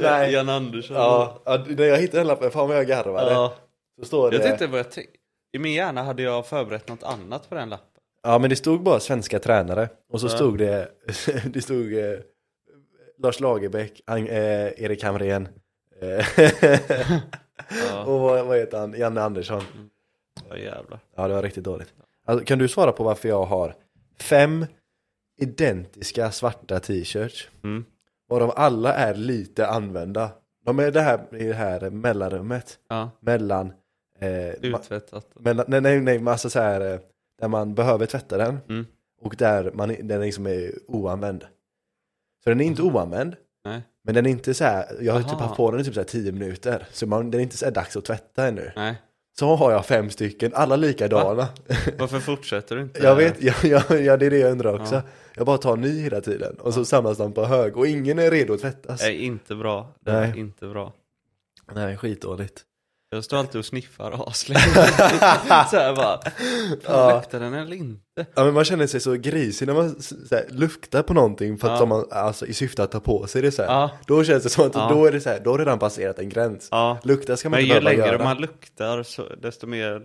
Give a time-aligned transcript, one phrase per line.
[0.00, 0.32] Nej.
[0.32, 0.96] Jan Andersson.
[0.96, 3.30] Ja, när jag hittade den lappen, fan vad jag garvade.
[3.32, 3.54] Ja.
[4.00, 4.36] Så står det...
[4.36, 5.16] Jag tänkte vad jag tänkte.
[5.52, 7.88] I min hjärna hade jag förberett något annat på den lappen.
[8.22, 10.30] Ja men det stod bara svenska tränare och så Ja.
[10.30, 10.88] stod det,
[11.44, 12.18] det stod eh,
[13.18, 15.48] Lars Lagerbäck, Ang- eh, Erik Hamrén
[16.00, 16.26] eh,
[17.90, 19.62] Ja, och vad, vad heter han, Janne Andersson.
[20.50, 20.98] ja jävlar.
[21.16, 21.92] Ja det var riktigt dåligt.
[22.26, 23.74] Alltså, kan du svara på varför jag har
[24.20, 24.66] fem
[25.40, 27.84] identiska svarta t-shirts Mm.
[28.28, 30.30] Varav alla är lite använda.
[30.64, 33.72] De är det här, i det här mellanrummet Ja, mellan,
[34.18, 35.26] eh, uttvättat.
[35.34, 37.00] mellan nej nej nej, men alltså så här eh,
[37.40, 38.86] där man behöver tvätta den Mm.
[39.22, 41.44] och där man, den liksom är oanvänd.
[42.44, 45.32] Så den är inte oanvänd, Nej, men den är inte så här, jag har typ
[45.32, 45.40] Aha.
[45.42, 47.64] haft på den i typ så här 10 minuter, så man, den är inte så
[47.64, 48.72] här dags att tvätta ännu.
[48.76, 48.94] nej.
[49.38, 51.48] Så har jag fem stycken, alla likadana.
[51.98, 53.02] Varför fortsätter du inte?
[53.02, 54.94] Jag vet, ja, ja, ja det är det jag undrar också.
[54.94, 55.02] Ja.
[55.36, 58.30] Jag bara tar ny hela tiden och så samlas de på hög och ingen är
[58.30, 59.00] redo att tvättas.
[59.00, 59.88] Det är inte bra.
[60.00, 60.38] Det är Nej.
[60.38, 60.92] inte bra.
[61.74, 62.64] Nej, skitdåligt.
[63.14, 64.60] Jag står alltid och sniffar aslänge.
[65.70, 66.20] så här bara,
[66.84, 67.16] Ja.
[67.16, 68.26] luktar den eller inte?
[68.34, 71.58] Ja men man känner sig så grisig när man s- så här, luktar på någonting
[71.58, 71.86] för att Ja.
[71.86, 73.68] man, alltså, i syfte att ta på sig det så här.
[73.72, 73.90] Ja.
[74.06, 74.88] Då känns det som att Ja.
[74.92, 76.68] då är det så här, då har redan passerat en gräns.
[76.70, 76.98] Ja.
[77.04, 78.24] Lukta ska man Men inte ju behöva längre göra.
[78.24, 80.02] man luktar så desto mer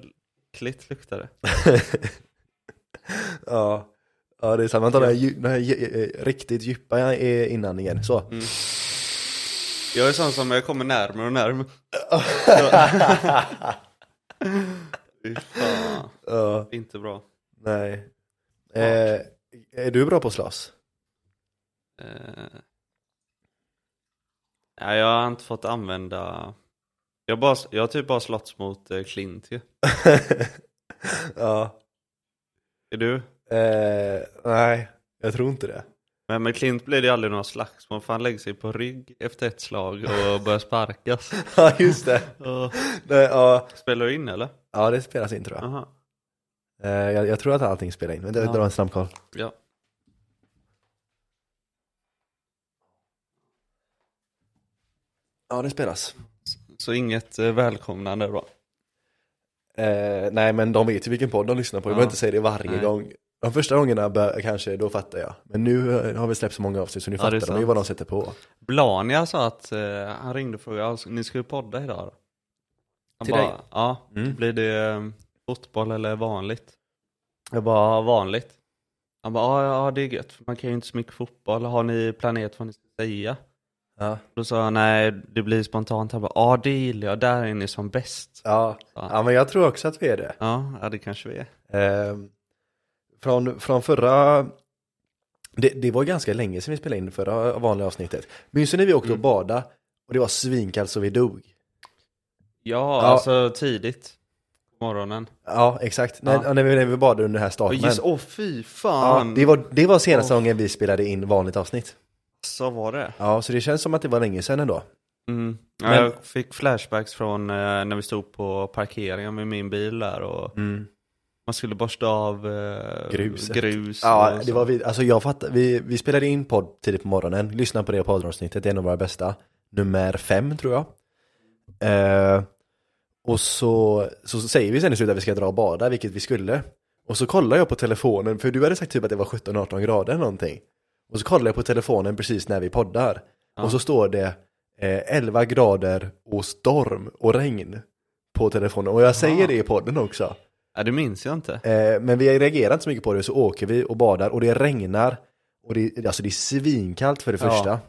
[0.57, 1.81] klitt luktar det.
[3.45, 3.87] Ja.
[4.41, 4.81] ja, det är sant.
[4.81, 8.03] Man tar den här, den här eh, riktigt djupa inandningen.
[8.03, 8.19] Så.
[8.19, 8.43] Mm.
[9.95, 11.67] Jag är sån som jag kommer närmare och närmare.
[15.53, 17.23] Fan, Ja, inte bra.
[17.57, 18.13] nej.
[18.73, 19.19] Eh,
[19.71, 20.73] är du bra på att slåss?
[22.01, 22.59] Eh,
[24.81, 26.53] nej, jag har inte fått använda
[27.25, 29.59] Jag, bara, jag har typ bara slått mot eh, Clint ju.
[31.35, 31.79] ja.
[32.89, 33.15] Är du?
[33.51, 34.87] Eh, nej,
[35.21, 35.83] jag tror inte det.
[36.29, 39.47] Men med Clint blir det aldrig några slagsmål för han lägger sig på rygg efter
[39.47, 41.31] ett slag och börjar sparkas.
[41.57, 42.39] Ja, just det.
[42.39, 42.73] Och-
[43.07, 43.67] Nej, ja.
[43.75, 44.49] Spelar du in eller?
[44.71, 45.65] ja, det spelas in tror jag.
[45.65, 45.87] Aha.
[46.83, 47.27] Eh, jag.
[47.27, 48.51] Jag tror att allting spelar in, men det Ja.
[48.51, 49.07] drar en snabb koll.
[49.35, 49.51] Ja.
[55.49, 56.15] Ja, det spelas.
[56.77, 58.45] Så inget eh, välkomnande då?
[59.83, 61.89] Eh, nej, men de vet ju vilken podd de lyssnar på.
[61.89, 61.95] Jag Ja.
[61.95, 62.79] behöver inte säga det varje Nej.
[62.81, 63.11] gång.
[63.41, 65.33] De första gångerna bör, kanske, då fattar jag.
[65.43, 67.77] Men nu eh, har vi släppt så många avsnitt så nu fattar de ju vad
[67.77, 68.31] de sätter på.
[68.59, 69.79] Blania sa att eh,
[70.21, 72.11] han ringde och frågade, "Alltså, ni ska ju podda idag då?
[73.19, 73.51] Han Till bara, dig?
[73.71, 74.35] Ja, Mm.
[74.35, 75.01] blir det eh,
[75.45, 76.73] fotboll eller vanligt?
[77.51, 78.49] Jag bara, "Ja, vanligt.
[79.23, 81.65] Han bara, ja, ja det är gött, för man kan ju inte så mycket fotboll.
[81.65, 83.37] Har ni planerat vad ni ska säga?
[83.99, 84.17] Ja.
[84.35, 86.11] Då sa jag, nej det blir spontant.
[86.11, 88.41] Han bara, ja det gillar jag, där är ni som bäst.
[88.43, 88.77] Ja.
[88.95, 89.23] Ja.
[89.23, 90.35] men jag tror också att vi är det.
[90.39, 92.09] Ja, ja det kanske vi är.
[92.09, 92.17] Eh,
[93.23, 94.45] från, från förra,
[95.55, 98.27] det, det var ganska länge sedan vi spelade in förra vanliga avsnittet.
[98.51, 99.21] Minns när vi åkte och Mm.
[99.21, 99.63] badade
[100.07, 101.41] och det var svinkallt så vi dog?
[102.63, 103.07] Ja, Ja.
[103.07, 104.13] alltså tidigt
[104.81, 105.27] morgonen.
[105.45, 106.21] Ja, exakt.
[106.21, 106.53] När, Ja.
[106.53, 107.79] när, vi, när vi badade under den här Och stormen.
[107.79, 109.35] just, åh fy ja, fan.
[109.35, 110.39] det, var, det var senaste Åh.
[110.39, 111.95] gången vi spelade in vanligt avsnitt.
[112.45, 113.13] Så var det.
[113.17, 114.83] Ja, så det känns som att det var länge sedan ändå.
[115.29, 115.57] Mm.
[115.81, 119.99] Ja, Men- Jag fick flashbacks från eh, när vi stod på parkeringen med min bil
[119.99, 120.57] där och
[121.49, 123.55] man skulle borsta av eh, Gruset.
[123.55, 123.99] grus.
[124.03, 124.53] Ja, och det så.
[124.53, 127.91] var vi, alltså jag fattar, vi, vi spelade in podd tidigt på morgonen, lyssna på
[127.91, 129.35] det poddavsnittet, det är en av våra bästa,
[129.71, 130.85] nummer fem tror jag.
[131.79, 132.43] Eh,
[133.27, 136.11] och så, så, säger vi sen i slutet att vi ska dra och bada, vilket
[136.11, 136.61] vi skulle.
[137.07, 139.79] Och så kollar jag på telefonen, för du hade sagt typ att det var 17-18
[139.79, 140.59] grader eller någonting.
[141.11, 143.21] Och så kollar jag på telefonen precis när vi poddar.
[143.55, 143.63] Ja.
[143.63, 144.25] Och så står det
[144.81, 147.81] eh, 11 grader och storm och regn
[148.33, 148.93] på telefonen.
[148.93, 149.47] Och jag säger Aha.
[149.47, 150.35] det i podden också.
[150.77, 151.53] Ja, det minns jag inte.
[151.53, 154.41] Eh, men vi reagerar inte så mycket på det, så åker vi och badar och
[154.41, 155.17] det regnar.
[155.67, 157.49] Och det, alltså det är svinkallt för det Ja.
[157.51, 157.79] första.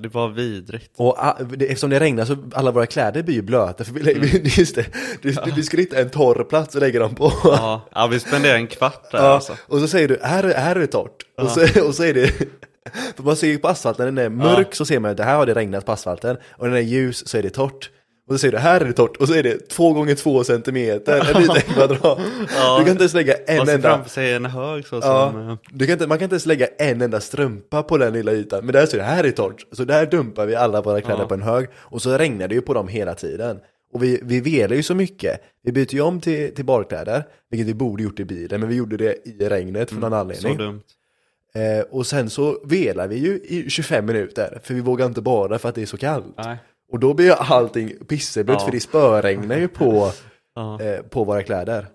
[0.00, 0.90] Det var vidrigt.
[0.96, 1.16] Och
[1.56, 3.84] det, eftersom det regnar så alla våra kläder blir ju blöta.
[3.84, 4.28] För vi, Mm.
[4.44, 4.86] just det,
[5.22, 7.32] det, vi skulle hitta en torr plats och lägga dem på.
[7.44, 9.56] Ja, ja vi spenderade en kvart där Ja, alltså.
[9.66, 11.22] och så säger du, här, här är det torrt.
[11.36, 11.44] Ja.
[11.44, 12.28] Och, så, och så är det,
[13.16, 15.24] för man ser ju på asfalten, när den är mörk så ser man att det
[15.24, 16.36] här har det regnat på asfalten.
[16.50, 17.90] Och när den är ljus så är det torrt.
[18.30, 19.16] Och så säger du, här är det torrt.
[19.16, 22.18] Och så är det två gånger två centimeter, en liten kvadrat.
[22.56, 22.78] Ja.
[22.78, 23.88] Du kan inte ens lägga en ser enda...
[23.90, 25.48] framför sig en hög så Ja, som...
[25.50, 28.32] eh, du kan inte, man kan inte ens lägga en enda strumpa på den lilla
[28.32, 28.64] ytan.
[28.64, 29.66] Men där står det, här är torrt.
[29.72, 31.26] Så där dumpar vi alla våra kläder Ja.
[31.28, 31.68] på en hög.
[31.76, 33.58] Och så regnar det ju på dem hela tiden.
[33.92, 35.40] Och vi, vi velar ju så mycket.
[35.64, 38.74] Vi byter ju om till, till badkläder, vilket vi borde gjort i bilen, men vi
[38.74, 40.56] gjorde det i regnet för någon Så anledning.
[40.56, 40.80] dumt.
[41.54, 45.58] Eh, och sen så velar vi ju i 25 minuter, för vi vågar inte bada
[45.58, 46.34] för att det är så kallt.
[46.44, 46.56] Nej.
[46.92, 48.64] Och då blir allting pisseblött, Ja.
[48.64, 50.10] för det spöregnar ju på,
[50.54, 50.80] Ja.
[50.82, 51.86] eh, på våra kläder.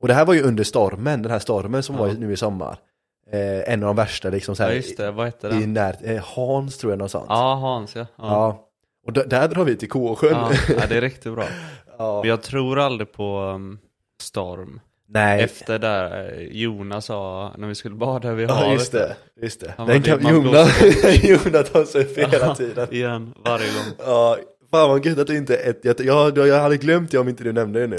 [0.00, 2.02] Och det här var ju under stormen, den här stormen som Ja.
[2.02, 2.76] var nu i sommar.
[3.30, 5.72] eh, en av de värsta liksom så Ja just det, vad heter i den?
[5.72, 7.26] när, eh, Hans tror jag något sånt.
[7.28, 8.06] Ja, Hans ja.
[8.18, 8.68] Ja.
[9.06, 10.30] Och där drar vi till Kåsjön.
[10.32, 10.50] ja.
[10.68, 11.44] ja det är riktigt bra.
[11.98, 12.20] Ja.
[12.20, 13.78] Men jag tror aldrig på um,
[14.20, 14.80] storm.
[15.14, 18.72] Nej, Efter där eh, Jonas sa när vi skulle bada vid ja havet.
[18.72, 19.74] just det, just det.
[19.86, 20.82] Den kan, Jonas,
[21.24, 22.88] Jonas tar sig upp hela Ja, tiden.
[22.90, 23.94] Igen, varje gång.
[24.06, 24.36] Ja,
[24.70, 27.44] fan vad gött att du inte, ett, jag, jag, jag hade glömt det om inte
[27.44, 27.98] du nämnde det nu.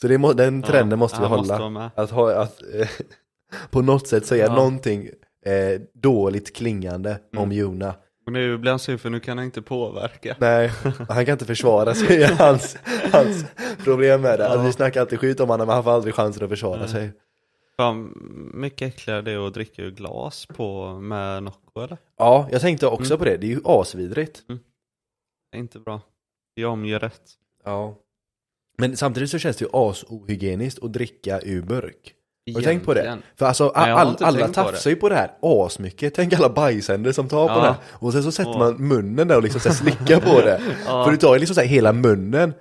[0.00, 1.58] Så det må, den trenden Ja, måste vi hålla.
[1.68, 2.88] måste att ha, att eh,
[3.70, 4.54] på något sätt säga Ja.
[4.54, 5.08] någonting
[5.46, 7.44] eh, dåligt klingande Mm.
[7.44, 7.94] om Jona.
[8.26, 10.36] Och nu blir han sur för nu kan han inte påverka.
[10.40, 10.70] Nej,
[11.08, 12.76] han kan inte försvara sig, hans,
[13.12, 13.44] hans
[13.84, 14.48] problem med det.
[14.48, 16.88] Alltså, vi snackar alltid skit om honom, men han får aldrig chansen att försvara Nej.
[16.88, 17.12] sig.
[17.76, 18.12] Fan,
[18.54, 21.98] mycket äckligare det är att dricka ur glas på med Nocco eller?
[22.18, 23.18] Ja, jag tänkte också Mm.
[23.18, 24.42] på det, det är ju asvidrigt.
[25.52, 26.00] Det är inte bra.
[26.54, 27.20] Jag omger rätt.
[27.64, 27.96] Ja.
[28.78, 32.14] Men samtidigt så känns det ju asohygieniskt att dricka ur burk.
[32.54, 33.18] Har du tänkt på det?
[33.38, 37.12] För alltså Nej, all, alla på tafsar ju på det här asmycket, tänk alla bajsänder
[37.12, 37.60] som tar på Ja.
[37.60, 37.76] det här.
[37.88, 38.58] Och sen så sätter Åh.
[38.58, 40.60] man munnen där och liksom så slickar på det.
[40.86, 41.04] Ja.
[41.04, 42.54] För du tar ju liksom så här hela munnen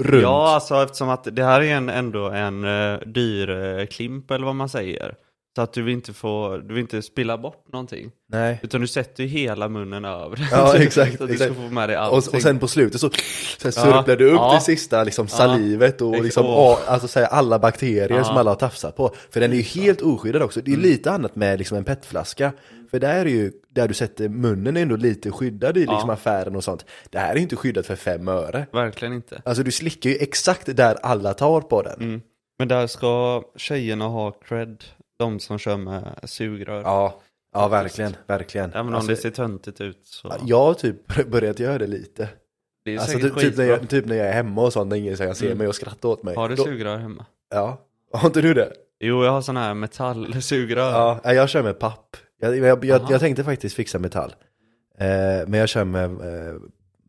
[0.00, 0.22] runt.
[0.22, 4.46] Ja, alltså eftersom att det här är en, ändå en uh, dyr uh, klimp eller
[4.46, 5.14] vad man säger.
[5.56, 8.10] Så att du vill inte få, du vill inte spilla bort någonting.
[8.28, 8.60] Nej.
[8.62, 10.48] Utan du sätter ju hela munnen över.
[10.50, 11.52] Ja, exakt, så att du exakt.
[11.54, 12.34] ska få med dig Och, allting.
[12.36, 13.10] och sen på slutet så,
[13.58, 13.72] så Ja.
[13.72, 14.54] surplar du upp Ja.
[14.54, 18.56] det sista liksom salivet och liksom, a- alltså så här, alla bakterier som alla har
[18.56, 19.14] tafsat på.
[19.30, 20.60] För den är ju helt oskyddad också.
[20.60, 20.86] Det är Mm.
[20.86, 22.52] lite annat med liksom en petflaska.
[22.90, 26.56] För där är ju, där du sätter munnen är ändå lite skyddad i liksom affären
[26.56, 26.84] och sånt.
[27.10, 28.66] Det här är ju inte skyddat för fem öre.
[28.72, 29.42] Verkligen inte.
[29.44, 32.00] Alltså du slickar ju exakt där alla tar på den.
[32.00, 32.20] Mm.
[32.58, 34.84] Men där ska tjejerna ha cred.
[35.22, 36.82] De som kör med sugrör.
[36.82, 37.20] Ja,
[37.52, 38.70] ja verkligen, verkligen.
[38.72, 40.32] Även om Alltså, det ser töntigt ut så.
[40.46, 42.28] Jag har typ börjat göra det lite.
[42.84, 44.96] Det är Alltså typ, typ, när jag, typ när jag är hemma och sånt, när
[44.96, 45.58] ingen kan se Mm.
[45.58, 46.34] mig och skratta åt mig.
[46.34, 47.26] Har du Då- sugrör hemma?
[47.50, 47.80] Ja.
[48.12, 48.72] Har inte du det?
[49.00, 51.20] Jo, jag har sån här metallsugrör.
[51.24, 52.16] Ja, jag kör med papp.
[52.40, 54.34] Jag, jag, jag, jag tänkte faktiskt fixa metall.
[54.98, 55.06] Eh,
[55.48, 56.54] men jag kör med eh,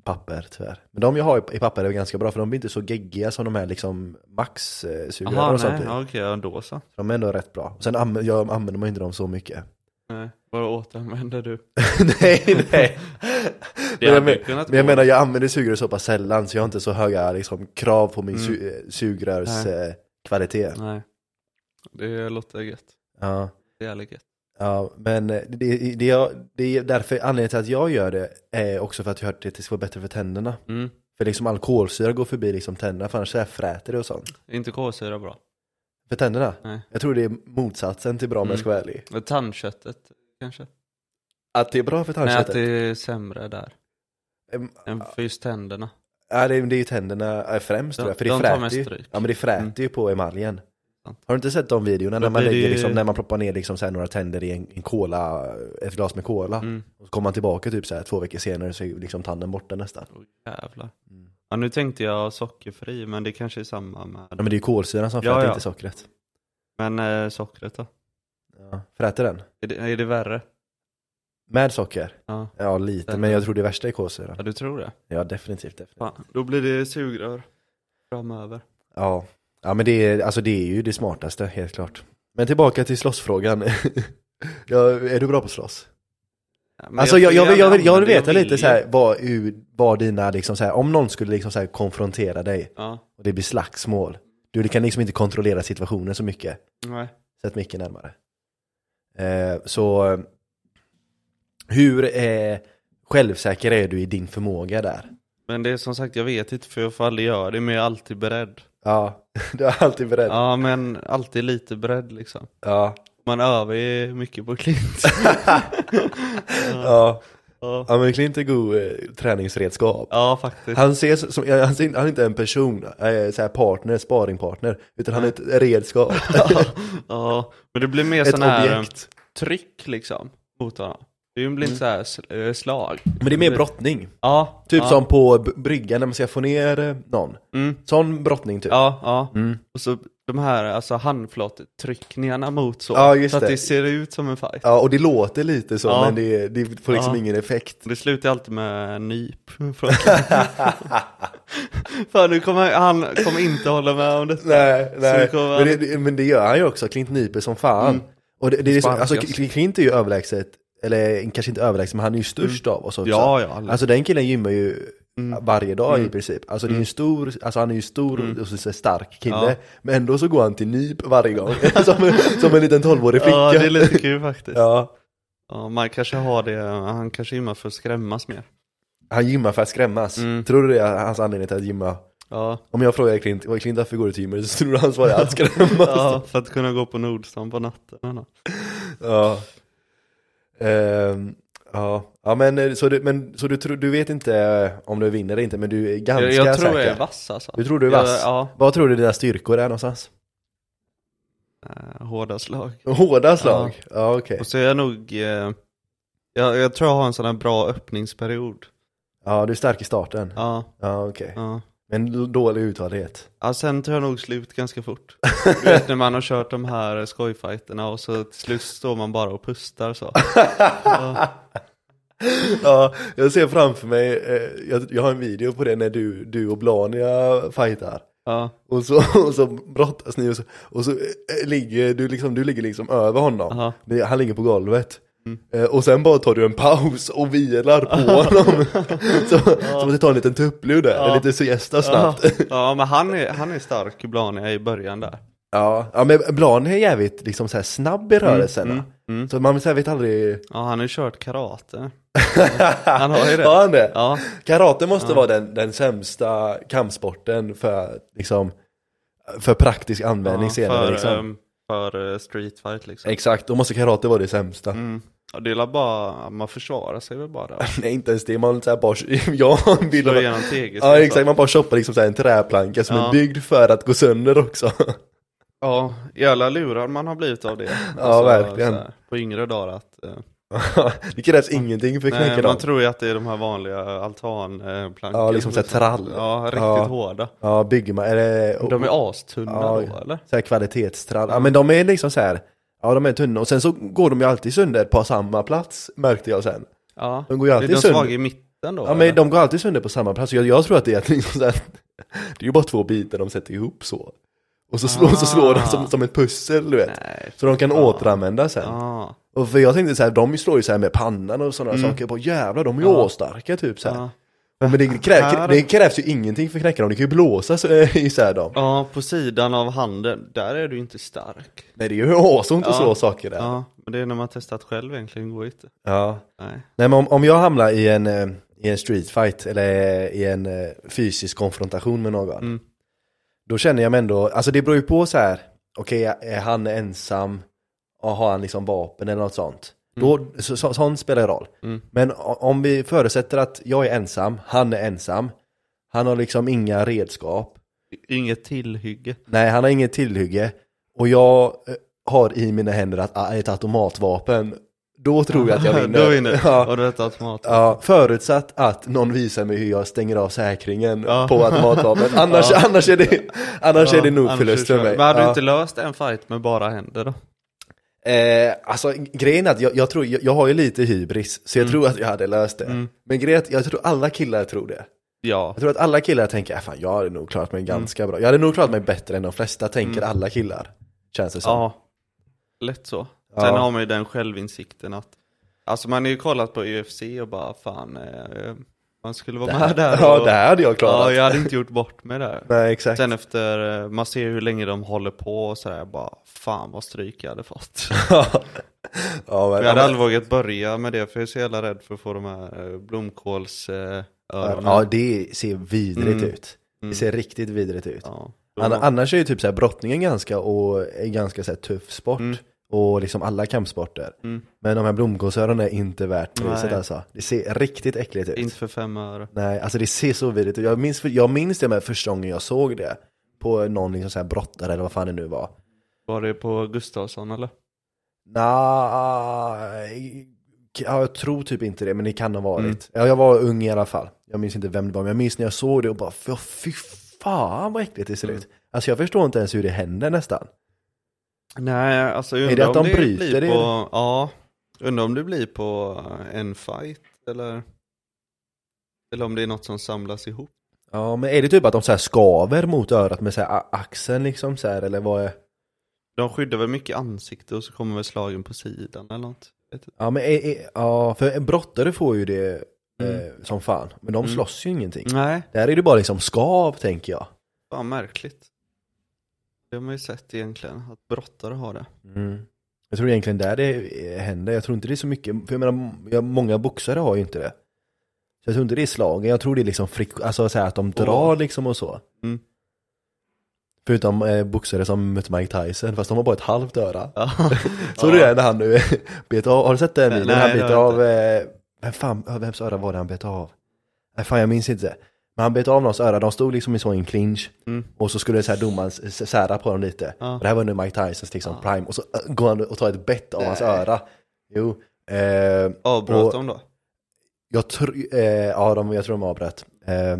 [0.03, 0.79] papper tyvärr.
[0.91, 3.31] Men de jag har i, papper är ganska bra för de blir inte så geggiga
[3.31, 5.81] som de här liksom max-sugrör Jaha, och sånt.
[5.89, 6.81] okej, ja, då så.
[6.95, 7.77] De är ändå rätt bra.
[7.79, 9.63] Sen använder jag använder man inte dem så mycket.
[10.09, 11.57] Nej, vad återanvänder du?
[12.21, 12.99] nej, nej.
[13.99, 16.65] Men jag, men, men jag menar jag använder sugrör så pass sällan så jag har
[16.65, 18.47] inte så höga liksom, krav på min Mm.
[18.47, 19.95] su eh, sugrörs Nej.
[20.79, 21.01] Nej,
[21.91, 22.83] det låter gött.
[23.19, 23.49] Ja.
[23.79, 24.21] Det är gött.
[24.63, 28.29] Ja, men det, det, det, jag- det är därför anledningen till att jag gör det
[28.51, 30.57] är också för att jag har hört att det ska vara bättre för tänderna.
[30.69, 30.89] Mm.
[31.17, 34.05] För liksom all kolsyra går förbi liksom tänderna, för annars så här fräter det och
[34.05, 34.33] sånt.
[34.47, 35.37] Är inte kolsyra bra?
[36.09, 36.53] För tänderna?
[36.63, 36.79] Nej.
[36.89, 38.51] Jag tror det är motsatsen till bra om Mm.
[38.51, 39.03] jag ska vara ärlig.
[39.11, 39.97] Men Tandköttet
[40.39, 40.67] kanske?
[41.53, 42.53] Att det är bra för Nej, att tandköttet?
[42.55, 43.73] det är sämre där.
[44.51, 45.89] Ehm, Än för just tänderna.
[46.29, 49.03] Ja, det är, ju tänderna eh, främst tror jag, för det De fräter ju.
[49.11, 49.73] Ja men det fräter Mm.
[49.77, 50.61] ju på emaljen.
[51.05, 53.37] Har du inte sett de videorna Då när man lägger ju- liksom, när man proppar
[53.37, 56.57] ner liksom så här några tänder i en, en cola, ett glas med cola.
[56.57, 56.83] Mm.
[56.97, 59.51] Och så kommer man tillbaka typ så här två veckor senare så är liksom tanden
[59.51, 60.05] borta nästan.
[60.15, 60.89] Oh, jävlar.
[61.09, 61.29] Mm.
[61.49, 64.21] Ja, nu tänkte jag sockerfri, men det kanske är samma med...
[64.29, 65.51] Ja men det är ju kolsyran som Ja, fräter, ja.
[65.51, 66.05] inte sockret.
[66.77, 67.85] Men eh, sockret då?
[68.71, 68.81] Ja.
[68.97, 69.41] Fräter den?
[69.61, 70.41] Är det, är det värre?
[71.49, 72.13] Med socker?
[72.25, 72.47] Ja.
[72.57, 74.35] Ja lite, Den- men jag tror det värsta är kolsyran.
[74.37, 74.91] ja, du tror det?
[75.07, 75.97] Ja definitivt, definitivt.
[75.97, 77.41] Fan, då blir det sugrör
[78.11, 78.61] framöver.
[78.95, 79.25] Ja.
[79.63, 82.03] Ja men det är, alltså det är ju det smartaste, helt klart.
[82.37, 83.63] Men tillbaka till slåssfrågan.
[84.67, 85.87] ja, är du bra på slåss?
[86.83, 89.17] Ja, Alltså jag, jag, vill, jag, vill, jag vill veta lite så här, vad,
[89.75, 93.23] vad dina liksom så här, om någon skulle liksom så här konfrontera dig Ja, och
[93.23, 94.17] det blir slagsmål.
[94.51, 96.57] Du kan liksom inte kontrollera situationen så mycket.
[96.87, 97.07] nej.
[97.41, 98.13] Sätt mycket närmare.
[99.17, 100.17] Eh, så
[101.67, 102.57] hur eh,
[103.09, 105.09] självsäker är du i din förmåga där?
[105.47, 107.75] Men det är som sagt, jag vet inte för jag får aldrig göra det, men
[107.75, 108.61] jag är alltid beredd.
[108.83, 109.23] Ja,
[109.53, 110.29] du är alltid beredd.
[110.29, 110.49] Ja.
[110.49, 112.47] Ja, men alltid lite beredd liksom.
[112.65, 112.95] Ja.
[113.25, 115.03] Man övar ju mycket på klint.
[116.73, 117.21] ja.
[117.61, 118.81] Ja, ja men Clint är god eh,
[119.17, 120.07] träningsredskap.
[120.11, 120.77] ja faktiskt.
[120.77, 124.77] Han ses som, han, ser- han är inte en person, eh, så här partner, sparringpartner,
[124.97, 126.13] utan han är ett redskap.
[127.07, 129.07] ja, men det blir mer sån här eh, objekt.
[129.39, 130.97] tryck liksom mot honom.
[131.35, 133.01] Det blir inte så här eh, slag.
[133.03, 134.07] Men det är mer brottning.
[134.21, 134.63] Ja.
[134.69, 134.89] Typ ja.
[134.89, 137.35] som på bryggan när man ska få ner eh, någon.
[137.55, 137.75] Mm.
[137.85, 138.71] Sån brottning typ.
[138.71, 139.31] Ja, ja.
[139.35, 139.57] Mm.
[139.73, 139.97] Och så
[140.27, 142.93] de här alltså handflatetryckningarna mot så.
[142.93, 143.47] Ja, just så att det.
[143.47, 144.61] det ser ut som en fight.
[144.63, 146.05] Ja, och det låter lite så, Ja.
[146.05, 147.19] men det, det får liksom Ja.
[147.19, 147.77] ingen effekt.
[147.83, 149.49] Det slutar alltid med nyp.
[152.11, 154.47] Fan, nu kommer han kommer inte hålla med om detta.
[154.47, 155.29] Nej, nej.
[155.31, 157.89] det Men det, det, men det gör han ju också, Clint nyper som fan.
[157.89, 158.01] Mm.
[158.39, 160.47] Och det, det är så, alltså Clint är ju överlägset,
[160.83, 163.09] eller kanske inte överlägset, men han är ju störst av oss också.
[163.11, 163.47] Ja, ja.
[163.47, 163.71] alla.
[163.71, 164.75] Alltså den killen gymmar ju
[165.17, 165.45] Mm.
[165.45, 166.11] varje dag i Mm.
[166.11, 166.51] princip.
[166.51, 166.81] Alltså det är ju Mm.
[166.81, 168.41] en stor, alltså han är ju stor Mm.
[168.41, 169.35] och så, stark kille.
[169.35, 169.55] Ja.
[169.81, 171.53] Men ändå så går han till nyp varje gång.
[171.85, 172.11] som,
[172.41, 173.37] som en liten tolvårig flicka.
[173.37, 174.57] Ja, det är lite kul faktiskt.
[174.57, 174.91] Ja.
[175.49, 175.69] Ja.
[175.69, 178.43] man kanske har det, han kanske gymmar för att skrämmas mer.
[179.09, 180.17] Han gymmar för att skrämmas.
[180.17, 180.43] Mm.
[180.43, 181.95] Tror du det är hans anledning till att gymma?
[182.29, 184.47] Ja, Om jag frågar Clint, "Vad, Clint varför går du till gymmet?
[184.47, 185.71] Så tror du han svarar att skrämmas.
[185.79, 188.25] ja för att kunna gå på Nordstan på natten.
[188.99, 189.39] Ja.
[190.59, 191.35] Ehm,
[191.73, 192.03] ja.
[192.23, 195.33] ja, men eh, så, du, men, så du, du vet inte eh, om du vinner
[195.33, 196.79] eller inte, men du är ganska Jag, jag tror säker?
[196.79, 197.51] jag är vass alltså.
[197.57, 198.21] Du tror du är vass?
[198.23, 200.09] Ja, Vad tror du dina styrkor är någonstans?
[201.65, 201.71] ja.
[201.99, 202.71] Eh, hårda slag.
[202.85, 203.81] Hårda slag?
[203.91, 204.39] Ja, okej.
[204.39, 205.51] Och så är jag nog, eh,
[206.33, 208.65] jag, jag tror jag har en sån här bra öppningsperiod.
[209.25, 210.33] Ja, du är stark i starten?
[210.35, 211.33] Ja, Ja, okej.
[211.35, 211.61] ja.
[211.93, 213.29] Men dålig uthållighet?
[213.41, 215.17] Ja, sen tar jag nog slut ganska fort.
[215.63, 219.11] Du vet när man har kört de här skojfighterna och så till slut står man
[219.11, 220.11] bara och pustar så.
[220.85, 221.27] Ja,
[222.63, 226.25] Ja, jag ser framför mig, eh, jag, jag har en video på det när du,
[226.25, 228.01] du och Blania fightar.
[228.25, 228.95] ja, Och så,
[229.27, 229.45] och så
[229.75, 233.51] brottas ni och så, och så eh, ligger du liksom, du ligger liksom över honom.
[233.51, 233.73] aha.
[234.07, 234.99] Han ligger på golvet.
[235.25, 235.39] Mm.
[235.53, 238.65] Eh, Och sen bara tar du en paus och vilar på honom.
[239.29, 239.39] så,
[239.79, 241.07] Som att du tar en liten tupplur där, Ja.
[241.07, 242.23] en liten siesta snabbt.
[242.23, 245.17] Ja, ja, men han är, han är stark ibland i början där.
[245.51, 248.71] Ja, ja men Blan är jävligt liksom så här snabb i rörelserna.
[248.73, 249.29] Mm, mm.
[249.29, 250.39] Så man så här vet aldrig...
[250.49, 251.91] Ja, han har ju kört karate.
[252.85, 253.43] Han har ju det.
[253.43, 253.91] Har han det?
[253.93, 255.15] Ja, Karate måste Ja.
[255.15, 258.51] vara den, den sämsta kampsporten för liksom
[259.39, 261.09] för praktisk användning ja, senare för, liksom.
[261.19, 261.35] ehm,
[261.69, 263.11] för eh, street fight liksom.
[263.11, 264.75] Exakt, då måste karate vara det sämsta.
[265.33, 267.55] Ja, det är bara, man försvarar sig väl bara.
[267.81, 268.95] Nej inte ens det, man så här bara,
[269.33, 269.57] jag
[269.91, 270.79] vill Slå igenom tegel.
[270.83, 273.07] Ja exakt, man bara shoppar liksom så en träplanka som Ja.
[273.07, 274.71] är byggd för att gå sönder också.
[275.61, 277.69] Ja, jävla lurad man har blivit av det.
[277.97, 278.71] Ja, verkligen.
[278.73, 282.43] så här, på yngre dagar att eh, det krävs ingenting för att knäcka dem.
[282.43, 285.17] man tror ju att det är de här vanliga altanplankorna.
[285.17, 286.09] Ja, liksom så här trall.
[286.15, 286.83] Ja, riktigt Ja.
[286.83, 287.27] hårda.
[287.41, 289.81] Ja, bygger man, är det, De är astunna Ja.
[289.91, 290.19] då eller?
[290.29, 291.29] så här kvalitetstrall.
[291.31, 292.39] Ja men de är liksom så här.
[292.83, 295.91] Ja de är tunna och sen så går de ju alltid sönder på samma plats
[295.95, 296.65] märkte jag sen.
[296.95, 297.25] Ja.
[297.29, 297.99] De går ju Är alltid de sönder.
[297.99, 298.83] svaga i mitten då?
[298.83, 299.13] Ja men eller?
[299.15, 300.33] de går alltid sönder på samma plats.
[300.33, 301.53] Jag, jag tror att det är liksom så här,
[302.39, 304.11] Det är ju bara två bitar de sätter ihop så.
[304.71, 305.65] Och så slår, så slår de Ah.
[305.67, 306.89] som, som ett pussel du vet.
[307.01, 307.31] Nej.
[307.35, 307.79] Så de kan fan.
[307.79, 308.63] återanvända sen.
[308.67, 309.15] Ja.
[309.35, 311.77] Och för jag tänkte så här, de slår ju så här med pannan och sådana
[311.77, 311.91] Mm.
[311.91, 312.05] saker.
[312.05, 313.05] På jävlar, de är ju Ja.
[313.05, 314.09] asstarka typ så här.
[314.59, 314.67] Ja.
[314.67, 316.89] Men det, krä, det krävs ju ingenting för att knäcka dem.
[316.89, 318.51] Det kan ju blåsa så, isär dem.
[318.55, 321.63] ja, på sidan av handen, där är du inte stark.
[321.73, 322.77] Nej det är ju asont att Ja.
[322.77, 323.37] slå saker där.
[323.37, 323.43] Ja.
[323.43, 325.67] Ja, men det är när man testat själv egentligen, går inte.
[325.87, 326.61] Nej Nej.
[326.75, 330.45] men om, om jag hamnar i en, eh, i en street fight eller i en
[330.45, 332.37] eh, fysisk konfrontation med någon.
[332.37, 332.59] Mm.
[333.49, 335.39] Då känner jag mig ändå, alltså det beror ju på så här.
[335.77, 337.41] Okej, är han ensam?
[338.01, 339.73] Har han liksom vapen eller något sånt?
[339.95, 341.47] Då, så, så, sånt spelar roll.
[341.63, 341.81] Mm.
[341.91, 345.29] Men o- om vi förutsätter att jag är ensam, han är ensam.
[345.93, 347.55] Han har liksom inga redskap.
[348.09, 349.15] Inget tillhygge.
[349.25, 350.51] Nej, han har inget tillhygge.
[350.99, 351.73] Och jag eh,
[352.11, 354.55] har i mina händer att, ah, ett automatvapen.
[354.97, 355.99] Då tror jag att jag vinner.
[356.03, 356.65] Då vinner Ja.
[356.65, 357.41] Och vet automat.
[357.43, 361.25] Ja, förutsatt att någon visar mig hur jag stänger av säkringen Ja.
[361.29, 362.09] på automatvapen.
[362.15, 363.21] Annars, annars, är, det,
[363.61, 364.97] annars är det nog förlust för mig.
[364.97, 365.23] Men hade ja.
[365.25, 367.13] du inte löst en fight med bara händer då?
[368.05, 371.59] Eh, alltså grejen är att jag, jag tror, jag, jag har ju lite hybris, så
[371.59, 372.65] jag tror att jag hade löst det.
[372.65, 372.89] Mm.
[373.05, 374.85] Men grejen är att jag tror alla killar tror det.
[375.21, 375.47] Ja.
[375.55, 378.19] Jag tror att alla killar tänker, äh, fan jag hade nog klarat mig ganska bra.
[378.19, 380.09] Jag hade nog klarat mig bättre än de flesta, tänker Mm.
[380.09, 380.71] alla killar.
[381.17, 381.51] Känns det som.
[381.51, 381.73] Ja.
[382.65, 383.07] Lätt så.
[383.35, 383.41] Ja.
[383.41, 385.07] Sen har man ju den självinsikten att
[385.65, 388.53] Alltså man har ju kollat på UFC och bara fan eh,
[389.03, 391.09] Man skulle vara med där Ja, och, det här hade jag klarat.
[391.09, 392.97] Ja, jag hade inte gjort bort mig där Nej, exakt.
[392.97, 396.83] Sen efter, eh, man ser hur länge de håller på och sådär, bara fan vad
[396.83, 397.89] stryk jag hade fått.
[398.09, 401.77] ja, men, Jag hade aldrig vågat börja med det för jag är så jävla rädd
[401.87, 404.63] för att få de här eh, blomkåls eh, öronen.
[404.65, 406.23] ja, det ser vidrigt Mm.
[406.29, 406.57] ut.
[406.81, 406.95] Det Mm.
[406.95, 408.01] ser riktigt vidrigt ut.
[408.05, 408.31] Ja.
[408.61, 412.19] Anna, annars är ju typ så här brottningen ganska, och, är ganska så tuff sport.
[412.19, 412.37] Mm.
[412.75, 414.11] Och liksom alla kampsporter.
[414.23, 414.41] Mm.
[414.61, 417.01] Men de här blomkålsöronen är inte värt priset alltså.
[417.11, 418.37] Det ser riktigt äckligt ut.
[418.37, 419.27] Inte för fem öre.
[419.31, 420.63] Nej, alltså det ser så vidrigt ut.
[420.65, 422.97] Jag minns, jag minns det med första gången jag såg det.
[423.39, 425.49] På någon liksom så här brottare eller vad fan det nu var.
[426.07, 427.49] Var det på Gustafsson eller?
[428.73, 430.27] Nej,
[430.79, 432.89] ja, jag tror typ inte det, men det kan ha varit.
[432.93, 434.09] Ja, jag var ung i alla fall.
[434.31, 436.11] Jag minns inte vem det var, men jag minns när jag såg det och bara,
[436.11, 436.71] "Fy- fy
[437.23, 438.37] fan vad äckligt det ser Mm.
[438.39, 438.47] ut.
[438.73, 440.47] Alltså jag förstår inte ens hur det händer nästan.
[441.57, 444.29] Nej, alltså Är undrar det att om de det bryter blir det, på, ja,
[444.79, 446.01] undrar om det blir på
[446.33, 447.63] en fight eller
[449.13, 450.49] eller om det är något som samlas ihop.
[450.91, 453.41] Ja, men är det typ att de så här skaver mot örat med så
[453.71, 455.31] axeln liksom så här, eller vad är?
[456.17, 459.49] De skyddar väl mycket ansikte och så kommer väl slagen på sidan eller något.
[459.97, 462.63] Ja, men är, är, ja, för en brottare får ju det
[463.03, 463.89] eh, som fan.
[464.01, 464.35] Men de Mm.
[464.35, 465.07] slåss ju ingenting.
[465.11, 467.27] Nej, Där är det bara liksom skav, tänker jag.
[467.69, 468.47] bara märkligt.
[469.73, 471.85] Det har man ju sett egentligen, att brottare har det.
[472.15, 472.45] Mm.
[472.89, 474.53] Jag tror egentligen där det händer.
[474.53, 477.39] Jag tror inte det är så mycket, för jag menar, många boxare har ju inte
[477.39, 477.49] det.
[478.43, 480.59] Så jag tror inte det är slagen, jag tror det är liksom frick, alltså så
[480.59, 482.01] att de drar liksom och så.
[482.23, 482.39] Mm.
[483.87, 487.11] Förutom eh, boxare som mötte Mike Tyson, fast de har bara ett halvt öra.
[487.15, 487.31] Ja.
[487.97, 488.77] Så du det när han nu
[489.29, 490.29] bet av, har du sett den videon?
[490.29, 491.43] Han bet av, eh,
[491.81, 493.51] vem fan, ja, vems öra var det han bet av?
[494.17, 494.95] Nej fan jag minns inte.
[495.35, 497.51] Men han bet av någons öra, de stod liksom i så en clinch.
[497.67, 497.83] Mm.
[497.97, 500.13] Och så skulle så här domaren sära på dem lite.
[500.19, 500.33] Ja.
[500.33, 501.69] Och det här var under Mike Tysons liksom Ja.
[501.71, 501.87] prime.
[501.87, 503.69] Och så går han och tar ett bett av hans Nej.
[503.69, 503.99] öra.
[504.55, 504.69] Jo.
[505.11, 506.61] Eh, Avbröt de då?
[507.49, 509.65] jag, tr- eh, ja, de, jag tror de avbröt.
[509.87, 510.17] Eh,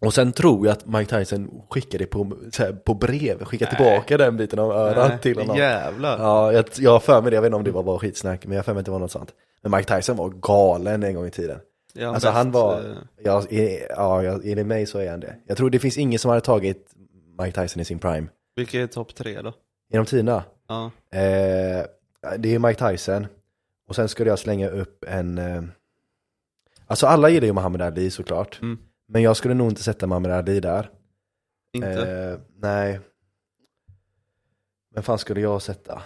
[0.00, 3.76] och sen tror jag att Mike Tyson skickade på, här, på brev, skickade Nej.
[3.76, 5.56] tillbaka den biten av örat Nej, till honom.
[5.56, 6.18] Jävlar.
[6.18, 8.44] Ja, jag, jag har för mig det, jag vet inte om det var bara skitsnack,
[8.46, 9.32] men jag har för mig att det var något sånt.
[9.62, 11.58] Men Mike Tyson var galen en gång i tiden.
[11.96, 15.36] Ja, Alltså han bäst, var, eh, ja, i- ja, enligt mig så är han det.
[15.46, 16.94] Jag tror det finns ingen som hade tagit
[17.38, 18.26] Mike Tyson i sin prime.
[18.56, 19.52] Vilka är topp tre då?
[19.90, 20.44] Genom tiderna.
[20.68, 20.84] Ja.
[21.10, 21.86] Eh,
[22.38, 23.26] det är Mike Tyson.
[23.88, 25.38] Och sen skulle jag slänga upp en...
[25.38, 25.62] Eh,
[26.86, 28.58] alltså alla gillar ju Muhammad Ali såklart.
[28.62, 28.78] Mm.
[29.08, 30.90] Men jag skulle nog inte sätta Muhammad Ali där.
[31.72, 31.88] Inte?
[32.32, 33.00] Eh, nej.
[34.94, 36.02] Vem fan skulle jag sätta?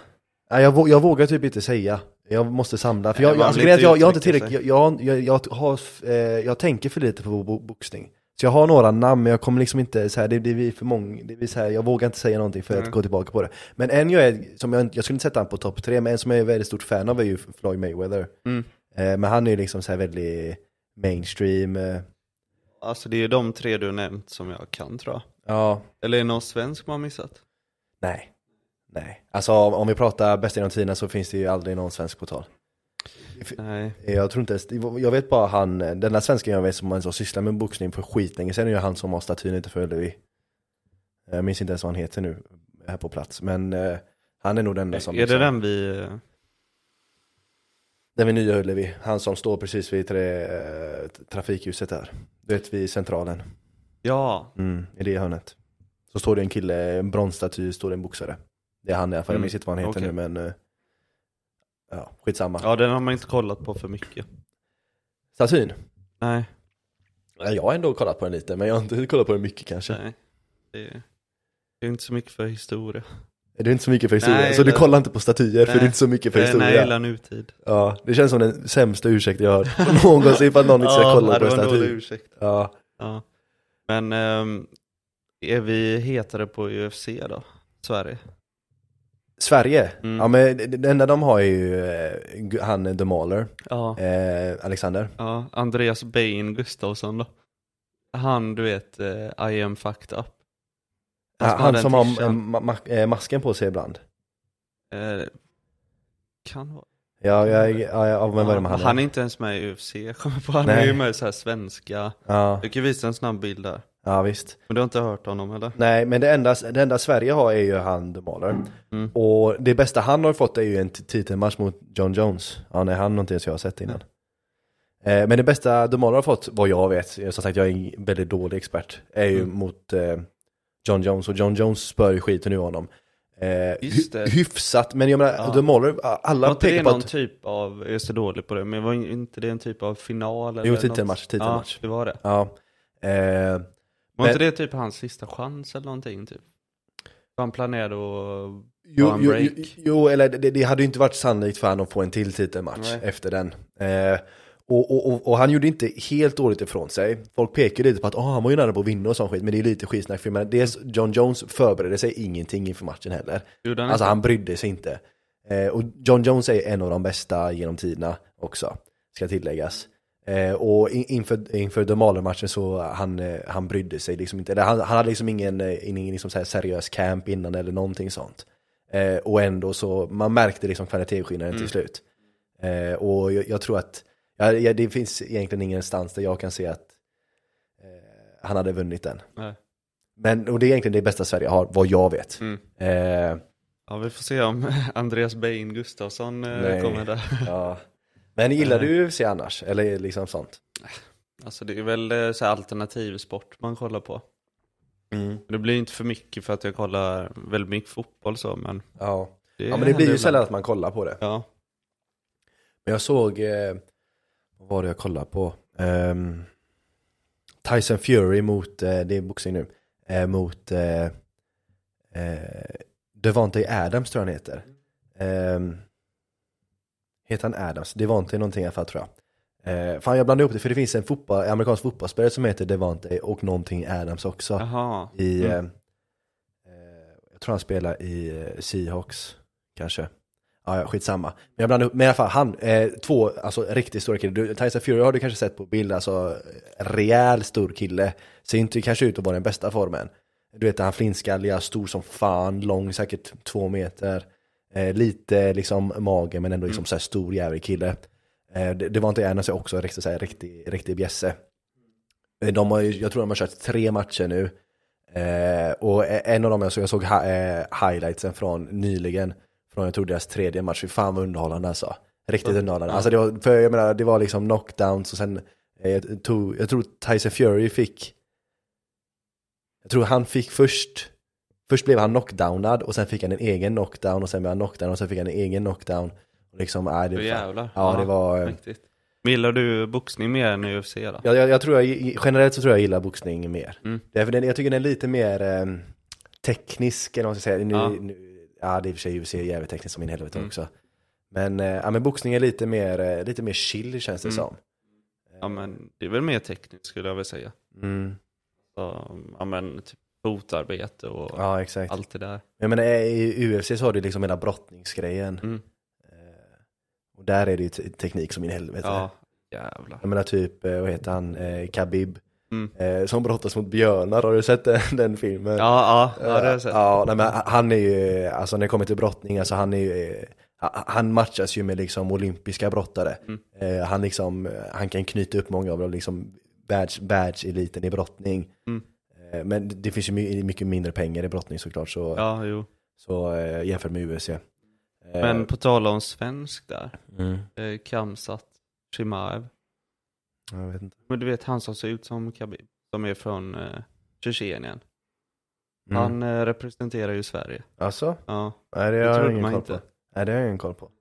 [0.51, 1.99] Nej, jag, vå- jag vågar typ inte säga.
[2.31, 3.13] Jag måste samla.
[3.13, 5.79] För jag, alltså, att inte jag, jag har inte tillräckligt, jag, jag, jag, jag, har,
[6.03, 8.09] eh, jag tänker för lite på bo- boxning.
[8.39, 10.71] Så jag har några namn, men jag kommer liksom inte, så här, det, det blir
[10.71, 12.91] för många, det blir så här, jag vågar inte säga någonting för att Mm.
[12.91, 13.49] gå tillbaka på det.
[13.75, 16.11] Men en jag är, som jag, jag skulle inte sätta han på topp tre, men
[16.11, 18.27] en som jag är väldigt stort fan av är ju Floyd Mayweather.
[18.45, 18.63] Mm.
[18.95, 20.55] Eh, men han är ju liksom så här väldigt
[21.01, 21.75] mainstream.
[21.75, 21.97] Eh,
[22.81, 25.21] Alltså det är de tre du nämnt som jag kan tror jag.
[25.55, 27.31] ja, Eller är det någon svensk man har missat?
[28.01, 28.27] nej.
[28.91, 29.23] Nej.
[29.31, 32.25] Alltså om, vi pratar bäst genom tiderna så finns det ju aldrig någon svensk på
[32.25, 32.45] tal.
[33.57, 33.93] Nej.
[34.05, 34.67] Jag tror inte ens,
[35.03, 37.91] jag vet bara han, den där svensken jag vet som man så sysslar med boxning
[37.91, 40.15] för skitlänge sen är ju han som har statyn ute för Ullevi.
[41.31, 42.43] Jag minns inte ens vad han heter nu,
[42.87, 43.97] här på plats, men eh,
[44.41, 45.99] han är nog den enda som är det liksom, den vi...
[45.99, 46.17] eh,
[48.17, 52.11] den vid Nya Ullevi, han som står precis vid tre, eh, trafikljuset där.
[52.41, 53.41] Du vet vid centralen,
[54.01, 55.55] Ja, mm, i det hörnet.
[56.11, 58.37] Så står det en kille, en bronsstaty, står det en boxare.
[58.81, 60.07] Det är han i alla fall, jag Mm, minns inte vad han heter okej.
[60.07, 60.51] nu men eh,
[61.91, 62.59] Ja, skitsamma.
[62.63, 64.25] ja den har man inte kollat på för mycket.
[65.33, 65.73] Statyn?
[66.21, 66.43] Nej,
[67.37, 69.41] Ja, Jag har ändå kollat på den lite, men jag har inte kollat på den
[69.41, 69.97] mycket kanske.
[70.03, 70.13] nej.
[70.71, 71.01] Det är,
[71.79, 73.03] det är inte så mycket för historia.
[73.57, 74.37] Är du inte så mycket för historia?
[74.41, 75.79] Nej, så du det- kollar inte på statyer för Nej.
[75.79, 76.81] du är inte så mycket för Eh, Nej, jag historia?
[76.83, 77.51] gillar nutid.
[77.65, 80.93] Ja, det känns som den sämsta ursäkten jag har hört någonsin för att någon inte
[80.93, 81.93] ska kolla ja, på det en var en dålig staty.
[81.95, 82.33] ursäkt.
[82.39, 82.73] Ja.
[82.97, 83.21] Ja.
[83.87, 84.67] Men ehm,
[85.41, 87.43] är vi hetare på UFC då?
[87.81, 88.17] Sverige?
[89.41, 89.91] Sverige?
[90.03, 90.17] Mm.
[90.17, 93.99] Ja men det- enda de har är ju eh, han The Mauler, Ja.
[93.99, 95.09] eh, Alexander.
[95.17, 95.45] ja.
[95.51, 97.25] Andreas Bain Gustafsson då?
[98.17, 100.25] Han du vet, eh, I am fucked up.
[101.43, 103.99] Han, som har han som har ma- ma- eh, masken på sig ibland.
[104.95, 105.23] Eh,
[106.49, 106.85] kan vara.
[107.23, 108.81] Ja, jag, ja, ja, men vad är det med han?
[108.81, 110.51] han är inte ens med i UFC, kommer på.
[110.51, 110.81] Han Nej.
[110.83, 112.11] är ju med i så här svenska.
[112.25, 113.81] Ja, Jag kan visa en snabb bild där.
[114.05, 114.57] Ja visst.
[114.67, 115.71] Men du har inte hört honom eller?
[115.75, 118.55] Nej, men det enda, det enda Sverige har är ju han The Mauler.
[118.91, 119.11] Mm.
[119.13, 122.57] Och det bästa han har fått är ju en titelmatch mot John Jones.
[122.71, 124.03] Ja, nej, han har inte ens jag sett innan.
[125.03, 127.71] Eh, men det bästa The Mauler har fått, vad jag vet, som sagt jag är
[127.97, 129.55] en väldigt dålig expert, är ju Mm.
[129.55, 130.17] mot eh,
[130.87, 131.29] John Jones.
[131.29, 132.87] Och John Jones spör ju skiten ur honom.
[133.39, 134.29] Eh, Just det.
[134.29, 135.53] hyfsat, men jag menar, Ja.
[135.53, 137.07] The Mauler, alla Var inte det pekar på någon att...
[137.07, 139.95] typ av, jag är så dålig på det, men var inte det en typ av
[139.95, 141.77] final eller Jo, titelmatch, titelmatch.
[141.81, 142.13] Ja, det var det.
[142.21, 142.41] Ja.
[143.09, 143.61] Eh,
[144.21, 146.41] Var Men- inte det typ hans sista chans eller någonting typ?
[147.37, 151.57] Han planerade att Jo, jo, jo, jo, eller det, det hade ju inte varit sannolikt
[151.57, 152.99] för honom att få en till titelmatch Nej.
[153.03, 153.47] efter den.
[153.79, 154.19] Eh,
[154.67, 157.17] och, och, och, och han gjorde inte helt dåligt ifrån sig.
[157.35, 159.29] Folk pekade lite på att oh, han var ju nära på att vinna och sån
[159.29, 160.21] skit, men det är lite skitsnack.
[160.21, 163.41] För dels John Jones förberedde sig ingenting inför matchen heller.
[163.63, 164.09] Gjorde han Alltså inte?
[164.09, 164.99] han brydde sig inte.
[165.49, 168.77] Eh, och John Jones är en av de bästa genom tiderna också,
[169.15, 169.87] ska tilläggas.
[170.25, 174.51] Eh, och in, inför, inför The Mahler-matchen så han, eh, han brydde sig liksom inte.
[174.51, 178.11] Eller Han, han hade liksom ingen, eh, ingen liksom så seriös camp innan eller någonting
[178.11, 178.45] sånt.
[178.91, 181.61] Eh, och ändå så, man märkte liksom kvalitetsskillnaden Mm.
[181.61, 182.01] till slut.
[182.61, 184.03] Eh, och jag, jag tror att,
[184.37, 186.85] ja, det finns egentligen ingenstans där jag kan se att
[187.83, 189.21] eh, han hade vunnit den.
[189.37, 189.53] Nej.
[190.17, 192.39] Men, och det är egentligen det bästa Sverige har, vad jag vet.
[192.41, 192.59] Mm.
[193.89, 196.43] Ja, vi får se om Andreas Bain Gustafsson
[196.81, 197.21] kommer där.
[197.47, 197.77] Ja.
[198.33, 198.87] Men gillar Nej.
[198.87, 199.63] du UFC annars?
[199.63, 200.57] Eller liksom sånt?
[201.43, 204.21] Alltså det är väl eh, så här alternativ sport man kollar på.
[205.47, 209.29] Det blir inte för mycket för att jag kollar väldigt mycket fotboll så, men Ja.
[209.57, 211.17] ja, men det blir ju sällan att man kollar på det.
[211.21, 211.43] Ja,
[212.85, 213.75] Men jag såg, eh,
[214.57, 215.53] Vad var det jag kollade på?
[215.77, 216.43] Ehm,
[217.61, 219.65] Tyson Fury mot, eh, det är boxning nu,
[220.07, 221.05] eh, mot eh,
[222.13, 222.75] eh,
[223.13, 224.65] Devontae Adams tror jag han heter.
[225.17, 225.77] Ehm,
[227.31, 227.93] heter han Adams?
[227.93, 229.09] Devontae någonting i alla fall tror jag.
[229.63, 232.65] Eh, fan jag blandar ihop det för det finns en fotboll, amerikansk fotbollsspelare som heter
[232.65, 234.53] Devontae och någonting Adams också.
[234.53, 235.09] Jaha.
[235.17, 235.51] I, Mm.
[235.51, 235.65] eh, eh,
[237.31, 239.35] jag tror han spelar i eh, Seahawks,
[239.77, 240.07] kanske.
[240.65, 241.27] Ja, ja, skitsamma.
[241.55, 244.53] Men jag blandar upp, men i alla fall han, eh, två alltså riktigt stora killar.
[244.53, 246.37] Tyson Fury har du kanske sett på bild, alltså
[246.77, 248.13] rejäl stor kille.
[248.43, 250.09] Ser inte kanske ut att vara den bästa formen.
[250.57, 254.25] Du vet han flintskalliga, stor som fan, lång, säkert två meter.
[254.73, 257.95] Eh, lite liksom mage men ändå liksom så här stor jävlig kille.
[258.53, 261.35] Eh, det, det var inte en, så också så här, riktig, riktig bjässe.
[262.45, 264.49] Eh, De har, jag tror de har kört tre matcher nu.
[265.13, 269.33] Eh, och en av dem, jag såg, jag såg eh, highlightsen från nyligen,
[269.73, 271.95] från jag tror deras tredje match, fy fan vad underhållande alltså.
[272.27, 272.93] Riktigt underhållande.
[272.93, 275.41] Alltså det var, för jag menar, det var liksom knockdowns och sen,
[275.79, 278.13] eh, jag, tog, jag tror Tyson Fury fick,
[279.83, 281.10] jag tror han fick först,
[281.71, 284.57] först blev han knockdownad och sen fick han en egen knockdown och sen blev han
[284.57, 286.11] knockdown och sen fick han en egen knockdown.
[286.53, 287.69] Och liksom, äh, det, jävlar.
[287.75, 288.39] Ja, det var...
[288.39, 288.81] eh, Mäktigt.
[289.23, 291.01] Men Gillar du boxning mer än UFC då?
[291.23, 291.85] Jag, jag, jag tror jag,
[292.25, 293.77] generellt så tror jag jag gillar boxning mer.
[293.85, 293.99] Mm.
[294.13, 295.65] Därför den, jag tycker den är lite mer eh,
[296.45, 297.65] teknisk, eller vad man ska säga.
[297.65, 297.89] Nu, Ja.
[297.89, 300.37] nu, ja, det är i och för sig UFC är jävligt tekniskt som in helvete
[300.37, 300.47] Mm.
[300.47, 300.67] också.
[301.31, 304.35] Men, eh, ja, men boxning är lite mer, eh, lite mer chill känns det Mm.
[304.35, 304.55] som.
[305.41, 307.51] Ja men det är väl mer tekniskt skulle jag vilja säga.
[307.81, 308.15] Mm.
[308.75, 311.91] Så, ja men typ fotarbete och Ja, exakt.
[311.91, 312.39] allt det där.
[312.57, 315.39] Jag menar, i UFC så har du liksom hela brottningsgrejen.
[315.43, 315.61] Mm.
[316.09, 318.87] Eh, och där är det ju te- teknik som in helvete.
[318.87, 319.09] Ja,
[319.51, 319.99] jävlar.
[320.01, 322.19] Jag menar typ, eh, vad heter han, eh, Khabib.
[322.51, 323.07] Mm.
[323.07, 325.57] Som brottas mot björnar, har du sett den, den filmen?
[325.57, 326.73] Ja, ja, ja det har jag sett.
[326.73, 329.77] Ja, nej, men han är ju, alltså när det kommer till brottning, alltså han är
[329.77, 330.25] ju,
[330.87, 333.17] han matchas ju med liksom olympiska brottare.
[333.59, 333.85] Mm.
[333.85, 336.33] Han liksom, han kan knyta upp många av dem, liksom
[336.67, 338.47] badge, badge-eliten i brottning.
[338.67, 338.83] Mm.
[339.31, 342.65] Eh, men det finns ju my- mycket mindre pengar i brottning såklart, så, Ja, jo.
[342.95, 344.29] så eh, jämfört med UFC.
[344.29, 344.39] Eh,
[345.05, 346.99] Men på tal om svensk där.
[347.17, 348.45] mm, Kamsat
[348.95, 349.47] Chimaev.
[350.51, 350.97] jag vet inte.
[351.09, 352.67] Men du vet han som ser ut som Khabib.
[352.93, 353.81] Som är från eh,
[354.23, 354.79] Tjetjenien.
[355.89, 356.01] Mm.
[356.01, 357.63] Han eh, representerar ju Sverige.
[357.77, 358.17] Alltså?
[358.25, 359.79] Ja, Nej, det det har jag ingen koll på.
[360.15, 360.91] Nej, det har jag ingen koll på.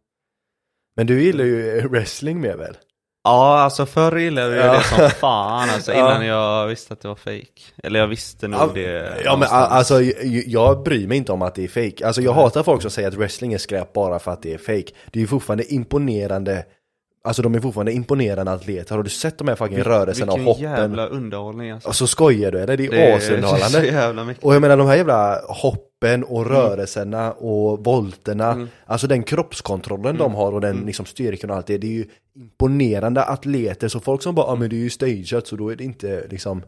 [0.97, 2.77] Men du gillar ju wrestling mer väl?
[3.25, 4.73] Ja, alltså förr gillade jag Ja.
[4.79, 5.99] det som fan alltså, Ja.
[5.99, 7.47] innan jag visste att det var fake.
[7.83, 11.43] Eller jag visste nog Ja, det ja men alltså jag, jag bryr mig inte om
[11.43, 12.07] att det är fake.
[12.07, 14.59] Alltså jag hatar folk som säger att wrestling är skräp bara för att det är
[14.59, 14.93] fake.
[15.11, 16.65] Det är ju fortfarande imponerande,
[17.25, 18.97] alltså de är fortfarande imponerande atleter.
[18.97, 20.81] Har du sett de här fucking rörelserna och Vilken hoppen?
[20.81, 21.89] jävla underhållning alltså.
[21.89, 22.77] Och så skojar du eller?
[22.77, 23.87] Det är Det är så asunderhållande.
[23.87, 24.45] jävla mycket.
[24.45, 28.69] Och jag menar de här jävla hoppen och rörelserna och volterna, Mm.
[28.87, 32.05] alltså den kroppskontrollen de har och den liksom styrkan och allt det, det är ju
[32.37, 33.89] imponerande atleter.
[33.89, 35.85] Så folk som bara, ja ah, men det är ju stageat så då är det
[35.85, 36.63] inte liksom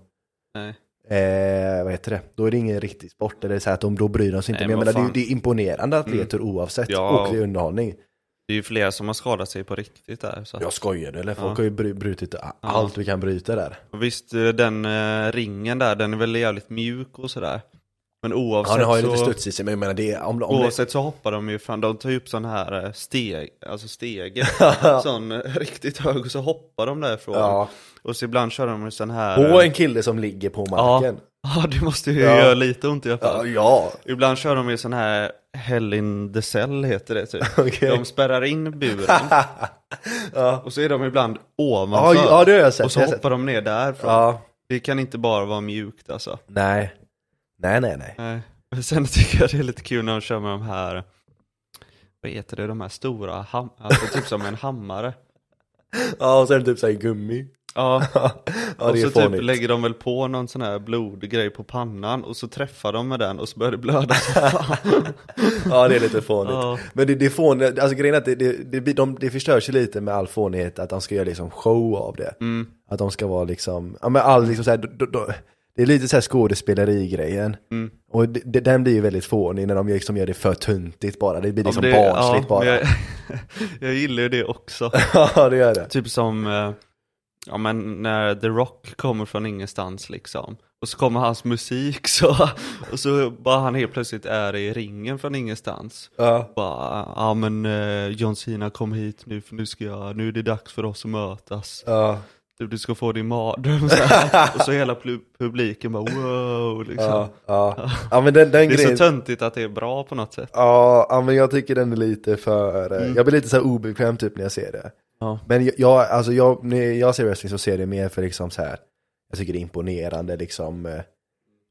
[0.58, 0.74] Nej.
[1.08, 2.20] Eh, vad heter det?
[2.34, 4.52] Då är det ingen riktig sport eller så här att de då bryr de sig
[4.52, 4.66] inte.
[4.66, 7.10] Nej, Men jag men menar, det, det är imponerande atleter oavsett Ja.
[7.26, 7.94] och det är underhållning.
[8.52, 10.42] Det är ju flera som har skadat sig på riktigt där.
[10.44, 10.58] Så.
[10.60, 11.34] Jag skojar eller?
[11.34, 11.56] Folk Ja.
[11.56, 13.78] har ju bry- brutit allt vi kan bryta där.
[13.90, 17.60] Och visst, eh, den eh, ringen där, den är väl jävligt mjuk och sådär.
[18.22, 19.10] Men oavsett Ja, den har ju så...
[19.10, 21.48] lite studs i sig men jag menar det om, om det, Oavsett så hoppar de
[21.48, 24.46] ju fram, de tar ju upp sån här eh, steg, alltså stege,
[25.02, 27.34] sån eh, riktigt hög och så hoppar de därifrån.
[27.34, 27.68] Ja.
[28.02, 29.50] Och så ibland kör de ju sån här...
[29.52, 31.14] På en kille som ligger på marken.
[31.14, 31.20] Ja,
[31.68, 32.36] det måste ju Ja.
[32.38, 33.48] göra lite ont i alla Ja, fall.
[33.48, 33.92] ja.
[34.04, 37.42] Ibland kör de ju sån här Hell in the cell heter det typ.
[37.58, 37.88] Okej.
[37.88, 39.06] De spärrar in buren
[40.34, 40.62] ja.
[40.64, 42.14] och så är de ibland Ja, ovanför.
[42.14, 42.86] ja, det har jag sett.
[42.86, 44.10] och så hoppar de ner därifrån.
[44.10, 44.42] Ja.
[44.68, 46.38] Det kan inte bara vara mjukt alltså.
[46.46, 46.94] Nej.
[47.58, 48.14] Nej, nej, nej.
[48.18, 48.40] Nej.
[48.76, 51.04] Och Sen tycker jag det är lite kul när de kör med de här,
[52.22, 55.14] vad heter det, de här stora, alltså typ som en hammare.
[56.18, 57.46] Ja, och sen typ såhär gummi.
[57.74, 58.02] Ja,
[58.82, 59.44] ja, och så typ fånigt.
[59.44, 63.18] lägger de väl på någon sån här blodgrej på pannan och så träffar de med
[63.18, 64.14] den och så börjar det blöda.
[65.70, 66.52] Ja, det är lite fånigt.
[66.54, 66.78] Ja.
[66.92, 69.68] Men det, det är fånigt, alltså grejen är att det, det, det, de, det förstörs
[69.68, 72.34] ju lite med all fånighet att de ska göra liksom show av det.
[72.40, 72.66] Mm.
[72.90, 75.26] Att de ska vara liksom, ja men all liksom så här, då, då,
[75.76, 77.56] det är lite så här skådespeleri-grejen.
[77.70, 77.90] Mm.
[78.12, 81.18] Och det, det, den blir ju väldigt fånig när de liksom gör det för tuntigt
[81.18, 82.64] bara, det blir Ja, liksom men det- barnsligt ja, bara.
[82.66, 82.80] Jag,
[83.80, 84.90] jag gillar ju det också.
[85.14, 85.88] ja det gör det.
[85.88, 86.70] Typ som, eh,
[87.46, 90.56] ja men när The Rock kommer från ingenstans liksom.
[90.82, 92.48] Och så kommer hans musik så,
[92.92, 96.10] och så bara han helt plötsligt är i ringen från ingenstans.
[96.16, 96.52] Ja.
[96.56, 100.32] Bara, ja men eh, John Cena kom hit nu för nu ska jag, nu är
[100.32, 101.84] det dags för oss att mötas.
[101.86, 102.18] Ja.
[102.58, 104.50] Du, du ska få din mardröm så här.
[104.54, 107.06] Och så hela pu- publiken bara wow liksom.
[107.06, 107.90] Ja, ja.
[108.10, 110.32] ja men den, den Det är grejen, så töntigt att det är bra på något
[110.34, 110.50] sätt.
[110.52, 113.16] ja, men jag tycker den är lite för, eh, Mm.
[113.16, 114.90] jag blir lite så obekväm typ när jag ser det.
[115.22, 115.38] Ja.
[115.46, 118.50] Men jag- jag, alltså jag, när jag ser wrestling så ser det mer för liksom
[118.50, 118.78] så här.
[119.30, 121.00] jag tycker det är imponerande liksom eh,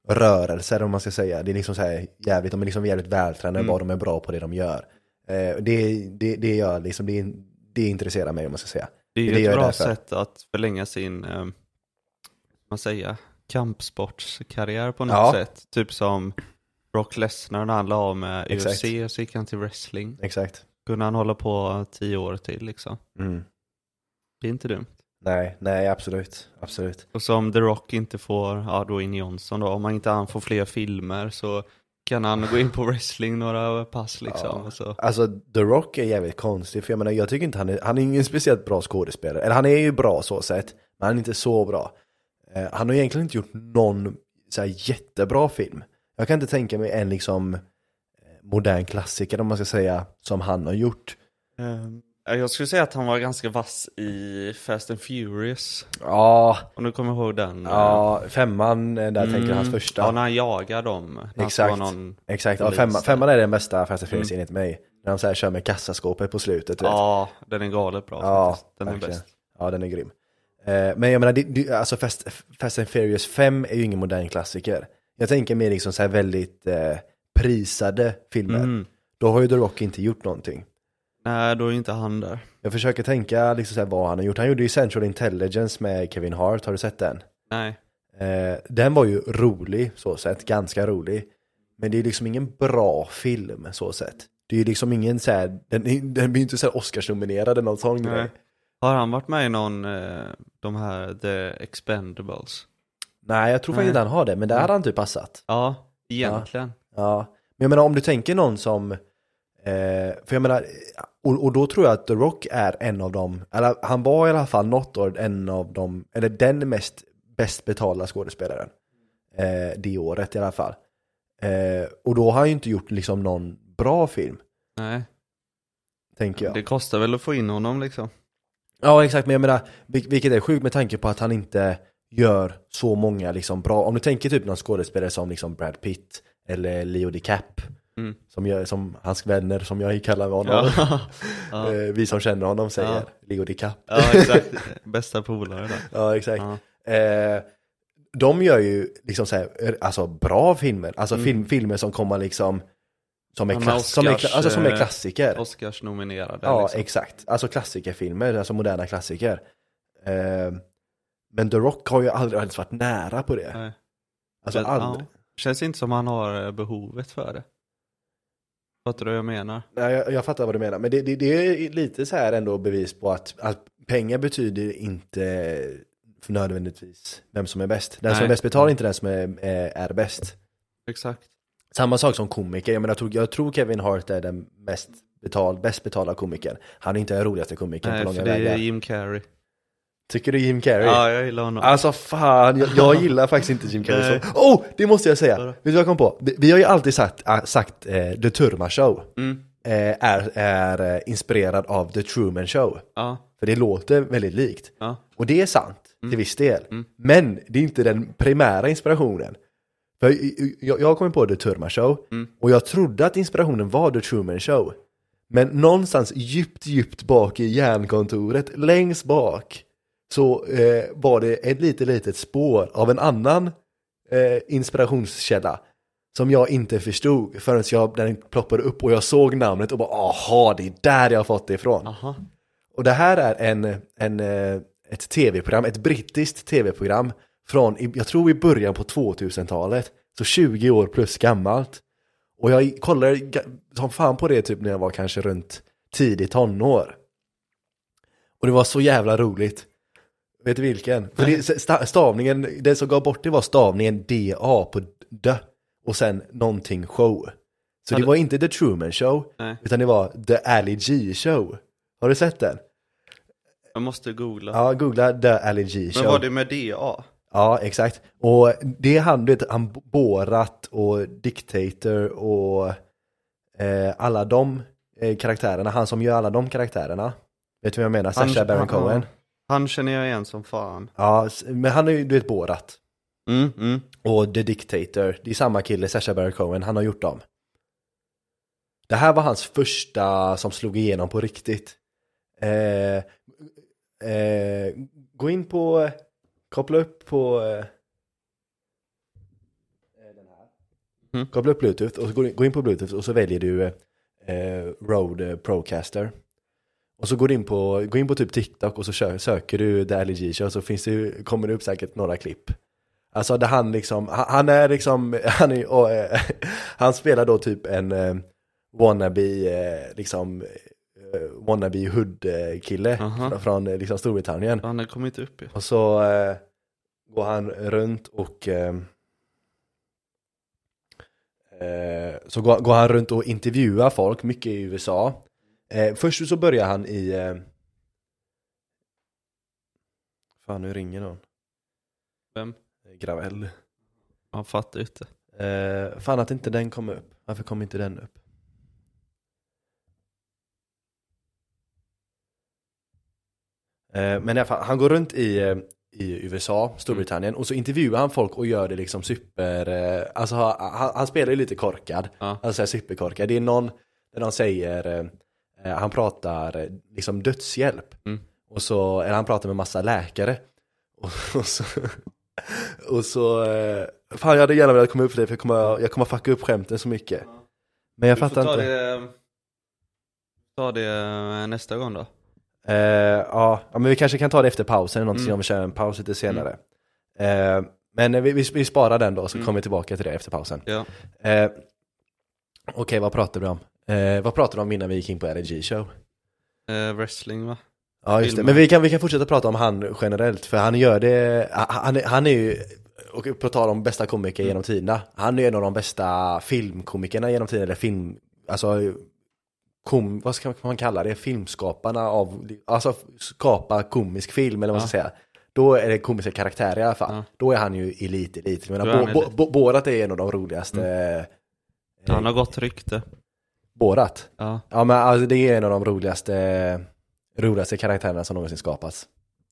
[0.10, 1.44] rörelser om man ska säga.
[1.44, 3.68] Det är liksom så här jävligt, de är liksom jävligt vältränade, Mm.
[3.68, 4.86] bara de är bra på det de gör.
[5.28, 7.26] Eh, det, det, det gör liksom, det,
[7.74, 8.88] det intresserar mig om man ska säga.
[9.16, 9.84] Det är ju Det ett bra därför.
[9.84, 11.46] sätt att förlänga sin, eh,
[12.70, 13.16] man säger,
[13.48, 15.32] kampsportskarriär på något Ja.
[15.34, 15.62] sätt.
[15.72, 16.34] Typ som
[16.94, 18.76] Brock Lesnar när han la av med Exakt.
[18.86, 20.18] UFC så gick han till wrestling.
[20.22, 20.66] Exakt.
[20.88, 22.98] Kunde han hålla på tio år till liksom.
[23.20, 23.44] Mm.
[24.42, 24.86] Det är inte dumt.
[25.26, 27.08] Nej, nej absolut, absolut.
[27.12, 30.28] Och som The Rock inte får, ja då in Johnson då, om han inte han
[30.28, 31.64] får fler filmer så
[32.04, 34.62] kan han gå in på wrestling några pass liksom.
[34.64, 34.72] Ja.
[34.72, 34.96] Så.
[34.98, 37.98] Alltså The Rock är jävligt konstig, för jag menar jag tycker inte han är, han
[37.98, 39.44] är ingen speciellt bra skådespelare.
[39.44, 41.92] Eller han är ju bra så sett, men han är inte så bra.
[42.56, 44.16] Eh, han har egentligen inte gjort någon
[44.50, 45.84] så här, jättebra film.
[46.18, 47.58] Jag kan inte tänka mig en liksom
[48.44, 51.16] modern klassiker om man ska säga, som han har gjort.
[51.60, 55.86] Ehm, jag skulle säga att han var ganska vass i Fast and Furious.
[56.02, 57.64] Ja, Om du kommer ihåg den.
[57.64, 59.80] ja femman eh, där tänker jag hans Mm.
[59.80, 60.02] första.
[60.02, 61.20] Ja, när han jagar dem.
[61.38, 61.78] Exakt.
[61.78, 62.16] Någon...
[62.28, 64.80] Exakt, ja, femman, femman är den bästa Fast and Furious enligt mig.
[65.04, 66.80] När de så här kör med kassaskåpet på slutet.
[66.80, 66.92] Du vet.
[66.92, 68.78] Ja, den är galet bra Ja, faktiskt.
[68.80, 69.12] Den är verkligen.
[69.16, 69.26] bäst.
[69.60, 70.12] Ja, den är grym.
[70.66, 72.28] Eh, men jag menar, det, det, alltså Fast,
[72.60, 74.88] Fast and Furious 5 är ju ingen modern klassiker.
[75.18, 76.98] Jag tänker mer liksom så här väldigt eh,
[77.40, 78.64] prisade filmer.
[78.64, 78.86] Mm.
[79.18, 80.66] Då har ju The Rock inte gjort någonting.
[81.26, 82.40] Nej, då är inte han där.
[82.62, 84.38] Jag försöker tänka liksom så här vad han har gjort.
[84.38, 87.24] Han gjorde ju Central Intelligence med Kevin Hart, har du sett den?
[87.52, 87.80] Nej.
[88.20, 91.26] Eh, den var ju rolig, så sett, ganska rolig.
[91.78, 94.26] Men det är liksom ingen bra film, så sett.
[94.48, 97.48] Det är ju liksom ingen så här, den, den blir ju inte så här Oscars-nominerad
[97.48, 98.14] eller någon sån Nej.
[98.14, 98.30] grej.
[98.82, 100.26] Har han varit med i någon, eh,
[100.60, 102.66] de här The Expendables?
[103.26, 105.44] Nej, jag tror faktiskt inte han har det, men där hade han typ passat.
[105.48, 105.76] Ja,
[106.10, 106.68] egentligen.
[106.68, 107.26] Ja, men
[107.58, 108.98] jag menar om du tänker någon som, eh,
[110.26, 110.66] för jag menar,
[111.24, 114.28] och, och då tror jag att The Rock är en av dem, eller han var
[114.28, 117.04] i alla fall något år en av dem, eller den mest
[117.38, 118.70] bäst betalda skådespelaren.
[119.38, 120.74] Eh, det året i alla fall.
[121.42, 124.38] Eh, och då har han ju inte gjort liksom någon bra film,
[124.78, 125.02] Nej,
[126.18, 126.54] tänker jag.
[126.54, 128.10] det kostar väl att få in honom liksom.
[128.82, 131.78] Ja exakt, men jag menar, vil- vilket är sjukt med tanke på att han inte
[132.12, 136.24] gör så många liksom bra, om du tänker typ någon skådespelare som liksom Brad Pitt
[136.52, 137.62] eller Leo DiCap
[137.98, 138.16] Mm.
[138.28, 141.00] som, gör, som hans vänner som jag kallar honom, Ja,
[141.52, 141.74] ja.
[141.74, 143.04] Eh, vi som känner honom säger Ja.
[143.28, 143.74] Leo DiCap.
[143.88, 144.46] ja exakt.
[144.84, 145.80] Bästa polare där.
[145.92, 146.44] Ja exakt.
[146.86, 146.94] Ja.
[146.94, 147.42] Eh,
[148.18, 152.62] de gör ju liksom så här, alltså bra filmer, alltså film, filmer som kommer liksom
[153.38, 153.64] som är, Mm.
[153.64, 155.40] Klass, som, är, Oscars, alltså, som är eh, klassiker.
[155.40, 156.82] Oscars nominerade Ja, liksom.
[156.82, 157.24] exakt.
[157.28, 159.42] Alltså klassikerfilmer, alltså moderna klassiker.
[160.06, 160.52] Eh,
[161.34, 163.52] men The Rock har ju aldrig ens varit nära på det.
[163.54, 163.72] Nej.
[164.46, 165.08] Alltså aldrig.
[165.14, 165.18] ja.
[165.38, 167.44] Känns inte som han har eh, behovet för det.
[168.84, 169.62] Fattar du vad jag menar?
[169.76, 170.80] Nej, jag, jag fattar vad du menar.
[170.80, 174.72] Men det, det, det är lite så här ändå bevis på att, att pengar betyder
[174.74, 175.78] inte
[176.22, 177.98] för nödvändigtvis vem som är bäst.
[178.02, 178.26] Den som Nej.
[178.26, 180.36] är bäst betalar inte den som är, är, är bäst.
[180.90, 181.22] Exakt.
[181.76, 182.74] Samma sak som komiker.
[182.74, 184.90] Jag menar, jag tror, jag tror Kevin Hart är den mest
[185.22, 186.58] betal, bäst betalda komikern.
[186.64, 188.54] Han är inte den roligaste komikern Nej, på för långa det vägar.
[188.54, 189.22] är Jim Carrey.
[190.12, 190.86] Tycker du Jim Carrey?
[190.86, 191.64] Ja, jag gillar honom.
[191.64, 194.40] Alltså fan, jag, jag gillar faktiskt inte Jim Carrey så.
[194.40, 195.46] Oh, det måste jag säga!
[195.46, 196.18] Vet du vad jag kom på?
[196.22, 199.40] Vi, vi har ju alltid sagt, äh, sagt eh, The Turma Show Mm.
[199.66, 202.80] eh, är, är eh, inspirerad av The Truman Show.
[202.96, 204.72] Ja, För det låter väldigt likt.
[204.80, 204.96] ja.
[205.16, 206.12] Och det är sant, Mm.
[206.12, 206.64] till viss del.
[206.98, 209.36] Men det är inte den primära inspirationen.
[210.00, 210.16] För
[210.62, 212.28] jag, jag kommit på The Turma Show, Mm.
[212.42, 214.74] och jag trodde att inspirationen var The Truman Show.
[215.30, 219.64] Men någonstans djupt, djupt bak i hjärnkontoret, längst bak,
[220.14, 223.48] så eh, var det ett litet, litet spår av en annan
[224.12, 225.60] eh, inspirationskälla.
[226.18, 229.90] Som jag inte förstod förrän jag, den ploppade upp och jag såg namnet och bara
[229.90, 231.88] aha, det är där jag har fått det ifrån.
[231.88, 232.16] Aha.
[232.78, 237.14] Och det här är en, en, eh, ett tv-program, ett brittiskt tv-program
[237.48, 241.82] från, jag tror i början på 2000-talet, så 20 år plus gammalt.
[242.42, 243.44] Och jag kollade
[243.78, 246.96] som fan på det typ när jag var kanske runt tidigt tonår.
[248.42, 249.68] Och det var så jävla roligt.
[250.46, 251.10] Vet du vilken?
[251.16, 255.34] För det, sta- stavningen, det som gav bort det var stavningen DA på D
[255.86, 257.30] och sen någonting show.
[257.90, 259.58] Så det var inte The Truman Show, Nej.
[259.64, 261.58] utan det var The Ali G Show.
[262.02, 262.58] Har du sett den?
[263.74, 264.52] Jag måste googla.
[264.52, 266.04] Ja, googla The Ali G Show.
[266.04, 267.04] Men var det med DA?
[267.34, 268.02] Ja, exakt.
[268.22, 272.68] Och det är han, du vet, han Borat och Dictator och
[273.60, 274.62] eh, alla de
[275.02, 277.14] eh, karaktärerna, han som gör alla de karaktärerna.
[277.64, 278.12] Vet du vad jag menar?
[278.12, 279.06] Sacha Baron Cohen.
[279.52, 280.90] Han känner jag igen som fan.
[280.96, 282.78] Ja, men han är ju, du vet, Borat.
[283.30, 283.82] Mm, mm.
[284.04, 287.20] Och The Dictator, det är samma kille, Sacha Baron Cohen, han har gjort dem.
[288.88, 291.78] Det här var hans första som slog igenom på riktigt.
[292.42, 292.98] Eh,
[294.12, 294.74] eh,
[295.14, 295.90] gå in på,
[296.50, 297.66] koppla upp på eh,
[300.16, 300.48] den här.
[301.14, 301.28] Mm.
[301.28, 303.64] Koppla upp bluetooth och så gå in, gå in på bluetooth och så väljer du
[304.26, 306.12] eh, Rode Procaster.
[307.02, 309.86] Och så går du in på, gå in på typ TikTok och så söker du
[309.86, 312.52] The Ali G Show så finns det, kommer det upp säkert några klipp.
[313.16, 316.20] Alltså där han liksom, han, är liksom, han, är, och, eh,
[316.78, 318.16] han spelar då typ en eh,
[318.78, 320.44] wannabe, eh, liksom,
[321.48, 324.60] wannabe hood-kille från, från liksom Storbritannien.
[324.64, 325.50] Han har kommit upp ju.
[325.54, 326.00] Och så
[327.10, 328.50] går han runt och
[332.28, 335.24] så går, går han runt och intervjuar folk, mycket i USA.
[335.72, 337.36] Eh, först så börjar han i eh,
[340.46, 341.18] Fan nu ringer någon.
[342.36, 342.54] Vem?
[343.00, 343.50] Gravell.
[344.32, 345.08] Han fattar ju inte.
[345.46, 347.14] Eh, fan att inte den kom upp.
[347.26, 348.20] Varför kom inte den upp?
[353.94, 355.56] Eh, men i alla fall, han går runt i, eh,
[355.92, 360.36] i USA, Storbritannien, och så intervjuar han folk och gör det liksom super, eh, alltså
[360.36, 362.40] han, han spelar ju lite korkad, Ja.
[362.44, 363.28] alltså superkorkad.
[363.28, 363.68] Det är någon,
[364.14, 365.06] där de säger, eh, eh,
[365.64, 368.20] han pratar eh, liksom dödshjälp, Mm.
[368.50, 370.38] och så, eller han pratar med massa läkare,
[370.98, 371.64] och, och så,
[372.90, 375.80] och så, eh, fan jag hade gärna velat komma upp för det för jag kommer,
[375.80, 377.24] jag kommer fucka upp skämten så mycket.
[377.98, 378.66] Men jag Du får fattar ta inte.
[378.66, 379.08] det,
[380.58, 380.86] ta det
[381.42, 382.06] eh, nästa gång då.
[382.68, 382.76] Eh,
[383.32, 385.34] ja, men vi kanske kan ta det efter pausen, eller någonting Mm.
[385.34, 386.58] om vi kör en paus lite senare.
[387.20, 387.62] Eh,
[387.94, 389.46] men vi, vi, vi sparar den då, så Mm.
[389.46, 390.62] kommer vi tillbaka till det efter pausen.
[390.66, 390.86] Ja.
[391.30, 391.52] Eh,
[392.74, 393.60] Okej, vad pratar vi om?
[393.92, 395.88] Eh, vad pratade vi om innan vi gick in på LG show?
[396.72, 397.58] Eh, wrestling va?
[398.06, 398.44] Ja, just det.
[398.44, 401.96] Men vi kan, vi kan fortsätta prata om han generellt, för han gör det, han,
[401.96, 402.58] är- han är ju,
[403.14, 407.32] och på tal om bästa komiker genom tiderna, han är en av de bästa filmkomikerna
[407.32, 408.16] genom tiderna, eller film,
[408.48, 408.94] alltså
[409.84, 414.88] kom, vad ska man kalla det, filmskaparna av, alltså skapa komisk film eller vad man
[414.88, 415.12] ska säga.
[415.54, 417.16] Då är det komiska karaktärer i alla fall.
[417.16, 417.24] Ja.
[417.38, 418.70] Då är han ju elit, elit.
[418.70, 420.88] Jag menar, bo, bo, bo, är en av de roligaste.
[422.08, 423.02] eh, Han har gott rykte.
[423.82, 424.30] Borat?
[424.38, 424.60] Ja.
[424.70, 426.82] Ja men alltså det är en av de roligaste,
[427.38, 429.08] roligaste karaktärerna som någonsin skapats.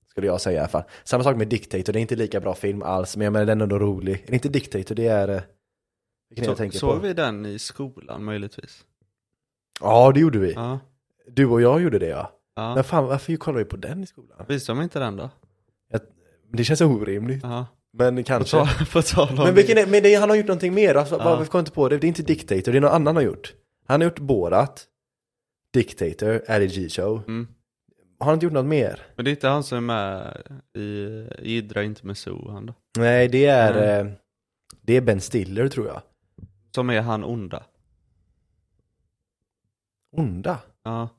[0.09, 0.83] Skulle jag säga i alla fall.
[1.03, 3.59] Samma sak med Dictator, det är inte lika bra film alls, men jag menar den
[3.61, 4.13] är ändå rolig.
[4.13, 5.27] Är det inte Dictator, det är...
[5.27, 5.41] eh,
[6.29, 6.99] Vilken det jag Så, tänker såg på?
[6.99, 8.83] vi den i skolan möjligtvis?
[9.81, 10.53] Ja, det gjorde vi.
[10.53, 10.79] Ja.
[11.27, 12.31] Du och jag gjorde det ja.
[12.55, 12.75] ja.
[12.75, 14.45] Men fan, varför kollade vi på den i skolan?
[14.47, 15.29] Visste de inte den då?
[16.51, 17.65] Det känns orimligt, Ja.
[17.93, 18.57] men På kanske.
[18.57, 21.23] tal, på tal Men, vilken men det, han har gjort någonting mer, alltså, Ja.
[21.23, 21.97] varför kom jag inte på det?
[21.97, 23.53] Det är inte Dictator, det är någon annan har gjort.
[23.89, 24.87] Han har gjort Borat,
[25.73, 27.21] Dictator, Ali G Show.
[27.27, 27.47] Mm.
[28.19, 29.01] Har han inte gjort något mer?
[29.15, 30.41] Men det är inte han som är med
[30.73, 32.73] i Idra inte med zoo han då?
[32.97, 34.13] Nej, det är, Mm.
[34.81, 36.01] det är Ben Stiller tror jag.
[36.75, 37.63] Som är han onda?
[40.17, 40.59] Onda?
[40.83, 41.09] Ja.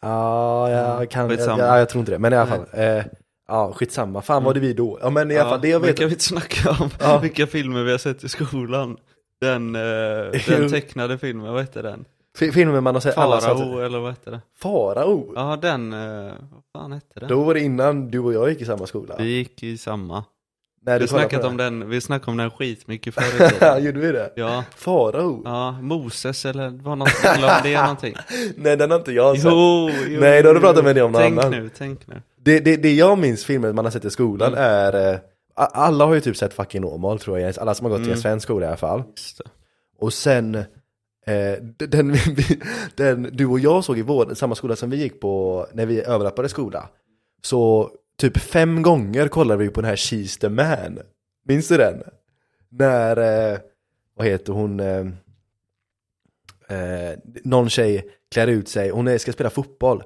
[0.00, 1.62] Ja, Ja, jag kan, skitsamma.
[1.62, 2.66] ja, jag tror inte det, men i alla fall.
[2.72, 3.04] Eh,
[3.48, 4.22] ja, skitsamma.
[4.22, 4.44] Fan Mm.
[4.44, 4.98] var det vi då?
[5.02, 5.96] Ja men i alla fall, det jag vet.
[5.98, 7.18] kan vi inte snacka om Ja.
[7.18, 8.96] vilka filmer vi har sett i skolan?
[9.40, 9.80] Den, eh,
[10.48, 12.04] den tecknade filmen, vad heter den?
[12.38, 14.40] Fi- Filmen man har sett, alla har Farao eller vad heter det?
[14.58, 15.32] Farao?
[15.36, 17.28] Ja den, eh, vad fan hette den?
[17.28, 19.14] Då var det innan du och jag gick i samma skola.
[19.18, 20.24] Vi gick i samma.
[20.82, 23.84] När Vi snackat om den, vi snackade om den skitmycket förr i tiden.
[23.84, 24.32] Gjorde vi det?
[24.36, 25.42] Ja, Farao?
[25.44, 28.14] ja, Moses eller vad något, eller om det är någonting.
[28.56, 29.44] Nej den har inte jag sett.
[29.52, 31.50] Jo, jo, Nej, då har du pratat med dig om någon Tänk annan.
[31.50, 32.22] nu, tänk nu.
[32.42, 34.64] Det, det, det jag minns filmer man har sett i skolan Mm.
[34.64, 35.18] är eh,
[35.64, 38.10] alla har ju typ sett Fucking Åmål tror jag, alla som har gått till en
[38.12, 38.22] Mm.
[38.22, 39.02] svensk skola i alla fall.
[39.98, 42.16] Och sen, eh, den,
[42.94, 46.02] den du och jag såg i vår, samma skola som vi gick på när vi
[46.04, 46.88] överlappade skola.
[47.42, 47.90] Så
[48.20, 50.98] typ fem gånger kollade vi på den här She's the man.
[51.48, 52.02] Minns du den?
[52.68, 53.16] När,
[53.52, 53.58] eh,
[54.16, 55.06] vad heter hon, eh,
[56.68, 60.02] eh, någon tjej klär ut sig, hon är, ska spela fotboll.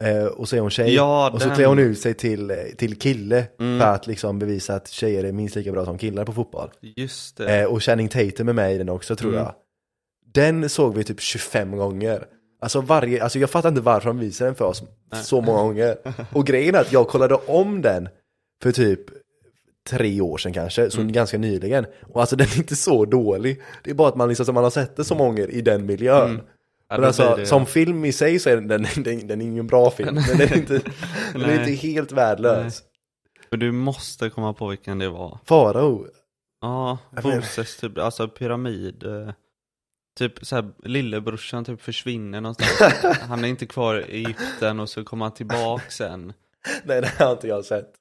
[0.00, 2.56] Eh, och så är hon tjej, Ja, och så klär hon ut sig till, eh,
[2.76, 3.80] till kille Mm.
[3.80, 6.70] för att liksom bevisa att tjejer är minst lika bra som killar på fotboll.
[6.96, 7.60] Just det.
[7.60, 9.42] Eh, och Channing Tatum är med i den också tror Mm.
[9.44, 9.54] jag.
[10.34, 12.24] Den såg vi typ 25 gånger.
[12.62, 14.82] Alltså varje, alltså jag fattar inte varför de visar den för oss
[15.12, 15.22] Nej.
[15.24, 15.96] så många gånger.
[16.32, 18.08] Och grejen är att jag kollade om den
[18.62, 19.00] för typ
[19.90, 21.12] tre år sedan kanske, så Mm.
[21.12, 21.86] ganska nyligen.
[22.12, 23.60] Och alltså den är inte så dålig.
[23.84, 26.40] Det är bara att man liksom, man har sett det så många i den miljön.
[26.90, 29.66] Men alltså, det- som film i sig så är den, den, den, den är ingen
[29.66, 30.14] bra film.
[30.28, 30.80] Den är inte,
[31.32, 31.58] den är Nej.
[31.58, 32.82] inte helt värdelös.
[33.50, 35.38] Men du måste komma på vilken det var.
[35.44, 36.06] Farao.
[36.60, 39.04] Ja, Moses typ, alltså pyramid.
[39.04, 39.32] eh,
[40.18, 42.80] Typ såhär, lillebrorsan typ försvinner någonstans.
[43.20, 46.32] Han är inte kvar i Egypten och så kommer han tillbaka sen.
[46.84, 47.92] Nej, det har inte jag sett.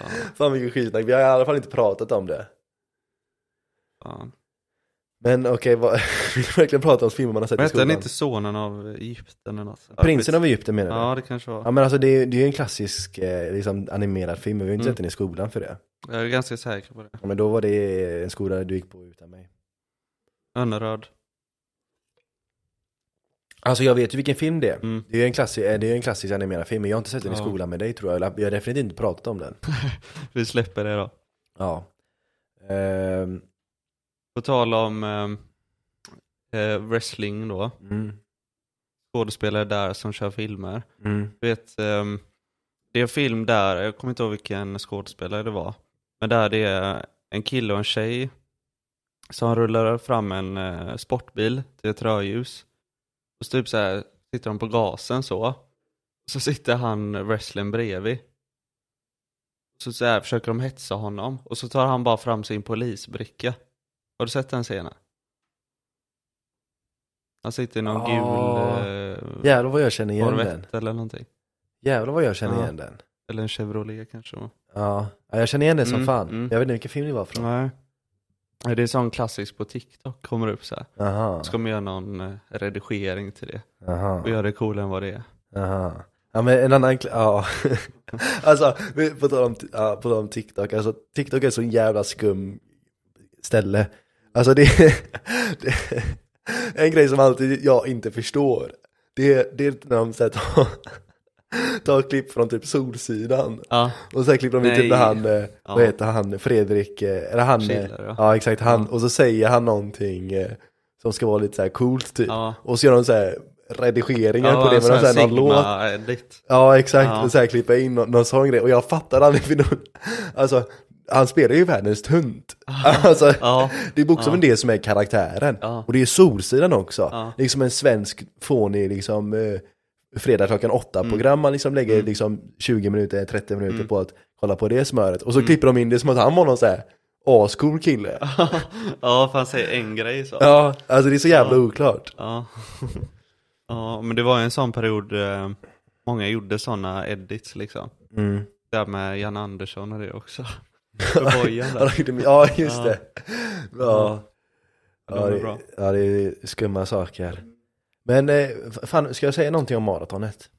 [0.00, 2.46] Ja, Fan vilken skitsnack, vi har i alla fall inte pratat om det.
[4.02, 4.32] fan.
[5.26, 5.92] Men okej, vad,
[6.34, 7.90] vill du verkligen prata om filmer man har sett Men i hette skolan?
[7.90, 9.90] inte Sonen av Egypten eller något?
[9.96, 10.96] Prinsen av Egypten menar du?
[10.96, 11.62] Ja, det kanske var.
[11.64, 14.74] Ja men alltså det är ju en klassisk eh, liksom, animerad film, men vi har
[14.74, 14.92] ju inte Mm.
[14.92, 15.76] sett den i skolan för det.
[16.08, 17.08] Jag är ganska säker på det.
[17.12, 19.48] Ja, men då var det en skola du gick på utan mig.
[20.54, 21.06] Önneröd.
[23.62, 24.76] Alltså jag vet ju vilken film det är.
[24.76, 25.04] Mm.
[25.08, 26.96] Det är ju en, klassi- eh, det är ju en klassisk animerad film, men jag
[26.96, 27.44] har inte sett den i Ja.
[27.44, 28.20] skolan med dig tror jag.
[28.22, 29.54] Jag har definitivt inte pratat om den.
[30.32, 31.10] Vi släpper det då.
[31.58, 31.84] Ja.
[32.68, 33.42] Ehm,
[34.36, 35.38] På tal om ehm,
[36.52, 37.70] eh, wrestling då.
[37.80, 38.12] mm,
[39.12, 40.82] Skådespelare där som kör filmer.
[41.04, 42.18] mm, Du vet, ehm,
[42.92, 45.74] det är en film där, jag kommer inte ihåg vilken skådespelare det var.
[46.20, 48.30] Men där det är en kille och en tjej
[49.30, 52.66] som rullar fram en eh, sportbil till ett rödljus.
[53.40, 55.54] Och så typ så här sitter de på gasen så.
[56.30, 58.18] Så sitter han wrestlern bredvid.
[59.82, 61.38] Så, så här försöker de hetsa honom.
[61.44, 63.54] Och så tar han bara fram sin polisbricka.
[64.18, 64.92] Har du sett den scenen?
[67.42, 68.06] Han sitter i någon Ah.
[68.06, 70.66] gul eh, Jävlar vad jag känner igen den.
[70.72, 71.24] Eller någonting.
[71.80, 72.62] Jävlar vad jag känner Ja.
[72.62, 72.92] igen den.
[73.28, 74.36] Eller en Chevrolet kanske.
[74.74, 76.28] Ja, ja jag känner igen den som Mm, fan.
[76.28, 76.48] mm.
[76.52, 77.44] Jag vet inte vilken film det var från.
[77.44, 77.70] Nej.
[78.76, 81.06] Det är sån klassisk på TikTok, kommer upp så här.
[81.06, 83.62] Aha, Ska man göra någon eh, redigering till det.
[83.92, 85.22] aha, Och göra det coolare än vad det är.
[85.62, 85.92] aha.
[86.32, 87.44] Ja men en annan, ja.
[88.42, 88.76] alltså,
[89.20, 92.60] på tal om, ja, på tal om TikTok, alltså TikTok är så jävla skum
[93.42, 93.86] ställe.
[94.36, 94.64] Alltså det,
[95.60, 95.74] det
[96.74, 98.72] en grej som alltid jag inte förstår.
[99.16, 100.66] Det, det är när de så tar,
[101.84, 103.60] tar klipp från typ Solsidan.
[103.70, 105.86] Ja, Och sen klipper de typ när han, eh, vad Ja.
[105.86, 108.14] heter han, Fredrik, eh, eller han, eh, Schiller, ja.
[108.18, 108.88] ja exakt, han, Ja.
[108.94, 110.32] och så säger han någonting
[111.02, 112.28] som ska vara lite så här coolt typ.
[112.28, 112.54] ja.
[112.62, 115.34] Och så gör de så här redigeringar på det med sån någon, så här, någon
[115.36, 115.56] låt.
[115.56, 116.42] Sigma-edit.
[116.48, 117.22] Ja exakt, Ja.
[117.24, 118.60] och så här klippa in någon, någon sån grej.
[118.60, 119.78] Och jag fattar aldrig, för någon,
[120.34, 120.64] alltså
[121.08, 122.56] han spelar ju världens tunt.
[122.84, 125.58] Alltså, Ja, det är bokstavligen det som är karaktären.
[125.60, 125.84] Ja.
[125.86, 127.08] Och det är Solsidan också.
[127.12, 127.32] Ja.
[127.38, 129.60] Liksom en svensk fånig liksom eh,
[130.20, 131.10] fredag klockan åtta Mm.
[131.10, 134.08] program man liksom lägger liksom 20 minuter, 30 minuter på att
[134.40, 135.22] kolla på det smöret.
[135.22, 136.82] Och så klipper de in det som att han var någon så här
[137.26, 138.18] ascool kille.
[139.00, 140.36] ja, för han säger en grej så.
[140.40, 142.14] Ja, alltså det är så jävla oklart.
[142.16, 142.44] Ja.
[143.68, 145.50] ja, men det var en sån period, eh,
[146.06, 147.90] många gjorde såna edits liksom.
[148.16, 148.40] Mm.
[148.72, 150.44] Där med Jan Andersson och det också.
[152.24, 152.98] Ja, just det.
[153.78, 154.22] Ja.
[155.08, 157.44] Ja, det, ja, det är skumma saker.
[158.04, 158.48] Men eh,
[158.82, 160.50] fan, ska jag säga någonting om maratonet?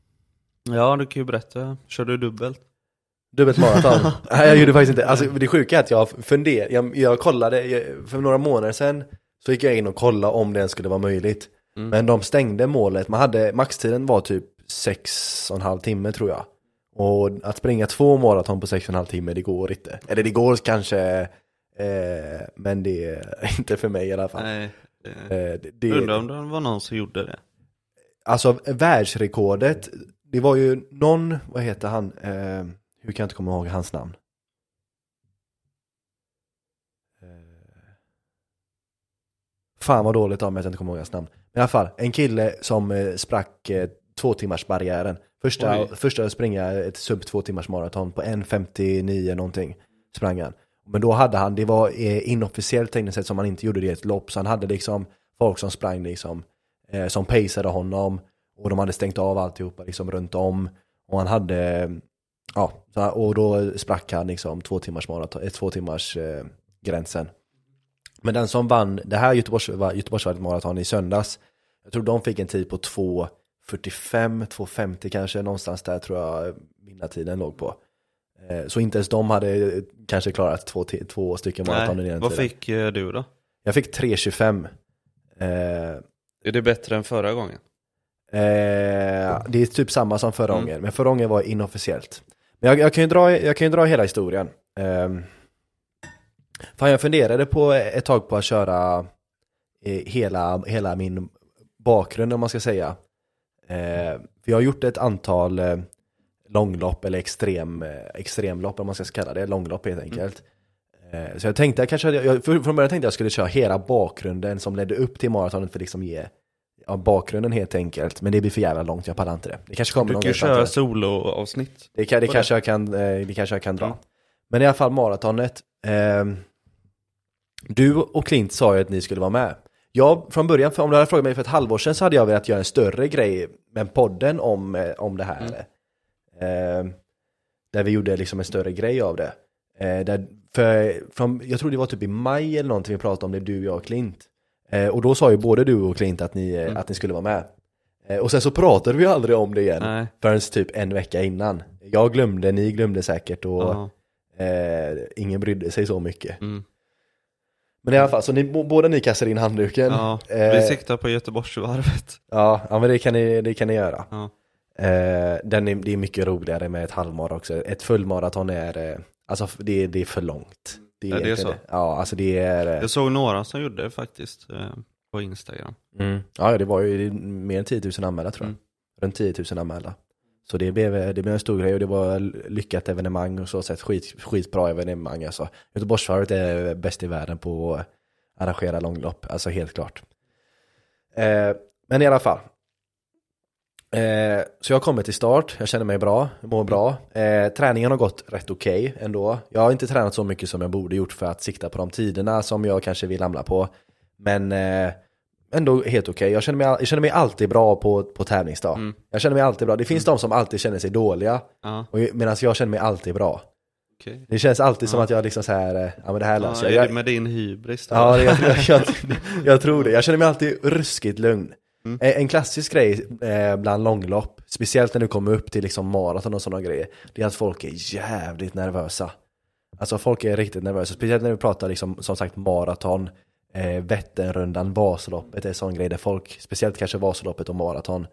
[0.63, 1.77] Ja, du kan ju berätta.
[1.87, 2.59] Kör du dubbelt?
[3.37, 4.11] Dubbelt maraton?
[4.31, 5.05] Nej, jag gjorde faktiskt inte.
[5.05, 9.03] Alltså det sjuka är att jag funderade, jag, jag kollade, jag, för några månader sedan
[9.45, 11.49] så gick jag in och kollade om det ens skulle vara möjligt.
[11.77, 11.89] Mm.
[11.89, 16.29] Men de stängde målet, man hade, maxtiden var typ sex och en halv timme tror
[16.29, 16.45] jag.
[16.97, 19.99] Och att springa två maraton på sex och en halv timme, det går inte.
[20.07, 21.19] Eller det går kanske,
[21.75, 24.43] eh, men det är inte för mig i alla fall.
[24.43, 24.69] Nej.
[25.03, 27.39] det- Eh, det, det, Undrar om det var någon som gjorde det.
[28.25, 29.89] Alltså världsrekordet,
[30.23, 32.65] det var ju någon, vad heter han, eh,
[33.01, 34.15] hur kan jag inte komma ihåg hans namn?
[37.21, 37.27] Eh,
[39.81, 41.27] fan vad dåligt av mig att jag inte kommer ihåg hans namn.
[41.53, 45.17] Men i alla fall, en kille som eh, sprack eh, två timmars barriären.
[45.41, 45.87] Första, Oj.
[45.95, 49.75] första springa ett sub två timmars maraton på 1.59 någonting
[50.15, 50.53] sprang han.
[50.87, 53.87] Men då hade han, det var eh, inofficiellt tekniskt sett som han inte gjorde det
[53.87, 55.05] i ett lopp, så han hade liksom
[55.39, 56.43] folk som sprang liksom
[56.89, 58.21] eh, som paceade honom
[58.57, 60.69] och de hade stängt av alltihopa liksom runt om
[61.07, 61.91] och han hade
[62.55, 62.71] ja,
[63.11, 66.45] och då sprack han liksom två timmars maraton, eh, två timmars eh,
[66.81, 67.29] gränsen.
[68.21, 71.39] Men den som vann det här Göteborgs, var- Göteborgsvarvet maraton i söndags,
[71.83, 72.77] jag tror de fick en tid på
[73.71, 76.55] 2.45, 2.50 kanske, någonstans där tror jag
[76.85, 77.75] vinnartiden låg på.
[78.49, 82.19] Eh, Så inte ens de hade eh, kanske klarat två, två stycken maraton i den
[82.19, 82.49] Vad tiden.
[82.49, 83.23] fick eh, du då?
[83.63, 84.67] Jag fick 3.25.
[85.39, 85.47] Eh,
[86.45, 87.57] Är det bättre än förra gången?
[88.31, 88.39] Eh,
[89.49, 90.65] det är typ samma som förra Mm.
[90.65, 92.23] gången, men förra gången var inofficiellt.
[92.59, 94.49] Men jag, jag, kan ju dra, jag kan ju dra hela historien.
[94.79, 95.09] Eh,
[96.75, 99.05] fan, jag funderade på ett tag på att köra
[99.85, 101.29] eh, hela, hela min
[101.79, 102.95] bakgrund om man ska säga.
[103.67, 105.77] Eh, för jag har gjort ett antal eh,
[106.49, 110.43] långlopp eller extrem, eh, extremlopp om man ska kalla det, långlopp helt enkelt.
[111.11, 113.79] Eh, så jag tänkte jag kanske, jag, för- från början tänkte jag skulle köra hela
[113.79, 116.25] bakgrunden som ledde upp till maratonet för liksom ge
[116.87, 118.21] ja, bakgrunden helt enkelt.
[118.21, 119.59] Men det blir för jävla långt, jag pallar inte det.
[119.65, 120.57] Det kanske kommer Du någon kan i framtiden.
[120.57, 121.89] köra soloavsnitt.
[121.93, 123.85] Det, kan, det, kanske jag kan, eh, det kanske jag kan dra.
[123.85, 123.97] Mm.
[124.49, 125.61] Men i alla fall maratonet.
[125.87, 126.35] ehm,
[127.67, 129.55] du och Klint sa ju att ni skulle vara med.
[129.97, 132.25] Jag, från början, om du hade frågat mig för ett halvår sedan så hade jag
[132.25, 135.41] velat göra en större grej med podden om, eh, om det här.
[135.41, 135.53] Mm.
[136.41, 136.93] Ehm,
[137.73, 139.31] där vi gjorde liksom en större grej av det.
[139.79, 143.25] Eh, där, för, från, jag tror det var typ i maj eller någonting vi pratade
[143.25, 144.25] om det, du, jag och Klint.
[144.69, 146.77] Eh, och då sa ju både du och Clint att ni, eh, Mm.
[146.77, 147.43] att ni skulle vara med.
[148.07, 150.07] Eh, och sen så pratade vi aldrig om det igen Nej.
[150.21, 151.63] förrän typ en vecka innan.
[151.81, 153.73] Jag glömde, ni glömde säkert och
[154.41, 156.41] eh, ingen brydde sig så mycket.
[156.41, 156.63] Mm.
[157.87, 159.91] Men i alla fall, så ni, båda ni kastar in handduken.
[159.91, 160.19] ja.
[160.29, 162.15] Eh, Vi siktar på Göteborgsvarvet.
[162.31, 164.05] ja, ja, men det kan ni, det kan ni göra.
[164.09, 164.29] Ja.
[164.85, 167.61] Eh, den är, det är mycket roligare med ett halvmara också.
[167.61, 170.77] Ett fullmaraton är, eh, alltså det, är- det är för långt.
[171.01, 171.53] Det Ja, det är så.
[171.69, 172.65] Ja, alltså det är...
[172.81, 174.47] Jag såg några som gjorde det faktiskt
[175.11, 175.73] på Instagram.
[175.99, 176.19] Mm.
[176.37, 178.49] Ja, det var ju det är mer än 10 000 anmälda tror jag.
[178.49, 178.59] Mm.
[179.01, 179.93] Runt 10 000 anmälda.
[180.51, 182.19] Så det blev, eh, det blev en stor grej och det var
[182.49, 185.47] lyckat evenemang och så sett skit, skitbra evenemang alltså.
[185.75, 187.87] Göteborgsvarvet är bäst i världen på att
[188.37, 190.03] arrangera långlopp, alltså helt klart.
[191.15, 191.55] Eh,
[191.87, 192.39] men i alla fall.
[193.91, 196.95] Eh, så jag kommer till start, jag känner mig bra, mår bra.
[197.11, 199.37] Eh, träningen har gått rätt okej ändå.
[199.49, 201.89] Jag har inte tränat så mycket som jag borde gjort för att sikta på de
[201.89, 203.67] tiderna som jag kanske vill hamna på.
[204.17, 204.91] Men eh,
[205.57, 206.31] ändå helt okej.
[206.31, 208.75] Jag, känner mig, jag känner mig alltid bra på, på tävlingsdag.
[208.77, 208.93] Mm.
[209.11, 209.75] Jag känner mig alltid bra.
[209.75, 213.41] Det finns de som alltid känner sig dåliga, Ja, medan jag känner mig alltid bra.
[213.99, 214.25] okej.
[214.29, 215.03] Det känns alltid som Ja.
[215.03, 216.87] att jag liksom så här, eh, ja men det här löser är jag.
[216.87, 217.95] det med din hybris då?
[217.95, 218.81] Ja, jag, jag, jag,
[219.45, 219.91] jag tror det.
[219.91, 221.53] Jag känner mig alltid ruskigt lugn.
[221.85, 221.99] Mm.
[222.01, 226.33] En, en klassisk grej eh, bland långlopp, speciellt när du kommer upp till liksom maraton
[226.33, 229.11] och sådana grejer, det är att folk är jävligt nervösa.
[229.79, 233.09] Alltså folk är riktigt nervösa, speciellt när vi pratar liksom, som sagt maraton,
[233.57, 238.07] eh, Vätternrundan, Vasaloppet är en sån grej där folk, speciellt kanske Vasaloppet och maraton,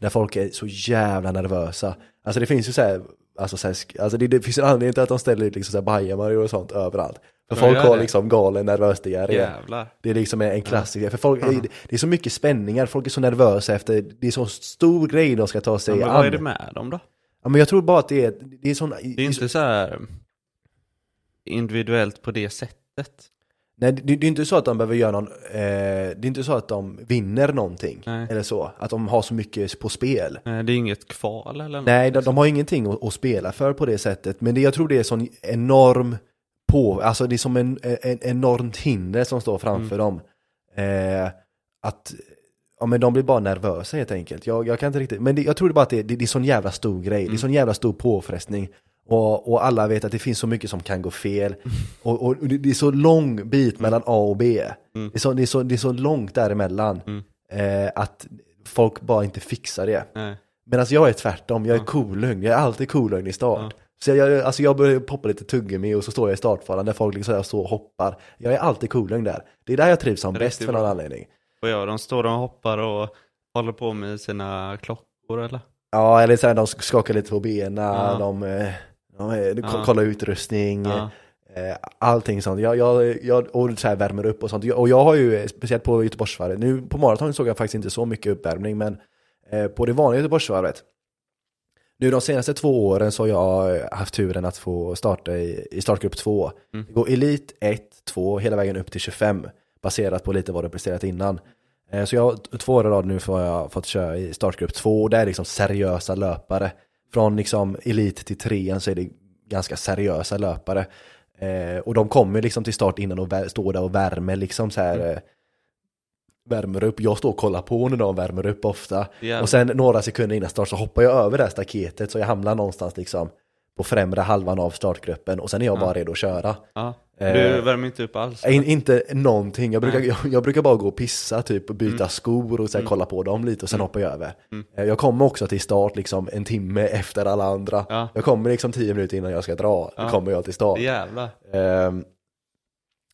[0.00, 1.96] där folk är så jävla nervösa.
[2.24, 3.00] Alltså det finns ju så här,
[3.38, 5.72] alltså, så här, alltså det, det finns en anledning till att de ställer ut liksom
[5.72, 7.18] så bajamajor och sånt överallt.
[7.48, 8.02] För folk har det.
[8.02, 9.34] liksom galen nervös diarré.
[9.34, 9.86] Jävlar.
[10.02, 11.40] Det är liksom en klassiker, för folk,
[11.88, 15.34] det är så mycket spänningar, folk är så nervösa efter, det är så stor grej
[15.34, 16.14] de ska ta Ja, sig men an.
[16.14, 16.98] vad är det med dem då?
[17.42, 19.58] Ja, men jag tror bara att det är, det är sån, Det är inte så
[19.58, 19.98] här
[21.44, 23.24] individuellt på det sättet.
[23.80, 26.44] Nej det, det är inte så att de behöver göra någon, eh, det är inte
[26.44, 28.26] så att de vinner någonting, Nej.
[28.30, 30.38] eller så, att de har så mycket på spel.
[30.44, 31.86] Eh, Det är inget kval eller något.
[31.86, 34.74] Nej, de, de har ingenting att, att spela för på det sättet, men det, jag
[34.74, 36.16] tror det är sån enorm
[36.72, 40.20] på, alltså det är som en, en enormt hinder som står framför dem.
[40.76, 41.26] Eh,
[41.82, 42.14] att,
[42.80, 44.46] ja men de blir bara nervösa helt enkelt.
[44.46, 46.26] Jag, jag kan inte riktigt, men det, jag tror bara att det, det, det är
[46.26, 48.68] sån jävla stor grej, det är sån jävla stor påfrestning.
[49.10, 51.54] Och, och alla vet att det finns så mycket som kan gå fel.
[52.02, 54.62] Och, och det, är så lång bit mellan A och B.
[54.94, 57.00] Det, är så, det, är så, det är så långt däremellan.
[57.52, 58.26] Eh, att
[58.66, 60.04] folk bara inte fixar det.
[60.14, 60.36] Nej.
[60.66, 63.74] Medan jag är tvärtom, jag är kolugn, jag är alltid kolugn i start.
[64.04, 66.92] Så jag, alltså jag börjar poppa lite tuggummi och så står jag i startfaran där
[66.92, 68.16] folk liksom står och hoppar.
[68.38, 69.42] Jag är alltid kolugn där.
[69.66, 70.90] Det är där jag trivs som Riktigt bäst för någon bra.
[70.90, 71.24] anledning.
[71.62, 73.08] Och ja, de står och hoppar och
[73.54, 75.60] håller på med sina klockor eller?
[75.92, 78.16] Ja, eller så här, de skakar lite på benen, Ja.
[78.18, 78.72] de, eh, de
[79.72, 79.84] Ja.
[79.84, 81.10] kollar utrustning, Ja.
[81.54, 82.60] eh, allting sånt.
[82.60, 84.72] Jag, jag, jag, och så här värmer upp och sånt.
[84.72, 87.90] Och jag har ju, eh, speciellt på Göteborgsvarvet, nu på maraton såg jag faktiskt inte
[87.90, 88.96] så mycket uppvärmning, men
[89.50, 90.82] eh, på det vanliga Göteborgsvarvet,
[91.98, 95.66] nu de senaste två åren så har jag eh, haft turen att få starta i,
[95.70, 96.52] i startgrupp 2.
[96.74, 96.86] Mm.
[96.86, 99.46] Det går Elit 1, 2, hela vägen upp till 25,
[99.82, 101.40] baserat på lite vad du presterat innan.
[101.92, 105.02] Eh, Så jag, två år i rad nu får jag fått köra i startgrupp 2
[105.02, 106.72] och det är liksom seriösa löpare.
[107.12, 109.08] Från liksom elit till trean så är det
[109.48, 110.86] ganska seriösa löpare.
[111.38, 114.80] Eh, och de kommer liksom till start innan och står där och värmer liksom så
[114.80, 115.10] här.
[115.10, 115.18] Eh,
[116.50, 119.06] värmer upp, jag står och kollar på när de värmer upp ofta.
[119.20, 119.42] Jävlar.
[119.42, 122.26] Och sen några sekunder innan start så hoppar jag över det här staketet så jag
[122.26, 123.30] hamnar någonstans liksom
[123.76, 126.56] på främre halvan av startgruppen och sen är jag bara redo att köra.
[126.74, 126.94] Ja.
[127.20, 128.46] Eh, Du värmer inte upp alls?
[128.46, 132.08] In, inte någonting, jag brukar, jag, jag brukar bara gå och pissa typ och byta
[132.08, 134.32] skor och så här, kolla på dem lite och sen hoppar jag över.
[134.76, 137.86] Eh, Jag kommer också till start liksom en timme efter alla andra.
[137.88, 138.08] Ja.
[138.14, 140.08] Jag kommer liksom tio minuter innan jag ska dra, då Ja.
[140.08, 140.78] kommer jag till start.
[140.80, 141.28] Jävlar.
[141.52, 142.04] Ehm,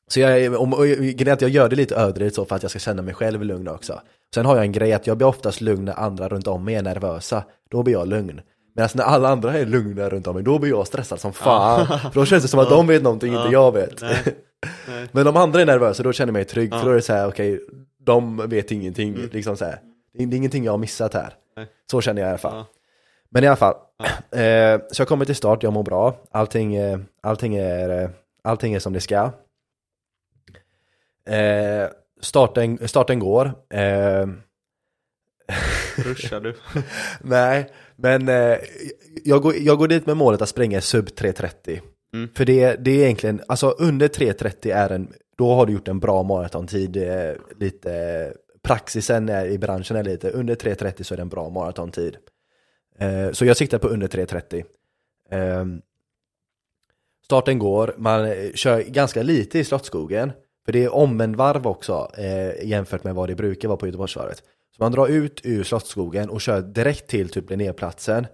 [0.08, 3.02] så jag, om, att jag gör det lite överdrivet så för att jag ska känna
[3.02, 4.00] mig själv lugn också.
[4.34, 6.74] Sen har jag en grej att jag blir oftast lugn när andra runt om mig
[6.74, 7.44] är nervösa.
[7.70, 8.40] Då blir jag lugn.
[8.76, 11.86] Medan när alla andra är lugna runt om mig, då blir jag stressad som fan.
[12.12, 14.02] För då känns det som att de vet någonting inte jag vet.
[14.02, 14.22] Nej.
[14.88, 15.08] Nej.
[15.12, 16.72] Men om andra är nervösa, då känner jag mig trygg.
[16.72, 16.78] Ja.
[16.78, 17.60] För då är det så här, okej,
[17.98, 19.14] de vet ingenting.
[19.32, 19.80] Liksom så här.
[20.14, 21.34] Det, är, ingenting jag har missat här.
[21.56, 21.66] Nej.
[21.90, 22.56] Så känner jag i alla fall.
[22.56, 22.66] Ja.
[23.30, 23.74] Men i alla fall,
[24.30, 26.16] eh, så jag kommer till start, jag mår bra.
[26.30, 28.10] Allting, eh, allting, är, eh,
[28.44, 29.30] allting är som det ska.
[31.28, 31.88] Eh,
[32.20, 33.52] starten, starten går.
[33.70, 34.26] Eh,
[35.96, 36.56] Ruschar du?
[37.20, 38.58] nej, men eh,
[39.24, 41.80] jag, går, jag går dit med målet att springa sub 3.30.
[42.14, 42.28] Mm.
[42.34, 46.00] För det, det är egentligen, alltså under 3.30 är en, då har du gjort en
[46.00, 46.96] bra maratontid.
[46.96, 48.32] Eh, lite,
[48.62, 52.16] praxisen är, i branschen är lite, under 3.30 så är det en bra maratontid.
[52.98, 54.64] Eh, så jag siktar på under 3.30.
[55.30, 55.64] Eh,
[57.24, 60.32] starten går, man eh, kör ganska lite i Slottsskogen.
[60.64, 64.42] För det är omvänd varv också eh, jämfört med vad det brukar vara på Göteborgsvarvet.
[64.76, 68.26] Så man drar ut ur Slottsskogen och kör direkt till typ Linnéplatsen.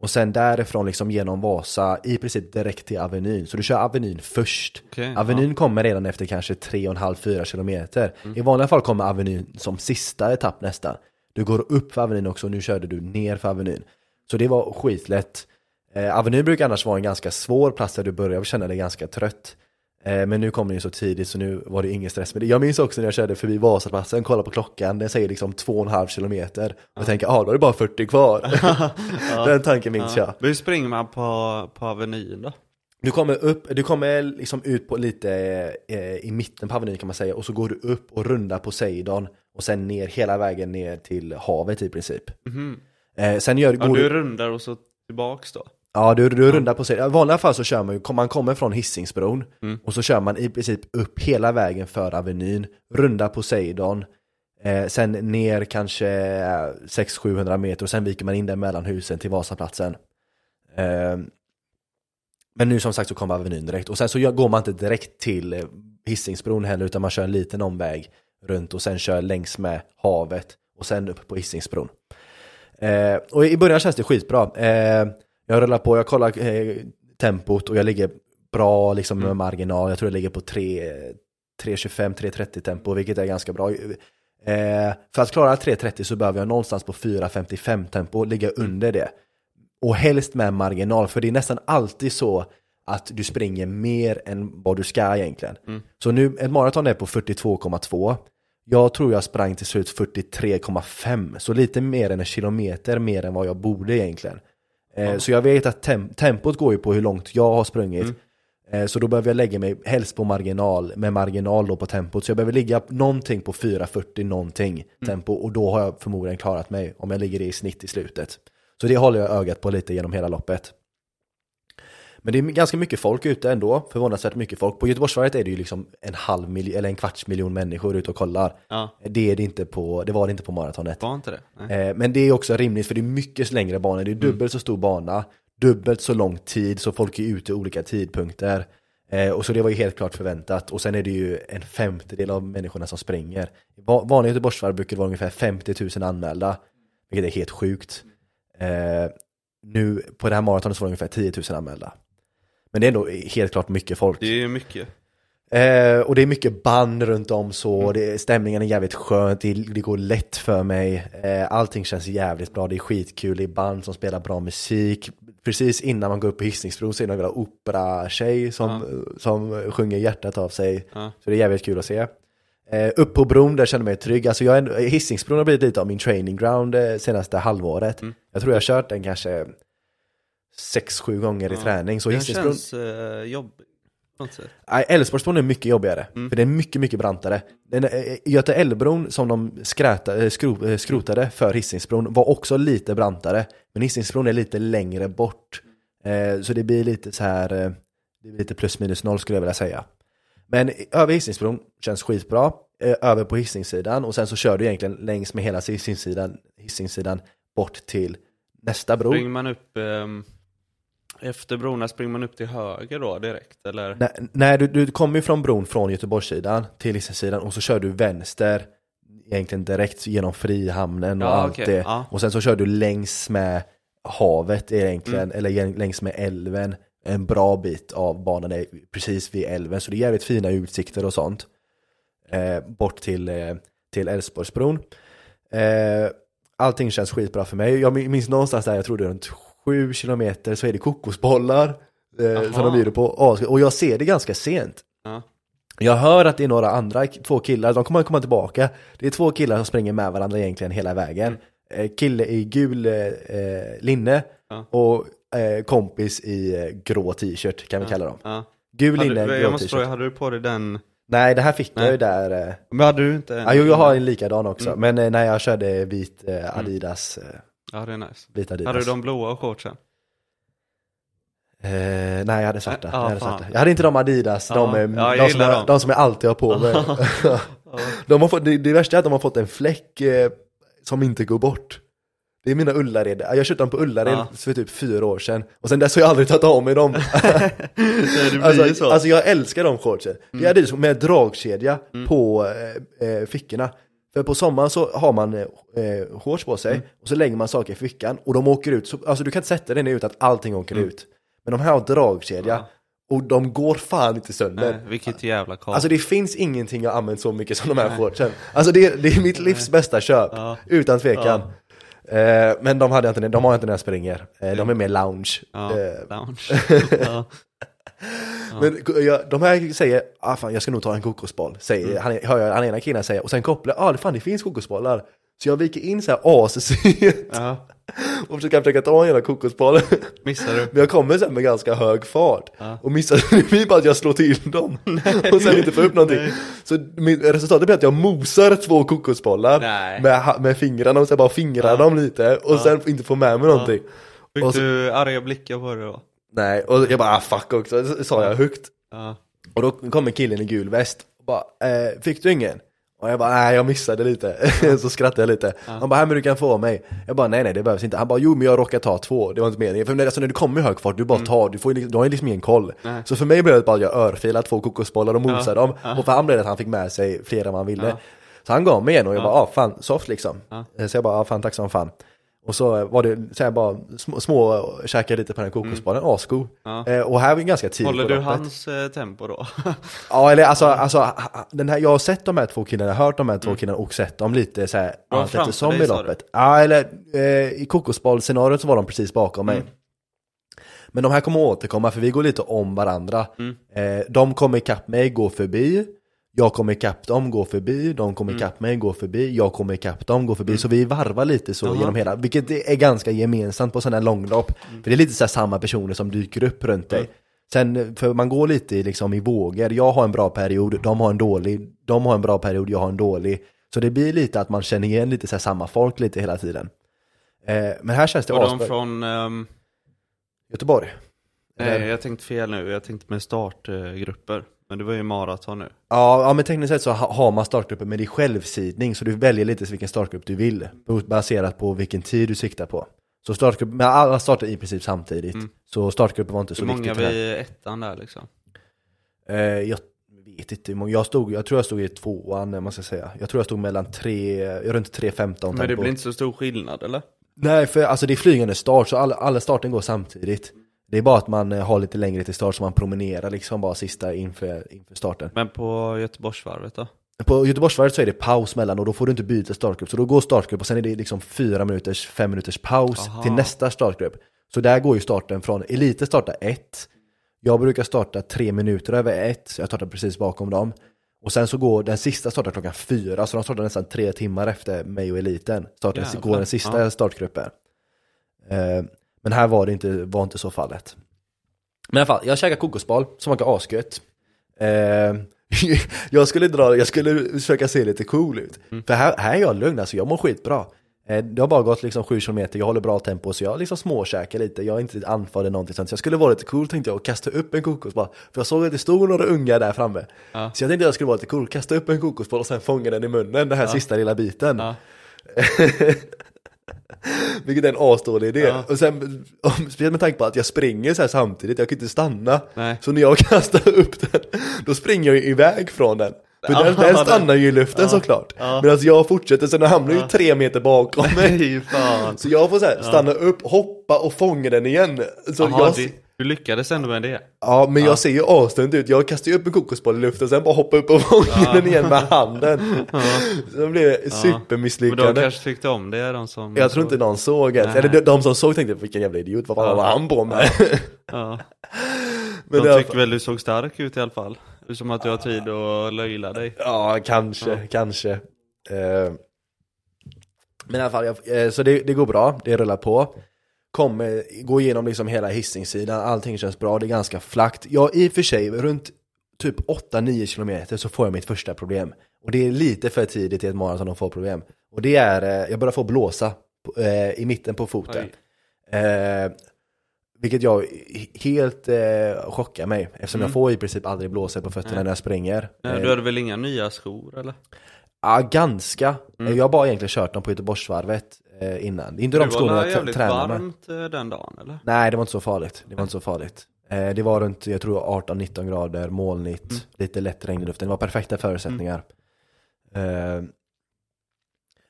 [0.00, 3.46] Och sen därifrån liksom genom Vasa i princip direkt till Avenyn.
[3.46, 4.82] Så du kör Avenyn först.
[4.90, 8.14] Okej, Avenyn kommer redan efter kanske 3,5-4 kilometer.
[8.36, 10.96] I vanliga fall kommer Avenyn som sista etapp nästan.
[11.32, 13.84] Du går upp för Avenyn också och nu körde du ner för Avenyn.
[14.30, 15.46] Så det var skitlätt.
[15.94, 19.06] Eh, Avenyn brukar annars vara en ganska svår plats där du börjar känna dig ganska
[19.06, 19.56] trött.
[20.04, 22.42] Eh, men nu kom den ju så tidigt så nu var det ingen stress med
[22.42, 22.46] det.
[22.46, 26.06] Jag minns också när jag körde förbi Vasaplatsen, kollade på klockan, den säger liksom 2,5
[26.06, 26.70] kilometer.
[26.70, 28.40] Och jag tänker, ja ah, då är det bara 40 kvar.
[29.46, 30.34] Den tanken minns jag.
[30.38, 32.52] Men hur springer man på, på Avenyn då?
[33.02, 35.30] Du kommer upp, du kommer liksom ut på lite
[35.88, 38.58] eh, i mitten på Avenyn kan man säga och så går du upp och rundar
[38.58, 42.22] Poseidon och sen ner hela vägen ner till havet i princip.
[43.16, 44.76] Eh, sen gör, Ja, går du du, rundar och så
[45.06, 45.66] tillbaks då?
[45.94, 47.06] Ja, du, du rundar Poseidon.
[47.06, 49.44] I vanliga fall så kör man ju, man kommer från Hisingsbron
[49.84, 54.04] och så kör man i princip upp hela vägen för Avenyn, rundar Poseidon,
[54.62, 59.18] eh, sen ner kanske eh, 600-700 meter och sen viker man in där mellan husen
[59.18, 59.96] till Vasaplatsen.
[60.76, 61.18] Eh,
[62.54, 65.18] men nu som sagt så kommer Avenyn direkt och sen så går man inte direkt
[65.18, 65.60] till eh,
[66.04, 68.10] Hisingsbron heller utan man kör en liten omväg
[68.46, 71.88] runt och sen kör längs med havet och sen upp på Hisingsbron.
[72.78, 74.50] Eh, och i början känns det skitbra.
[74.54, 75.06] Eh,
[75.50, 76.76] jag rullar på, jag kollar eh,
[77.20, 78.10] tempot och jag ligger
[78.52, 79.90] bra liksom med marginal.
[79.90, 80.92] Jag tror jag ligger på 3
[81.62, 83.70] 3.25-3.30 tempo, vilket är ganska bra.
[83.70, 89.08] Eh, för att klara 3.30 så behöver jag någonstans på 4.55 tempo ligga under det.
[89.82, 92.44] Och helst med marginal, för det är nästan alltid så
[92.86, 95.56] att du springer mer än vad du ska egentligen.
[96.02, 98.16] Så nu, ett maraton är på 42,2.
[98.64, 103.34] Jag tror jag sprang till slut 43,5, så lite mer än en kilometer mer än
[103.34, 104.40] vad jag borde egentligen.
[104.96, 108.06] Eh, Så jag vet att tem- tempot går ju på hur långt jag har sprungit.
[108.70, 112.24] Eh, Så då behöver jag lägga mig helst på marginal, med marginal då på tempot.
[112.24, 116.70] Så jag behöver ligga någonting på 4.40 någonting tempo och då har jag förmodligen klarat
[116.70, 118.38] mig om jag ligger i snitt i slutet.
[118.80, 120.72] Så det håller jag ögat på lite genom hela loppet.
[122.22, 124.78] Men det är ganska mycket folk ute ändå, förvånansvärt mycket folk.
[124.78, 128.10] På Göteborgsvarvet är det ju liksom en halv miljon, eller en kvarts miljon människor ute
[128.10, 128.56] och kollar.
[128.68, 128.98] Ja.
[129.04, 131.02] Det, är det, inte på, det var det inte på maratonet.
[131.02, 131.74] Var inte det?
[131.88, 134.04] Eh, Men det är också rimligt för det är mycket längre banor.
[134.04, 135.24] Det är dubbelt så stor bana,
[135.60, 138.66] dubbelt så lång tid, så folk är ute i olika tidpunkter.
[139.10, 140.70] Eh, Och så det var ju helt klart förväntat.
[140.70, 143.50] Och sen är det ju en femtedel av människorna som springer.
[143.86, 146.56] Va- vanliga Göteborgsvarv brukar vara ungefär 50 000 anmälda,
[147.10, 148.04] vilket är helt sjukt.
[148.58, 148.68] Eh,
[149.62, 151.92] Nu på det här maratonet så var det ungefär 10 000 anmälda.
[152.72, 154.20] Men det är ändå helt klart mycket folk.
[154.20, 154.88] Det är mycket.
[155.52, 159.52] Eh, och det är mycket band runt om så, det, stämningen är jävligt skönt, det,
[159.52, 161.06] det går lätt för mig.
[161.22, 165.10] Eh, allting känns jävligt bra, det är skitkul, det är band som spelar bra musik.
[165.44, 169.98] Precis innan man går upp på Hisingsbron så är det jävla opera-tjej som, som sjunger
[169.98, 170.86] hjärtat av sig.
[170.92, 171.12] Ja.
[171.24, 172.06] Så det är jävligt kul att se.
[172.72, 174.28] Eh, upp på bron, där känner jag mig trygg.
[174.28, 178.02] Alltså jag Hisingsbron har blivit lite av min training ground eh, senaste halvåret.
[178.32, 179.46] Jag tror jag har kört den kanske
[180.60, 182.00] 6-7 gånger i träning.
[182.00, 183.66] Så Den känns eh, jobbig.
[184.70, 187.42] Nej, Älvsborgsbron är mycket jobbigare, för den är mycket, mycket brantare.
[187.70, 187.90] Den, eh,
[188.24, 193.46] Göta älvbron som de skräta, eh, skro, eh, skrotade för Hisingsbron var också lite brantare,
[193.74, 195.62] men Hisingsbron är lite längre bort.
[196.04, 197.74] Eh, så det blir lite så här, det
[198.22, 199.84] blir lite plus minus noll skulle jag vilja säga.
[200.46, 202.52] Men över Hisingsbron känns skitbra,
[202.82, 207.20] eh, över på Hisingssidan och sen så kör du egentligen längs med hela Hisingssidan, Hisingssidan
[207.56, 208.16] bort till
[208.62, 209.10] nästa bro.
[209.10, 210.24] Springer man upp ehm,
[211.22, 213.94] efter brona, springer man upp till höger då direkt eller?
[214.00, 217.80] Nej, nej du, du kommer ju från bron från Göteborgssidan till Hisingssidan och så kör
[217.80, 218.66] du vänster
[219.32, 221.76] egentligen direkt genom Frihamnen och Ja, allt okej, det.
[221.76, 222.04] ja.
[222.10, 223.62] Och sen så kör du längs med
[224.04, 225.36] havet egentligen, Mm.
[225.38, 226.74] eller längs med älven.
[227.04, 231.04] En bra bit av banan är precis vid älven, så det är jävligt fina utsikter
[231.04, 231.46] och sånt.
[232.30, 233.54] Eh, bort till, eh,
[233.92, 234.78] till Älvsborgsbron.
[235.52, 236.10] Eh,
[236.56, 237.80] allting känns skitbra för mig.
[237.80, 239.30] Jag minns någonstans där, jag tror det är runt
[239.70, 241.68] sju kilometer, så är det kokosbollar
[242.20, 243.04] eh, som de bjuder på.
[243.48, 244.80] Och jag ser det ganska sent.
[245.04, 245.22] Ja.
[245.78, 248.68] Jag hör att det är några andra, två killar, de kommer komma tillbaka.
[248.98, 251.36] Det är två killar som springer med varandra egentligen hela vägen.
[251.74, 254.66] Eh, Kille i gul eh, eh, linne Ja.
[254.70, 255.04] och
[255.38, 258.18] eh, kompis i eh, grå t-shirt kan vi kalla dem.
[258.22, 258.44] Ja.
[258.76, 259.70] Gul Hade, linne, grå jag måste t-shirt.
[259.70, 260.78] fråga, hade du på dig den?
[261.08, 261.90] Nej, det här fick jag Nej.
[261.90, 262.54] ju där.
[262.70, 263.42] Men hade du inte en?
[263.44, 264.70] ja, jo, jag har en likadan också.
[264.72, 264.94] Mm.
[264.94, 267.24] Men när jag körde vit eh, Adidas, eh,
[267.72, 268.28] Ja, det är nice.
[268.32, 268.66] vit Adidas.
[268.66, 269.76] Hade du de blåa shortsen?
[271.62, 272.88] Eh, nej, jag hade svarta.
[272.92, 273.28] Ja, jag, hade fan.
[273.38, 273.46] svarta.
[273.52, 276.30] jag hade inte de Adidas, de, eh, ja, de, som jag, de som jag alltid
[276.30, 276.74] har på mig.
[278.06, 280.30] de har fått, det, det värsta är att de har fått en fläck eh,
[280.84, 281.80] som inte går bort.
[282.44, 284.28] Det är mina Ullared, jag köpte dem på Ullared Ja.
[284.34, 286.94] för typ fyra år sedan Och sen dess har jag aldrig tagit av mig dem
[288.42, 288.90] alltså, så.
[288.90, 292.46] alltså jag älskar de shortsen Det är Adidas med dragkedja på
[293.00, 293.70] eh, eh, fickorna
[294.14, 297.48] För på sommaren så har man eh, eh, shorts på sig och så lägger man
[297.48, 300.04] saker i fickan och de åker ut, så, alltså du kan inte sätta den ut
[300.04, 301.06] att allting åker ut.
[301.44, 302.68] Men de här har dragkedja Ja.
[303.16, 304.72] och de går fan inte sönder.
[304.72, 305.68] Nej, vilket jävla kap.
[305.74, 308.30] Alltså det finns ingenting jag använt så mycket som de här shortsen.
[308.52, 310.56] Alltså det, det är mitt livs bästa köp, Ja.
[310.66, 311.40] utan tvekan.
[312.08, 314.26] Eh, Men de hade inte, de har inte när jag springer.
[314.40, 315.30] Eh, De är mer lounge.
[315.52, 316.48] Ja, eh, lounge.
[318.60, 322.18] Men jag, de här säger, ah fan jag ska nog ta en kokosboll, säger han,
[322.22, 325.02] hör jag den ena killen säga, och sen kopplar jag, ah fan det finns kokosbollar.
[325.42, 326.80] Så jag viker in så här assent
[327.32, 327.66] ja,
[328.28, 329.80] och försöker försöka ta en jävla kokosboll.
[330.24, 330.60] missar du?
[330.72, 332.78] Men jag kommer sen med ganska hög fart Ja.
[332.82, 334.78] och missar, det blir bara att jag slår till dem
[335.32, 336.18] och sen inte får upp någonting.
[336.18, 336.32] Nej.
[336.64, 336.74] Så
[337.32, 340.00] resultatet blir att jag mosar två kokosbollar Nej.
[340.02, 341.76] med, med fingrarna och sen bara fingrar Ja.
[341.76, 343.80] dem lite och sen inte får med mig någonting.
[344.34, 346.02] Fick så- du arga blickar på det då?
[346.32, 348.68] Nej, och jag bara ah, fuck också, så sa jag högt.
[348.90, 349.16] Ja.
[349.54, 352.60] Och då kommer killen i gul väst och bara, eh, fick du ingen?
[353.02, 354.50] Och jag bara, nej jag missade lite.
[354.82, 355.52] så skrattade jag lite.
[355.64, 356.82] Han bara, här men du kan få mig.
[357.06, 357.96] Jag bara, nej nej det behövs inte.
[357.96, 359.86] Han bara, jo men jag råkar ta två, det var inte meningen.
[359.86, 361.90] För när- alltså, när du kommer i hög fart, du bara tar, du, får, liksom-
[361.92, 362.72] du har ju liksom ingen koll.
[362.82, 363.02] Nej.
[363.06, 365.66] Så för mig blev det bara att jag örfilade två kokosbollar och mosade Ja.
[365.66, 365.74] dem.
[365.82, 365.98] Ja.
[365.98, 367.88] Och för han blev det att han fick med sig fler än vad han ville.
[367.88, 367.96] Ja.
[368.46, 369.24] Så han gav mig en och jag Ja.
[369.24, 370.36] bara, ah fan, soft liksom.
[370.48, 370.88] Ja.
[370.88, 371.90] Så jag bara, ah, fan tack som fan.
[372.50, 376.02] Och så var det, så jag bara små, små käkade lite på den här kokosbollen,
[376.04, 376.48] asgod.
[376.64, 376.86] Ja.
[376.86, 379.46] Eh, och här var ju ganska tidigt Håller du hans eh, tempo då?
[380.10, 381.12] Ja eller alltså, alltså
[381.50, 383.94] den här, jag har sett de här två killarna, hört de här två killarna och
[383.94, 386.22] sett dem lite så här de allt eftersom i loppet.
[386.32, 389.62] Ja eller eh, i kokosbollscenariot så var de precis bakom mig.
[390.88, 393.26] Men de här kommer återkomma för vi går lite om varandra.
[393.74, 395.86] Eh, de kommer ikapp mig, går förbi.
[396.32, 397.92] Jag kommer ikapp dem, går förbi.
[397.92, 399.36] De kommer ikapp mig, går förbi.
[399.36, 400.56] Jag kommer ikapp dem, går förbi.
[400.58, 401.76] Så vi varvar lite så Jaha.
[401.76, 404.52] genom hela, vilket är ganska gemensamt på sådana här långlopp.
[404.82, 407.10] För det är lite så samma personer som dyker upp runt dig.
[407.52, 409.72] Sen, för man går lite i, liksom, i vågor.
[409.72, 411.72] Jag har en bra period, de har en dålig.
[411.84, 413.42] De har en bra period, jag har en dålig.
[413.74, 416.36] Så det blir lite att man känner igen lite så här samma folk lite hela
[416.36, 416.68] tiden.
[417.46, 419.02] Eh, men här känns det Var de från...
[419.02, 419.46] ehm,
[420.52, 420.88] Göteborg.
[421.58, 422.70] nej, Eller- jag tänkte fel nu.
[422.70, 424.44] Jag tänkte med startgrupper.
[424.70, 425.68] Men det var ju maraton nu.
[425.88, 429.04] Ja, ja men tekniskt sett så ha- har man startgrupper men det är självsidning så
[429.04, 430.68] du väljer lite vilken startgrupp du vill
[431.06, 432.86] baserat på vilken tid du siktar på.
[433.26, 435.36] Så startgrupp, men alla startar i princip samtidigt.
[435.74, 437.12] Så startgruppen var inte så Hur många här.
[437.12, 438.22] vid ettan där liksom?
[439.28, 439.78] Eh, jag
[440.36, 443.10] vet inte hur många, jag, stod, jag tror jag stod i tvåan, man ska säga.
[443.20, 446.82] Jag tror jag stod mellan tre, runt 3.15 Men det blir inte så stor skillnad
[446.82, 447.02] eller?
[447.34, 450.52] Nej, för alltså det är flygande start så alla, alla starten går samtidigt.
[450.90, 453.60] Det är bara att man eh, har lite längre till start så man promenerar liksom
[453.60, 455.30] bara sista inför, inför starten.
[455.34, 456.86] Men på Göteborgsvarvet då?
[457.24, 459.90] På Göteborgsvarvet så är det paus mellan och då får du inte byta startgrupp.
[459.90, 463.22] Så då går startgrupp och sen är det liksom fyra minuters, fem minuters paus Aha.
[463.22, 464.16] till nästa startgrupp.
[464.54, 466.88] Så där går ju starten från, Elite startar ett.
[467.40, 470.72] Jag brukar starta tre minuter över ett, så jag startar precis bakom dem.
[471.22, 474.46] Och sen så går den sista startar klockan fyra, så de startar nästan tre timmar
[474.46, 475.66] efter mig och eliten.
[475.76, 476.90] Startar, går den sista Ja.
[476.90, 477.50] startgruppen.
[478.48, 478.84] Eh,
[479.22, 480.96] men här var det inte, var inte så fallet.
[481.88, 484.00] Men i alla fall, jag käkar kokosboll som smakar asgött.
[484.60, 485.14] Eh,
[486.10, 488.58] jag skulle dra, jag skulle försöka se lite cool ut.
[488.86, 490.64] För här, här är jag lugn, alltså jag mår skitbra.
[491.08, 493.76] Eh, det har bara gått liksom 7 km, jag håller bra tempo så jag liksom
[493.76, 495.88] småkäkar lite, jag är inte andfådd eller någonting sånt.
[495.88, 498.06] Så jag skulle vara lite cool tänkte jag och kasta upp en kokosboll.
[498.32, 500.06] För jag såg att det stod några unga där framme.
[500.32, 500.50] Ja.
[500.54, 502.60] Så jag tänkte att jag skulle vara lite cool, kasta upp en kokosboll och sen
[502.60, 504.58] fånga den i munnen, den här sista lilla biten.
[504.58, 504.74] Ja.
[507.44, 508.40] Vilket är en asdålig idé.
[508.40, 508.64] Ja.
[508.68, 509.24] Och sen,
[509.70, 512.40] speciellt med tanke på att jag springer så här samtidigt, jag kan inte stanna.
[512.54, 512.76] Nej.
[512.80, 514.20] Så när jag kastar upp den,
[514.66, 516.12] då springer jag iväg från den.
[516.46, 517.88] För Ja, den, den stannar ju i luften Ja.
[517.88, 518.32] såklart.
[518.38, 518.60] Ja.
[518.62, 521.38] Medan jag fortsätter, så den hamnar ju tre meter bakom mig.
[521.38, 521.60] Nej.
[522.16, 525.02] Så jag får så här, stanna upp, hoppa och fånga den igen.
[525.36, 527.20] Så Jaha, jag, det, du lyckades ändå med det?
[527.40, 528.88] Ja, men jag ser ju astönt ut.
[528.88, 531.66] Jag kastar ju upp en kokosboll i luften, sen bara hoppar upp och fångar den
[531.66, 532.60] igen med handen.
[533.52, 535.22] Så det blev Men de supermisslyckande.
[535.22, 536.56] kanske tyckte om det, de som...
[536.56, 537.76] Jag tror inte någon såg ens.
[537.76, 539.74] Eller de, de som såg tänkte, vilken jävla idiot, vad fan Ja.
[539.74, 540.50] var han på med?
[541.12, 541.38] Ja.
[542.44, 544.38] Men de tyckte väl du såg stark ut i alla fall?
[544.74, 546.54] Som att du har tid att löjla dig.
[546.58, 547.56] Ja, kanske, Ja.
[547.70, 548.10] kanske.
[548.10, 549.12] Eh,
[550.66, 553.14] men i alla fall, jag, eh, så det, det går bra, det rullar på.
[553.70, 557.66] Kommer, gå igenom liksom hela Hisingssidan, allting känns bra, det är ganska flackt.
[557.70, 558.90] Jag i och för sig, runt
[559.38, 561.94] typ 8-9 kilometer så får jag mitt första problem.
[562.24, 564.42] Och det är lite för tidigt i ett maraton att få problem.
[564.72, 566.32] Och det är, eh, jag börjar få blåsa
[566.76, 568.04] eh, i mitten på foten.
[568.72, 569.32] Eh,
[570.18, 570.64] vilket jag
[571.14, 574.84] helt eh, chockar mig eftersom jag får i princip aldrig blåsa på fötterna Nej.
[574.84, 575.48] när jag springer.
[575.64, 577.34] Nej, Eh, du hade väl inga nya skor eller?
[578.02, 578.94] Ja, ganska.
[579.18, 579.36] Mm.
[579.36, 581.04] Jag har bara egentligen kört dem på Göteborgsvarvet.
[581.40, 581.96] Eh, innan.
[581.96, 583.40] Det inte Det de var skorna jag jävligt tränar med.
[583.40, 584.58] varmt eh, den dagen eller?
[584.64, 585.64] Nej, det var inte så farligt.
[585.68, 586.44] Det var inte så farligt.
[586.70, 589.62] Eh, det var runt, jag tror 18-19 grader, molnigt, Mm.
[589.78, 590.68] lite lätt regn i luften.
[590.68, 591.82] Det var perfekta förutsättningar.
[592.74, 593.22] Eh,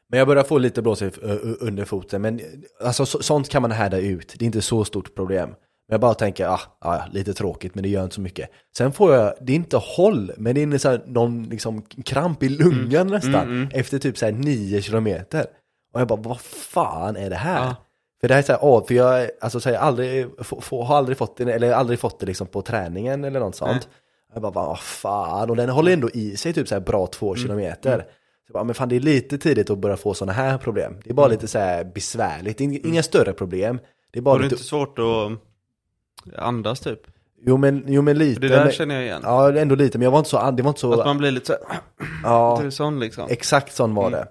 [0.09, 1.19] men jag börjar få lite blåsigt
[1.61, 2.23] under foten.
[2.23, 2.41] Men
[2.85, 4.35] alltså, så, sånt kan man härda ut.
[4.39, 5.49] Det är inte så stort problem.
[5.49, 8.51] Men jag bara tänker, ah, ah, lite tråkigt men det gör inte så mycket.
[8.77, 12.43] Sen får jag, det är inte håll, men det är så här, någon liksom kramp
[12.43, 13.35] i lungan nästan.
[13.35, 13.69] Mm, mm.
[13.73, 15.47] Efter typ så här 9 kilometer.
[15.93, 17.65] Och jag bara, vad fan är det här?
[17.65, 17.75] Ja.
[18.21, 20.97] För det här är så här, åh, för jag alltså, så här, aldrig, få, har
[20.97, 23.89] aldrig fått det, eller aldrig fått det liksom på träningen eller något sånt.
[24.33, 27.27] Jag bara, vad fan, och den håller ändå i sig typ så här bra två
[27.35, 27.43] Mm.
[27.43, 27.99] kilometer.
[27.99, 28.05] Så
[28.47, 30.97] jag bara, men fan det är lite tidigt att börja få sådana här problem.
[31.05, 33.79] Det är bara lite så här besvärligt, inga, inga större problem.
[34.11, 35.33] Det är bara Var det lite, inte svårt att
[36.39, 37.01] andas typ?
[37.43, 38.41] jo men, jo men lite.
[38.41, 39.21] För det där men, känner jag igen.
[39.25, 41.31] Ja, ändå lite, men jag var inte så, det var inte så, Att man blir
[41.31, 41.81] lite så här,
[42.25, 43.27] ja, sån liksom.
[43.31, 44.21] exakt sån var Mm.
[44.21, 44.27] det.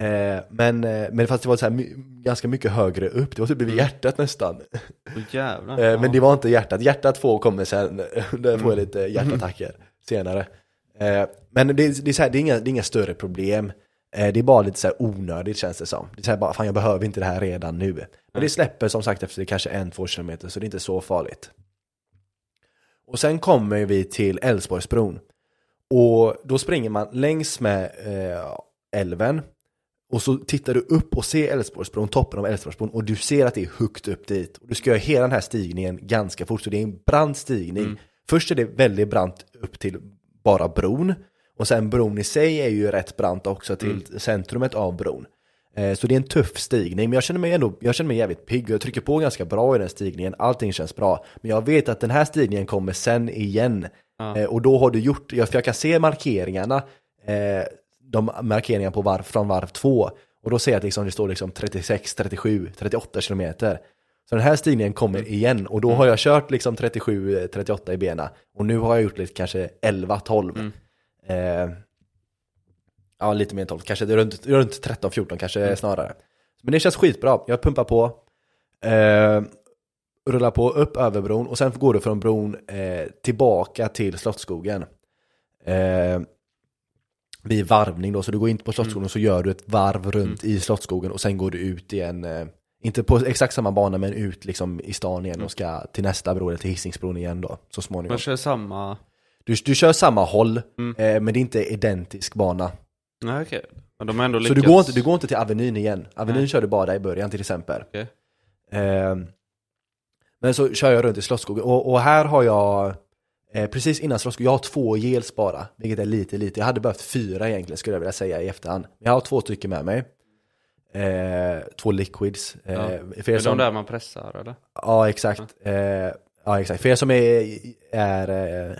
[0.00, 1.92] Eh, men, eh, men fast det var så här, my,
[2.22, 4.60] ganska mycket högre upp, det var typ vid hjärtat nästan.
[5.16, 5.78] Åh jävlar.
[5.94, 6.00] Eh.
[6.00, 7.96] Men det var inte hjärtat, hjärtat får kommer sen,
[8.38, 8.78] där får jag Mm.
[8.78, 9.76] lite hjärtattacker
[10.08, 10.46] senare.
[10.98, 13.14] Eh, Men det, är- det, är så här, det, är inga, det är inga större
[13.14, 13.72] problem,
[14.16, 16.08] Eh, det är bara lite så här onödigt känns det som.
[16.14, 17.92] Det är så här bara, fan jag behöver inte det här redan nu.
[18.32, 21.00] Men det släpper som sagt efter kanske en, två kilometer, så det är inte så
[21.00, 21.50] farligt.
[23.06, 25.18] Och sen kommer vi till Älvsborgsbron.
[25.90, 28.56] Och då springer man längs med eh,
[29.00, 29.42] älven
[30.14, 33.54] och så tittar du upp och ser Älvsborgsbron, toppen av Älvsborgsbron och du ser att
[33.54, 34.56] det är högt upp dit.
[34.58, 37.36] Och du ska göra hela den här stigningen ganska fort, så det är en brant
[37.36, 37.84] stigning.
[37.84, 37.98] Mm.
[38.28, 39.96] Först är det väldigt brant upp till
[40.44, 41.14] bara bron.
[41.58, 44.18] Och sen bron i sig är ju rätt brant också till Mm.
[44.18, 45.26] centrumet av bron.
[45.76, 48.16] Eh, Så det är en tuff stigning, men jag känner mig ändå jag känner mig
[48.16, 51.24] jävligt pigg och jag trycker på ganska bra i den stigningen, allting känns bra.
[51.42, 53.86] Men jag vet att den här stigningen kommer sen igen.
[54.18, 54.36] Ja.
[54.38, 56.76] Eh, Och då har du gjort, jag- för jag kan se markeringarna,
[57.26, 57.64] eh,
[58.14, 60.10] de markeringarna på varv, från varv två.
[60.42, 63.78] Och då ser jag att liksom, det står liksom 36, 37, 38 kilometer.
[64.28, 65.32] Så den här stigningen kommer Mm.
[65.32, 68.28] igen och då har jag kört liksom 37, eh, 38 i benen.
[68.54, 70.58] Och nu har jag gjort lite kanske 11, 12.
[70.58, 70.72] Mm.
[71.26, 71.76] Eh,
[73.20, 75.76] ja, lite mer än 12, kanske runt, runt 13, 14 kanske Mm.
[75.76, 76.12] snarare.
[76.62, 78.04] Men det känns skitbra, jag pumpar på.
[78.84, 79.42] Eh,
[80.30, 84.84] rullar på upp över bron och sen går du från bron eh, tillbaka till Slottsskogen.
[85.64, 86.20] Eh,
[87.44, 89.04] vid varvning då, så du går in på Slottsskogen Mm.
[89.04, 92.24] och så gör du ett varv runt i Slottsskogen och sen går du ut igen,
[92.24, 92.46] eh,
[92.82, 96.34] inte på exakt samma bana men ut liksom i stan igen och ska till nästa
[96.34, 98.12] bro eller till Hisingsbron igen då, så småningom.
[98.12, 98.96] Man kör samma...
[99.44, 100.94] Du, du kör samma håll, Mm.
[100.98, 102.72] eh, men det är inte identisk bana.
[103.24, 103.64] Nej okej.
[103.98, 104.62] Men de har ändå Så lyckats.
[104.62, 106.06] du går, inte, du går inte till Avenyn igen.
[106.16, 106.48] Avenyn Nej.
[106.48, 107.82] kör du bara i början till exempel.
[107.88, 108.06] Okej.
[108.72, 109.16] Eh,
[110.40, 112.94] men så kör jag runt i Slottsskogen och, och här har jag
[113.54, 116.60] eh, precis innan Slottsskogen, jag har två gels bara, vilket är lite lite.
[116.60, 118.86] Jag hade behövt fyra egentligen skulle jag vilja säga i efterhand.
[118.98, 120.04] Jag har två stycken med mig.
[120.92, 122.56] Eh, två liquids.
[122.64, 122.88] Eh, Ja.
[123.22, 124.54] för Är som, de där man pressar eller?
[124.74, 125.42] Ja, exakt.
[125.64, 125.74] Eh,
[126.44, 126.82] ja, exakt.
[126.82, 127.58] För er som är,
[127.92, 128.28] är,
[128.70, 128.76] eh,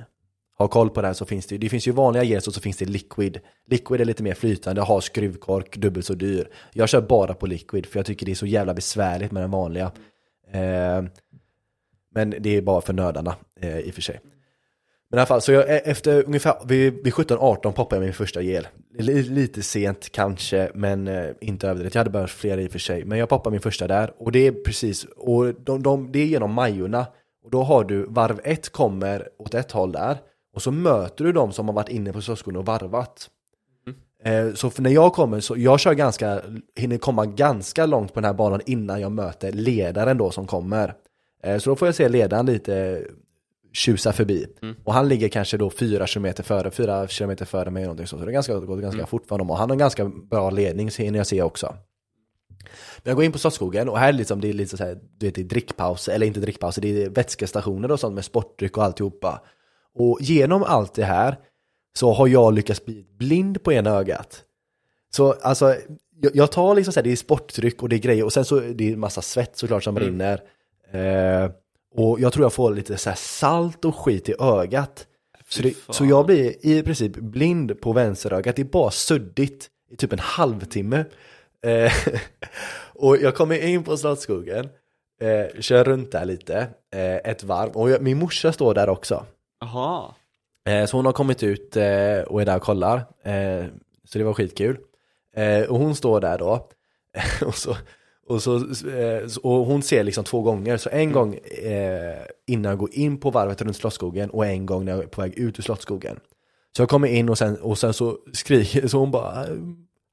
[0.56, 2.60] har koll på det här så finns det, det finns ju vanliga gels och så
[2.60, 3.40] finns det liquid.
[3.66, 6.48] Liquid är lite mer flytande, har skruvkork, dubbelt så dyr.
[6.72, 9.50] Jag kör bara på liquid för jag tycker det är så jävla besvärligt med den
[9.50, 9.92] vanliga.
[10.52, 11.02] Eh,
[12.14, 13.36] men det är bara för nördarna
[13.84, 14.20] i och för sig.
[15.14, 18.12] Men i alla fall, så jag, eh, efter ungefär vid, vid 17-18 poppade jag min
[18.14, 18.66] första gel.
[18.98, 21.94] Li- Lite sent kanske, men eh, inte överdrivet.
[21.94, 23.04] Jag hade behövt flera i och för sig.
[23.04, 26.26] Men jag poppade min första där och det är precis, och de, de, det är
[26.26, 27.06] genom Majorna.
[27.44, 30.16] Och då har du, varv ett kommer åt ett håll där.
[30.54, 33.30] Och så möter du de som har varit inne på Slottsskogen och varvat.
[34.24, 36.40] Eh, Så för när jag kommer, så jag kör ganska,
[36.76, 40.94] hinner komma ganska långt på den här banan innan jag möter ledaren då som kommer.
[41.42, 43.02] Eh, Så då får jag se ledaren lite
[43.74, 44.46] tjusa förbi.
[44.62, 44.76] Mm.
[44.84, 48.18] Och han ligger kanske då fyra kilometer före, fyra kilometer före mig någonting så.
[48.18, 49.06] Så det är ganska, gått ganska Mm.
[49.06, 49.50] fort för honom.
[49.50, 51.76] Och han har en ganska bra ledning, hinner jag se också.
[52.98, 54.98] Men jag går in på Slottsskogen och här är liksom, det är lite så här,
[55.18, 58.76] du vet, det är drickpauser, eller inte drickpauser, det är vätskestationer och sånt med sportdryck
[58.76, 59.40] och alltihopa.
[59.94, 61.36] Och genom allt det här
[61.98, 64.42] så har jag lyckats bli blind på ena ögat.
[65.16, 65.74] Så alltså,
[66.20, 68.44] jag, jag tar liksom så här, det är sporttryck och det är grejer och sen
[68.44, 70.08] så är det en massa svett såklart som Mm.
[70.08, 70.40] rinner.
[70.92, 71.50] Eh,
[71.94, 75.06] och jag tror jag får lite så salt och skit i ögat.
[75.48, 79.96] Så, det, så jag blir i princip blind på vänsterögat, det är bara suddigt i
[79.96, 81.04] typ en halvtimme.
[81.66, 81.92] Eh,
[82.94, 84.68] och jag kommer in på Slottsskogen,
[85.20, 86.58] eh, kör runt där lite,
[86.94, 89.26] eh, ett varv, och jag, min morsa står där också.
[89.60, 90.14] Jaha.
[90.68, 92.96] Eh, Så hon har kommit ut eh, och är där och kollar.
[93.24, 93.64] Eh,
[94.04, 94.76] Så det var skitkul.
[95.68, 96.68] Och hon står där då.
[97.46, 97.76] Och, så,
[98.28, 100.76] och, så, eh, så- och hon ser liksom två gånger.
[100.76, 102.14] Så en gång eh,
[102.46, 105.20] innan jag går in på varvet runt Slottsskogen och en gång när jag är på
[105.20, 106.16] väg ut ur Slottsskogen.
[106.76, 109.46] Så jag kommer in och sen, och sen så skriker så hon bara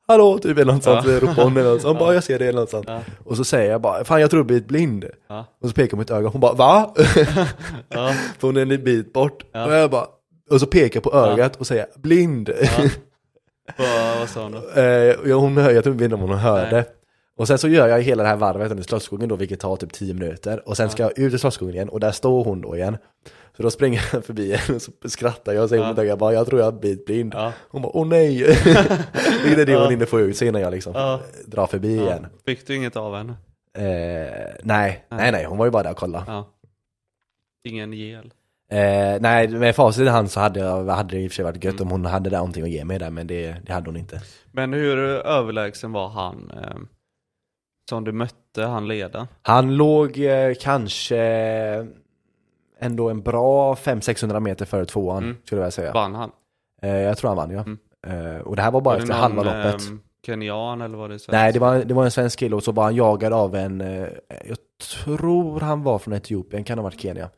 [0.08, 1.20] hallå, typ eller något sånt, Ja.
[1.20, 2.86] ropar hon eller något sånt, hon bara jag ser det eller något sånt.
[2.88, 3.00] Ja.
[3.26, 5.06] Och så säger jag bara, fan jag tror du blivit blind.
[5.30, 5.46] Ja.
[5.62, 6.94] Och så pekar hon mitt öga, hon bara va?
[7.90, 8.14] Ja.
[8.40, 9.44] För hon är en bit bort.
[9.52, 9.66] Ja.
[9.66, 10.06] Och jag bara,
[10.50, 12.50] och så pekar på ögat och säger blind.
[14.20, 14.58] Vad, sa hon då?
[14.82, 16.72] Eh, hon hör, jag tror inte om hon hörde.
[16.72, 16.84] Nej.
[17.38, 19.94] Och sen så gör jag hela det här varvet under Slottsskogen då, vilket tar typ
[19.94, 20.70] 10 minuter.
[20.70, 22.98] Och sen ska jag ut i Slottsskogen igen och där står hon då igen.
[23.58, 26.02] Så då springer jag förbi henne och så skrattar jag och säger Ja.
[26.02, 27.34] ögat bara, jag tror jag har blivit blind.
[27.36, 27.54] Ja.
[27.70, 28.38] Hon bara, åh nej!
[29.44, 29.90] Vilket är det hon Ja.
[29.90, 31.20] hinner få ut sig innan jag liksom Ja.
[31.46, 32.04] drar förbi Ja.
[32.04, 32.28] igen.
[32.46, 33.34] Fick du inget av henne?
[33.78, 36.44] Eh, nej, nej, nej, hon var ju bara där och kollade.
[37.64, 38.34] Ingen gel?
[38.72, 41.46] Eh, nej, med facit i hand så hade, jag, hade det i och för sig
[41.46, 41.84] varit gött Mm.
[41.88, 44.22] om hon hade där någonting att ge mig där, men det, det hade hon inte.
[44.52, 46.78] Men hur överlägsen var han eh,
[47.90, 49.28] som du mötte, han ledaren?
[49.42, 51.18] Han låg eh, kanske
[52.80, 55.38] ändå en bra 500-600 meter före tvåan, Mm.
[55.46, 55.94] skulle jag säga.
[55.94, 56.32] Vann han?
[56.82, 57.60] Eh, jag tror han vann, ja.
[57.62, 57.78] Mm.
[58.36, 59.88] Eh, och det här var bara Var det efter någon, halva loppet.
[59.90, 61.32] ehm, kenyan eller var det svensk?
[61.32, 63.82] Nej, det var, det var en svensk kille och så var han jagad av en,
[63.82, 64.08] eh,
[64.48, 64.58] jag
[65.04, 67.30] tror han var från Etiopien, kan ha varit Kenya.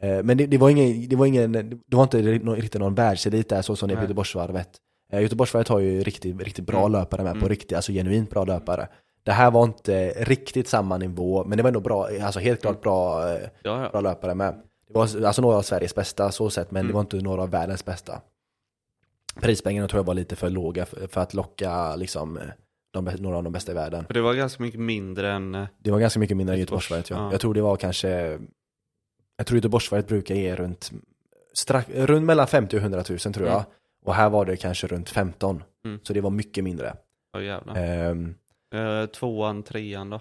[0.00, 1.52] Eh, men det, det, var ingen, det var ingen,
[1.86, 4.04] det var inte ri- riktigt någon världselit där så som det är på Nej.
[4.04, 4.68] Göteborgsvarvet.
[5.12, 6.92] Eh, Göteborgsvarvet har ju riktigt, riktigt bra Mm.
[6.92, 7.48] löpare med, på Mm.
[7.48, 8.88] riktigt, alltså genuint bra löpare.
[9.22, 12.80] Det här var inte riktigt samma nivå, men det var ändå bra, alltså helt klart
[12.82, 13.88] bra, eh, Ja, ja.
[13.90, 14.54] bra löpare med.
[14.88, 16.94] Det var alltså några av Sveriges bästa så sett, men det Mm.
[16.94, 18.20] var inte några av världens bästa.
[19.40, 22.38] Prispengarna tror jag var lite för låga för, för att locka liksom,
[22.90, 24.04] de, några av de bästa i världen.
[24.06, 25.54] För det var ganska mycket mindre än...
[25.54, 27.26] eh, Det var ganska mycket mindre än Göteborgs, Göteborgsvarvet ja.
[27.26, 27.32] ja.
[27.32, 28.38] Jag tror det var kanske
[29.36, 30.90] Jag tror Göteborgsvarvet brukar ge runt
[31.54, 33.64] strax, runt mellan 50 och 100 000 tror jag Mm.
[34.04, 36.00] Och här var det kanske runt 15 Mm.
[36.02, 36.94] Så det var mycket mindre
[37.32, 37.74] Ja jävlar.
[37.76, 38.34] Ehm,
[38.74, 40.20] Eh, tvåan, trean då?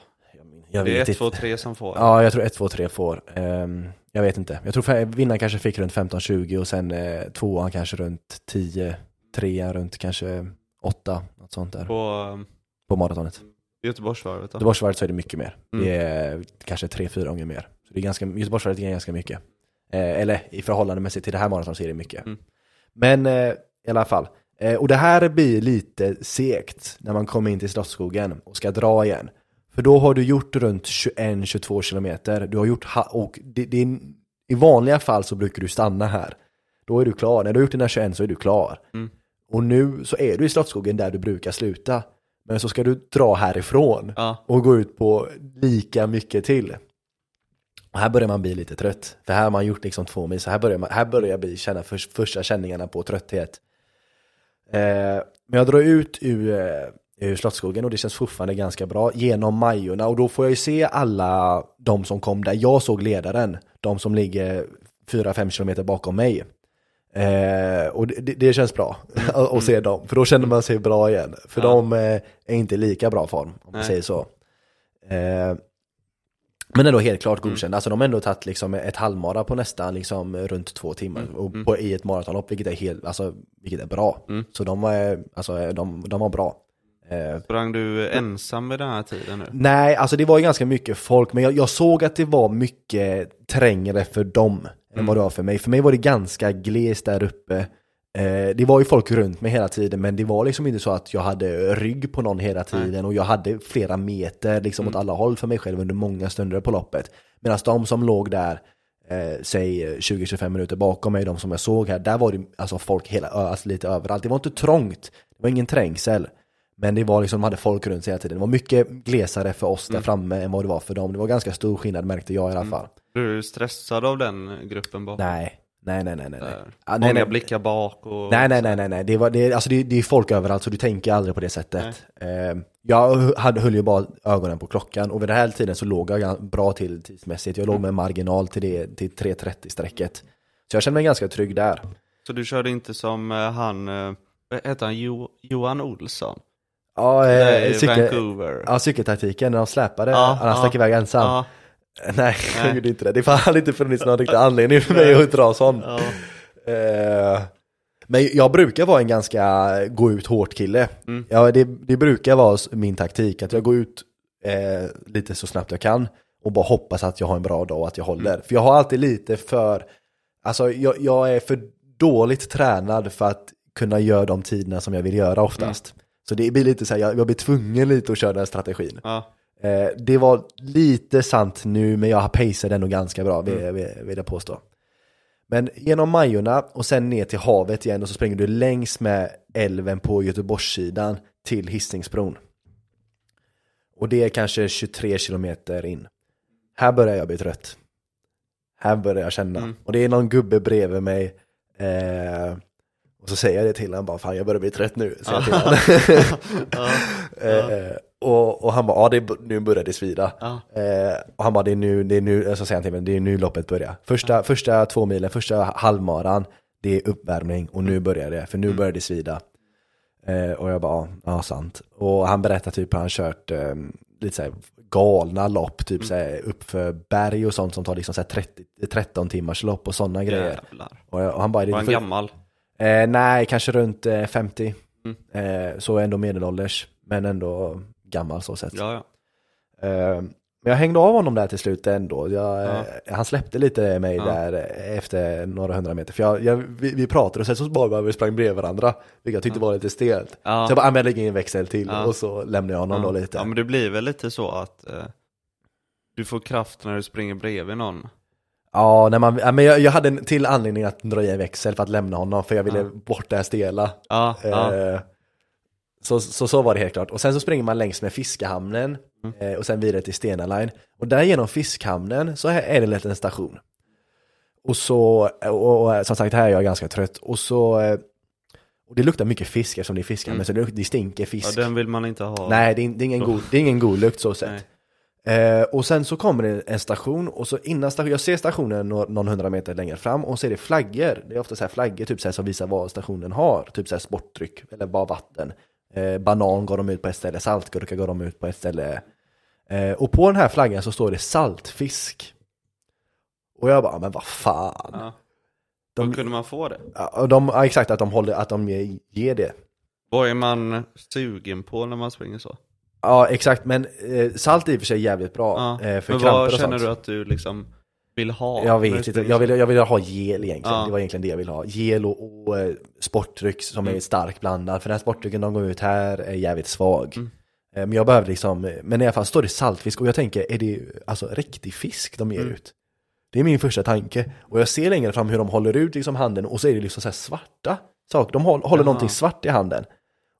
[0.71, 1.97] Jag, det är vet ett, inte två, tre som får.
[1.97, 5.59] Ja, jag tror 1, 2, 3 får Ehm, Jag vet inte Jag tror vinnaren kanske
[5.59, 8.95] fick runt 15-20 och sen eh, tvåan kanske runt 10
[9.35, 10.45] Trean runt kanske
[10.81, 12.39] 8 Något sånt där På
[12.89, 13.41] På maratonet
[13.83, 14.55] Göteborgsvarvet då?
[14.55, 15.57] Göteborgsvarvet så är det mycket mer.
[15.73, 15.85] Mm.
[15.85, 17.67] Det är kanske tre, fyra gånger mer.
[17.87, 19.39] Så det är ganska, Göteborgsvarvet är ganska mycket.
[19.93, 22.25] Eh, eller i förhållande till det här maraton så är det mycket.
[22.25, 22.37] Mm.
[22.93, 23.53] Men eh,
[23.87, 24.27] i alla fall.
[24.61, 28.71] Eh, och det här blir lite segt när man kommer in till Slottsskogen och ska
[28.71, 29.29] dra igen.
[29.75, 32.47] För då har du gjort runt 21-22 kilometer.
[32.47, 33.99] Du har gjort, och det, det är,
[34.47, 36.33] i vanliga fall så brukar du stanna här.
[36.85, 37.43] Då är du klar.
[37.43, 38.79] När du har gjort dina 21 så är du klar.
[38.93, 39.09] Mm.
[39.51, 42.03] Och nu så är du i Slottsskogen där du brukar sluta.
[42.45, 46.75] Men så ska du dra härifrån Ja, och gå ut på lika mycket till.
[47.91, 49.17] Och här börjar man bli lite trött.
[49.25, 51.39] För här har man gjort liksom två mil, så här börjar, man, här börjar jag
[51.39, 53.61] bli, känna för, första känningarna på trötthet.
[54.73, 59.11] Eh, men jag drar ut ur, eh, ur Slottsskogen och det känns fortfarande ganska bra
[59.13, 63.01] genom Majorna och då får jag ju se alla de som kom där jag såg
[63.01, 63.57] ledaren.
[63.81, 64.65] De som ligger
[65.11, 66.43] 4-5 kilometer bakom mig.
[67.13, 68.97] Eh, och det, det- känns bra
[69.27, 71.35] att att se dem, för då känner man sig bra igen.
[71.47, 71.67] För Ja.
[71.67, 71.99] de eh,
[72.47, 73.83] är inte i lika bra form, om man Nej.
[73.83, 74.19] säger så.
[75.09, 75.55] Eh,
[76.75, 77.49] men ändå helt klart Mm.
[77.49, 77.77] godkända.
[77.77, 81.21] Alltså de har ändå tagit liksom ett halvmara på nästan liksom runt två timmar.
[81.21, 81.35] Mm.
[81.35, 81.65] Och Mm.
[81.65, 84.25] på, I ett maratonlopp, vilket är, helt, alltså, vilket är bra.
[84.29, 84.45] Mm.
[84.51, 86.55] Så de var, alltså, de, de var bra.
[87.09, 89.45] Eh, sprang du ensam med den här tiden nu?
[89.51, 92.49] Nej, alltså det var ju ganska mycket folk, men jag, jag såg att det var
[92.49, 94.59] mycket trängre för dem
[94.93, 95.05] än Mm.
[95.05, 95.57] vad det var för mig.
[95.59, 97.65] För mig var det ganska glest där uppe.
[98.17, 100.91] Eh, det var ju folk runt mig hela tiden, men det var liksom inte så
[100.91, 104.95] att jag hade rygg på någon hela tiden och jag hade flera meter liksom Mm.
[104.95, 107.11] åt alla håll för mig själv under många stunder på loppet.
[107.41, 108.61] Medan de som låg där,
[109.09, 112.77] eh, säg 20-25 minuter bakom mig, de som jag såg här, där var det alltså
[112.77, 114.23] folk hela, alltså lite överallt.
[114.23, 116.27] Det var inte trångt, det var ingen trängsel.
[116.81, 118.37] Men det var liksom, de hade folk runt sig hela tiden.
[118.37, 120.03] Det var mycket glesare för oss där Mm.
[120.03, 121.13] framme än vad det var för dem.
[121.13, 122.71] Det var ganska stor skillnad märkte jag i alla Mm.
[122.71, 122.87] fall.
[123.13, 125.25] Blev du stressad av den gruppen bakom?
[125.25, 125.53] Nej,
[126.03, 126.39] nej, nej, nej, nej.
[126.87, 127.25] Nej, Många nej.
[127.25, 128.31] blickar bak och...
[128.31, 129.03] Nej, nej, nej, nej, nej.
[129.03, 131.49] Det, var, det, alltså det, det är folk överallt så du tänker aldrig på det
[131.49, 132.03] sättet.
[132.21, 132.27] Eh,
[132.81, 136.09] jag hade, höll ju bara ögonen på klockan och vid den här tiden så låg
[136.11, 137.57] jag bra till tidsmässigt.
[137.57, 137.81] Jag låg Mm.
[137.81, 140.17] med marginal till, det, till 3.30 strecket.
[140.71, 141.81] Så jag kände mig ganska trygg där.
[142.27, 144.13] Så du körde inte som eh, han, eh,
[144.49, 146.39] vad heter han, jo, Johan Olsson?
[146.95, 151.21] Ja, eh, cykel, ja, cykeltaktiken när de släpade, Ja, han stack ja, iväg ensam.
[151.21, 151.45] Ja,
[152.15, 153.11] Nej, jag gjorde inte det.
[153.11, 155.83] Det hade inte funnits någon riktig anledning för mig att dra sån.
[155.85, 155.99] ja.
[156.73, 157.41] Eh,
[158.07, 160.89] men jag brukar vara en ganska gå ut hårt kille.
[161.07, 161.25] Mm.
[161.29, 164.03] Ja, det, det brukar vara min taktik, att jag går ut
[164.43, 166.07] eh, lite så snabbt jag kan
[166.43, 168.33] och bara hoppas att jag har en bra dag och att jag håller.
[168.33, 168.41] Mm.
[168.41, 169.85] För jag har alltid lite för,
[170.43, 171.59] alltså jag, jag är för
[171.97, 175.93] dåligt tränad för att kunna göra de tiderna som jag vill göra oftast.
[175.93, 176.05] Mm.
[176.29, 178.99] Så det blir lite så här, jag, jag blir tvungen lite att köra den strategin.
[179.03, 179.33] ja.
[179.63, 183.75] Eh, det var lite sant nu, men jag paceade ändå ganska bra, Mm.
[183.75, 184.61] vill, vill jag påstå.
[185.47, 189.29] Men genom Majorna och sen ner till havet igen och så springer du längs med
[189.53, 192.37] älven på Göteborgssidan till Hisingsbron.
[193.97, 196.07] Och det är kanske 23 kilometer in.
[196.75, 197.77] Här börjar jag bli trött.
[198.79, 199.59] Här börjar jag känna.
[199.59, 199.75] Mm.
[199.83, 201.35] Och det är någon gubbe bredvid mig.
[201.77, 202.57] Eh,
[203.21, 205.15] och så säger jag det till honom bara, fan jag börjar bli trött nu.
[205.21, 205.77] Säger jag till honom.
[207.81, 210.31] eh, och, och han bara, ja det är, nu börjar det svida.
[210.39, 210.47] Ja.
[210.81, 213.01] Eh, och han bara, det är nu, det är nu, så säger han till mig,
[213.01, 213.95] det är nu loppet börjar.
[214.03, 216.45] Första, första två milen, första halvmaran,
[216.83, 219.39] det är uppvärmning och nu börjar det, för nu börjar det svida.
[220.27, 221.81] Eh, och jag bara, ja, ja sant.
[221.97, 223.75] Och han berättar typ hur han kört eh,
[224.21, 224.51] lite såhär
[224.91, 229.63] galna lopp, typ såhär uppför berg och sånt som tar liksom såhär 30, 13 timmars
[229.63, 230.59] lopp och sådana grejer.
[231.09, 232.31] Och, jag- och han bara, Var han för, gammal?
[232.79, 234.75] eh, nej, kanske runt eh, 50.
[235.05, 235.17] Mm.
[235.71, 238.73] Eh, så ändå medelålders, men ändå gammal så sett.
[238.73, 238.93] Ja,
[239.81, 239.87] ja.
[239.87, 240.21] Eh,
[240.63, 242.29] Men jag hängde av honom där till slut ändå.
[242.31, 242.69] Jag, Ja.
[243.05, 246.13] eh, Han släppte lite mig där eh, efter några hundra meter.
[246.13, 248.93] För jag, jag, vi, vi pratade och sen så bara vi sprang bredvid varandra.
[249.23, 250.29] Vilket jag tyckte var lite stelt.
[250.29, 253.01] Så jag bara, "Ah, jag lägger in en växel till och så lämnar jag honom
[253.01, 253.37] då lite.
[253.37, 254.93] Ja men det blir väl lite så att eh,
[256.15, 258.07] du får kraft när du springer bredvid någon.
[258.73, 261.37] Ja, när man, ja, men jag, jag hade en till anledning att dra i en
[261.37, 262.43] växel för att lämna honom.
[262.43, 262.89] För jag ville Ja.
[263.05, 263.89] bort det här stela.
[264.09, 264.35] Ja.
[264.43, 264.99] Eh,
[266.03, 267.11] Så, så, så var det helt klart.
[267.11, 269.35] Och sen så springer man längs med Fiskahamnen Mm.
[269.39, 270.71] eh, och sen vidare till Stena Line.
[270.99, 273.57] Och där genom Fiskhamnen så är det en liten station.
[274.67, 277.17] Och så, och, och som sagt här är jag ganska trött.
[277.17, 277.99] Och så, eh,
[278.89, 280.45] och det luktar mycket fisk eftersom det är Fiskhamnen Mm.
[280.45, 281.55] så det, det stinker ja, fisk.
[281.55, 282.49] den vill man inte ha.
[282.49, 284.65] Nej, det är, det, är ingen god, det är ingen god lukt så sett.
[285.27, 288.89] Eh, och sen så kommer det en station och så innan stationen, jag ser stationen
[288.89, 291.23] nå- någon hundra meter längre fram och så är det flaggor.
[291.29, 293.69] Det är ofta så här flaggor typ så här, som visar vad stationen har.
[293.73, 295.53] Typ så här sportdryck eller bara vatten.
[295.93, 299.01] Eh, banan går de ut på ett ställe, saltgurka går de ut på ett ställe.
[299.69, 302.33] Eh, och på den här flaggan så står det saltfisk.
[303.61, 304.89] Och jag bara, men vad fan.
[304.93, 305.13] Ja.
[305.95, 306.79] De- Hur kunde man få det?
[306.95, 308.69] Ja, och de, ja, exakt, att de, håller, att de
[309.09, 309.51] ger, det.
[310.09, 312.57] Vad är man sugen på när man springer så?
[313.01, 315.57] Ja, exakt, men eh, salt är i och för sig jävligt bra.
[315.81, 315.87] Ja.
[315.87, 316.81] Eh, för Men kramper vad och känner sånt.
[316.87, 317.67] du att du liksom
[318.19, 318.65] vill ha?
[318.65, 319.37] Jag vet inte, jag så?
[319.37, 320.77] vill, jag vill ha gel egentligen.
[320.79, 320.85] Ja.
[320.85, 321.65] Det var egentligen det jag ville ha.
[321.65, 323.95] Gel och, och eh, sportdryck som Mm.
[323.95, 324.81] är starkt blandad.
[324.81, 327.13] För den här sportdrycken de går ut här är jävligt svag.
[327.17, 327.29] Mm.
[327.75, 330.51] Eh, Men jag behöver liksom, men i alla fall står det saltfisk och jag tänker,
[330.51, 332.53] är det alltså riktig fisk de ger Mm.
[332.53, 332.73] ut?
[333.33, 334.31] Det är min första tanke.
[334.41, 336.81] Och jag ser längre fram hur de håller ut liksom handen och så är det
[336.81, 337.77] liksom så här svarta
[338.11, 338.33] saker.
[338.33, 338.85] De håller, håller Jaha.
[338.85, 339.83] någonting svart i handen.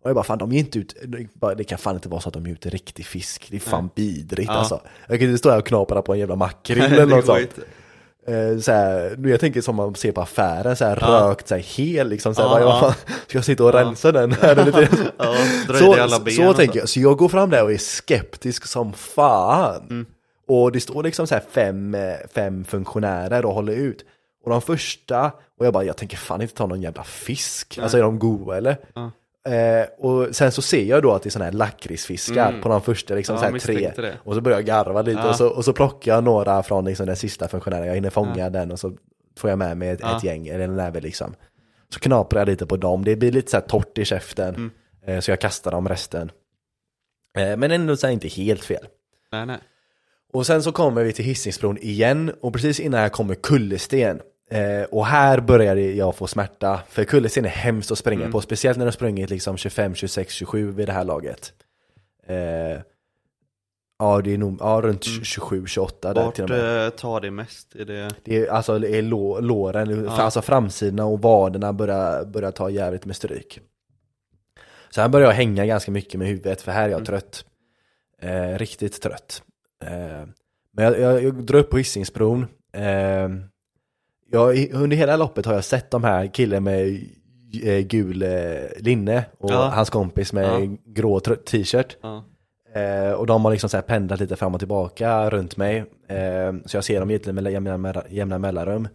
[0.09, 0.95] Och jag bara, fan de ger inte ut,
[1.57, 3.47] det- kan fan inte vara så att de ger ut riktig fisk.
[3.49, 4.05] Det är fan Nej.
[4.05, 4.57] vidrigt Ja.
[4.57, 4.81] alltså.
[5.07, 7.49] Jag kan inte stå här och knapra på en jävla makrill eller något sånt.
[8.27, 11.07] Eh, så här, nu jag tänker som man ser på affären, så här Ja.
[11.07, 12.35] rökt, så här hel liksom.
[12.35, 12.95] Så här, Ja, bara, ja.
[13.27, 14.31] Ska jag sitta och rensa den?
[14.31, 14.87] Här, är lite...
[15.67, 16.89] Så så och tänker jag.
[16.89, 19.81] Så jag går fram där och är skeptisk som fan.
[19.89, 20.05] Mm.
[20.47, 24.05] Och det står liksom så här fem, eh, fem funktionärer och håller ut.
[24.43, 27.73] Och de första, och jag bara, jag tänker fan inte ta någon jävla fisk.
[27.77, 27.83] Nej.
[27.83, 28.77] Alltså är de goda eller?
[28.95, 29.11] Ja.
[29.53, 32.61] Eh, och sen så ser jag då att det är sådana här lakritsfiskar Mm.
[32.61, 33.91] på de första liksom Ja, så här tre.
[33.95, 34.13] det.
[34.23, 35.29] Och så börjar jag garva lite Ja.
[35.29, 37.87] och, så, och så plockar jag några från liksom den sista funktionären.
[37.87, 38.49] Jag hinner fånga Ja.
[38.49, 38.93] den och så
[39.37, 41.35] får jag med mig ett, ett gäng, eller en näve liksom.
[41.93, 44.55] Så knaprar jag lite på dem, det blir lite så här torrt i käften.
[44.55, 44.71] Mm.
[45.05, 46.31] Eh, så jag kastar dem resten.
[47.37, 48.85] Eh, men ändå så här inte helt fel.
[49.31, 49.57] Nej, nej.
[50.33, 54.21] Och sen så kommer vi till Hisingsbron igen och precis innan jag kommer Kullersten.
[54.51, 58.31] Eh, och här började jag få smärta, för Kullersten är hemskt att springa Mm.
[58.31, 61.53] på, speciellt när du har sprungit liksom 25, 26, 27 vid det här laget.
[62.27, 62.81] Eh,
[63.99, 65.23] ja, det är nog ja, runt Mm.
[65.23, 66.85] 27, 28 där Vart till och med.
[66.85, 67.75] eh, tar det mest?
[67.75, 68.09] Är det...
[68.23, 70.11] Det är, alltså, det är lå, låren, Ja.
[70.21, 73.59] alltså framsidan och vaderna börjar, börjar ta jävligt med stryk.
[74.89, 77.05] Så här börjar jag hänga ganska mycket med huvudet, för här är jag Mm.
[77.05, 77.45] trött.
[78.21, 79.43] Eh, riktigt trött.
[79.85, 80.25] Eh,
[80.73, 82.47] men jag, jag, jag drar upp på Hisingsbron.
[84.31, 86.99] Jag, under hela loppet har jag sett de här killen med
[87.63, 88.29] eh, gul eh,
[88.79, 89.71] linne och Ja.
[89.75, 90.77] hans kompis med Ja.
[90.85, 91.97] grå t-shirt.
[92.01, 92.23] Ja.
[92.81, 95.77] Eh, och de har liksom så pendlat lite fram och tillbaka runt mig.
[96.07, 98.87] Eh, så jag ser dem egentligen med jämna, jämna, mellanrum.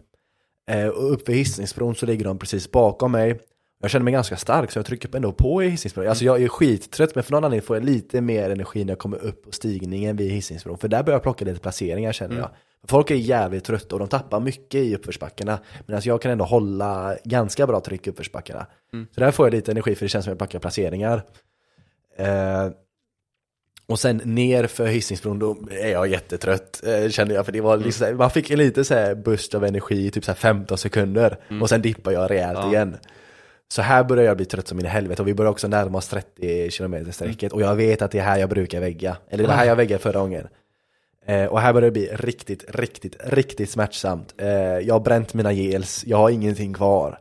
[0.71, 3.39] Eh, och uppe i Hisingsbron så ligger de precis bakom mig.
[3.81, 6.07] Jag känner mig ganska stark så jag trycker ändå på i Hisingsbron.
[6.07, 8.99] Alltså jag är skittrött men för någon anledning får jag lite mer energi när jag
[8.99, 10.77] kommer upp på stigningen vid Hisingsbron.
[10.77, 12.41] För där börjar jag plocka lite placeringar känner Mm.
[12.41, 12.49] jag.
[12.87, 15.59] Folk är jävligt trötta och de tappar mycket i uppförsbackarna.
[15.85, 18.65] Men alltså jag kan ändå hålla ganska bra tryck i uppförsbackarna.
[18.93, 19.07] Mm.
[19.15, 21.23] Så där får jag lite energi för det känns som att jag plockar placeringar.
[22.17, 22.67] Eh,
[23.87, 27.77] och sen ner för Hisingsbron då är jag jättetrött eh, kände jag för det var
[27.77, 30.77] liksom, här- man fick en lite så boost av energi i typ så här 15
[30.77, 32.69] sekunder och sen dippar jag rejält Ja.
[32.71, 32.97] igen.
[33.67, 35.97] Så här börjar jag bli trött som in i helvete och vi börjar också närma
[35.97, 39.17] oss 30 km sträcket och jag vet att det är här jag brukar vägga.
[39.29, 40.47] Eller det var här jag väggade förra gången.
[41.27, 44.33] Eh, och här börjar det bli riktigt, riktigt, riktigt smärtsamt.
[44.37, 44.47] Eh,
[44.79, 47.19] jag har bränt mina gels, jag har ingenting kvar.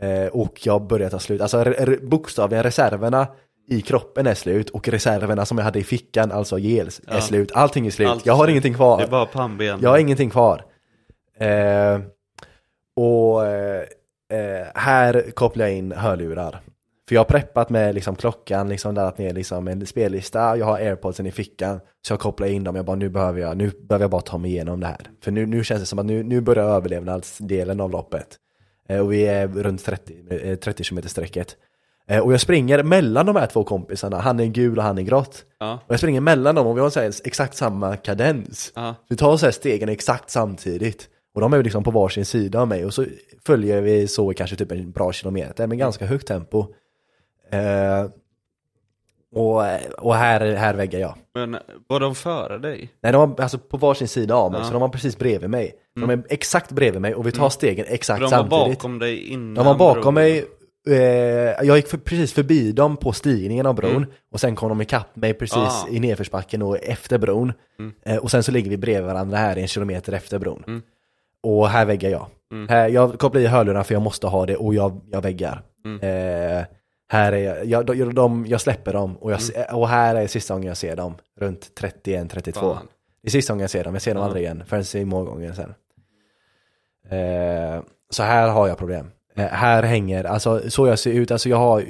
[0.00, 1.40] Eh, och jag börjar ta slut.
[1.40, 3.26] Alltså re- bokstavligen reserverna
[3.68, 7.20] i kroppen är slut och reserverna som jag hade i fickan, alltså gels, är Ja.
[7.20, 7.52] slut.
[7.54, 8.08] Allting är slut.
[8.08, 8.50] Allt är jag har slut.
[8.50, 8.98] ingenting kvar.
[8.98, 9.78] Det är bara pannben.
[9.82, 10.64] Jag har ingenting kvar.
[11.40, 12.00] Eh,
[12.96, 13.82] och eh,
[14.32, 16.60] eh, här kopplar jag in hörlurar.
[17.08, 20.76] För jag har preppat med liksom klockan, liksom laddat ner liksom en spellista, jag har
[20.76, 21.80] airpodsen i fickan.
[22.06, 24.38] Så jag kopplar in dem, jag bara nu behöver jag, nu behöver jag bara ta
[24.38, 25.10] mig igenom det här.
[25.20, 28.38] För nu, nu känns det som att nu, nu börjar överlevnadsdelen av loppet.
[28.88, 31.56] Eh, och vi är runt 30, eh, 30 km strecket.
[32.08, 35.02] Eh, och jag springer mellan de här två kompisarna, han är gul och han är
[35.02, 35.44] grått.
[35.58, 35.72] Ja.
[35.86, 38.72] Och jag springer mellan dem och vi har så exakt samma kadens.
[38.74, 38.94] Ja.
[39.08, 41.08] Vi tar så här stegen exakt samtidigt.
[41.34, 43.04] Och de är liksom på varsin sida av mig och så
[43.46, 46.66] följer vi så kanske typ en bra kilometer med ganska högt tempo.
[47.50, 48.06] Eh,
[49.34, 49.62] och,
[49.98, 51.14] och här, här väggar jag.
[51.34, 51.56] Men
[51.86, 52.90] var de före dig?
[53.02, 54.66] Nej, de var alltså på varsin sida av mig, Ja.
[54.66, 55.74] så de var precis bredvid mig.
[55.94, 58.78] De är exakt bredvid mig och vi tar stegen exakt För de var samtidigt.
[58.78, 60.14] bakom dig innan De var bakom bron.
[60.14, 60.44] mig,
[60.88, 60.96] eh,
[61.66, 65.16] jag gick för, precis förbi dem på stigningen av bron och sen kom de ikapp
[65.16, 65.86] mig precis Ah.
[65.90, 67.52] i nedförsbacken och efter bron.
[68.04, 70.82] Eh, och sen så ligger vi bredvid varandra här en kilometer efter bron.
[71.42, 72.26] Och här väggar jag.
[72.68, 75.62] Här, jag kopplar i hörlurarna för jag måste ha det och jag, jag väggar.
[76.02, 76.64] Eh,
[77.08, 80.26] här är jag, jag, de, de, jag släpper dem och, jag, se- och här är
[80.26, 81.14] sista gången jag ser dem.
[81.40, 82.52] Runt 31-32.
[82.52, 82.88] Fan.
[83.22, 85.54] Det är sista gången jag ser dem, jag ser dem aldrig igen förrän i målgången
[85.54, 85.74] sen.
[87.08, 89.10] Eh, så här har jag problem.
[89.36, 91.84] Eh, här hänger, alltså så jag ser ut, alltså jag har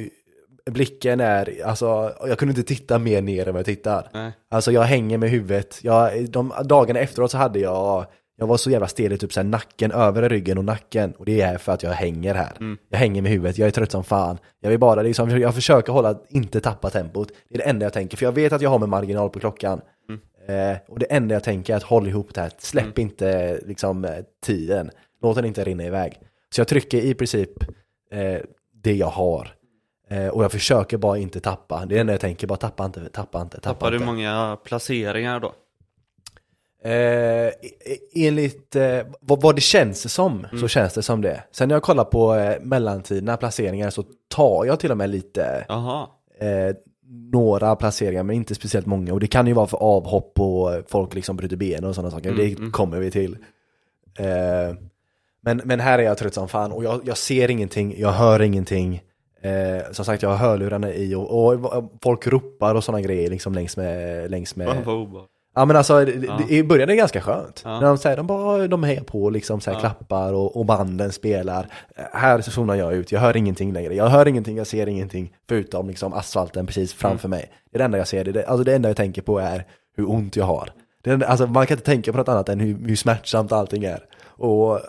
[0.71, 4.09] Blicken är, alltså jag kunde inte titta mer ner än vad jag tittar.
[4.13, 4.33] Nej.
[4.51, 5.79] Alltså jag hänger med huvudet.
[5.83, 8.07] Jag, de dagarna efteråt så hade jag,
[8.37, 11.13] jag var så jävla stel i typ så här nacken, övre ryggen och nacken.
[11.13, 12.77] Och det är för att jag hänger här.
[12.89, 14.39] Jag hänger med huvudet, jag är trött som fan.
[14.61, 17.29] Jag vill bara liksom, jag försöker hålla, inte tappa tempot.
[17.49, 19.41] Det är det enda jag tänker, för jag vet att jag har med marginal på
[19.41, 19.81] klockan.
[20.49, 24.05] Eh, och det enda jag tänker är att håll ihop det här, släpp inte liksom
[24.05, 24.11] eh,
[24.47, 24.91] tiden.
[25.23, 26.21] Låt den inte rinna iväg.
[26.55, 27.51] Så jag trycker i princip
[28.13, 28.39] eh,
[28.83, 29.49] det jag har.
[30.11, 31.79] Eh, och jag försöker bara inte tappa.
[31.79, 34.07] Det är det enda jag tänker, bara tappa inte, tappa inte, tappa Tappade du inte.
[34.07, 35.53] många placeringar då?
[36.85, 37.53] Eh, e-
[38.15, 41.43] enligt eh, vad, vad det känns som, så känns det som det.
[41.53, 45.65] Sen när jag kollar på eh, mellantidna placeringar så tar jag till och med lite
[46.41, 46.77] eh,
[47.33, 49.13] några placeringar men inte speciellt många.
[49.13, 52.31] Och det kan ju vara för avhopp och folk liksom bryter benen och sådana saker.
[52.37, 53.37] det kommer vi till.
[54.19, 54.77] Eh,
[55.41, 58.43] men, men här är jag trött som fan och jag, jag ser ingenting, jag hör
[58.43, 59.03] ingenting.
[59.43, 63.55] Eh, som sagt jag har hörlurarna i och, och folk ropar och sådana grejer liksom
[63.55, 64.67] längs med, längs med.
[65.57, 67.63] Ja men alltså, det, i början är det ganska skönt.
[67.65, 67.81] Ja.
[67.81, 71.13] När de säger, de bara, de hejar på liksom, så här, klappar och, och banden
[71.13, 71.67] spelar.
[72.13, 73.95] Här så zonar jag ut, jag hör ingenting längre.
[73.95, 75.33] Jag hör ingenting, jag ser ingenting.
[75.49, 77.51] Förutom liksom asfalten precis framför mig.
[77.71, 79.65] Det är det enda jag ser, det, alltså det enda jag tänker på är
[79.97, 80.71] hur ont jag har.
[81.03, 83.85] Det enda- alltså man kan inte tänka på något annat än hur, hur smärtsamt allting
[83.85, 84.01] är.
[84.39, 84.81] Och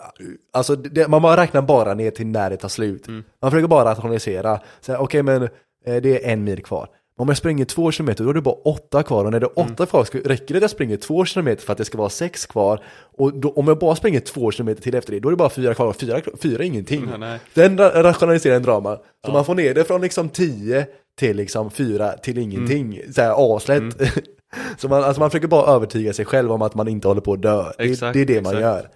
[0.52, 3.08] alltså det, man räknar bara ner till när det tar slut.
[3.42, 4.60] Man försöker bara.
[4.80, 5.42] Så här, Okej men
[5.86, 6.88] eh, det är en mil kvar.
[7.18, 9.58] Om jag springer två kilometer då är det bara åtta kvar och när det är
[9.58, 12.08] åtta kvar ska- räcker det att jag springer två kilometer för att det ska vara
[12.08, 12.82] sex kvar
[13.16, 15.50] och då, om jag bara springer två kilometer till efter det då är det bara
[15.50, 17.06] fyra kvar och fyra, fyra är ingenting.
[17.06, 17.38] Nej, nej.
[17.54, 18.98] Den ra- rationaliserar en drama.
[19.26, 20.86] Så man får ner det från liksom tio
[21.18, 23.00] till liksom fyra till ingenting.
[23.14, 23.82] Så här aslätt.
[24.78, 27.32] så man, alltså man försöker bara övertyga sig själv om att man inte håller på
[27.32, 27.64] att dö.
[27.78, 28.88] Det, Exakt, det är det man exakt.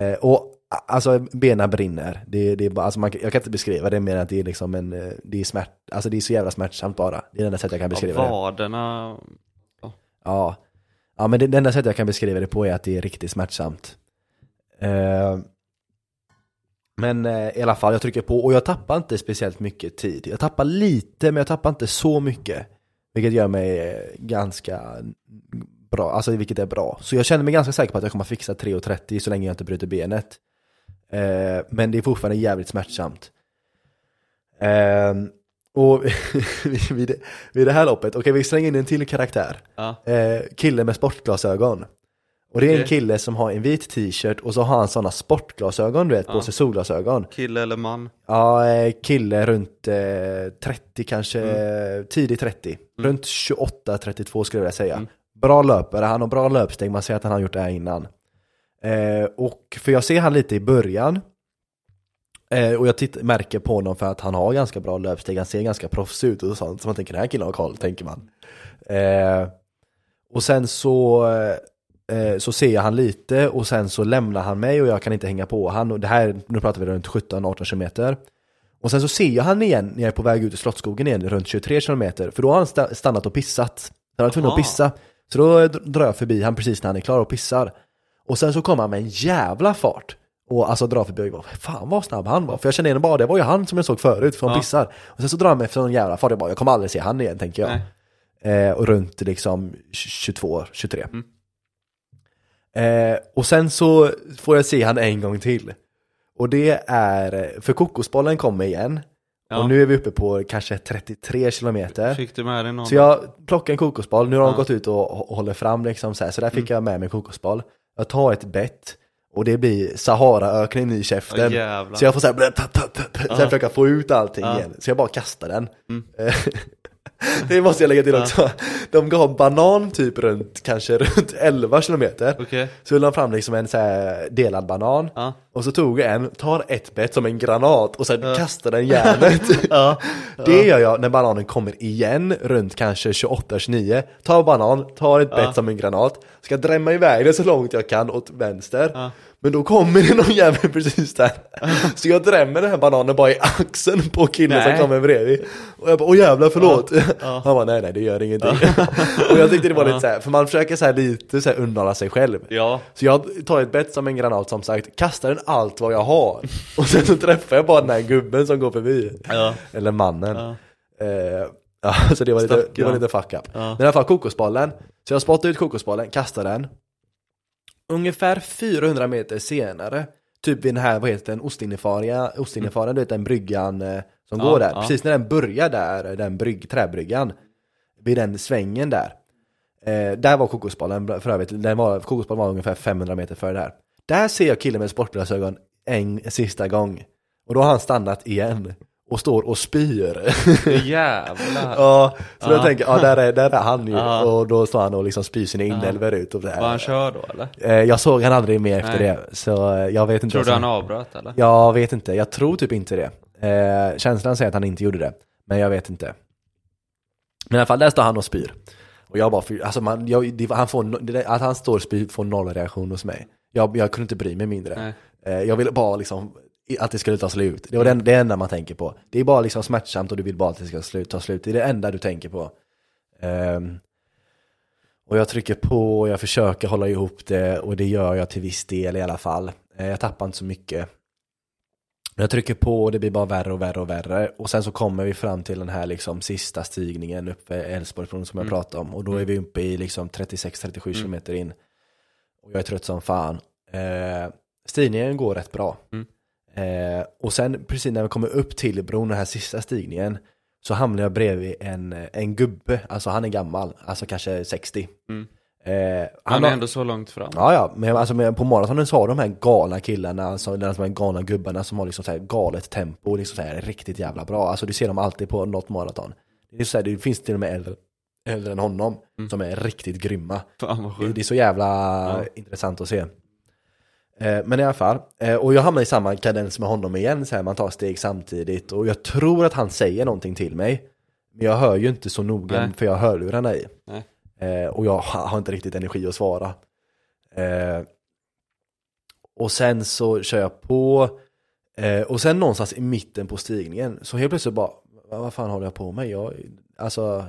[0.00, 0.12] gör.
[0.12, 2.24] Eh, och alltså benen brinner.
[2.26, 4.40] Det, det är bara, alltså man, jag kan inte beskriva det mer än att det
[4.40, 7.22] är liksom en, eh, det är smärt, alltså det är så jävla smärtsamt bara.
[7.32, 8.30] Det är det enda sättet jag kan Ja, beskriva det.
[8.30, 9.16] vaderna.
[10.24, 10.56] Ja.
[11.18, 13.00] Ja men det, det enda sättet jag kan beskriva det på är att det är
[13.00, 13.96] riktigt smärtsamt.
[14.78, 15.38] Eh,
[16.96, 20.26] men eh, i alla fall, jag trycker på och jag tappar inte speciellt mycket tid.
[20.26, 22.66] Jag tappar lite, men jag tappar inte så mycket.
[23.14, 24.96] Vilket gör mig ganska
[25.90, 26.98] bra, alltså vilket är bra.
[27.00, 29.52] Så jag känner mig ganska säker på att jag kommer fixa 3.30 så länge jag
[29.52, 30.36] inte bryter benet.
[31.12, 33.30] Eh, men det är fortfarande jävligt smärtsamt.
[34.60, 35.14] Eh,
[35.74, 36.04] och
[36.90, 37.20] vid, det-
[37.52, 39.56] vid det här loppet, okej vi slänger in en till karaktär.
[39.76, 39.96] Ja.
[40.04, 41.84] Eh, kille med sportglasögon.
[42.54, 42.86] Och det är en Okej.
[42.88, 46.32] kille som har en vit t-shirt och så har han sådana sportglasögon du vet, på
[46.32, 46.42] Ja.
[46.42, 47.24] sig solglasögon.
[47.30, 48.10] Kille eller man?
[48.26, 49.94] Ja, eh, kille runt eh,
[50.64, 51.98] 30 kanske, Mm.
[52.00, 52.78] eh, tidigt 30.
[52.98, 55.06] Runt 28-32 skulle jag vilja säga.
[55.34, 58.08] Bra löpare, han har bra löpsteg, man ser att han har gjort det här innan.
[58.86, 61.20] Eh, och för jag ser han lite i början.
[62.50, 65.46] Eh, och jag titt- märker på honom för att han har ganska bra löpsteg, han
[65.46, 66.82] ser ganska proffsig ut och sånt.
[66.82, 68.30] Så man tänker den här killen har koll, tänker man.
[68.86, 69.48] Eh,
[70.34, 71.26] och sen så,
[72.12, 75.12] eh, så ser jag han lite och sen så lämnar han mig och jag kan
[75.12, 75.92] inte hänga på han.
[75.92, 78.16] Och det här, nu pratar vi runt 17-18 kilometer.
[78.82, 81.06] Och sen så ser jag han igen när jag är på väg ut i Slottsskogen
[81.06, 82.30] igen, runt 23 kilometer.
[82.30, 83.92] För då har han sta- stannat och pissat.
[84.16, 84.90] Han var tvungen att pissa.
[85.32, 87.72] Så då drar jag förbi han precis när han är klar och pissar.
[88.28, 90.16] Och sen så kommer han med en jävla fart.
[90.50, 92.56] Och alltså drar förbi och bara, fan vad snabb han var.
[92.58, 94.56] För jag kände igen bara, det var ju han som jag såg förut, för han
[94.56, 94.60] Ja.
[94.60, 94.92] pissar.
[95.06, 96.90] Och sen så drar han mig efter någon jävla fart, jag bara, jag kommer aldrig
[96.90, 97.80] se han igen tänker jag.
[98.68, 101.02] Eh, och runt liksom 22, 23.
[101.12, 101.24] Mm.
[103.12, 105.74] Eh, och sen så får jag se han en gång till.
[106.38, 109.00] Och det är, för kokosbollen kommer igen.
[109.48, 109.58] Ja.
[109.62, 112.14] Och nu är vi uppe på kanske 33 kilometer.
[112.14, 112.86] Fick du med dig någon?
[112.86, 114.56] Så jag plockar en kokosboll, nu har de Ja.
[114.56, 117.10] gått ut och, håller fram liksom så här, så där fick jag med mig en
[117.10, 117.62] kokosboll.
[117.96, 118.96] Jag tar ett bett
[119.34, 121.52] och det blir Saharaöknen i käften.
[121.52, 121.96] jävlar.
[121.96, 124.74] så jag får så här, tapp, så jag försöker få ut allting igen.
[124.78, 125.68] Så jag bara kastar den.
[125.90, 126.04] Mm.
[127.48, 128.50] det måste jag lägga till också.
[128.90, 132.36] De gav banan typ runt, kanske runt 11 kilometer.
[132.38, 132.68] Okej.
[132.84, 133.78] Så höll de fram liksom en så
[134.30, 135.10] delad banan.
[135.14, 135.32] Ja.
[135.52, 138.34] Och så tog jag en, tar ett bett som en granat och sen Ja.
[138.34, 139.42] kastar den järnet.
[139.70, 139.98] Ja.
[140.44, 144.02] Det gör jag när bananen kommer igen runt kanske 28-29.
[144.22, 147.88] Tar banan, tar ett bett som en granat, ska drämma iväg det så långt jag
[147.88, 149.10] kan åt vänster.
[149.46, 149.50] Ja.
[149.50, 151.30] Men då kommer det någon jävel precis där.
[151.94, 154.76] Så jag drämmer den här bananen bara i axeln på killen Nej.
[154.76, 155.44] som kommer bredvid.
[155.78, 156.90] Och jag bara, åh jävlar förlåt.
[157.20, 157.42] Ja.
[157.44, 158.50] Han bara, nej nej det gör ingenting.
[159.30, 161.48] och jag tyckte det var lite så här, för man försöker så här lite så
[161.48, 162.40] här undanhålla sig själv.
[162.48, 162.80] Ja.
[162.94, 166.02] Så jag tar ett bett som en granat som sagt, kastar den allt vad jag
[166.02, 166.40] har.
[166.76, 169.12] Och sen så träffar jag bara den här gubben som går förbi.
[169.28, 169.54] Ja.
[169.72, 170.36] Eller mannen.
[170.36, 170.56] Ja.
[171.06, 171.46] Eh,
[171.82, 173.48] ja, så det var lite, det var lite fuck up.
[173.52, 173.60] Ja.
[173.60, 174.70] Men i alla fall kokosbollen.
[175.08, 176.66] Så jag spottar ut kokosbollen, kastar den.
[177.88, 180.06] Ungefär 400 meter senare,
[180.40, 184.38] typ vid den här, vad heter den, Ostinnefaria, Ostinnefaran, du vet den bryggan eh, som
[184.38, 184.72] går där.
[184.72, 187.32] Precis när den börjar där, den brygg, träbryggan.
[188.04, 189.12] Vid den svängen där.
[189.86, 193.72] Eh, där var kokosbollen för övrigt, den var, kokosbollen var ungefär 500 meter före där.
[194.06, 197.04] Där ser jag killen med sportglasögon en sista gång.
[197.48, 198.74] Och då har han stannat igen.
[199.10, 200.32] Och står och spyr.
[200.84, 201.74] Jävlar.
[201.76, 203.98] Ja, så då tänker jag, ja där är, där är han ju.
[204.30, 206.78] Och då står han och liksom spyr sina inälvor ut och det Var han här.
[206.78, 207.48] kör då eller?
[207.60, 209.08] Eh, Jag såg han aldrig mer efter Nej.
[209.30, 210.32] det, så eh, jag vet inte.
[210.34, 211.32] Tror du han avbröt eller?
[211.36, 213.10] Jag vet inte, jag tror typ inte det.
[213.48, 215.12] Eh, känslan säger att han inte gjorde det,
[215.46, 216.14] men jag vet inte.
[217.50, 218.52] Men i alla fall, där står han och spyr.
[219.08, 222.08] Och jag bara, alltså man, jag, det, han får, det, att han står och spyr
[222.08, 223.26] får noll reaktion hos mig.
[223.52, 224.74] Jag, jag kunde inte bry mig mindre.
[224.76, 224.92] Nej.
[225.36, 226.32] Eh, jag ville bara liksom
[226.80, 227.66] att det skulle ta slut.
[227.70, 228.94] Det var det, det enda man tänker på.
[229.10, 231.44] Det är bara liksom smärtsamt och du vill bara att det ska slut, ta slut.
[231.44, 232.50] Det är det enda du tänker på.
[233.20, 233.78] Ehm,
[235.08, 238.42] och jag trycker på och jag försöker hålla ihop det och det gör jag till
[238.42, 239.52] viss del i alla fall.
[239.76, 240.88] Eh, jag tappar inte så mycket.
[242.14, 244.32] Men Jag trycker på och det blir bara värre och värre och värre.
[244.38, 248.26] Och sen så kommer vi fram till den här liksom sista stigningen uppe i Älvsborgsbron
[248.26, 248.50] som jag Mm.
[248.50, 248.94] pratade om.
[248.94, 250.94] Och då är vi uppe i liksom 36-37 Mm.
[250.94, 251.52] kilometer in.
[252.42, 253.40] Och jag är trött som fan.
[253.72, 254.30] Eh,
[254.68, 255.76] stigningen går rätt bra.
[255.92, 256.06] Mm.
[256.56, 260.18] Eh, och sen precis när vi kommer upp till bron, den här sista stigningen,
[260.66, 264.88] så hamnar jag bredvid en, en gubbe, alltså han är gammal, alltså kanske 60.
[265.10, 265.26] Mm.
[265.64, 267.30] Eh, Han har- är ändå så långt fram.
[267.34, 270.88] Ja, ja, men alltså på morgonen så har de här galna killarna, alltså de här
[270.88, 274.24] galna gubbarna som har liksom så här galet tempo och liksom så här riktigt jävla
[274.24, 274.48] bra.
[274.48, 276.14] Alltså du ser dem alltid på något maraton.
[276.50, 277.74] Det, är så här, det finns till och med äldre,
[278.28, 279.30] äldre än honom Mm.
[279.30, 280.40] som är riktigt grymma.
[280.60, 281.64] Fan Det, det är så jävla
[282.18, 282.24] Ja.
[282.34, 283.04] intressant att se.
[284.20, 287.26] Eh, men i alla fall, eh, och jag hamnar i samma kadens med honom igen,
[287.26, 290.82] så här, man tar steg samtidigt och jag tror att han säger någonting till mig.
[291.34, 292.70] Men jag hör ju inte så noga Nej.
[292.76, 293.66] för jag har hörlurarna i.
[293.86, 294.04] Nej.
[294.64, 296.54] Eh, och jag ha- har inte riktigt energi att svara.
[299.36, 301.08] Och sen så kör jag på,
[302.06, 304.70] och sen någonstans i mitten på stigningen, så helt plötsligt bara,
[305.10, 306.08] "Va- vad fan håller jag på med?
[306.10, 306.32] Jag,
[306.76, 307.24] alltså,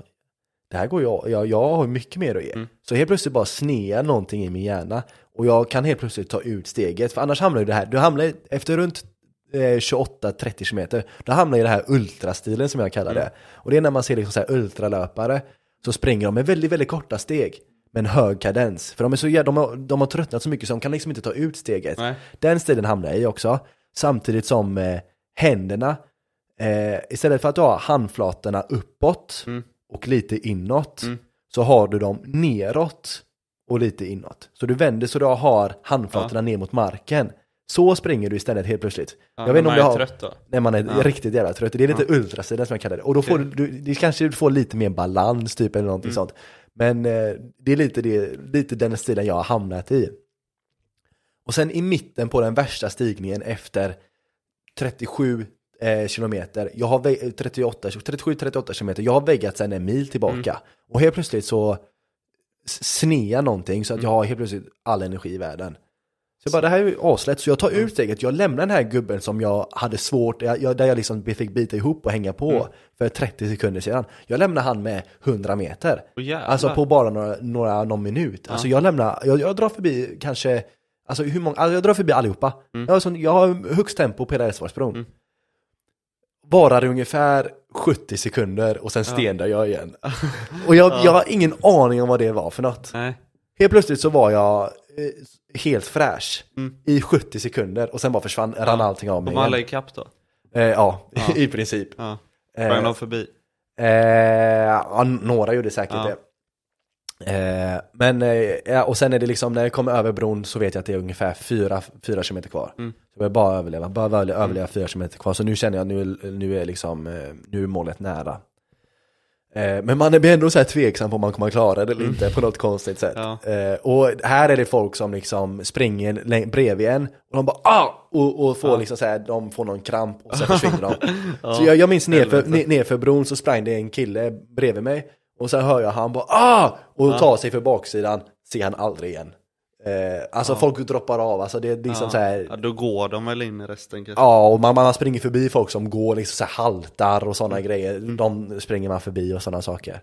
[0.72, 2.52] det här går jag, jag, jag har mycket mer att ge.
[2.54, 2.68] Mm.
[2.90, 5.04] Så helt plötsligt bara snear någonting i min hjärna,
[5.38, 7.98] och jag kan helt plötsligt ta ut steget, för annars hamnar ju det här, du
[7.98, 9.04] hamnar efter runt
[9.54, 13.32] eh, 28-30 km, då hamnar i det här ultrastilen som jag kallar det.
[13.52, 15.42] Och det är när man ser liksom så här ultralöpare,
[15.86, 17.60] så springer de med väldigt, väldigt korta steg,
[17.94, 18.94] med en hög kadens.
[18.94, 21.12] För de, är så, de, har, de har tröttnat så mycket så de kan liksom
[21.12, 21.98] inte ta ut steget.
[21.98, 22.14] Nej.
[22.40, 23.60] Den stilen hamnar jag i också,
[23.98, 25.00] samtidigt som eh,
[25.36, 25.96] händerna,
[26.60, 29.64] eh, istället för att du har handflatorna uppåt Mm.
[29.94, 31.18] och lite inåt, Mm.
[31.56, 33.24] så har du dem neråt
[33.68, 34.50] och lite inåt.
[34.54, 37.32] Så du vänder så du har handflatorna ner mot marken.
[37.72, 39.16] Så springer du istället helt plötsligt.
[39.38, 40.34] Ja, jag vet inte om man är har, trött då.
[40.48, 41.02] när man är Ja.
[41.04, 41.74] riktigt jävla trött.
[41.74, 43.04] Det är lite ultrasidan som jag kallar det.
[43.04, 43.52] Och då får Okej.
[43.56, 46.16] du, det kanske du får lite mer balans typ eller någonting Mm.
[46.16, 46.34] sånt.
[46.74, 47.12] Men eh,
[47.60, 50.10] det är lite, det, lite den stilen jag har hamnat i.
[51.46, 53.96] Och sen i mitten på den värsta stigningen efter
[54.80, 55.46] 37
[55.82, 60.52] eh, kilometer, jag har vä- 38, 37-38 kilometer, jag har väggat sen en mil tillbaka.
[60.52, 60.62] Mm.
[60.90, 61.78] Och helt plötsligt så
[62.68, 64.10] s- snear någonting så att Mm.
[64.12, 65.78] jag har helt plötsligt all energi i världen.
[66.44, 68.58] Så jag bara, det här är ju aslätt, så jag tar ut steget, jag lämnar
[68.58, 72.12] den här gubben som jag hade svårt, jag, där jag liksom fick bita ihop och
[72.12, 72.68] hänga på Mm.
[72.98, 74.06] för 30 sekunder sedan.
[74.28, 76.02] Jag lämnar han med 100 meter.
[76.18, 76.48] Jävlar.
[76.48, 78.42] Alltså på bara några, några, någon minut.
[78.48, 78.52] Ja.
[78.52, 80.64] Alltså jag lämnar, jag, jag drar förbi kanske,
[81.10, 82.54] Alltså hur många, alltså jag drar förbi allihopa.
[82.72, 84.94] Jag, har sån, jag har högst tempo på hela Älvsborgsbron.
[84.96, 85.06] Mm.
[86.50, 89.96] Varar ungefär 70 sekunder och sen stendar jag igen.
[90.68, 92.92] Och jag, jag har ingen aning om vad det var för något.
[92.94, 93.18] Nej.
[93.60, 94.70] Helt plötsligt så var jag eh,
[95.62, 96.76] helt fräsch Mm.
[96.86, 100.08] i 70 sekunder och sen bara försvann, rann allting av mig Kom alla ikapp då?
[100.56, 101.22] Eh, ja, Ja.
[101.36, 101.90] i princip.
[101.98, 102.18] Ja.
[102.58, 103.28] Eh, Sprang de förbi?
[103.80, 106.04] Eh, ja, några gjorde säkert Ja.
[106.04, 106.16] det.
[107.26, 110.60] Eh, men, eh, ja, och sen är det liksom, när jag kommer över bron så
[110.60, 112.74] vet jag att det är ungefär fyra, fyra kilometer kvar.
[112.78, 112.94] Mm.
[113.18, 115.34] Så jag bara överleva, bara överleva, överleva fyra kilometer kvar.
[115.34, 117.14] Så nu känner jag, nu, nu är liksom, eh,
[117.48, 118.38] nu är målet nära.
[119.56, 122.06] Eh, men man blir ändå så här tveksam på om man kommer klara det eller
[122.06, 123.16] inte på något konstigt sätt.
[123.16, 123.38] Mm.
[123.46, 123.52] Ja.
[123.52, 128.08] Eh, och här är det folk som liksom springer bredvid en och de bara ah!
[128.12, 128.78] Och, och får Ja.
[128.78, 131.08] liksom så här, de får någon kramp och sen försvinner de.
[131.56, 135.08] Så jag, jag minns nerför, nerför bron så sprang det en kille bredvid mig
[135.40, 136.78] och sen hör jag han bara ah!
[136.96, 139.34] Och tar sig för baksidan, ser han aldrig igen.
[139.86, 142.10] Eh, alltså folk droppar av, alltså det är liksom ja.
[142.10, 144.24] så här ja, då går de väl in i resten kanske?
[144.24, 147.62] Ja, och man, man springer förbi folk som går liksom så här haltar och sådana
[147.62, 148.00] grejer.
[148.00, 150.02] De springer man förbi och sådana saker.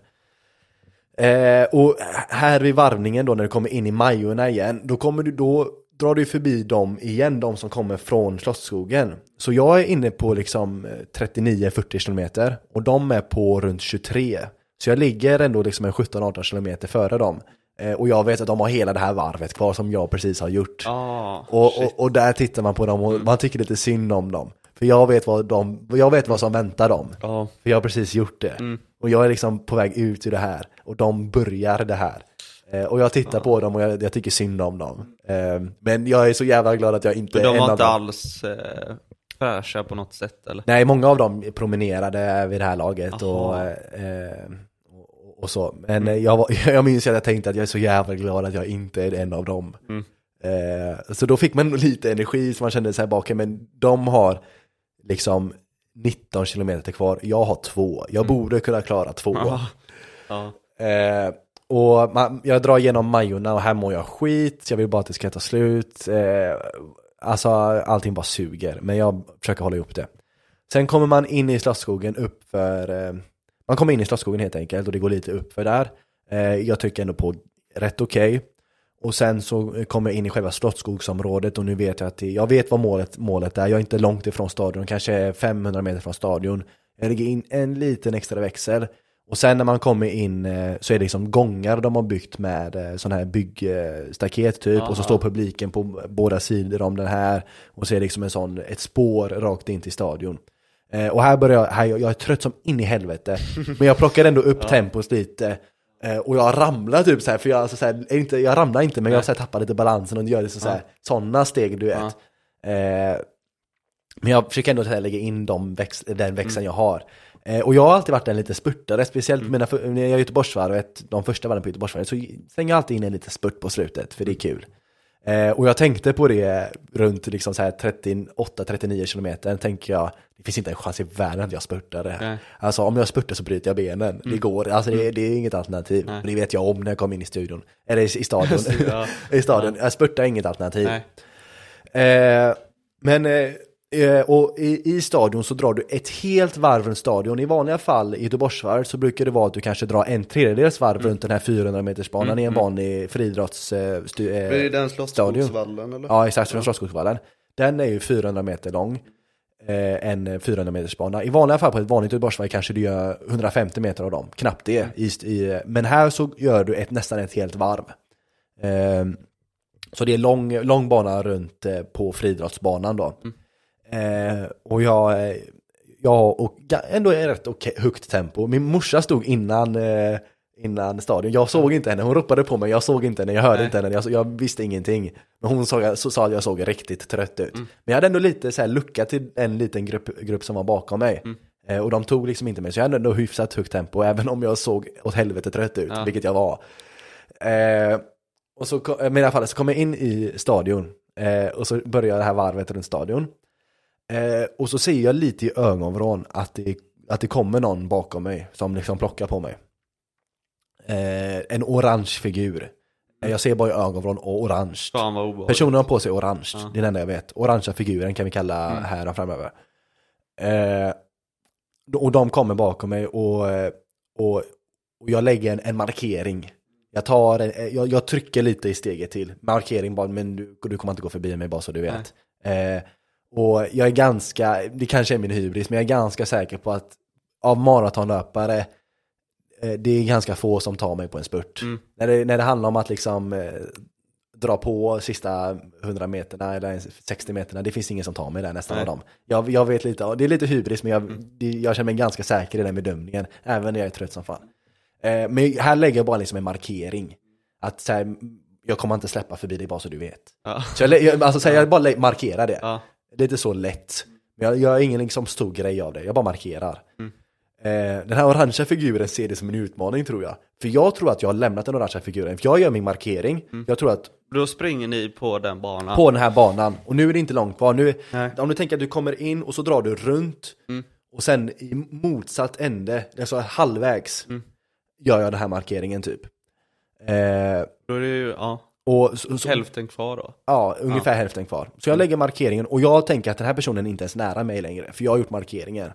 [1.19, 1.97] Eh, och
[2.28, 5.69] här vid varvningen då när du kommer in i Majorna igen, då kommer du då
[6.01, 9.15] drar du förbi dem igen, de som kommer från Slottsskogen.
[9.39, 14.39] Så jag är inne på liksom eh, 39-40 kilometer och de är på runt 23.
[14.82, 17.40] Så jag ligger ändå liksom en 17-18 kilometer före dem.
[17.80, 20.40] Eh, och jag vet att de har hela det här varvet kvar som jag precis
[20.40, 20.82] har gjort.
[20.84, 24.32] Ja, Och, och, och där tittar man på dem och man tycker lite synd om
[24.32, 24.51] dem.
[24.78, 27.09] För jag vet vad, de, jag vet vad som väntar dem.
[27.22, 28.48] Ja, För jag har precis gjort det.
[28.60, 28.78] Mm.
[29.02, 30.66] Och jag är liksom på väg ut ur det här.
[30.84, 32.22] Och de börjar det här.
[32.72, 35.14] Eh, och jag tittar på dem och jag, jag tycker synd om dem.
[35.28, 35.34] Eh,
[35.80, 37.82] men jag är så jävla glad att jag inte är de en var av inte
[37.84, 37.92] dem.
[37.92, 38.94] alls eh,
[39.39, 40.62] fräscha på något sätt eller?
[40.66, 44.51] Nej, många av dem promenerade vid det här laget och, eh,
[44.93, 45.74] och, och så.
[45.89, 48.44] Men eh, jag, var, jag minns att jag tänkte att jag är så jävla glad
[48.44, 49.77] att jag inte är en av dem.
[49.89, 50.05] Mm.
[50.44, 54.40] Eh, så då fick man lite energi så man kände sig bakom, men de har
[55.02, 55.52] liksom
[55.94, 57.19] 19 kilometer kvar.
[57.23, 58.06] Jag har två.
[58.09, 59.36] Jag borde kunna klara två.
[60.28, 60.52] Ja.
[60.86, 61.35] Eh,
[61.66, 65.06] och man, jag drar igenom Majorna och här mår jag skit, jag vill bara att
[65.06, 66.09] det ska ta slut.
[66.09, 66.56] Eh,
[67.24, 70.06] alltså allting bara suger, men jag försöker hålla ihop det.
[70.72, 73.14] Sen kommer man in i Slottsskogen upp för, eh,
[73.68, 75.90] man kommer in i Slottsskogen helt enkelt och det går lite upp för där.
[76.30, 77.34] Eh, jag tycker ändå på
[77.74, 78.40] rätt okej.
[79.01, 82.30] Och sen så kommer jag in i själva Slottsskogsområdet och nu vet jag att det,
[82.30, 83.66] jag vet vad målet, målet är.
[83.66, 86.64] Jag är inte långt ifrån stadion, kanske 500 meter från stadion.
[87.01, 88.86] Jag lägger in en liten extra växel.
[89.30, 92.38] Och sen när man kommer in eh, så är det liksom gångar de har byggt
[92.38, 94.82] med eh, sån här byggstaket typ.
[94.82, 95.02] Och så Aha.
[95.02, 97.44] står publiken på båda sidor om den här.
[97.66, 100.38] Och så är det liksom en sån, ett spår rakt in till stadion.
[100.92, 103.36] Eh, och här börjar jag, här, jag är trött som in i helvete.
[103.78, 105.59] Men jag plockar ändå upp tempot lite.
[106.02, 108.56] Eh, och jag ramlar typ så här, för jag, alltså så här, är inte, jag
[108.56, 111.44] ramlar inte men jag så här, tappar lite balansen och gör liksom så här, sådana
[111.44, 112.16] steg du vet.
[112.66, 113.20] Eh,
[114.20, 117.02] men jag försöker ändå här, lägga in de väx den växeln jag har.
[117.48, 120.18] Eh, och jag har alltid varit en liten spurtare, speciellt mina, för- när jag gör
[120.18, 122.16] Göteborgsvarvet, de första varven på Göteborgsvarvet, så
[122.54, 124.66] slänger jag alltid in en liten spurt på slutet, för det är kul.
[125.26, 130.42] Eh, och jag tänkte på det runt liksom så här 38-39 kilometer, tänker jag, det
[130.44, 132.28] finns inte en chans i världen att jag spurtar det här.
[132.28, 132.38] Nej.
[132.58, 135.54] Alltså om jag spurtar så bryter jag benen, det går, alltså det, det är inget
[135.54, 136.04] alternativ.
[136.06, 136.22] Nej.
[136.24, 138.58] Det vet jag om när jag kom in i studion, eller i, i stadion.
[138.88, 139.06] Ja.
[139.36, 140.88] I stadion, jag spurtar är inget alternativ.
[141.92, 142.54] Eh,
[143.00, 143.50] men eh,
[144.26, 147.38] och i, i stadion så drar du ett helt varv runt stadion.
[147.38, 150.80] I vanliga fall i Göteborgsvarv så brukar det vara att du kanske drar en tredjedels
[150.80, 153.72] varv runt den här 400 metersbanan i en vanlig friidrotts...
[153.72, 154.90] Eh, eh, Är det den.
[154.90, 156.08] Slottsskogsvallen eller?
[156.08, 157.16] Ja, exakt, från Slottsskogsvallen.
[157.54, 159.02] Den är ju 400 meter lång.
[159.66, 161.24] Eh, en 400 metersbana.
[161.24, 164.28] I vanliga fall på ett vanligt Göteborgsvarv kanske du gör 150 meter av dem.
[164.34, 164.86] Knappt det.
[164.96, 167.84] I, i, men här så gör du ett, nästan ett helt varv.
[168.60, 169.04] Eh,
[169.92, 173.18] så det är lång, lång bana runt eh, på friidrottsbanan då.
[173.90, 175.36] Eh, och jag, eh,
[176.02, 176.56] jag och
[176.90, 178.47] ändå är rätt okej, högt tempo.
[178.47, 180.19] Min morsa stod innan, eh,
[180.56, 181.32] innan stadion.
[181.32, 183.65] Jag såg inte henne, hon ropade på mig, jag såg inte henne, jag hörde Nej.
[183.65, 185.12] inte henne, jag, jag visste ingenting.
[185.40, 187.55] Men hon såg, så sa att jag såg riktigt trött ut.
[187.55, 190.65] Men jag hade ändå lite så här lucka till en liten grupp, grupp som var
[190.65, 191.23] bakom mig.
[191.69, 194.28] Eh, och de tog liksom inte mig, så jag hade ändå hyfsat högt tempo, även
[194.28, 196.05] om jag såg åt helvete trött ut, Ja.
[196.05, 196.59] vilket jag var.
[197.40, 197.98] Eh,
[198.61, 200.90] och så, men i alla fall, så kom jag in i stadion
[201.20, 203.27] eh, och så börjar det här varvet runt stadion.
[204.15, 206.77] Eh, och så ser jag lite i ögonvrån att det,
[207.09, 209.57] att det kommer någon bakom mig som liksom plockar på mig.
[210.86, 212.70] Eh, en orange figur.
[213.24, 214.78] Eh, Jag ser bara i ögonvrån och orange.
[215.47, 216.70] Personen har på sig orange, Ja.
[216.74, 217.32] det är det enda jag vet.
[217.35, 218.85] Orangea figuren kan vi kalla Mm.
[218.85, 219.51] här och framöver.
[220.41, 220.93] Eh,
[221.97, 223.41] och de kommer bakom mig och,
[224.19, 224.36] och,
[225.01, 226.51] och jag lägger en, en markering.
[226.91, 230.77] Jag, tar, eh, jag, jag trycker lite i steget till, markering bara, men du, du
[230.78, 232.15] kommer inte gå förbi mig bara så du vet.
[232.45, 232.82] Eh,
[233.36, 236.73] och jag är ganska, det kanske är min hybris, men jag är ganska säker på
[236.73, 236.93] att
[237.43, 238.59] av maratonlöpare,
[239.62, 241.62] eh, det är ganska få som tar mig på en spurt.
[241.62, 241.78] Mm.
[241.97, 243.52] När, det, när det handlar om att liksom eh,
[244.36, 248.43] dra på sista 100 meterna eller ens 60 meterna, det finns ingen som tar mig
[248.43, 248.82] där nästan Nej.
[248.82, 249.01] av dem.
[249.27, 252.23] Jag, jag vet lite, det är lite hybris, men jag, det, jag känner mig ganska
[252.23, 254.43] säker i den bedömningen, även när jag är trött som fan.
[255.02, 257.16] Eh, men här lägger jag bara liksom en markering.
[257.61, 258.15] Att så här,
[258.66, 260.23] jag kommer inte släppa förbi dig bara så du vet.
[260.44, 260.62] Ja.
[260.74, 262.59] Så jag, alltså, så här, jag bara markerar det.
[262.62, 262.81] Ja.
[263.19, 264.07] Lite så lätt.
[264.36, 266.82] Men jag, har ingen liksom stor grej av det, jag bara markerar.
[266.99, 267.12] Mm.
[267.62, 270.36] Eh, den här orangea figuren ser det som en utmaning tror jag.
[270.62, 273.45] För jag tror att jag har lämnat den orangea figuren, för jag gör min markering.
[273.53, 273.65] Mm.
[273.69, 275.97] Jag tror att Då springer ni på den banan.
[275.97, 277.74] på den här banan, och nu är det inte långt kvar.
[277.74, 278.31] Nu, Nej.
[278.39, 280.85] om du tänker att du kommer in och så drar du runt, Mm.
[281.16, 284.43] och sen i motsatt ände, alltså halvvägs, Mm.
[285.05, 286.20] gör jag den här markeringen typ.
[287.07, 290.35] Eh, Då är det ju, ja, och så, så, hälften kvar då.
[290.47, 291.70] Ja, ungefär hälften kvar.
[291.78, 294.44] Så jag lägger markeringen och jag tänker att den här personen inte ens är nära
[294.44, 295.93] mig längre, för jag har gjort markeringen.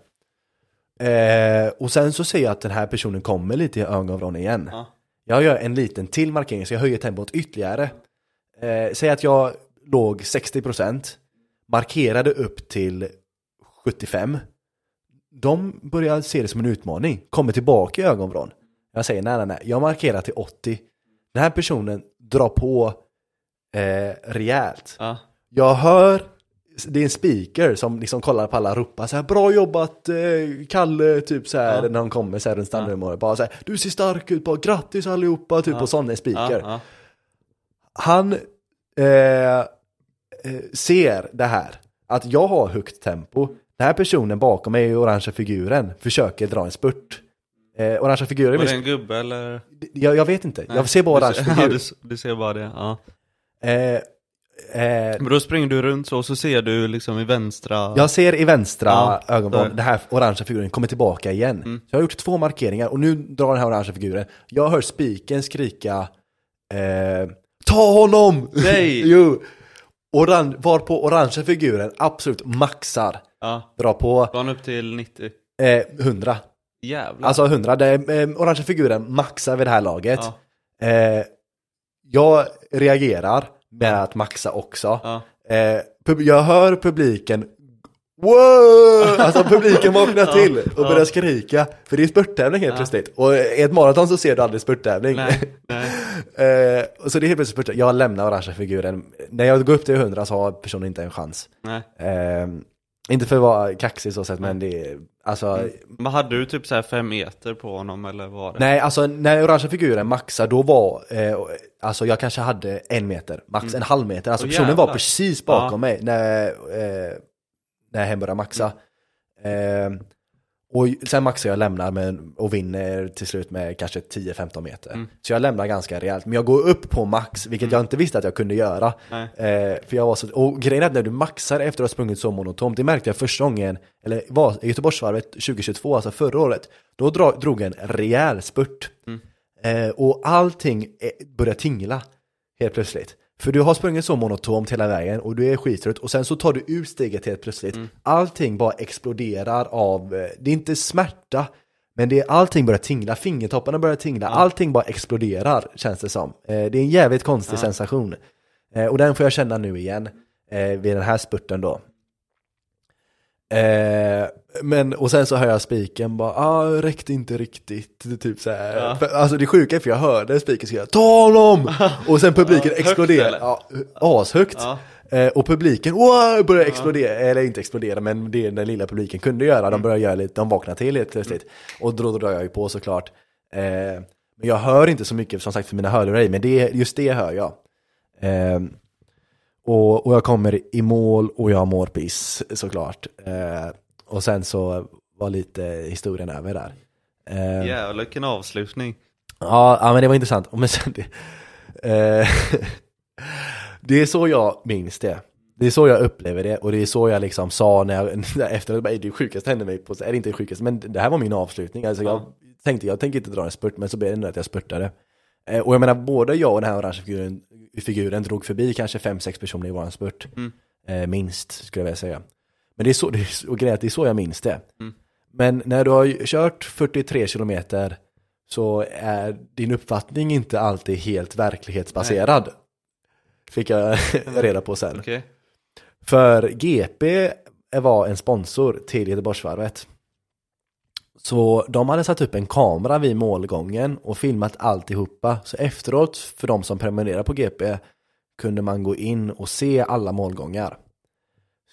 [0.99, 4.70] Eh, och sen så ser jag att den här personen kommer lite i ögonvrån igen.
[4.72, 4.86] Ja.
[5.26, 7.90] Jag gör en liten till markering, så jag höjer tempot ytterligare.
[8.61, 9.53] Eh, säg att jag
[9.86, 11.18] låg 60%,
[11.68, 13.07] markerade upp till
[13.84, 14.38] 75.
[15.32, 18.52] De börjar se det som en utmaning, kommer tillbaka i ögonvrån.
[18.94, 20.80] Jag säger nej, nej, nej, jag markerar till 80.
[21.34, 22.93] Den här personen drar på
[23.76, 24.95] eh, rejält.
[24.99, 25.18] Ja.
[25.49, 26.22] Jag hör,
[26.88, 30.10] det är en speaker som liksom kollar på alla och ropar så här Bra jobbat
[30.10, 30.15] eh,
[30.69, 31.81] Kalle, typ så här Ja.
[31.81, 33.19] när de kommer så här runt standardmålet.
[33.19, 35.81] Bara så här, du ser stark ut, bara grattis allihopa, typ Ja.
[35.81, 36.60] och sån är speaker.
[36.60, 36.80] Ja, ja.
[37.93, 38.34] Han
[38.97, 39.65] eh, eh,
[40.73, 41.76] ser det här,
[42.07, 43.47] att jag har högt tempo.
[43.77, 47.22] Den här personen bakom mig i orangea figuren försöker dra en spurt.
[47.80, 49.61] Eh, orangea figuren, Var det en gubbe eller?
[49.93, 51.80] jag, jag vet inte, jag ser bara orange ser- ja, du,
[52.10, 52.97] du ser bara det, ja.
[53.64, 54.01] Eh, eh,
[55.19, 58.35] Men då springer du runt så och så ser du liksom i vänstra Jag ser
[58.41, 61.56] i vänstra Ja, ögonvrån, den här orangea figuren kommer tillbaka igen.
[61.65, 61.80] Mm.
[61.80, 64.26] Så jag har gjort två markeringar och nu drar den här orangea figuren.
[64.49, 66.07] Jag hör spiken skrika
[66.73, 67.30] eh,
[67.65, 68.49] Ta honom!
[68.53, 69.01] Nej!
[69.06, 69.41] jo!
[70.18, 73.18] Oran varpå orangea figuren absolut maxar.
[73.41, 75.30] Ja, Drar på var han upp till 90?
[75.61, 76.38] eh, 100.
[76.81, 77.76] Jävlar Alltså 100.
[77.76, 80.19] Det, är, eh, orangea figuren maxar vid det här laget.
[80.80, 81.23] ja, Eh,
[82.11, 84.99] jag reagerar med att maxa också.
[85.03, 85.81] ja, Eh,
[86.19, 87.45] jag hör publiken
[88.22, 89.19] Wow!
[89.19, 90.89] Alltså publiken vaknar till och ja.
[90.89, 91.68] börjar skrika.
[91.85, 92.77] För det är spurttävling helt Ja.
[92.77, 93.14] plötsligt.
[93.18, 95.15] Och i ett maraton så ser du aldrig spurttävling.
[95.15, 95.39] nej,
[95.69, 95.88] nej,
[96.80, 97.80] eh, och så det är helt plötsligt spurttävling.
[97.80, 99.06] Jag lämnar orangea figuren.
[99.30, 101.49] När jag går upp till 100 så har personen inte en chans.
[101.64, 101.81] nej.
[101.99, 102.47] Eh,
[103.10, 106.68] inte för att vara kaxig så sett, men det är, alltså, Men hade du typ
[106.68, 108.60] så här fem meter på honom eller var det?
[108.60, 111.38] nej alltså när orangea figuren maxar då var, eh,
[111.81, 114.31] alltså jag kanske hade en meter, max en halv meter.
[114.31, 114.94] Alltså Åh, personen var jävlar.
[114.94, 115.77] precis bakom Ja.
[115.77, 117.14] mig när, eh,
[117.94, 118.65] när hen började maxa.
[119.44, 119.90] Eh,
[120.74, 124.91] och sen maxar jag lämnar med, och vinner till slut med kanske 10-15 meter.
[124.91, 125.08] Mm.
[125.22, 128.18] Så jag lämnar ganska rejält, men jag går upp på max, vilket jag inte visste
[128.18, 128.94] att jag kunde göra.
[129.12, 131.94] Eh, för jag var så, och grejen är att när du maxar efter att ha
[131.94, 136.70] sprungit så monotont, det märkte jag första gången, eller var Göteborgsvarvet 2022, alltså förra året,
[136.96, 138.90] då dra, drog en rejäl spurt.
[139.08, 139.20] Mm.
[139.64, 142.02] Eh, och allting eh, börjar tingla
[142.60, 143.16] helt plötsligt.
[143.41, 146.36] För du har sprungit så monotont hela vägen och du är skittrött och sen så
[146.36, 147.76] tar du ut steget helt plötsligt.
[147.76, 147.88] Mm.
[148.03, 151.45] Allting bara exploderar av, eh, det är inte smärta,
[151.95, 156.30] men det är, allting börjar tingla, fingertopparna börjar tingla, allting bara exploderar känns det som.
[156.48, 157.61] Eh, det är en jävligt konstig Ja.
[157.61, 158.16] sensation.
[158.76, 160.10] Eh, och den får jag känna nu igen,
[160.80, 161.82] vid den här spurten då.
[163.53, 164.27] Eh,
[164.63, 168.77] men, och sen så hör jag spiken bara, ah, räckte inte riktigt, typ så här.
[168.77, 168.95] Ja.
[168.95, 171.71] För, alltså det sjuka är för jag hörde spiken säga, ta honom!
[172.07, 173.39] Och sen publiken Ja, eller?
[173.39, 173.63] ja,
[174.21, 174.57] ashögt.
[174.59, 174.77] Ja.
[175.11, 179.45] Eh, och publiken wow, börjar explodera, eller inte explodera men det den lilla publiken kunde
[179.45, 179.71] göra, Mm.
[179.71, 181.45] de börjar göra lite, de vaknar till helt plötsligt.
[181.81, 183.11] Och då drar jag ju på såklart.
[183.53, 183.61] Eh,
[184.38, 186.95] men jag hör inte så mycket som sagt för mina hörlurar i, men det, just
[186.97, 187.53] det hör jag.
[189.72, 193.08] Och, och jag kommer i mål och jag mår piss såklart.
[193.26, 193.70] Eh,
[194.06, 194.88] och sen så
[195.18, 196.74] var lite historien över där.
[197.30, 198.96] Eh, Jävlar vilken avslutning.
[199.40, 200.52] Ja, ja men det var intressant.
[200.52, 201.02] Men sen det,
[202.20, 202.28] eh,
[203.82, 205.20] det är så jag minns det.
[205.56, 208.52] Det är så jag upplever det och det är så jag liksom sa när jag,
[208.52, 211.18] efter att det sjukaste hände mig på, det inte det sjukaste, men det här var
[211.18, 211.86] min avslutning.
[211.86, 212.34] Alltså jag Ja.
[212.64, 214.91] tänkte, jag tänker inte dra en spurt, men så blev det ändå att jag spurtade.
[215.50, 217.41] Eh, och jag menar, både jag och den här orangea figuren,
[217.78, 220.28] figuren drog förbi kanske fem sex personer i våran spurt.
[220.38, 220.52] Mm.
[220.88, 222.22] Eh, minst, skulle jag vilja säga.
[222.76, 224.62] Men det är så, det är, och att det är så jag minns det.
[224.80, 224.94] Mm.
[225.32, 227.98] Men när du har kört 43 kilometer
[228.50, 232.50] så är din uppfattning inte alltid helt verklighetsbaserad.
[233.52, 233.98] Fick jag
[234.36, 235.00] reda på sen.
[235.00, 235.24] Okej.
[236.02, 237.32] För GP
[237.72, 239.88] var en sponsor till Göteborgsvarvet.
[241.24, 245.38] Så de hade satt upp en kamera vid målgången och filmat alltihopa.
[245.44, 247.78] Så efteråt, för de som prenumererar på GP,
[248.38, 250.78] kunde man gå in och se alla målgångar.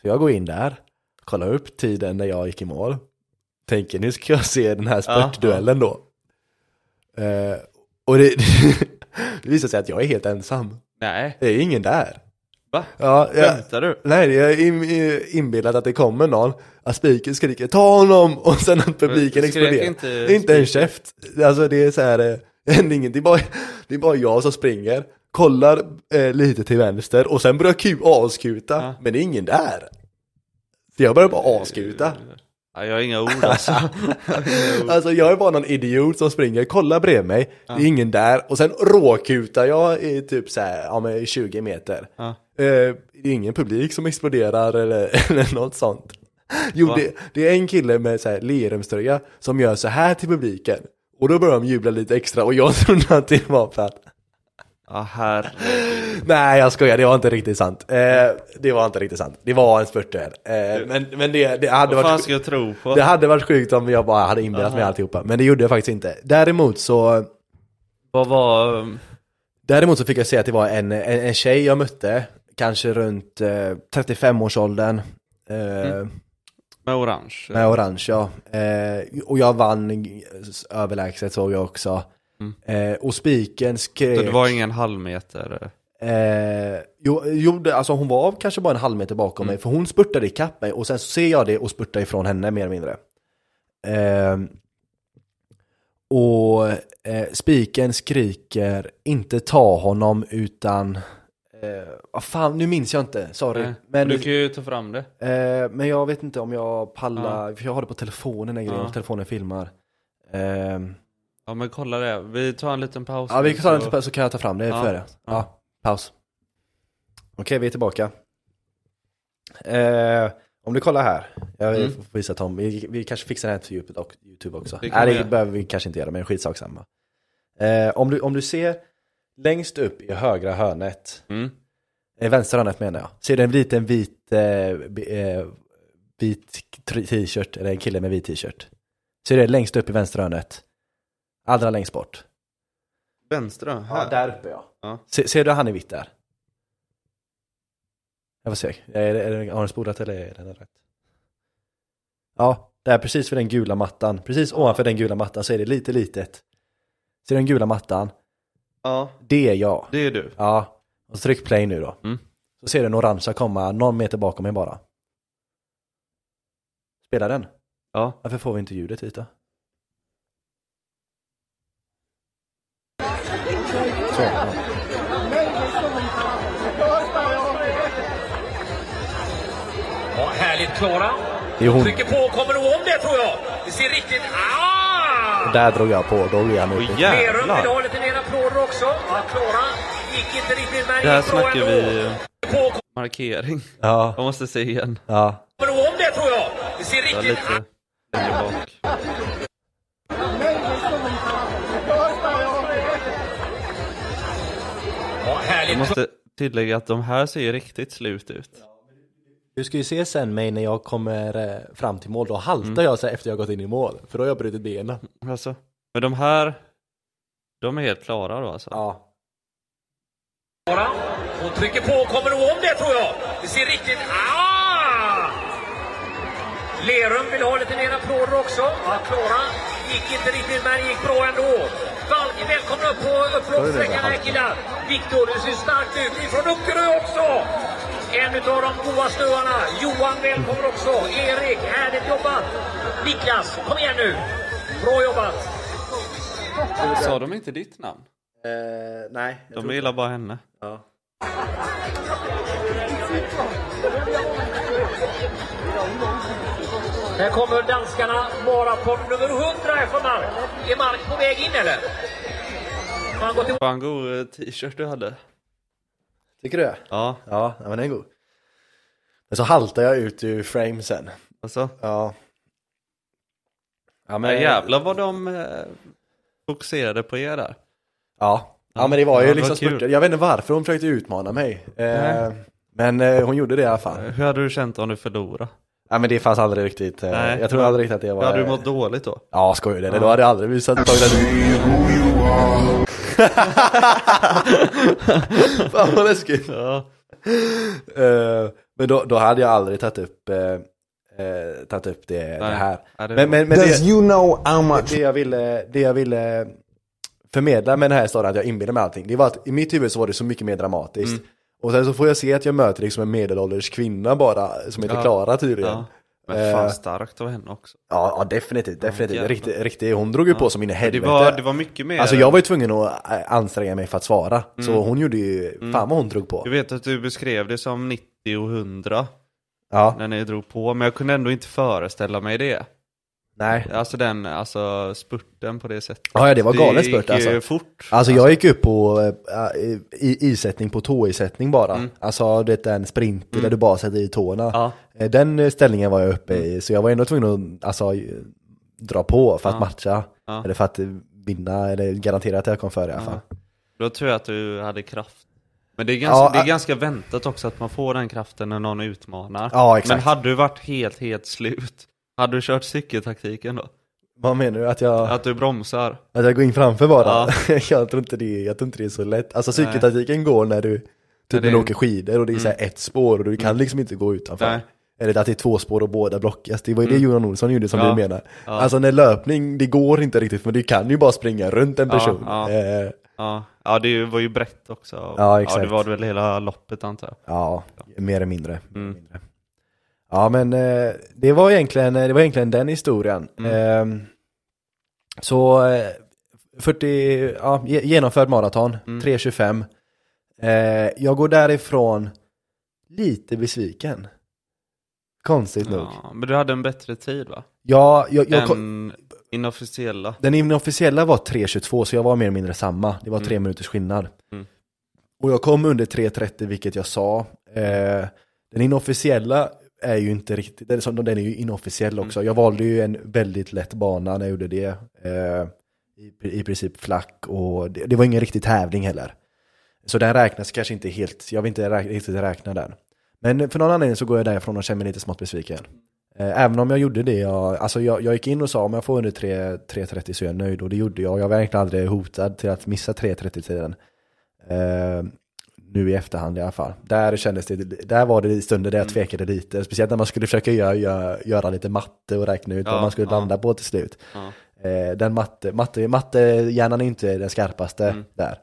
[0.01, 0.81] Så jag går in där,
[1.25, 2.97] kollar upp tiden när jag gick i mål.
[3.69, 6.01] Tänker nu ska jag se den här spurtduellen då.
[7.17, 7.57] Eh,
[8.05, 8.35] och det,
[9.43, 10.77] det visar sig att jag är helt ensam.
[11.01, 12.23] Nej, Det är ingen där.
[12.79, 12.85] Va?
[12.97, 14.01] Ja, jag, Skämtar du?
[14.05, 18.39] Nej, jag är in, i- inbillat att det kommer någon, att spiken skriker ta honom
[18.39, 19.85] och sen att publiken exploderar.
[19.85, 21.03] inte Inte, en käft.
[21.45, 22.37] Alltså det är så här, eh,
[22.89, 23.41] det inget, det är bara,
[23.89, 25.83] det är bara jag som springer, kollar
[26.15, 28.95] eh, lite till vänster och sen börjar Q askuta, Ja.
[29.01, 29.89] men det är ingen där.
[30.97, 32.13] Så jag börjar bara askuta.
[32.77, 33.73] Ja, jag har inga ord alltså.
[34.89, 38.43] Alltså jag är bara någon idiot som springer, kollar bredvid mig, det är ingen där
[38.49, 42.09] och sen råkutar jag i typ så här, ja men 20 meter.
[42.17, 42.29] Ja.
[42.59, 46.13] Eh, det är ingen publik som exploderar eller, eller något sånt.
[46.75, 50.29] Jo, det, det är en kille med så här Lerumströja som gör så här till
[50.29, 50.79] publiken.
[51.21, 53.97] Och då börjar de jubla lite extra och jag trodde att det var för att
[54.91, 56.23] Ja, herregud.
[56.27, 57.85] Nej jag skojar, det var inte riktigt sant.
[57.89, 57.97] Eh,
[58.61, 59.41] det var inte riktigt sant.
[59.43, 60.33] Det var en spurtduell.
[60.45, 62.95] Eh, men men det, det hade Vad varit ska jag tro på?
[62.95, 65.23] det hade varit sjukt om jag bara hade inbillat mig alltihopa.
[65.25, 66.17] Men det gjorde jag faktiskt inte.
[66.23, 67.25] Däremot så
[68.11, 68.75] Vad var...
[68.77, 68.99] um,
[69.69, 72.25] Däremot så fick jag se att det var en, en, en tjej jag mötte,
[72.57, 73.47] kanske runt eh,
[73.95, 74.99] 35-årsåldern.
[75.51, 76.07] Eh,
[76.85, 77.35] Med orange?
[77.51, 78.31] Med orange ja.
[78.59, 80.05] Eh, och jag vann
[80.71, 82.03] överlägset såg jag också.
[82.65, 84.09] Eh, och spiken skrek...
[84.09, 84.19] Mm.
[84.19, 85.71] Så det var ingen halvmeter?
[86.01, 89.87] Eh, jo, jo alltså hon var kanske bara en halv meter bakom mig, för hon
[89.87, 92.71] spurtade ikapp mig och sen så ser jag det och spurtar ifrån henne mer eller
[92.71, 92.97] mindre.
[93.87, 94.39] Eh,
[96.11, 96.69] och
[97.13, 100.97] eh, spiken skriker inte ta honom utan
[101.63, 103.63] eh, vad fan, nu minns jag inte, sorry.
[103.63, 103.75] Nej.
[103.89, 104.99] Men, du kan ju ta fram det.
[105.19, 108.75] eh, men jag vet inte om jag pallar, för jag har det på telefonen, grejen,
[108.75, 108.89] Ja.
[108.93, 109.71] telefonen filmar.
[111.47, 113.81] Ja men kolla det, vi tar en liten paus Ja, vi nu, kan ta den
[113.81, 115.05] så- till paus så kan jag ta fram det Ja, för det.
[115.09, 115.61] Ja, ja.
[115.83, 116.13] paus.
[117.37, 118.11] Okej, vi är tillbaka.
[119.65, 120.31] Eh,
[120.65, 121.27] om du kollar här,
[121.59, 121.93] jag Mm.
[122.13, 124.79] visa Tom, vi, vi kanske fixar det här till YouTube också.
[124.83, 126.85] Det Nej, det behöver vi kanske inte göra, men skitsak samma.
[127.61, 128.77] Eh, om, du, om du ser
[129.37, 131.51] längst upp i högra hörnet, Mm.
[132.21, 134.41] eh, vänstra hörnet menar jag, ser du en liten vit, eh,
[135.19, 135.47] eh,
[136.19, 138.69] vit t-shirt, eller en kille med vit t-shirt?
[139.29, 140.63] Ser du det längst upp i vänstra hörnet?
[141.47, 142.25] Allra längst bort.
[143.31, 144.05] Vänstra, här.
[144.05, 144.73] Ja, där uppe ja.
[144.81, 144.99] Ja.
[145.07, 146.09] Se, ser du han i vitt där?
[148.43, 148.69] Jag får se.
[148.87, 150.71] Är det, är det, har den spolat eller är den rätt?
[152.37, 154.21] Ja, där precis för den gula mattan.
[154.25, 156.37] Precis ovanför den gula mattan så är det lite litet.
[157.29, 158.11] Ser du den gula mattan?
[158.83, 159.87] ja, Det är jag.
[159.91, 160.33] det är du.
[160.37, 160.83] Ja.
[161.09, 161.97] Och så tryck play nu då.
[162.05, 162.19] Mm.
[162.61, 164.79] Så ser du den orangea komma någon meter bakom mig bara.
[167.07, 167.47] Spelar den?
[167.93, 168.21] Ja.
[168.23, 169.25] Varför får vi inte ljudet hit då?
[174.17, 174.47] Så, ja.
[180.17, 181.11] Ja, härligt Klara.
[181.59, 181.83] Det är hon.
[181.83, 183.39] Trycker på, kommer nog om det tror jag.
[183.67, 184.23] Det ser riktigt...
[184.33, 185.53] Ah!
[185.53, 186.83] Där drog jag på, då är han uppe.
[186.99, 188.85] Lerum vill ha lite mera applåder också.
[188.85, 189.65] Ja, Klara
[190.17, 191.91] gick inte riktigt men Det här gick bra snackar ändå.
[191.91, 193.61] vi På, markering.
[193.83, 194.99] Ja, Jag måste se igen.
[195.07, 195.45] ja.
[195.59, 196.51] kommer nog om det tror jag.
[196.79, 197.23] Det ser riktigt...
[197.25, 197.41] lite
[198.13, 199.46] längre
[205.69, 205.89] Jag härligt.
[205.89, 206.07] måste
[206.39, 208.51] tillägga att de här ser riktigt slut ut.
[209.57, 212.83] Du ska ju se sen mig när jag kommer eh, fram till mål, då haltar
[212.83, 214.99] jag så efter jag gått in i mål, för då har jag brutit benen.
[215.31, 215.55] Alltså,
[215.95, 216.55] men de här,
[217.61, 218.71] de är helt klara då alltså?
[218.73, 219.13] Ja.
[220.67, 220.89] Klara.
[221.43, 223.15] Hon trycker på, kommer nog om det tror jag.
[223.43, 223.99] Det ser riktigt...
[224.11, 225.31] Ah!
[226.89, 228.63] Lerum vill ha lite mer applåder också.
[228.63, 229.43] Ja, Klara
[229.93, 231.53] gick inte riktigt men gick bra ändå.
[232.37, 234.57] Valk, välkomna upp på upploppssträckan här killar.
[234.89, 236.25] Viktor, du ser starkt ut.
[236.25, 237.47] Ifrån Öckerö också.
[238.13, 239.57] En utav de goa stöarna.
[239.83, 240.91] Johan, välkommen också.
[241.11, 242.45] Erik, härligt jobbat.
[243.05, 244.17] Niklas, kom igen nu.
[244.85, 245.35] Bra jobbat.
[247.03, 248.01] Sa de inte ditt namn?
[248.45, 249.37] Eh, nej.
[249.49, 250.39] De gillar bara henne.
[250.61, 250.81] Ja.
[257.19, 258.27] Här kommer danskarna.
[258.47, 260.25] Maraton nummer 100 är från Mark.
[260.69, 261.79] Är Mark på väg in eller?
[263.21, 265.15] Han går till Fan god eh, t-shirt du hade.
[266.43, 266.77] Tycker du det?
[266.91, 268.05] Ja, Ja, ja, men den är god.
[269.29, 271.11] Men så haltar jag ut ur frame sen.
[271.43, 271.69] alltså.
[271.81, 272.15] Ja.
[274.09, 275.29] Ja Men jävlar vad de...
[275.29, 275.45] eh,
[276.49, 277.55] fokuserade på er där.
[278.21, 279.89] Ja, ja men det var ju Ja, det liksom var spurter.
[279.89, 281.67] Jag vet inte varför hon försökte utmana mig.
[281.77, 282.33] Eh,
[282.75, 284.01] men eh, hon gjorde det i alla fall.
[284.01, 285.49] Hur hade du känt om du förlorade?
[285.89, 288.25] Ja men det fanns aldrig riktigt, eh, Nej, jag tror aldrig riktigt att det var...
[288.25, 289.19] Hade du mått dåligt då?
[289.31, 289.99] Ja skojar du?
[289.99, 291.13] Då hade jag aldrig visat tagit
[295.71, 296.49] Fan vad läskigt.
[296.49, 296.87] Ja.
[297.97, 300.53] Eh, men då, då hade jag aldrig tagit upp, eh,
[301.27, 302.79] eh, tagit upp det, det här.
[302.99, 305.81] Ja, det Men, men, men Does det, you know how much det, jag ville, det
[305.81, 306.47] jag ville
[307.35, 309.75] förmedla med den här historien, att jag inbillade mig allting, det var att i mitt
[309.75, 311.13] huvud så var det så mycket mer dramatiskt.
[311.13, 311.25] Mm.
[311.63, 314.83] Och sen så får jag se att jag möter liksom en medelålders kvinna bara, som
[314.83, 315.03] heter Ja.
[315.03, 315.73] Klara tydligen.
[315.73, 315.85] Ja.
[316.29, 317.79] Men fan Eh, starkt av henne också.
[317.91, 319.15] Ja, ja definitivt, definitivt.
[319.17, 319.29] jävlar.
[319.29, 321.07] riktigt, riktigt, hon drog ju på som in i Det helvete.
[321.07, 321.99] var, det var mycket mer.
[322.01, 324.43] Alltså jag var ju tvungen att äh, anstränga mig för att svara.
[324.61, 324.83] Så Mm.
[324.83, 326.43] hon gjorde ju, fan vad hon drog på.
[326.45, 328.05] Jag vet att du beskrev det som 90
[328.39, 329.07] och 100
[329.71, 332.67] Ja, när ni drog på, men jag kunde ändå inte föreställa mig det.
[333.39, 333.67] Nej.
[333.73, 336.05] Alltså den, alltså spurten på det sättet.
[336.15, 337.49] Ja, ja, det var galen spurt, Det gick ju alltså.
[337.49, 337.89] fort.
[337.91, 339.01] Alltså jag gick upp på
[339.55, 339.61] äh,
[340.01, 341.75] i, isättning på tåisättning bara.
[341.75, 341.91] Mm.
[341.99, 344.51] Alltså det är en sprint där du bara sätter i tårna.
[344.53, 344.73] Ja.
[344.99, 347.93] Eh, Den ställningen var jag uppe i, så jag var ändå tvungen att alltså,
[348.79, 349.61] dra på för att Ja.
[349.61, 350.05] matcha.
[350.27, 350.45] Ja.
[350.45, 350.79] Eller för att
[351.27, 353.21] vinna, eller garantera att jag kom före i alla fall.
[353.79, 355.17] Då tror jag att du hade kraft.
[355.77, 358.09] Men det är, ganska, Ja, det är ä- ganska väntat också att man får den
[358.09, 359.51] kraften när någon utmanar.
[359.53, 359.89] Ja, exakt.
[359.97, 361.85] Men hade du varit helt, helt slut,
[362.17, 363.69] hade du kört cykeltaktiken då?
[364.19, 364.69] Vad menar du?
[364.69, 365.97] Att jag, Att du bromsar?
[366.15, 367.07] att jag går in framför bara?
[367.49, 367.59] Ja.
[367.71, 369.37] jag, tror inte det, jag tror inte det är så lätt.
[369.37, 370.87] Alltså cykeltaktiken går när du typ
[371.29, 373.57] det- när du åker skidor och det är så här ett spår och du kan
[373.59, 374.47] liksom inte gå utanför.
[374.49, 374.61] Nej.
[375.01, 376.63] Eller att det är två spår och båda blockas.
[376.63, 377.89] Det var ju det Johan Olsson gjorde som Ja.
[377.89, 378.21] du menar.
[378.45, 381.89] Alltså när löpning, det går inte riktigt för du kan ju bara springa runt en
[381.89, 382.25] person.
[382.27, 382.51] ja.
[382.51, 384.97] Eh, Ja, ja det var ju brett också.
[384.97, 385.61] Ja, Ja, exakt.
[385.63, 387.17] det var det väl hela loppet antar jag.
[387.37, 387.65] Ja,
[387.97, 388.53] mer eller mindre.
[388.53, 388.89] mer Mm.
[388.91, 389.21] eller mindre.
[390.11, 393.29] Ja men eh, det var egentligen, det var egentligen den historien.
[393.39, 393.51] Mm.
[394.01, 394.07] Eh,
[395.21, 395.87] så eh,
[396.59, 399.01] 40, ja, ge- genomförd maraton, Mm.
[399.01, 399.65] 3.25.
[400.43, 402.11] Eh, jag går därifrån
[402.89, 404.07] lite besviken.
[405.23, 405.81] Konstigt nog.
[406.03, 407.45] Ja, men du hade en bättre tid va?
[407.63, 408.93] Ja, jag, jag, Än
[409.31, 410.15] inofficiella.
[410.21, 412.97] Den inofficiella var 3.22 så jag var mer eller mindre samma.
[413.03, 414.09] Det var tre minuters skillnad.
[414.33, 414.47] Mm.
[415.23, 417.27] Och jag kom under 3.30 vilket jag sa.
[417.55, 418.05] Eh,
[418.53, 419.51] den inofficiella
[419.83, 422.23] är ju inte riktigt, den, som- den är ju inofficiell också.
[422.25, 424.65] Jag valde ju en väldigt lätt bana när jag gjorde det.
[425.05, 425.47] Eh,
[425.99, 429.15] i, I princip flack och det, det var ingen riktig tävling heller.
[429.87, 432.73] Så den räknas kanske inte helt, jag vill inte räk, riktigt räkna den.
[433.21, 435.59] Men för någon anledning så går jag därifrån och känner mig lite smått besviken.
[436.19, 438.73] Eh, Även om jag gjorde det, jag, alltså jag, jag gick in och sa om
[438.75, 441.19] jag får under 3 3.30 så är jag nöjd och det gjorde jag.
[441.21, 443.75] Jag var egentligen aldrig hotad till att missa 3.30-tiden.
[444.49, 445.03] Eh,
[445.77, 446.73] nu i efterhand i alla fall.
[446.83, 447.57] Där kändes det,
[447.89, 449.65] där var det stunder där jag tvekade lite.
[449.65, 452.83] Speciellt när man skulle försöka göra, göra, göra lite matte och räkna ut Ja, vad
[452.83, 453.19] man skulle ja.
[453.19, 453.99] landa på till slut.
[454.15, 454.33] Ja.
[454.71, 458.05] Eh, Den matte, matte, mattehjärnan är inte den skarpaste Mm.
[458.15, 458.39] där.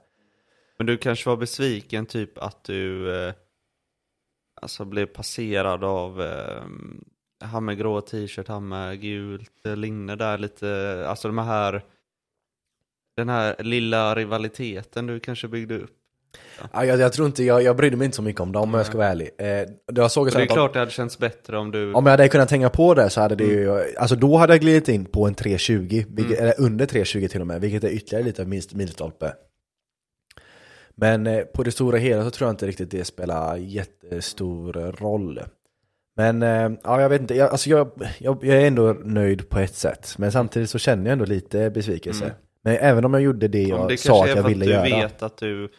[0.78, 3.34] Men du kanske var besviken typ att du eh,
[4.62, 11.28] alltså blev passerad av eh, grå t-shirt, han med gult eh, linne där lite, alltså
[11.28, 11.82] de här
[13.16, 15.98] den här lilla rivaliteten du kanske byggde upp.
[16.74, 18.74] Ja, jag, jag tror inte, jag, jag brydde mig inte så mycket om dem om
[18.74, 19.30] jag ska vara ärlig.
[19.38, 19.48] Eh,
[19.94, 21.94] jag såg det är att klart det hade känts bättre om du...
[21.94, 24.62] Om jag hade kunnat hänga på det så hade det ju, alltså då hade jag
[24.62, 28.26] glidit in på en 3.20, vilket, eller under 3.20 till och med, vilket är ytterligare
[28.26, 29.34] lite minst milstolpe.
[30.96, 35.40] Men eh, på det stora hela så tror jag inte riktigt det spelar jättestor roll.
[36.16, 39.60] Men eh, ja, jag vet inte, jag, alltså jag, jag, jag är ändå nöjd på
[39.60, 42.24] ett sätt, men samtidigt så känner jag ändå lite besvikelse.
[42.24, 42.36] Mm.
[42.64, 44.78] Men även om jag gjorde det jag det sa kanske att är jag för ville
[44.78, 45.02] att du göra.
[45.02, 45.70] vet att du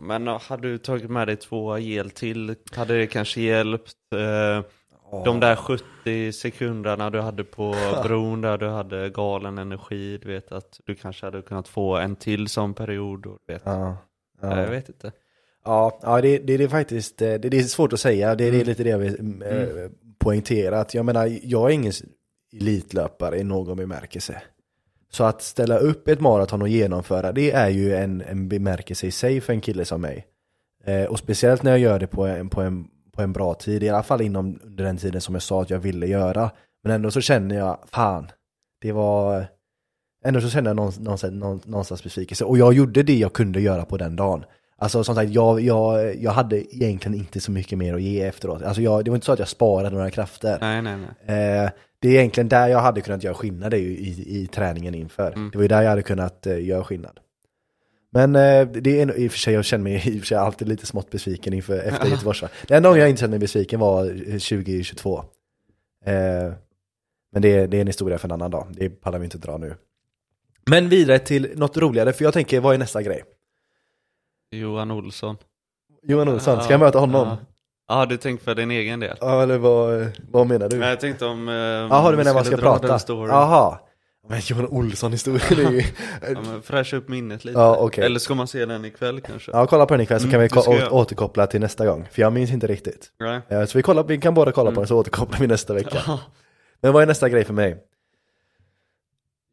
[0.00, 3.92] men hade du tagit med dig två gel till, hade det kanske hjälpt?
[4.14, 4.64] Eh,
[5.24, 7.74] De där 70 sekunderna du hade på
[8.04, 12.16] bron där du hade galen energi, du vet att du kanske hade kunnat få en
[12.16, 13.26] till sån period.
[13.26, 13.62] Och, vet.
[13.64, 13.96] Ja,
[14.40, 14.60] ja.
[14.60, 15.12] Jag vet inte.
[15.64, 18.34] Ja, ja det, det, det är faktiskt eh, det, det är svårt att säga.
[18.34, 18.66] Det, det är Mm.
[18.66, 20.80] lite det jag vill eh, poängtera.
[20.80, 21.92] Att jag menar, jag är ingen
[22.52, 24.42] elitlöpare i någon bemärkelse.
[25.10, 29.10] Så att ställa upp ett maraton och genomföra det är ju en, en bemärkelse i
[29.10, 30.26] sig för en kille som mig.
[30.84, 33.82] Eh, och speciellt när jag gör det på en, på, en, på en bra tid,
[33.82, 36.50] i alla fall inom under den tiden som jag sa att jag ville göra.
[36.82, 38.30] Men ändå så känner jag, fan,
[38.80, 39.46] det var...
[40.24, 42.44] Ändå så känner jag någonstans, någonstans, någonstans besvikelse.
[42.44, 44.44] Och jag gjorde det jag kunde göra på den dagen.
[44.80, 48.62] Alltså som sagt, jag, jag, jag hade egentligen inte så mycket mer att ge efteråt.
[48.62, 50.58] Alltså jag, det var inte så att jag sparade några krafter.
[50.60, 50.96] Nej, nej,
[51.26, 51.64] nej.
[51.64, 54.94] Eh, det är egentligen där jag hade kunnat göra skillnad, det ju i, i träningen
[54.94, 55.32] inför.
[55.32, 55.50] Mm.
[55.52, 57.20] Det var ju där jag hade kunnat eh, göra skillnad.
[58.10, 60.26] Men eh, det är en- i och för sig, jag känner mig i och för
[60.26, 62.40] sig alltid lite smått besviken inför, efter Göteborgs.
[62.66, 65.18] Den enda gången jag inte kände mig besviken var eh, 2022.
[66.04, 66.14] Eh,
[67.32, 69.38] men det, är- det är en historia för en annan dag, det pallar vi inte
[69.38, 69.74] dra nu.
[70.70, 73.22] Men vidare till något roligare, för jag tänker, vad är nästa grej?
[74.50, 75.36] Johan Olsson.
[76.02, 77.28] Johan Olsson, ska jag möta honom?
[77.28, 77.38] Ja,
[77.88, 79.16] ja du tänkte för din egen del.
[79.20, 80.76] Ja, eller vad, vad menar du?
[80.76, 81.48] Men jag tänkte om...
[81.48, 82.98] Eh, Jaha, du menar vad ska prata?
[83.08, 83.78] Jaha.
[84.28, 85.82] Men Johan Olsson historien är ju...
[86.34, 87.58] Ja, men fräscha upp minnet lite.
[87.58, 88.04] Ja, okej.
[88.04, 89.50] Eller ska man se den ikväll kanske?
[89.52, 90.92] Ja, kolla på den ikväll så Mm, kan vi jag.
[90.92, 92.08] återkoppla till nästa gång.
[92.12, 93.08] För jag minns inte riktigt.
[93.20, 93.40] Nej.
[93.48, 94.80] Eh, Så vi, kollar, vi kan båda kolla på Mm.
[94.80, 95.98] den så återkopplar vi nästa vecka.
[96.80, 97.76] Men vad är nästa grej för mig?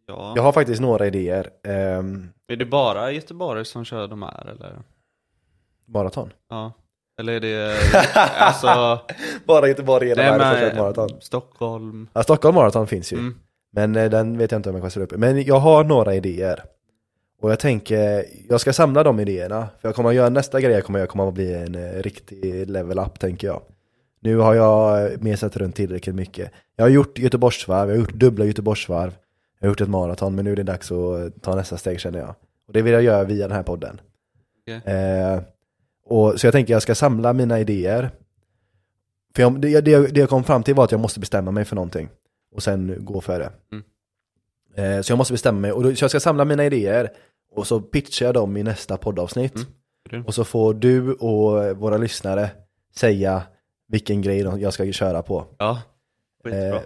[0.07, 0.33] Ja.
[0.35, 1.49] Jag har faktiskt några idéer.
[1.63, 4.79] Ehm, Är det bara Göteborg som kör de här eller?
[5.85, 6.33] maraton.
[6.49, 6.73] Ja.
[7.19, 7.75] Eller är det,
[8.39, 8.99] alltså,
[9.45, 11.21] Bara Göteborg hela nej världen som kör maraton.
[11.21, 12.07] Stockholm.
[12.13, 13.17] Ja, Stockholm maraton finns ju.
[13.17, 13.35] Mm.
[13.71, 15.17] Men eh, den vet jag inte om jag kan ställa upp.
[15.17, 16.63] Men jag har några idéer.
[17.41, 19.67] Och jag tänker, jag ska samla de idéerna.
[19.81, 22.01] För jag kommer att göra nästa grej, jag kommer jag kommer att bli en eh,
[22.03, 23.61] riktig level up tänker jag.
[24.19, 26.51] Nu har jag eh, mesat runt tillräckligt mycket.
[26.75, 29.11] Jag har gjort Göteborgsvarv, jag har gjort dubbla Göteborgsvarv.
[29.65, 31.99] Jag har gjort ett maraton, men nu är det dags att eh, ta nästa steg
[31.99, 32.35] känner jag.
[32.67, 34.01] Och det vill jag göra via den här podden.
[34.61, 34.93] Okej.
[34.95, 35.39] Eh,
[36.05, 38.09] och, så jag tänker jag ska samla mina idéer.
[39.35, 41.65] För jag, det, det, det jag kom fram till var att jag måste bestämma mig
[41.65, 42.09] för någonting.
[42.55, 43.51] Och sen gå för det.
[43.71, 43.83] Mm.
[44.97, 45.71] Eh, så jag måste bestämma mig.
[45.71, 47.11] Och då, så jag ska samla mina idéer.
[47.51, 49.55] Och så pitchar jag dem i nästa poddavsnitt.
[50.11, 50.25] Mm.
[50.25, 52.49] Och så får du och våra lyssnare
[52.95, 53.43] säga
[53.87, 55.45] vilken grej jag ska köra på.
[55.57, 55.81] Ja,
[56.43, 56.75] skitbra.
[56.75, 56.81] Eh,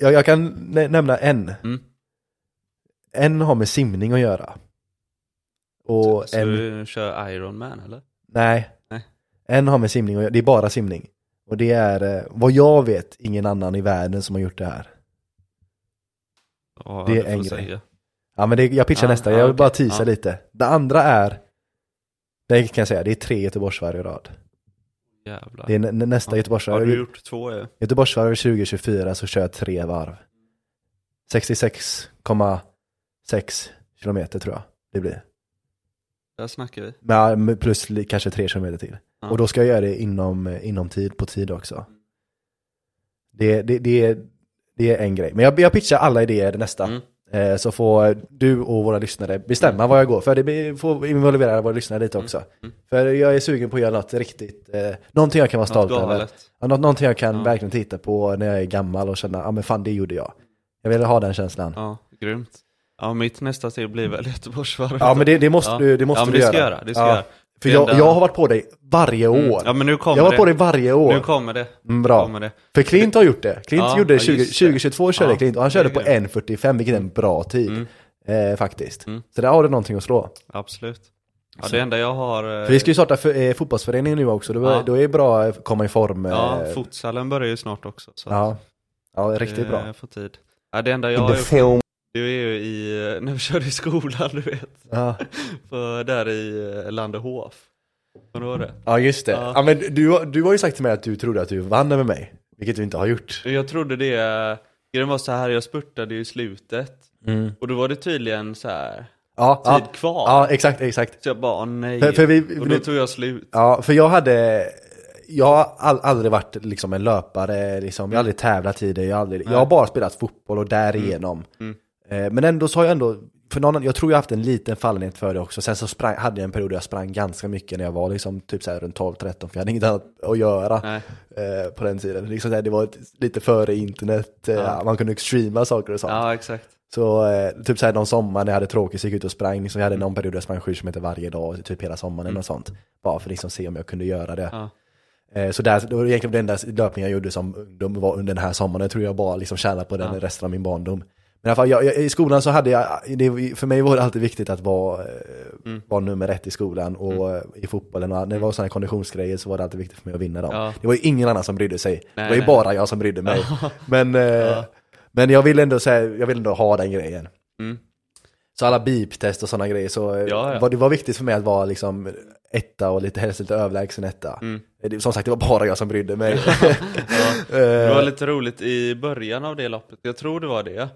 [0.00, 1.52] jag, jag kan nä- nämna en.
[1.64, 1.80] Mm.
[3.12, 4.54] En har med simning att göra.
[5.84, 6.48] Och så en...
[6.48, 8.02] du kör Iron Man eller?
[8.28, 8.70] Nej.
[8.90, 9.06] Nej.
[9.48, 11.06] En har med simning att göra, det är bara simning.
[11.50, 14.64] Och det är, eh, vad jag vet, ingen annan i världen som har gjort det
[14.64, 14.86] här.
[16.84, 17.48] Ja, Det är en grej.
[17.48, 17.80] säga.
[18.36, 19.88] Ja men det, jag pitchar Ja, nästa, ja, jag vill bara okej.
[19.88, 20.06] teasa Ja.
[20.06, 20.38] lite.
[20.52, 21.40] Det andra är,
[22.48, 24.28] det kan jag säga, det är tre Göteborgsvarv i rad.
[25.26, 25.66] Jävlar.
[25.66, 26.86] Det är nä- nästa Har Göteborgsvarv.
[26.86, 27.66] du gjort två ja.
[27.80, 30.14] Göteborgsvarv 2024 så kör jag tre varv.
[33.30, 33.68] 66,6
[34.00, 34.62] kilometer tror jag
[34.92, 35.24] det blir.
[36.38, 36.92] Där snackar vi.
[37.36, 38.96] Men plus kanske tre kilometer till.
[39.22, 39.30] Ja.
[39.30, 41.86] Och då ska jag göra det inom, eh, inom tid, på tid också.
[43.32, 44.18] Det, det, det, är,
[44.76, 45.32] det är en grej.
[45.34, 46.84] Men jag, jag pitchar alla idéer nästa.
[46.84, 47.00] Mm.
[47.32, 50.34] Eh, så får du och våra lyssnare bestämma vad jag går för.
[50.34, 52.42] Det blir- får involvera våra lyssnare lite också.
[52.62, 52.74] Mm.
[52.88, 55.92] För jag är sugen på att göra något riktigt, eh, någonting jag kan vara stolt
[55.92, 56.28] över.
[56.60, 57.42] Ja, nå- någonting jag kan Ja.
[57.42, 60.14] verkligen titta på när jag är gammal och känna, ja ah, men fan det gjorde
[60.14, 60.32] jag.
[60.82, 61.72] Jag vill ha den känslan.
[61.76, 62.50] Ja, grymt.
[63.00, 65.16] Ja, mitt nästa steg blir väl Göteborgsvarvet.
[65.16, 65.78] men det, det måste Ja.
[65.78, 66.52] du, det måste ja, men du det göra.
[66.52, 66.84] ska jag göra.
[66.84, 67.06] Det ska Ja.
[67.08, 67.24] jag göra.
[67.62, 69.36] För Det jag, enda- jag har varit på dig varje år.
[69.38, 69.62] Mm.
[69.64, 70.36] Ja, men nu kommer jag har varit det.
[70.36, 71.12] på dig varje år.
[71.14, 71.66] Nu kommer det.
[71.88, 72.22] Mm, bra.
[72.22, 72.50] Kommer det.
[72.74, 73.62] För Clint har gjort det.
[73.66, 74.66] Clint Ja, gjorde ja, 20, just det.
[74.66, 76.30] 2022 körde Ja, Clint och han det körde på grymt.
[76.34, 77.68] 1.45 vilket är en bra tid.
[77.70, 78.50] Mm.
[78.52, 79.06] Eh, faktiskt.
[79.06, 79.22] Mm.
[79.34, 80.28] Så där har du någonting att slå.
[80.52, 81.00] Absolut.
[81.62, 82.60] Ja, det enda jag har...
[82.60, 84.82] eh, För vi ska ju starta för, eh, fotbollsföreningen nu också, då, Ja.
[84.86, 86.26] då är det bra att komma i form.
[86.26, 88.10] Eh, Ja, futsalen börjar ju snart också.
[88.14, 88.56] Så ja.
[89.16, 89.92] ja, riktigt det bra.
[89.92, 90.30] får tid.
[90.72, 91.38] Ja, det enda jag har gjort,
[92.14, 94.68] det är ju i, när vi körde i skolan, du vet.
[94.90, 95.16] Ja.
[95.68, 97.54] För där i eh, Landehof.
[98.32, 98.72] Kommer du ihåg det?
[98.84, 99.32] ja, just det.
[99.32, 99.52] Ja.
[99.54, 99.62] Ja.
[99.62, 102.04] men du, du har ju sagt till mig att du trodde att du vann över
[102.04, 102.32] mig.
[102.56, 103.42] Vilket du inte har gjort.
[103.44, 104.58] Jag trodde det,
[104.94, 106.92] grejen var så här, jag spurtade ju i slutet.
[107.60, 109.06] Och då var det tydligen så här
[109.36, 109.92] Ja, tid ja.
[109.92, 110.24] kvar.
[110.28, 111.22] ja, exakt, exakt.
[111.22, 112.00] Så jag bara, nej.
[112.00, 113.48] För, för vi, och då tog jag slut.
[113.52, 114.64] Ja, för jag hade
[115.28, 118.10] Jag har aldrig varit liksom en löpare, liksom.
[118.12, 120.68] jag har aldrig tävlat i det, jag har, aldrig, jag har bara spelat fotboll och
[120.68, 121.70] därigenom Mm.
[121.72, 121.76] eh,
[122.10, 123.16] Men ändå så har jag ändå,
[123.52, 126.16] för någon, jag tror jag haft en liten fallenhet för det också Sen så sprang,
[126.16, 128.70] hade jag en period där jag sprang ganska mycket när jag var liksom typ så
[128.70, 130.96] här runt 12-13 För jag hade inget annat att göra
[131.36, 134.82] eh, på den tiden liksom så här, Det var ett, lite före internet, eh, Ja.
[134.84, 136.64] man kunde streama saker och sånt Ja, exakt.
[136.94, 139.30] Så eh, typ såhär någon sommar när jag hade tråkigt så gick jag ut och
[139.30, 141.96] sprang, liksom, jag hade någon period där jag sprang 7 km varje dag, typ hela
[141.96, 142.72] sommaren och sånt.
[143.04, 144.48] Bara för att liksom se om jag kunde göra det.
[144.52, 144.70] Ja.
[145.34, 148.34] Eh, så där, det var egentligen den enda löpningen jag gjorde som ungdom var under
[148.34, 148.80] den här sommaren.
[148.82, 150.20] Jag tror jag bara liksom tjänade på den Ja.
[150.20, 151.04] resten av min barndom.
[151.42, 152.86] Men i alla fall, jag, jag, i skolan så hade jag,
[153.16, 155.08] det, för mig var det alltid viktigt att vara, eh,
[155.66, 155.82] Mm.
[155.88, 158.12] vara nummer ett i skolan och eh, i fotbollen.
[158.12, 160.42] Och när det var sådana konditionsgrejer så var det alltid viktigt för mig att vinna
[160.42, 160.50] dem.
[160.54, 160.72] Ja.
[160.80, 161.94] Det var ju ingen annan som brydde sig.
[161.96, 162.46] det Nej, var ju nej.
[162.46, 163.44] bara jag som brydde mig.
[163.86, 164.64] Men, eh,
[165.12, 167.28] men jag ville ändå, säga, jag ville ändå ha den grejen.
[167.60, 167.78] Mm.
[168.58, 170.58] Så alla beep-test och sådana grejer så Ja, ja.
[170.60, 172.08] Var, det var viktigt för mig att vara liksom
[172.52, 174.38] etta och lite helst lite överlägsen etta.
[174.42, 174.60] Mm.
[174.82, 176.38] Det- Som sagt, det var bara jag som brydde mig.
[176.62, 176.74] Ja.
[177.58, 180.88] Det var lite roligt i början av det loppet, jag tror det var det.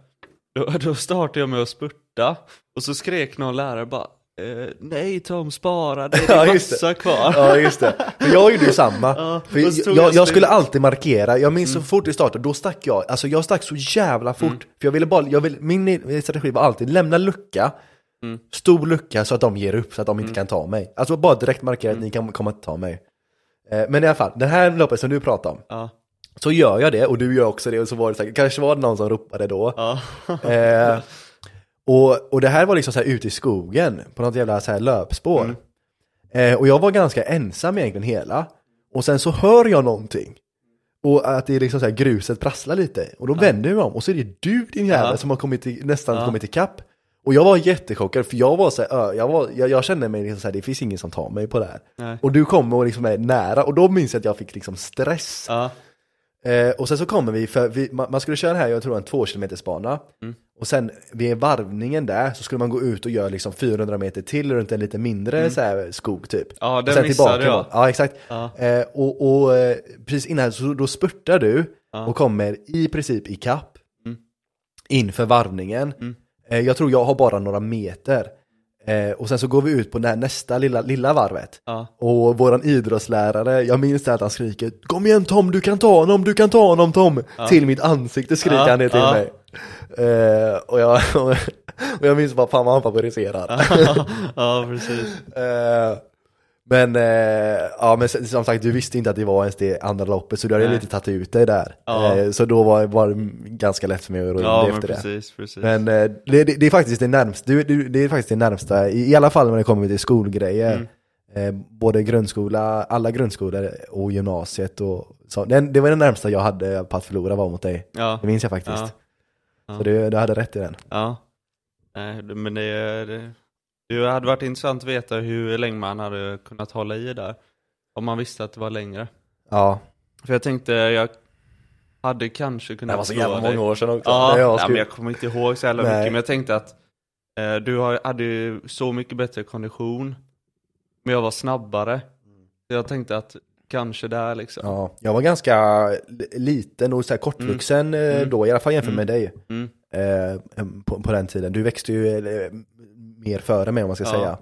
[0.54, 2.36] Då, då startade jag med att spurta
[2.76, 4.06] och så skrek någon lärare bara
[4.40, 6.74] eh, Nej Tom, spara, det är Ja, just det.
[6.74, 7.32] massa kvar.
[7.36, 9.08] Ja just det, men jag gjorde ju samma.
[9.16, 12.42] Ja, för och jag, jag, jag skulle alltid markera, jag minns så fort det startade,
[12.44, 14.42] då stack jag, alltså jag stack så jävla fort.
[14.48, 14.58] Mm.
[14.58, 17.72] För jag ville bara, jag ville, min strategi var alltid lämna lucka,
[18.22, 18.38] Mm.
[18.54, 20.92] stor lucka så att de ger upp, så att de inte kan ta mig.
[20.96, 23.02] Alltså bara direkt markera att ni kan komma inte ta mig.
[23.70, 25.88] Eh, Men i alla fall, den här loppet som du pratar om, Ja,
[26.40, 28.60] så gör jag det och du gör också det och så var det säkert, kanske
[28.60, 29.72] var det någon som ropade då.
[29.76, 30.00] ja.
[30.50, 30.98] Eh,
[31.86, 34.72] Och, och det här var liksom så här ute i skogen, på något jävla så
[34.72, 35.56] här löpspår.
[36.32, 38.46] Eh, och jag var ganska ensam egentligen hela.
[38.94, 40.34] Och sen så hör jag någonting.
[41.04, 43.08] Och att det är liksom så här gruset prasslar lite.
[43.18, 45.16] Och då vänder jag mig om och så är det du din jävel Ja.
[45.16, 46.24] som har kommit till, nästan Ja.
[46.24, 46.80] kommit ikapp.
[47.26, 50.22] Och jag var jättechockad för jag var så här, jag, var, jag, jag kände mig
[50.22, 51.80] liksom så här, det finns ingen som tar mig på det här.
[51.98, 52.18] Nej.
[52.22, 54.76] Och du kommer och liksom är nära och då minns jag att jag fick liksom
[54.76, 55.46] stress.
[55.48, 55.70] Ja.
[56.44, 58.96] Eh, och sen så kommer vi, för vi, man, man skulle köra här, jag tror
[58.96, 60.00] en två kilometers bana.
[60.22, 60.34] Mm.
[60.60, 64.22] Och sen vid varvningen där så skulle man gå ut och göra liksom 400 meter
[64.22, 66.46] till runt en lite mindre så här, skog typ.
[66.46, 66.56] Mm.
[66.60, 67.66] Ja, och den missade tillbaka jag.
[67.70, 68.14] Ja, exakt.
[68.28, 68.50] Ja.
[68.56, 69.76] Eh, och och eh,
[70.06, 72.06] precis innan så då spurtar du Ja.
[72.06, 74.18] och kommer i princip i kapp Mm.
[74.88, 75.92] inför varvningen.
[76.00, 76.16] Mm.
[76.50, 78.26] Eh, jag tror jag har bara några meter.
[78.86, 81.50] Eh, och sen så går vi ut på nä- nästa lilla, lilla varvet.
[81.66, 81.86] Ja.
[82.00, 85.94] Och våran idrottslärare, jag minns det att han skriker Kom igen Tom, du kan ta
[86.00, 87.22] honom, du kan ta honom Tom!
[87.48, 89.12] Till mitt ansikte skriker Ja, han det till ja.
[89.12, 89.32] mig.
[89.98, 91.00] Eh, och, jag,
[92.00, 93.66] och jag minns bara fan vad han favoriserar.
[94.36, 95.28] ja, precis.
[95.36, 95.96] Eh,
[96.70, 97.02] men, eh,
[97.78, 100.48] ja men som sagt du visste inte att det var ens det andra loppet så
[100.48, 100.74] du hade Nej.
[100.74, 101.76] lite tagit ut dig där.
[101.86, 102.16] Ja.
[102.16, 103.14] Eh, så då var, var det
[103.48, 104.94] ganska lätt för mig att rulla Ja, efter det.
[104.94, 105.56] precis, precis.
[105.56, 109.14] Men eh, det, det, är faktiskt det närmsta, det, det, är faktiskt det närmsta, i,
[109.14, 110.74] alla fall när det kommer till skolgrejer.
[110.74, 110.88] Mm.
[111.34, 115.44] Eh, både grundskola, alla grundskolor och gymnasiet och så.
[115.44, 117.88] Det, det var det närmsta jag hade på att förlora var mot dig.
[117.92, 118.18] Ja.
[118.22, 118.94] Det minns jag faktiskt.
[119.66, 119.76] Ja.
[119.76, 120.76] Så du, du hade rätt i den.
[120.90, 121.16] Ja.
[121.96, 123.30] Nej, men det, det,
[123.88, 127.34] det hade varit intressant att veta hur länge man hade kunnat hålla i där.
[127.94, 129.08] Om man visste att det var längre.
[129.50, 129.78] Ja,
[130.24, 131.08] För jag tänkte, jag
[132.02, 133.56] hade kanske kunnat det var så slå jävla dig.
[133.56, 134.10] många år sedan också.
[134.10, 136.56] Ja, jag ja, men skulle- jag kommer inte ihåg så jävla mycket, men jag tänkte
[136.56, 136.74] att
[137.40, 140.14] eh, du hade ju så mycket bättre kondition,
[141.04, 142.00] men jag var snabbare.
[142.68, 143.36] Så jag tänkte att
[143.68, 144.62] kanske där liksom.
[144.66, 148.30] Ja, jag var ganska li- liten och så kortvuxen eh, Mm.
[148.30, 149.32] då, i alla fall jämfört med dig.
[149.48, 149.68] Mm.
[149.90, 151.52] Eh, på, på den tiden.
[151.52, 152.20] Du växte ju
[153.24, 154.10] mer före mig om man ska Ja.
[154.10, 154.38] säga.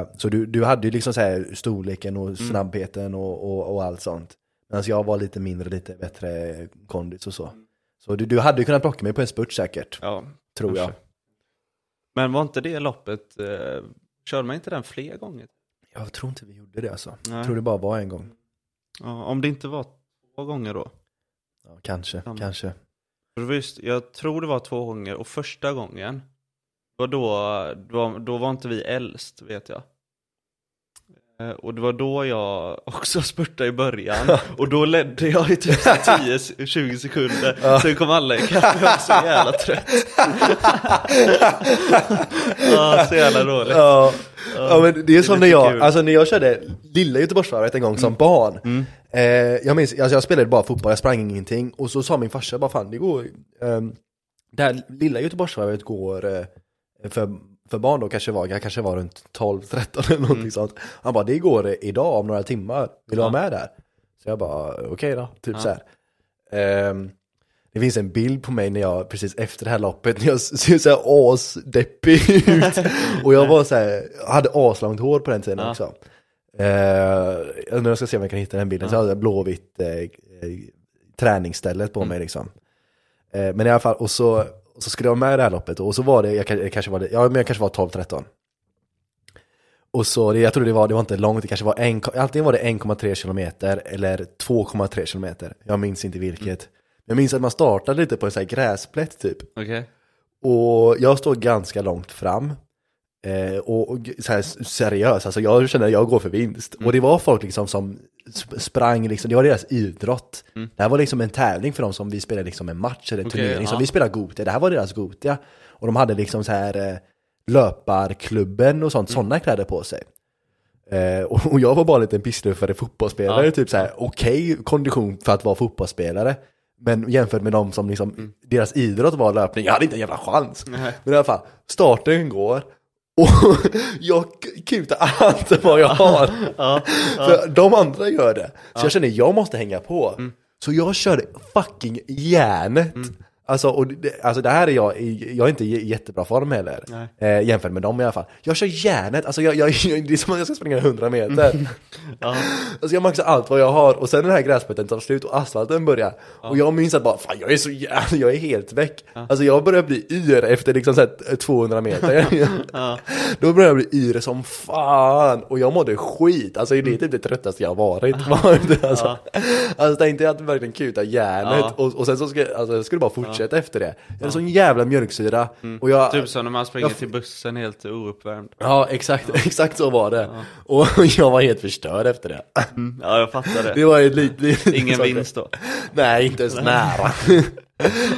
[0.00, 2.28] Eh, så du, du hade ju liksom så här storleken Mm.
[2.28, 4.34] och snabbheten och, och, och allt sånt.
[4.68, 6.54] Medan jag var lite mindre, lite bättre
[6.86, 7.50] kondis och så.
[7.98, 10.24] Så du, du hade ju kunnat plocka mig på en spurt säkert, Ja,
[10.58, 10.86] tror jag.
[10.86, 11.02] kanske.
[12.14, 13.84] Men var inte det loppet, eh,
[14.30, 15.46] körde man inte den fler gånger?
[15.94, 17.16] Jag tror inte vi gjorde det alltså.
[17.28, 17.36] Nej.
[17.36, 18.30] Jag tror det bara var en gång.
[19.00, 19.86] Ja, om det inte var
[20.34, 20.90] två gånger då?
[21.64, 22.36] Ja, kanske, Ja.
[22.38, 22.72] kanske.
[23.38, 26.22] För jag tror det var två gånger och första gången
[26.96, 29.82] var då, då, då var inte vi äldst vet jag.
[31.40, 35.56] Eh, Och det var då jag också spurtade i början och då ledde jag i
[35.56, 37.78] typ 10-20 sekunder.
[37.78, 39.90] Sen kom alla ikapp och jag var så jävla trött.
[42.72, 43.76] ja, så jävla dåligt.
[43.76, 44.12] Ja,
[44.56, 45.82] ja men det är det är som när jag, kul.
[45.82, 48.58] alltså när jag körde lilla Göteborgsvarvet en gång som barn.
[48.64, 48.84] Mm.
[49.10, 51.72] Eh, jag minns, alltså jag spelade bara fotboll, jag sprang ingenting.
[51.76, 53.24] Och så sa min farsa bara fan det går,
[53.60, 53.96] um,
[54.52, 56.44] det här lilla Göteborgsvarvet går eh,
[57.04, 57.36] för,
[57.70, 60.74] för barn då kanske var, jag kanske var runt 12-13 eller någonting sånt.
[60.80, 63.30] Han bara det går idag om några timmar, vill du Ja.
[63.30, 63.68] vara med där?
[64.22, 65.60] Så jag bara okej då, typ Ja.
[65.60, 65.82] så här.
[66.90, 67.10] Ehm,
[67.72, 70.40] det finns en bild på mig när jag precis efter det här loppet, när jag
[70.60, 72.78] ser så här asdeppig ut.
[73.24, 75.70] Och jag var så här, hade aslångt hår på den tiden Ja.
[75.70, 75.92] också.
[76.58, 79.88] Eh, nu ska se om jag kan hitta den bilden, så hade jag blåvitt eh,
[79.88, 80.08] eh,
[81.16, 82.48] träningsstället på mig liksom.
[83.32, 84.44] Eh, men i alla fall, och så,
[84.76, 86.50] och så skulle jag vara med i det här loppet och så var det, jag,
[86.50, 88.24] jag kanske var det, ja men jag kanske var 12-13.
[89.90, 92.44] Och så, jag tror det var, det var inte långt, det kanske var en, antingen
[92.44, 95.54] var det 1,3 kilometer eller 2,3 kilometer.
[95.64, 96.68] Jag minns inte vilket.
[97.04, 99.38] Jag minns att man startade lite på en sån här gräsplätt typ.
[99.58, 99.90] Okej.
[100.42, 102.52] Och jag står ganska långt fram.
[103.26, 106.74] Eh, och och så här, seriös, alltså jag känner att jag går för vinst.
[106.74, 106.86] Mm.
[106.86, 107.98] Och det var folk liksom som
[108.30, 110.44] sp- sprang, liksom, det var deras idrott.
[110.56, 110.70] Mm.
[110.76, 113.22] Det här var liksom en tävling för dem som vi spelade liksom en match eller
[113.22, 113.66] en Okej, turnering.
[113.66, 113.80] Som ja.
[113.80, 115.38] vi spelade Gotia, det här var deras Gotia.
[115.68, 116.96] Och de hade liksom så här eh,
[117.46, 119.14] löparklubben och sånt, Mm.
[119.14, 120.02] sådana kläder på sig.
[120.90, 123.50] Eh, och, och jag var bara en liten pissluffare fotbollsspelare, Ja.
[123.50, 126.36] typ så här okej kondition för att vara fotbollsspelare.
[126.80, 130.16] Men jämfört med dem som liksom, deras idrott var löpning, jag hade inte en jävla
[130.18, 130.64] chans.
[130.66, 130.80] Mm.
[130.82, 130.92] Nej.
[131.04, 131.40] Men i alla fall,
[131.70, 132.62] starten går
[133.16, 133.56] och
[134.00, 134.24] jag
[134.66, 136.30] kutar allt vad jag har.
[136.56, 136.80] Ja,
[137.16, 138.50] För de andra gör det.
[138.74, 140.14] Så jag känner, jag måste hänga på.
[140.18, 140.32] Mm.
[140.64, 141.22] Så jag körde
[141.54, 142.94] fucking järnet.
[143.48, 145.00] Alltså, och det, alltså det här är jag,
[145.34, 146.84] jag är inte i jättebra form heller.
[147.18, 148.24] Eh, jämfört med dem i alla fall.
[148.42, 149.68] Jag kör järnet, alltså jag, jag,
[150.06, 151.68] det är som att jag ska springa 100 meter.
[152.20, 152.36] ja,
[152.82, 155.38] Alltså jag maxar allt vad jag har och sen den här gräsplätten tar slut och
[155.38, 156.12] asfalten börjar.
[156.42, 159.04] Och jag minns att bara, fan jag är så jävla, jag är helt väck.
[159.12, 162.26] Alltså jag börjar bli yr efter liksom så här 200 meter.
[162.72, 162.98] ja,
[163.40, 166.56] Då började jag bli yr som fan och jag mådde skit.
[166.56, 168.16] Alltså det är typ det tröttaste jag varit.
[168.28, 169.18] Var det, alltså.
[169.76, 171.72] alltså tänkte jag att verkligen kuta järnet Ja.
[171.76, 173.94] och, och sen så ska alltså, jag skulle bara fortsätta fortsätta efter det.
[174.08, 175.48] Jag hade sån jävla mjölksyra.
[175.80, 178.48] Och jag, Typ som när man springer jag- till bussen helt ouppvärmd.
[178.58, 180.30] Ja, exakt, exakt så var det.
[180.64, 180.86] Och
[181.18, 182.42] jag var helt förstörd efter det.
[183.02, 183.72] Ja, jag fattar det.
[183.74, 184.42] Det var ju lite...
[184.42, 185.48] lite Ingen så- vinst då.
[185.92, 187.12] Nej, inte ens nära.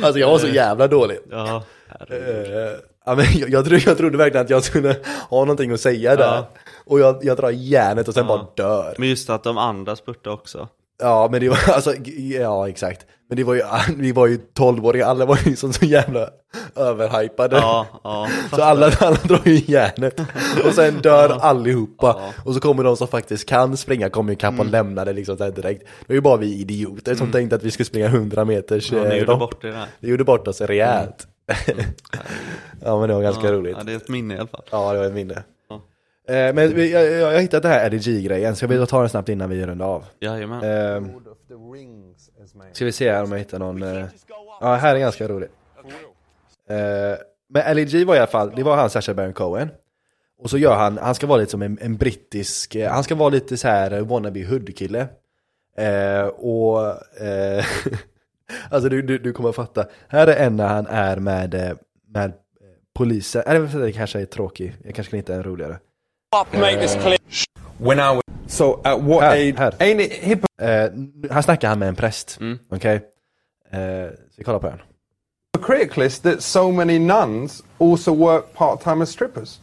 [0.03, 1.19] alltså jag var så jävla dålig.
[1.31, 2.57] Ja, herregud.
[2.57, 2.73] Eh,
[3.07, 4.97] ja, men jag, jag, trodde, jag trodde verkligen att jag skulle
[5.31, 6.25] ha någonting att säga där.
[6.37, 6.49] Ja.
[6.85, 8.37] Och jag, jag drar järnet och sen Ja.
[8.57, 8.95] bara dör.
[8.99, 10.69] Men just att de andra spurtade också.
[10.99, 11.95] Ja men det var alltså,
[12.39, 13.07] ja exakt.
[13.29, 13.63] Men det var ju,
[13.97, 16.31] vi var ju 12-åringar, alla var ju som så jävla
[16.77, 17.57] överhypade.
[17.57, 18.29] Ja, ja.
[18.57, 20.21] Så alla, alla drar ju järnet.
[20.65, 22.07] Och sen dör allihopa.
[22.19, 22.23] Ja.
[22.23, 22.33] Mm.
[22.45, 25.51] Och så kommer de som faktiskt kan springa, kommer ikapp och lämnar det liksom här
[25.51, 25.83] direkt.
[25.83, 28.99] Det var ju bara vi idioter som tänkte att vi skulle springa 100 meters Ja,
[28.99, 29.41] ni eh, gjorde lopp.
[29.41, 29.87] bort det där.
[30.01, 31.27] Det gjorde bort oss rejält.
[32.85, 33.77] ja men det var ganska roligt.
[33.79, 34.63] Ja, det är ett minne i alla fall.
[34.71, 35.43] Ja, det var ett minne.
[36.29, 39.01] Eh, men vi- jag, jag, jag har hittat det här LG-grejen, så jag vill ta
[39.01, 40.05] den snabbt innan vi rundar av.
[40.21, 40.65] Jajamän.
[40.65, 41.01] Eh,
[42.73, 43.83] ska vi se här om jag hittar någon.
[43.83, 44.05] Eh,
[44.61, 45.49] ja, här är ganska rolig.
[46.69, 47.19] Eh,
[47.51, 49.69] men LG var i alla fall, det var han Sacha Baron Cohen.
[50.39, 53.15] Och så gör han, han ska vara lite som en, en brittisk, eh, han ska
[53.15, 55.07] vara lite så här eh, wannabe hood-kille.
[55.77, 56.87] Eh, och,
[57.23, 57.65] eh,
[58.71, 59.87] alltså du, du, du kommer att fatta.
[60.09, 61.73] Här är en när han är med, eh,
[62.09, 62.33] med
[62.95, 65.79] polisen, eller det kanske är tråkig, jag kanske kan hitta en roligare.
[67.79, 69.55] When I was so at what Här, age?
[69.59, 69.71] här.
[69.81, 70.45] Ain't it hip?
[70.61, 70.67] Eh,
[71.31, 72.59] här snackar han med en präst, Mm.
[72.71, 72.95] okej?
[73.73, 73.79] Eh,
[74.11, 74.79] så vi kollar på den.
[75.57, 79.59] hypocriticalist that so many nuns also work part time as strippers?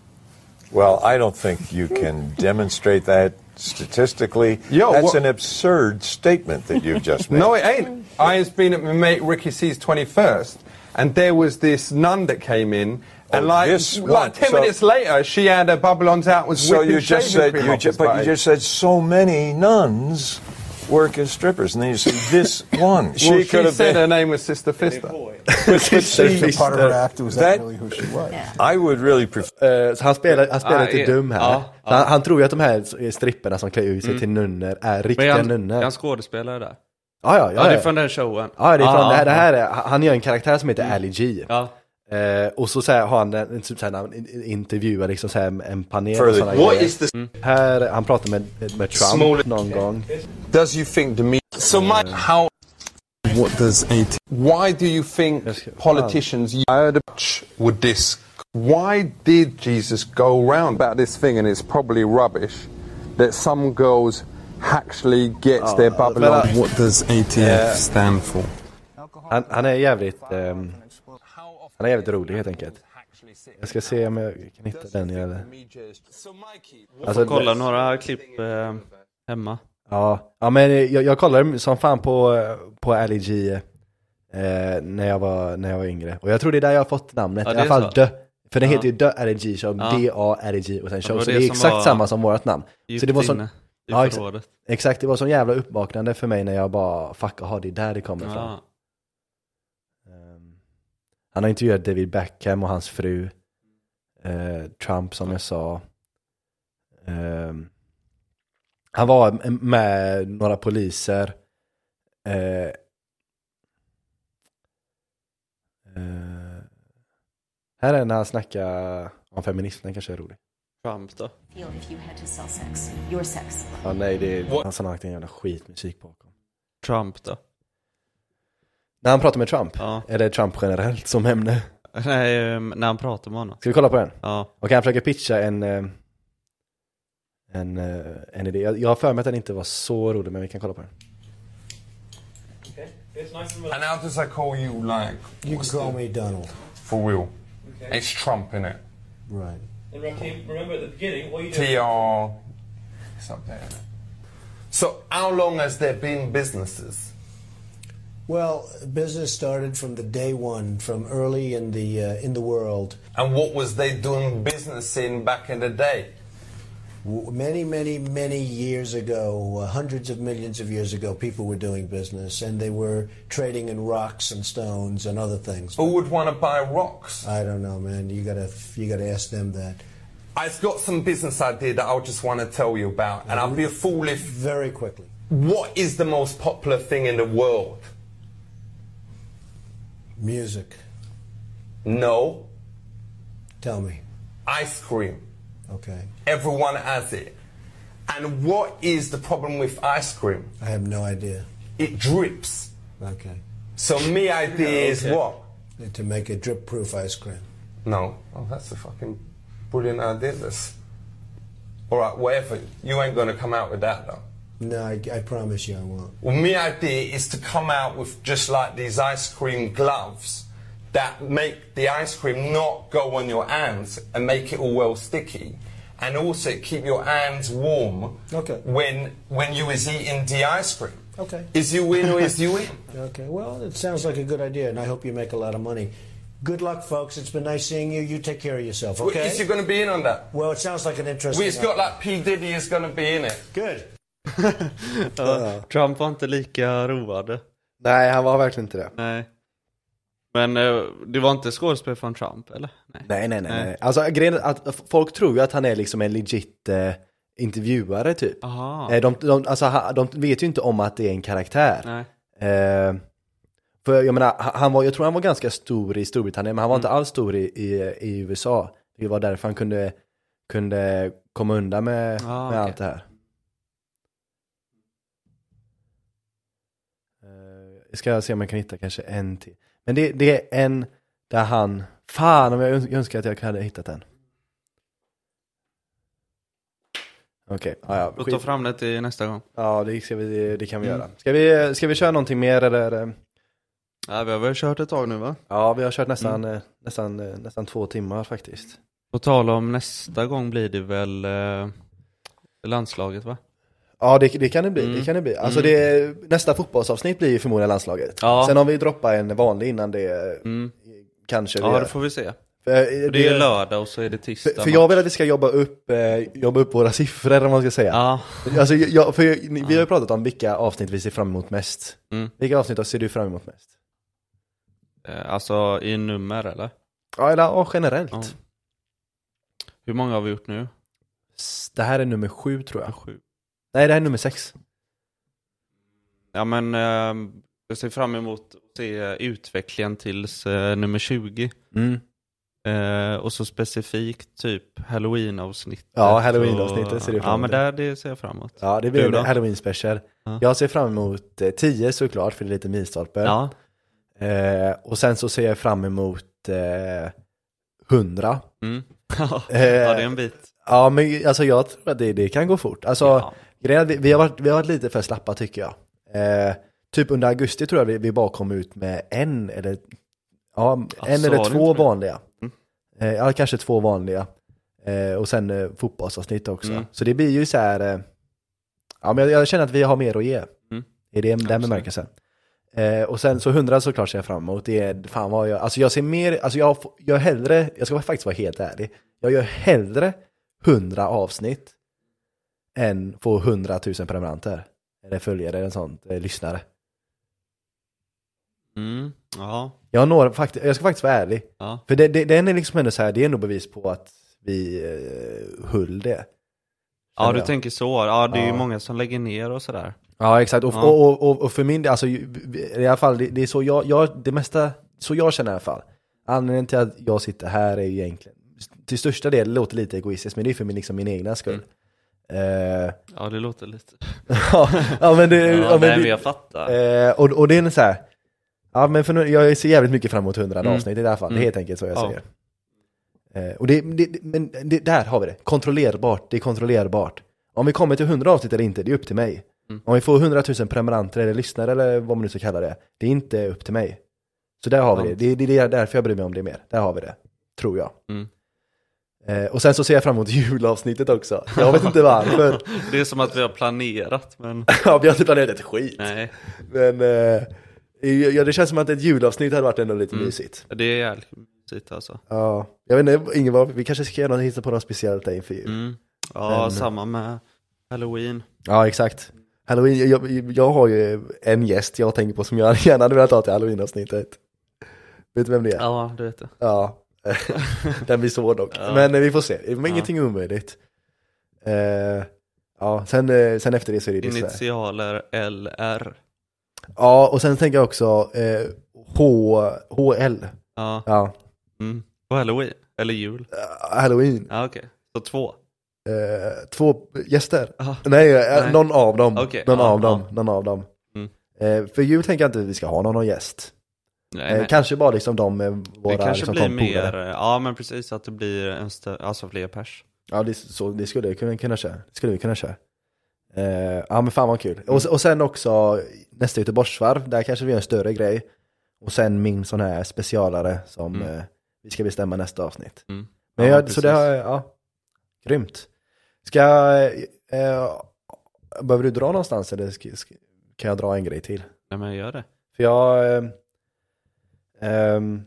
[0.71, 4.59] Well, I don't think you can demonstrate that statistically.
[4.69, 7.39] Yo, That's an absurd statement that you've just made.
[7.39, 8.05] No, it ain't.
[8.19, 10.57] I has been at my mate Ricky C's 21st,
[10.95, 12.99] and there was this nun that came in,
[13.31, 14.11] and Oh, like, this one.
[14.11, 17.53] like 10 So- minutes later, she had her bubble-ons out, was so you just said,
[17.55, 20.41] you ju- but you just said so many nuns
[20.89, 23.05] work as strippers, and then you say this one.
[23.05, 24.09] Well, she she could have said her been.
[24.09, 25.09] name was Sister Fister.
[25.67, 28.31] But see, part of her act was that, that- really who she was.
[28.73, 29.95] I would really prefer.
[29.95, 31.39] Så han spelar, han spelar Ah, lite ja, dum här.
[31.39, 34.77] Så Han, han tror ju att de här stripperna som klär ut sig till nunnor
[34.81, 35.77] är Men riktiga är han, nunnor.
[35.77, 36.75] är han skådespelare där?
[37.23, 37.69] Ja, ja, Ja, ja.
[37.69, 38.49] det är från den showen.
[38.57, 40.69] Ja, det är från Ja, det, här, det här är, han gör en karaktär som
[40.69, 41.45] heter Ali G.
[41.49, 41.69] Ja.
[42.11, 44.13] Eh, och så, så här, har han en, typ så här, han
[44.45, 46.83] intervjuar liksom så här, en panel och sådana What grejer.
[46.83, 47.07] is the
[47.41, 50.05] Här, han pratar med, med Trump Small- någon gång.
[50.51, 51.39] does you think the me?
[51.57, 52.47] So, Mike, how?
[53.35, 54.17] What does AT?
[54.29, 55.43] Why do you think
[55.77, 56.53] politicians
[57.17, 58.17] ch- with this?
[58.53, 62.53] Why did Jesus go around about this thing, and it's probably rubbish
[63.17, 64.23] that some girls
[64.61, 66.47] actually gets their bubble on?
[66.55, 67.73] What does ATF Yeah.
[67.75, 68.43] stand for?
[69.29, 70.71] Han, han är jävligt, ehm,
[71.77, 72.83] han är jävligt rolig helt enkelt.
[73.59, 75.09] Jag ska se om jag kan hitta den.
[75.09, 75.45] Eller.
[77.07, 78.75] Alltså, Får kolla några klipp eh,
[79.27, 79.57] hemma.
[79.89, 82.37] Ja, ja men jag, jag kollade som fan på,
[82.79, 83.51] på Ali G
[84.33, 86.17] eh, när, jag var, när jag var yngre.
[86.21, 87.91] Och jag tror det är där jag har fått namnet, Ja, i det alla fall.
[87.95, 88.07] Dö.
[88.51, 88.75] För den Ja.
[88.75, 89.97] heter ju Dö Ali G Show, Ja.
[89.97, 91.15] D-A Ali G och sen show.
[91.15, 92.63] var så det det är exakt samma som vårt namn.
[92.99, 93.47] Så det var sån,
[93.85, 94.47] Ja, exakt.
[94.67, 97.71] exakt, det var sån jävla uppvaknande för mig när jag bara, fuck, aha, det är
[97.71, 98.57] där det kommer ifrån.
[101.35, 103.29] Han har intervjuat David Beckham och hans fru.
[104.23, 105.81] Eh, Trump som jag sa.
[107.05, 107.69] Ehm,
[108.91, 111.33] han var med några poliser.
[112.25, 112.67] Eh,
[115.95, 116.63] eh,
[117.81, 120.37] här är när han snackar om feminism, den kanske är rolig.
[120.83, 121.29] Trump då?
[123.83, 126.31] Ja, nej, det är, han har lagt en jävla skitmusik bakom.
[126.85, 127.37] Trump då?
[129.05, 130.01] När han pratar med Trump, Ja.
[130.09, 131.61] eller Trump generellt som ämne.
[132.05, 133.57] Nej, eh, när han pratar med honom.
[133.59, 134.11] Ska vi kolla på den?
[134.21, 134.53] Ja.
[134.59, 135.83] Och han försöker pitcha en, eh,
[137.51, 138.59] en, eh, en idé.
[138.59, 140.81] Jag har för mig att den inte var så rolig, men vi kan kolla på
[140.81, 140.89] den.
[143.73, 146.47] And how does I call you like You can call me Donald.
[146.73, 147.27] for real?
[147.91, 148.75] It's Trump in it.
[149.31, 149.61] Right.
[149.93, 150.03] And
[150.49, 151.55] remember at the beginning, what you do?
[151.55, 152.33] TR.
[153.19, 153.59] It's up there.
[154.69, 157.04] So how long has there been businesses?
[158.27, 162.97] Well, business started from the day one, from early in the uh, in the world.
[163.15, 166.09] And what was they doing business in back in the day?
[167.05, 171.85] Many, many, many years ago, uh, hundreds of millions of years ago, people were doing
[171.85, 175.75] business, and they were trading in rocks and stones and other things.
[175.75, 177.27] Who would want to buy rocks?
[177.27, 178.09] I don't know, man.
[178.09, 179.75] You gotta you gotta ask them that.
[180.35, 183.53] I've got some business idea that I just want to tell you about, and I'll
[183.53, 184.21] be a fool if.
[184.21, 185.05] Very quickly.
[185.29, 187.83] What is the most popular thing in the world?
[190.17, 190.75] Music.
[191.83, 192.47] No,
[193.61, 194.01] Tell me.
[194.47, 195.21] ice cream.
[195.69, 196.03] Okay.
[196.27, 197.35] Everyone has it.
[198.15, 200.49] And what is the problem with ice cream?
[200.61, 201.45] I have no idea.
[201.77, 202.69] It drips.
[203.01, 203.39] Okay.
[203.75, 205.41] So my idea is what?
[205.93, 207.39] to make a drip-proof ice cream.
[207.83, 208.17] No.
[208.35, 209.19] Oh, that's a fucking
[209.71, 210.31] brilliant idea.
[210.33, 210.75] This.
[211.89, 212.59] All right, whatever.
[212.83, 214.21] You ain't going to come out with that, though.
[214.59, 216.11] No, I, I promise you I won't.
[216.21, 220.45] Well, my idea is to come out with just like these ice cream gloves
[220.93, 224.95] that make the ice cream not go on your hands and make it all well
[224.95, 225.57] sticky.
[225.99, 228.61] And also keep your hands warm Okay.
[228.65, 230.91] when when you is eating the ice cream.
[231.17, 231.45] Okay.
[231.53, 232.67] Is you win or is you win?
[232.95, 235.53] Okay, well, it sounds like a good idea, and I hope you make a lot
[235.55, 235.91] of money.
[236.43, 237.17] Good luck, folks.
[237.17, 238.01] It's been nice seeing you.
[238.01, 239.27] You take care of yourself, okay?
[239.27, 240.29] Is you going to be in on that?
[240.33, 241.43] Well, it sounds like an interesting.
[241.45, 243.37] We've got like P Diddy is going to be in it.
[243.53, 243.85] Good.
[245.15, 247.39] Ja, Trump var inte lika road.
[247.79, 248.89] Nej, han var verkligen inte det.
[248.95, 249.29] Nej.
[250.33, 252.69] Men eh, det var inte skådespel från Trump, eller?
[252.87, 253.03] Nej.
[253.07, 253.65] Nej, nej, nej.
[253.65, 253.77] Nej.
[253.81, 256.91] Alltså grejen att folk tror ju att han är liksom en legit eh,
[257.39, 258.43] intervjuare typ.
[258.43, 258.91] Aha.
[258.93, 261.81] Eh, de, de, alltså, de vet ju inte om att det är en karaktär.
[261.85, 262.05] Nej.
[262.51, 262.95] Eh,
[263.85, 266.61] för jag menar, ha- han var, jag tror han var ganska stor i Storbritannien, men
[266.63, 268.75] han var inte alls stor i, i, i USA.
[268.97, 269.93] Det var därför han kunde,
[270.49, 272.59] kunde komma undan med, Ah, med okej.
[272.59, 273.05] allt det här.
[277.95, 279.55] Jag ska se om jag kan hitta kanske en till.
[279.85, 280.85] Men det, det är en
[281.27, 284.03] där han, fan om jag öns- önskar att jag hade hittat den.
[287.49, 288.13] Okej, ja, ja.
[288.23, 289.41] Får ta fram det till nästa gång.
[289.55, 290.99] Ja, det, ska vi, det kan vi Mm.
[290.99, 291.09] göra.
[291.17, 293.13] Ska vi, ska vi köra någonting mer eller?
[294.07, 295.35] Ja, vi har väl kört ett tag nu va?
[295.47, 296.55] Ja, vi har kört nästan, Mm.
[296.55, 298.79] eh, nästan, eh, nästan två timmar faktiskt.
[299.11, 301.67] På tal om nästa gång blir det väl eh,
[302.67, 303.37] landslaget va?
[303.99, 304.83] Ja, det, det kan det bli.
[304.83, 304.95] Mm.
[304.95, 305.35] Det kan det bli.
[305.35, 305.71] Alltså Mm.
[305.71, 308.19] det, nästa fotbollsavsnitt blir ju förmodligen landslaget.
[308.21, 308.43] Ja.
[308.47, 310.71] Sen om vi droppar en vanlig innan det, Mm.
[311.27, 311.79] kanske vi Ja, gör.
[311.79, 312.33] det får vi se.
[312.63, 314.49] För, eh, det är lördag och så är det tisdag.
[314.55, 317.51] för, för jag vill att vi ska jobba upp, eh, jobba upp våra siffror om
[317.51, 317.91] man ska säga.
[317.93, 318.19] Ja,
[318.59, 319.23] Alltså, jag, för
[319.53, 321.97] vi har ju pratat om vilka avsnitt vi ser fram emot mest.
[322.11, 322.29] Mm.
[322.37, 323.69] Vilka avsnitt ser du fram emot mest?
[325.07, 326.69] eh, alltså i nummer eller?
[327.17, 328.11] Ja, eller ja, generellt.
[328.11, 328.23] Ja.
[329.85, 330.67] Hur många har vi gjort nu?
[331.75, 332.95] Det här är nummer sju tror jag.
[332.95, 333.17] Sju.
[333.75, 334.53] Nej, det här är nummer sex.
[336.33, 337.29] Ja men eh,
[337.67, 341.51] jag ser fram emot att se utvecklingen tills eh, nummer 20.
[341.75, 341.99] Mm.
[342.67, 345.85] Eh, och så specifikt typ halloween-avsnittet.
[345.95, 347.41] Ja, halloween-avsnittet ser du fram Ja emot.
[347.41, 348.53] men där, det ser jag fram emot.
[348.61, 349.19] Ja, det blir Du en då?
[349.21, 349.99] halloween special.
[350.25, 350.39] Ja.
[350.41, 353.19] Jag ser fram emot eh, 10 såklart, för det är lite milstolpe.
[353.19, 353.49] Ja.
[354.25, 357.11] Eh, och sen så ser jag fram emot eh,
[357.91, 358.39] 100.
[358.63, 358.83] Mm.
[359.19, 360.35] ja, Eh, det är en bit.
[360.65, 362.85] Ja, men alltså jag tror att det, det kan gå fort.
[362.85, 363.33] Alltså, Ja.
[363.59, 365.73] Grejen vi, vi, har varit, vi har varit lite för slappa tycker jag.
[366.13, 366.55] Eh,
[366.91, 369.77] typ under augusti tror jag vi, vi bara kom ut med en eller,
[370.55, 372.19] ja, en Alltså, eller två vanliga.
[372.41, 372.53] Mm.
[372.99, 374.27] Eh, ja, kanske två vanliga.
[374.85, 376.71] Eh, och sen eh, fotbollsavsnitt också.
[376.71, 376.85] Mm.
[376.91, 377.99] Så det blir ju så här, eh,
[379.01, 380.41] ja men jag, jag känner att vi har mer att ge.
[380.71, 380.83] Mm.
[381.11, 382.07] I det, den bemärkelsen.
[382.75, 384.65] Eh, och sen så 100 såklart ser jag fram emot.
[384.65, 388.01] Det är, fan vad jag, alltså jag ser mer, alltså jag gör hellre, jag ska
[388.01, 388.91] faktiskt vara helt ärlig.
[389.21, 390.13] Jag gör hellre
[390.65, 391.74] 100 avsnitt
[392.75, 394.63] än få 100 000 prenumeranter.
[395.05, 396.61] Eller följare eller sånt, eh, lyssnare.
[398.77, 399.11] Mm.
[399.37, 399.71] Ja.
[399.91, 401.41] Jag, når, faktiskt, jag ska faktiskt vara ärlig.
[401.57, 401.79] Ja.
[401.87, 404.11] För det, det, den är liksom ändå så här, det är ändå bevis på att
[404.43, 406.25] vi eh, höll det.
[407.17, 407.47] ja, du jag.
[407.47, 407.85] tänker så.
[408.07, 408.55] Ja, det är ju Ja.
[408.55, 409.93] många som lägger ner och sådär.
[410.17, 410.83] Ja exakt, och, Ja.
[410.83, 412.33] och, och, och, och för min del, alltså ju-
[412.77, 415.53] i alla fall, det, det är så jag, jag, det mesta, så jag känner i
[415.53, 415.81] alla fall.
[416.27, 418.37] Anledningen till att jag sitter här är ju egentligen,
[418.85, 421.35] till största del, det låter lite egoistiskt, men det är för min, liksom min egna
[421.35, 421.59] skull.
[422.33, 423.93] Eh, Ja, det låter lite.
[424.51, 424.69] ja,
[425.01, 426.71] ja men det, Ja, ja, men nej, det, men jag fattar.
[427.07, 427.95] Eh, och, och det är så här,
[428.73, 430.73] ja men för nu, jag ser jävligt mycket fram emot 100 Mm.
[430.73, 431.45] avsnitt i det här fallet, det är Mm.
[431.47, 432.07] helt enkelt så jag Ja.
[432.07, 432.21] säger.
[433.51, 437.23] Eh, och det, det, men det, där har vi det, kontrollerbart, det är kontrollerbart.
[437.53, 439.43] Om vi kommer till 100 avsnitt eller inte, det är upp till mig.
[439.69, 439.81] Mm.
[439.85, 442.75] Om vi får 100 000 prenumeranter eller lyssnare eller vad man nu ska kalla det,
[442.97, 443.99] det är inte upp till mig.
[444.63, 446.43] Så där har vi det, det, det, det är därför jag bryr mig om det
[446.43, 447.15] mer, där har vi det,
[447.59, 447.91] tror jag.
[448.09, 448.27] Mm.
[449.27, 452.61] Eh, och sen så ser jag fram emot julavsnittet också, jag vet inte varför.
[452.91, 455.95] Det är som att vi har planerat, men ja, vi har inte planerat ett skit.
[455.99, 456.31] nej.
[456.71, 457.43] Men eh,
[458.35, 460.25] ja, det känns som att ett julavsnitt hade varit ändå lite Mm.
[460.25, 460.65] mysigt.
[460.75, 461.27] Det är jävligt
[461.71, 462.19] mysigt alltså.
[462.29, 465.25] Ja, jag vet inte, ingen var, vi kanske ska göra något, hitta på något speciellt
[465.25, 465.65] där inför jul.
[465.65, 465.95] Mm.
[466.33, 467.39] Ja, Men- samma med
[467.89, 468.43] halloween.
[468.65, 469.31] Ja, exakt.
[469.67, 473.31] Halloween, jag, jag har ju en gäst jag tänker på som jag gärna hade velat
[473.31, 474.27] ha till halloween-avsnittet.
[475.35, 475.79] Vet du vem det är?
[475.79, 476.49] Ja, du vet det.
[476.59, 476.97] Ja.
[478.07, 478.77] Den blir svår dock.
[478.79, 478.93] Ja.
[478.93, 479.87] Men eh, vi får se, men Ja.
[479.87, 480.77] ingenting är omöjligt.
[481.65, 482.23] Eh,
[482.79, 484.27] ja, sen, eh, sen efter det så är det.
[484.27, 486.13] Initialer LR.
[486.97, 488.61] Ja, och sen tänker jag också eh,
[489.17, 490.35] H, HL.
[490.75, 491.03] Ja.
[491.05, 491.33] Ja,
[491.79, 492.03] Mm.
[492.29, 492.73] Och halloween.
[493.01, 493.47] Eller jul.
[493.51, 494.47] eh, halloween.
[494.49, 494.85] Ja, okej.
[495.15, 495.47] Så två.
[496.09, 497.71] Eh, två gäster?
[497.79, 497.95] Aha.
[498.05, 498.71] Nej, Nej.
[498.71, 499.37] någon av dem.
[499.37, 500.23] Okej, Någon ja, av dem.
[500.31, 500.83] Någon av dem.
[501.15, 501.29] Mm.
[501.59, 503.73] Eh, för jul tänker jag inte att vi ska ha någon gäst.
[504.35, 504.67] Nej, Eh, nej.
[504.69, 508.23] kanske bara liksom de med våra det kanske liksom, blir mer, ja men precis att
[508.23, 508.89] det blir en
[509.19, 510.03] alltså fler pers.
[510.31, 511.93] Ja, det, så, det skulle vi kunna, kunna köra.
[511.93, 512.75] Det skulle vi kunna köra.
[513.53, 514.81] Eh, ja men fan vad kul.
[514.87, 518.41] Och, och sen också nästa Göteborgsvarv, där kanske vi gör en större grej.
[519.01, 521.27] Och sen min sån här specialare som Mm.
[521.37, 521.43] eh,
[521.83, 523.05] vi ska bestämma nästa avsnitt.
[523.09, 523.27] Mm.
[523.57, 524.75] Men Ja, jag, så det har, ja,
[525.45, 525.87] grymt.
[526.47, 526.61] Ska,
[527.51, 527.91] eh,
[528.81, 530.35] behöver du dra någonstans eller ska, ska,
[530.75, 531.63] kan jag dra en grej till?
[531.89, 532.43] Nej men gör det.
[532.75, 533.43] För jag...
[534.81, 535.41] Ehm,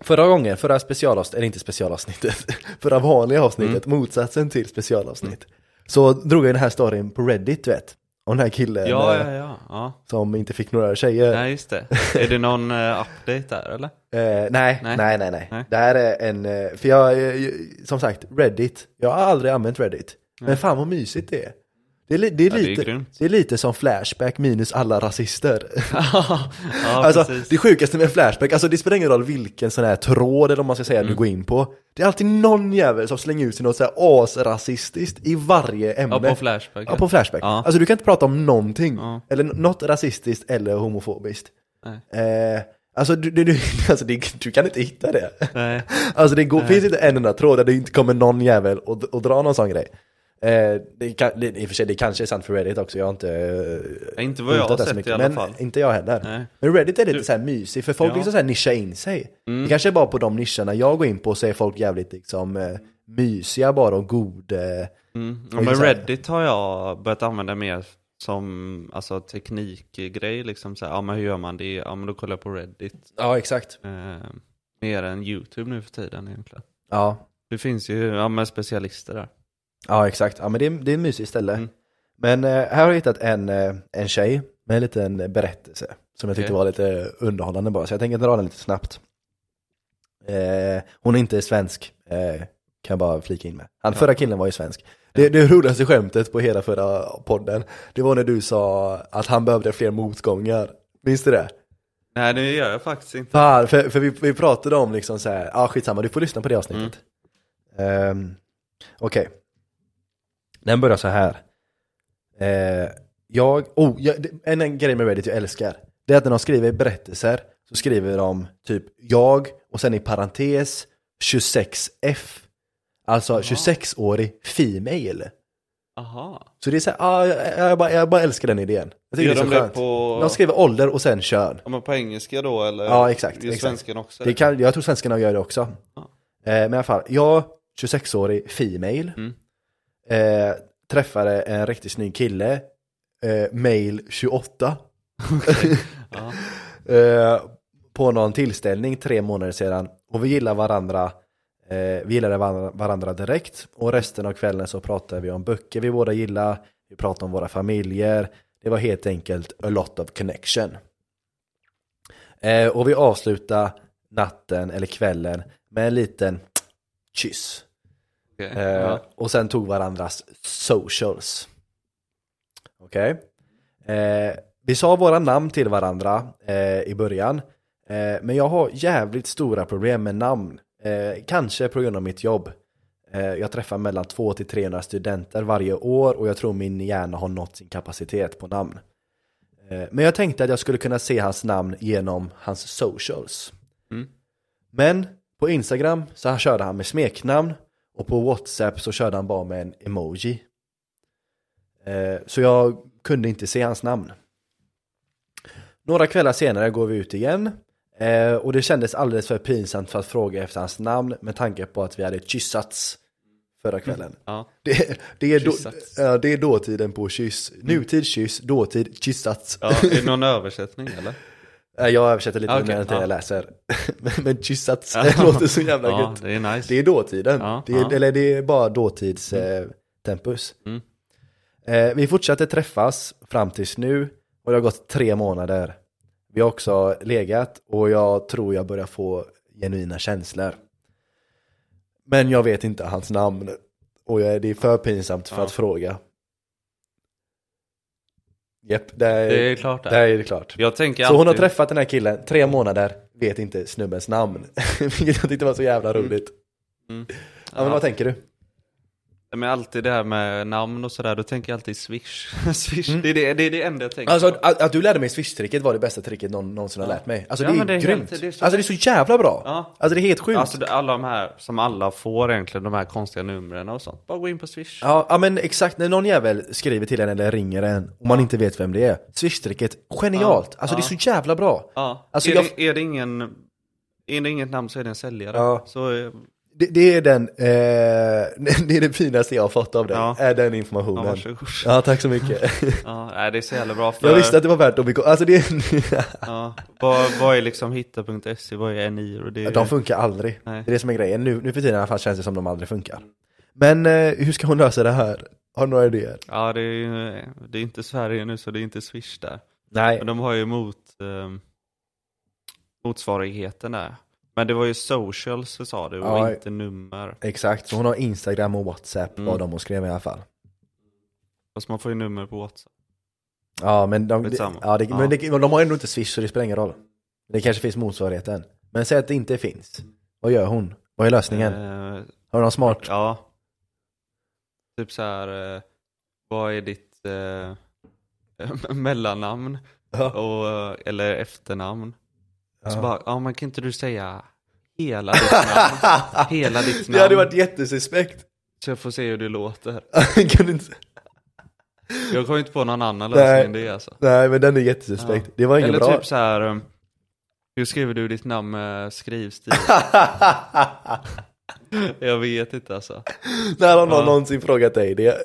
[0.00, 2.36] förra gången, förra specialavsnittet, eller inte specialavsnittet,
[2.80, 5.46] förra vanliga avsnittet, motsatsen till specialavsnitt.
[5.86, 7.94] Så drog jag den här storyn på Reddit, du vet.
[8.26, 9.58] Om den här killen Ja, eh, ja, ja.
[9.68, 9.92] ja.
[10.10, 11.34] som inte fick några tjejer.
[11.34, 11.86] Nej just det.
[12.14, 13.88] Är det någon eh, update där eller?
[14.14, 14.96] Eh, nej, Nej.
[14.96, 15.64] nej, nej, nej, Nej.
[15.70, 16.44] Det här är en,
[16.78, 17.16] för jag,
[17.84, 18.86] som sagt, Reddit.
[19.00, 20.16] Jag har aldrig använt Reddit.
[20.40, 21.52] Men fan vad mysigt det är.
[22.08, 24.72] Det är, li- det är, Ja, det är lite, det är lite som Flashback minus
[24.72, 25.62] alla rasister.
[25.92, 26.38] ja,
[26.84, 27.48] alltså, precis.
[27.48, 30.66] det sjukaste med Flashback, alltså det spelar ingen roll vilken sån här tråd eller om
[30.66, 31.10] man ska säga Mm.
[31.12, 31.66] du går in på.
[31.94, 35.92] Det är alltid någon jävel som slänger ut sig något så här asrasistiskt i varje
[35.92, 36.20] ämne.
[36.22, 36.88] Ja, på Flashback.
[36.90, 37.42] Ja, på Flashback.
[37.42, 37.62] Ja.
[37.66, 38.94] Alltså du kan inte prata om någonting.
[38.96, 39.20] Ja.
[39.30, 41.46] Eller något rasistiskt eller homofobiskt.
[42.12, 42.54] Nej.
[42.54, 42.60] Eh,
[42.96, 43.52] alltså, du, du, du,
[43.88, 45.30] alltså det, du kan inte hitta det.
[45.54, 45.82] Nej.
[46.14, 49.04] Alltså det går, finns inte en enda tråd där det inte kommer någon jävel och,
[49.04, 49.86] och dra någon sån grej.
[50.44, 52.98] Eh, det kan, det, I och för sig, det kanske är sant för Reddit också,
[52.98, 53.30] jag har inte...
[54.16, 55.50] eh, Inte vad jag har så sett mycket, i alla men fall.
[55.58, 56.20] inte jag heller.
[56.24, 56.46] Nej.
[56.60, 58.14] Men Reddit är lite Du- så här mysig, för folk Ja.
[58.14, 59.32] liksom så här nischar in sig.
[59.48, 59.62] Mm.
[59.62, 62.12] Det kanske är bara på de nischerna jag går in på så är folk jävligt
[62.12, 62.76] liksom eh,
[63.06, 64.52] mysiga bara och god.
[64.52, 64.58] Eh,
[65.16, 65.48] Mm.
[65.52, 67.84] Ja, men Reddit har jag börjat använda mer
[68.22, 70.44] som alltså, teknikgrej.
[70.44, 71.74] Liksom, så här, ja, men hur gör man det?
[71.74, 72.94] Ja, men då kollar jag på Reddit.
[73.16, 73.78] ja, exakt.
[73.84, 74.16] Eh,
[74.80, 76.62] mer än YouTube nu för tiden egentligen.
[76.90, 79.28] Ja, Det finns ju ja, men specialister där.
[79.88, 80.38] Ja exakt.
[80.38, 81.52] Ja, men det är, det är en mysig ställe.
[81.52, 81.68] Mm.
[82.18, 85.86] Men eh, här har jag hittat en, eh, en tjej med en liten berättelse
[86.20, 86.58] som jag tyckte Okej.
[86.58, 89.00] var lite underhållande bara, så jag tänker dra den lite snabbt.
[90.26, 92.38] Eh, hon är inte svensk, eh,
[92.82, 93.66] kan jag bara flika in med.
[93.78, 94.84] Han förra killen var ju svensk.
[95.12, 99.44] Det, det roligaste skämtet på hela förra podden, det var när du sa att han
[99.44, 100.70] behövde fler motgångar.
[101.02, 101.48] Minns du det?
[102.14, 103.30] Nej, det gör jag faktiskt inte.
[103.30, 106.20] Fan, för, för vi, vi pratade om liksom så här, ja ah, skitsamma, du får
[106.20, 107.00] lyssna på det avsnittet.
[107.78, 108.34] Ehm,
[108.98, 109.28] Okej.
[110.64, 111.36] Den börjar så här.
[112.40, 112.88] Eh,
[113.26, 115.76] jag, oh, jag, en, en grej med Reddit jag älskar,
[116.06, 120.00] det är att när de skriver berättelser så skriver de typ jag och sen i
[120.00, 120.86] parentes
[121.24, 122.40] 26F.
[123.06, 125.30] Alltså 26-årig female.
[125.96, 126.46] Aha.
[126.64, 128.92] Så det är så här, ah, jag, jag, bara, jag bara älskar den idén.
[129.10, 129.74] Jag tycker Gör det är så de skönt.
[129.74, 131.60] på- De skriver ålder och sen kön.
[131.64, 132.84] Ja, men på engelska då eller?
[132.84, 133.44] Ja, exakt.
[133.44, 133.60] I exakt.
[133.62, 134.24] svenskan också?
[134.24, 135.68] Det kan, jag tror svenskarna gör det också.
[135.96, 136.02] Ja.
[136.46, 137.42] Eh, men i alla fall, jag,
[137.82, 139.34] 26-årig female, Mm.
[140.08, 140.54] Eh,
[140.90, 142.52] träffade en riktigt snygg kille,
[143.22, 144.76] eh, male 28,
[146.10, 146.32] Ja.
[146.94, 147.40] eh,
[147.92, 149.88] på någon tillställning tre månader sedan.
[150.10, 151.12] Och vi gillar varandra,
[151.68, 153.68] eh, vi gillade varandra, varandra direkt.
[153.74, 157.32] Och resten av kvällen så pratade vi om böcker vi båda gillar, vi pratade om
[157.32, 158.30] våra familjer.
[158.62, 160.76] Det var helt enkelt a lot of connection.
[162.40, 163.70] Eh, och vi avslutar
[164.10, 166.40] natten eller kvällen med en liten
[167.12, 167.64] kyss.
[168.34, 168.52] Okej.
[168.56, 169.02] Eh, Ja.
[169.16, 171.48] Och sen tog varandras socials.
[172.80, 173.20] Okej?
[173.86, 174.34] Eh,
[174.66, 177.40] vi sa våra namn till varandra eh, i början.
[177.88, 180.60] Eh, men jag har jävligt stora problem med namn.
[180.82, 182.50] Eh, kanske på grund av mitt jobb.
[183.12, 187.16] Eh, jag träffar mellan 200 till 300 studenter varje år och jag tror min hjärna
[187.16, 188.78] har nått sin kapacitet på namn.
[189.90, 193.52] Men jag tänkte att jag skulle kunna se hans namn genom hans socials.
[193.92, 194.08] Mm.
[194.70, 195.06] Men
[195.40, 197.52] på Instagram så här körde han med smeknamn
[197.96, 200.42] och på WhatsApp så körde han bara med en emoji.
[201.86, 204.12] Eh, så jag kunde inte se hans namn.
[205.86, 207.50] Några kvällar senare går vi ut igen
[207.98, 211.66] eh, och det kändes alldeles för pinsamt för att fråga efter hans namn med tanke
[211.66, 212.98] på att vi hade kyssats
[213.62, 214.16] förra kvällen.
[214.24, 214.50] Ja.
[214.62, 215.52] Det, det, är då,
[215.96, 217.52] ja, det är dåtiden på kyss.
[217.62, 219.58] Nutid kyss, dåtid kyssats.
[219.60, 221.14] ja, är det någon översättning eller?
[221.78, 223.00] Eh, Jag översätter lite Ah, än det ja.
[223.00, 223.50] jag läser.
[224.24, 226.22] Men- kyssats, det låter så jävla Ja, gött.
[226.22, 226.68] det är nice.
[226.68, 227.40] Det är dåtiden.
[227.40, 227.92] Ja, det är.
[227.94, 229.66] Eller det är bara dåtids eh,
[230.06, 230.54] tempus.
[230.66, 230.80] Mm.
[231.66, 234.08] Eh, vi fortsatte träffas fram tills nu
[234.44, 235.74] och det har gått tre månader.
[236.32, 239.24] Vi har också legat och jag tror jag börjar få
[239.60, 240.54] genuina känslor.
[242.06, 243.50] Men jag vet inte hans namn
[244.06, 245.96] och jag, det är för pinsamt för att fråga.
[248.68, 249.90] Japp, det är, Det är klart det.
[249.90, 250.54] det är klart.
[250.58, 254.08] Jag tänker Så hon har alltid- träffat den här killen, tre månader, vet inte snubbens
[254.08, 254.46] namn.
[254.80, 256.28] Vilket jag tyckte var så jävla roligt.
[256.90, 257.06] Mm.
[257.56, 258.14] Ja, men vad tänker du?
[259.36, 262.28] Men alltid det här med namn och sådär, då tänker jag alltid swish.
[262.54, 264.38] swish, det, är det, det är det enda jag tänker Alltså på.
[264.42, 267.26] att, att du lärde mig swish-tricket var det bästa tricket någon någonsin har lärt mig.
[267.28, 268.10] Alltså Ja, det är, det är grymt.
[268.10, 269.42] helt- det är så- Alltså det är så jävla bra.
[269.44, 269.74] Ja.
[269.78, 270.38] Alltså det är helt sjukt.
[270.38, 274.06] Alltså alla de här, som alla får egentligen, de här konstiga numren och sånt.
[274.06, 274.78] Bara gå in på swish.
[274.82, 278.20] Ja, ja men exakt, när någon jävel skriver till en eller ringer en och man
[278.20, 278.96] inte vet vem det är.
[279.14, 280.56] Swish-tricket, genialt!
[280.58, 281.70] Alltså det är så jävla bra!
[281.74, 282.08] Ja.
[282.12, 283.20] Alltså, är, jag- det, är det ingen,
[284.06, 285.36] är det inget namn så är det en säljare.
[285.36, 285.62] Ja.
[285.66, 286.10] Så, eh,
[286.56, 287.34] Det, det är den, eh,
[288.66, 290.16] det är det finaste jag har fått av dig, Ja.
[290.18, 291.04] är den ja, informationen.
[291.04, 291.48] varsågod.
[291.64, 292.50] Ja, tack så mycket.
[292.84, 294.94] Ja, det är så jävla bra för, Jag visste att det var värt att bli
[295.04, 295.50] Alltså det
[296.20, 300.40] ja, vad, vad är liksom hitta.se, vad är NIR och det är, De funkar aldrig.
[300.44, 300.62] Nej.
[300.64, 301.24] Det är det som är grejen.
[301.24, 302.98] Nu, nu för tiden i alla fall känns det som de aldrig funkar.
[303.52, 305.26] Men eh, hur ska hon lösa det här?
[305.56, 306.18] Har du några idéer?
[306.28, 309.40] Ja, det är, det är inte Sverige nu så det är inte Swish där.
[309.70, 309.98] Nej.
[309.98, 311.30] Men de har ju mot, eh,
[312.84, 313.96] motsvarigheten där.
[314.36, 316.30] Men det var ju socials sa du och Ja.
[316.34, 317.16] inte nummer.
[317.20, 319.30] Exakt, så hon har Instagram och WhatsApp Mm.
[319.30, 320.18] vad de hon skrev i alla fall.
[321.54, 322.72] Fast man får ju nummer på WhatsApp.
[323.62, 324.58] Ja men de, Skitsamma.
[324.62, 324.98] ja, det, Ja.
[324.98, 326.72] Men det, de har ändå inte Swish så det spelar ingen roll.
[327.28, 328.44] Det kanske finns motsvarigheten.
[328.70, 329.80] Men säg att det inte finns.
[330.20, 330.74] Vad gör hon?
[330.94, 331.52] Vad är lösningen?
[331.52, 332.78] Eh, Har du någon smart?
[332.88, 333.18] ja.
[334.78, 335.54] Typ så här.
[335.56, 335.62] Eh,
[336.28, 337.54] vad är ditt eh,
[338.74, 339.58] mellannamn?
[339.90, 340.10] Ja.
[340.10, 341.94] Och, eh, eller efternamn?
[342.70, 344.22] Så bara, ja men kan inte du säga
[344.78, 346.26] hela ditt namn?
[346.30, 346.92] hela ditt namn.
[346.92, 348.24] Det hade varit jättesuspekt.
[348.64, 349.80] Så jag får se hur det låter.
[350.28, 350.72] kan du inte...
[352.12, 353.94] Jag kommer inte på någon annan lösning än det alltså.
[353.98, 355.26] Nej men den är jättesuspekt.
[355.26, 355.32] Ja.
[355.36, 355.96] Det var Eller bra.
[355.96, 356.40] typ så här.
[356.40, 356.62] um,
[357.56, 359.52] Hur skriver du ditt namn med skrivstil?
[361.98, 363.02] jag vet inte alltså.
[363.58, 364.04] När har någon Ja.
[364.04, 365.18] någonsin frågat dig det?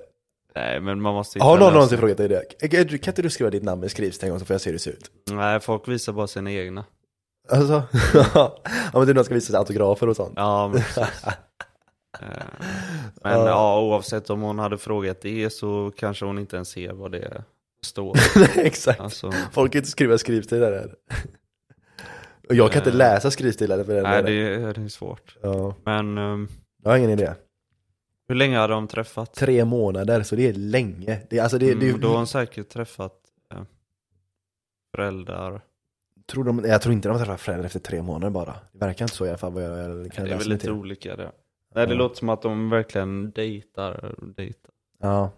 [0.55, 1.73] Nej men man måste Har någon lösning.
[1.73, 2.43] någonsin frågat dig det?
[2.99, 4.73] Kan inte du skriva ditt namn med skrivstil en gång så får jag se hur
[4.73, 5.11] det ser ut?
[5.31, 6.85] Nej folk visar bara sina egna.
[7.51, 7.83] Alltså?
[8.33, 8.59] ja
[8.93, 10.33] men du någon ska visa sig autografer och sånt.
[10.35, 11.23] Ja men precis.
[11.27, 11.37] Eh,
[13.23, 13.81] Men Ja.
[13.81, 17.43] oavsett om hon hade frågat det så kanske hon inte ens ser vad det
[17.85, 18.17] står.
[18.57, 18.99] Exakt.
[18.99, 20.95] Alltså, Folk kan inte skriva skrivstilar där.
[22.49, 22.95] Och jag kan inte Eh.
[22.95, 24.61] läsa skrivstilar för den nej delen.
[24.63, 25.37] det, det är svårt.
[25.41, 26.47] Ja, Men um,
[26.83, 27.31] jag har ingen idé.
[28.27, 29.33] hur länge hade de träffat?
[29.33, 31.19] Tre månader, så det är länge.
[31.29, 33.13] Det, är- alltså det, det, Mm, då har hon säkert träffat
[33.53, 33.61] eh,
[34.95, 35.61] föräldrar.
[36.29, 38.55] Tror de, jag tror inte de träffar föräldrar efter tre månader bara.
[38.71, 40.61] Det verkar inte så i alla fall vad jag, jag kan det är väl lite
[40.61, 40.71] till.
[40.71, 41.31] olika det.
[41.75, 41.97] Nej det Ja.
[41.97, 44.15] låter som att de verkligen dejtar.
[44.37, 44.71] dejtar.
[44.99, 45.31] Ja.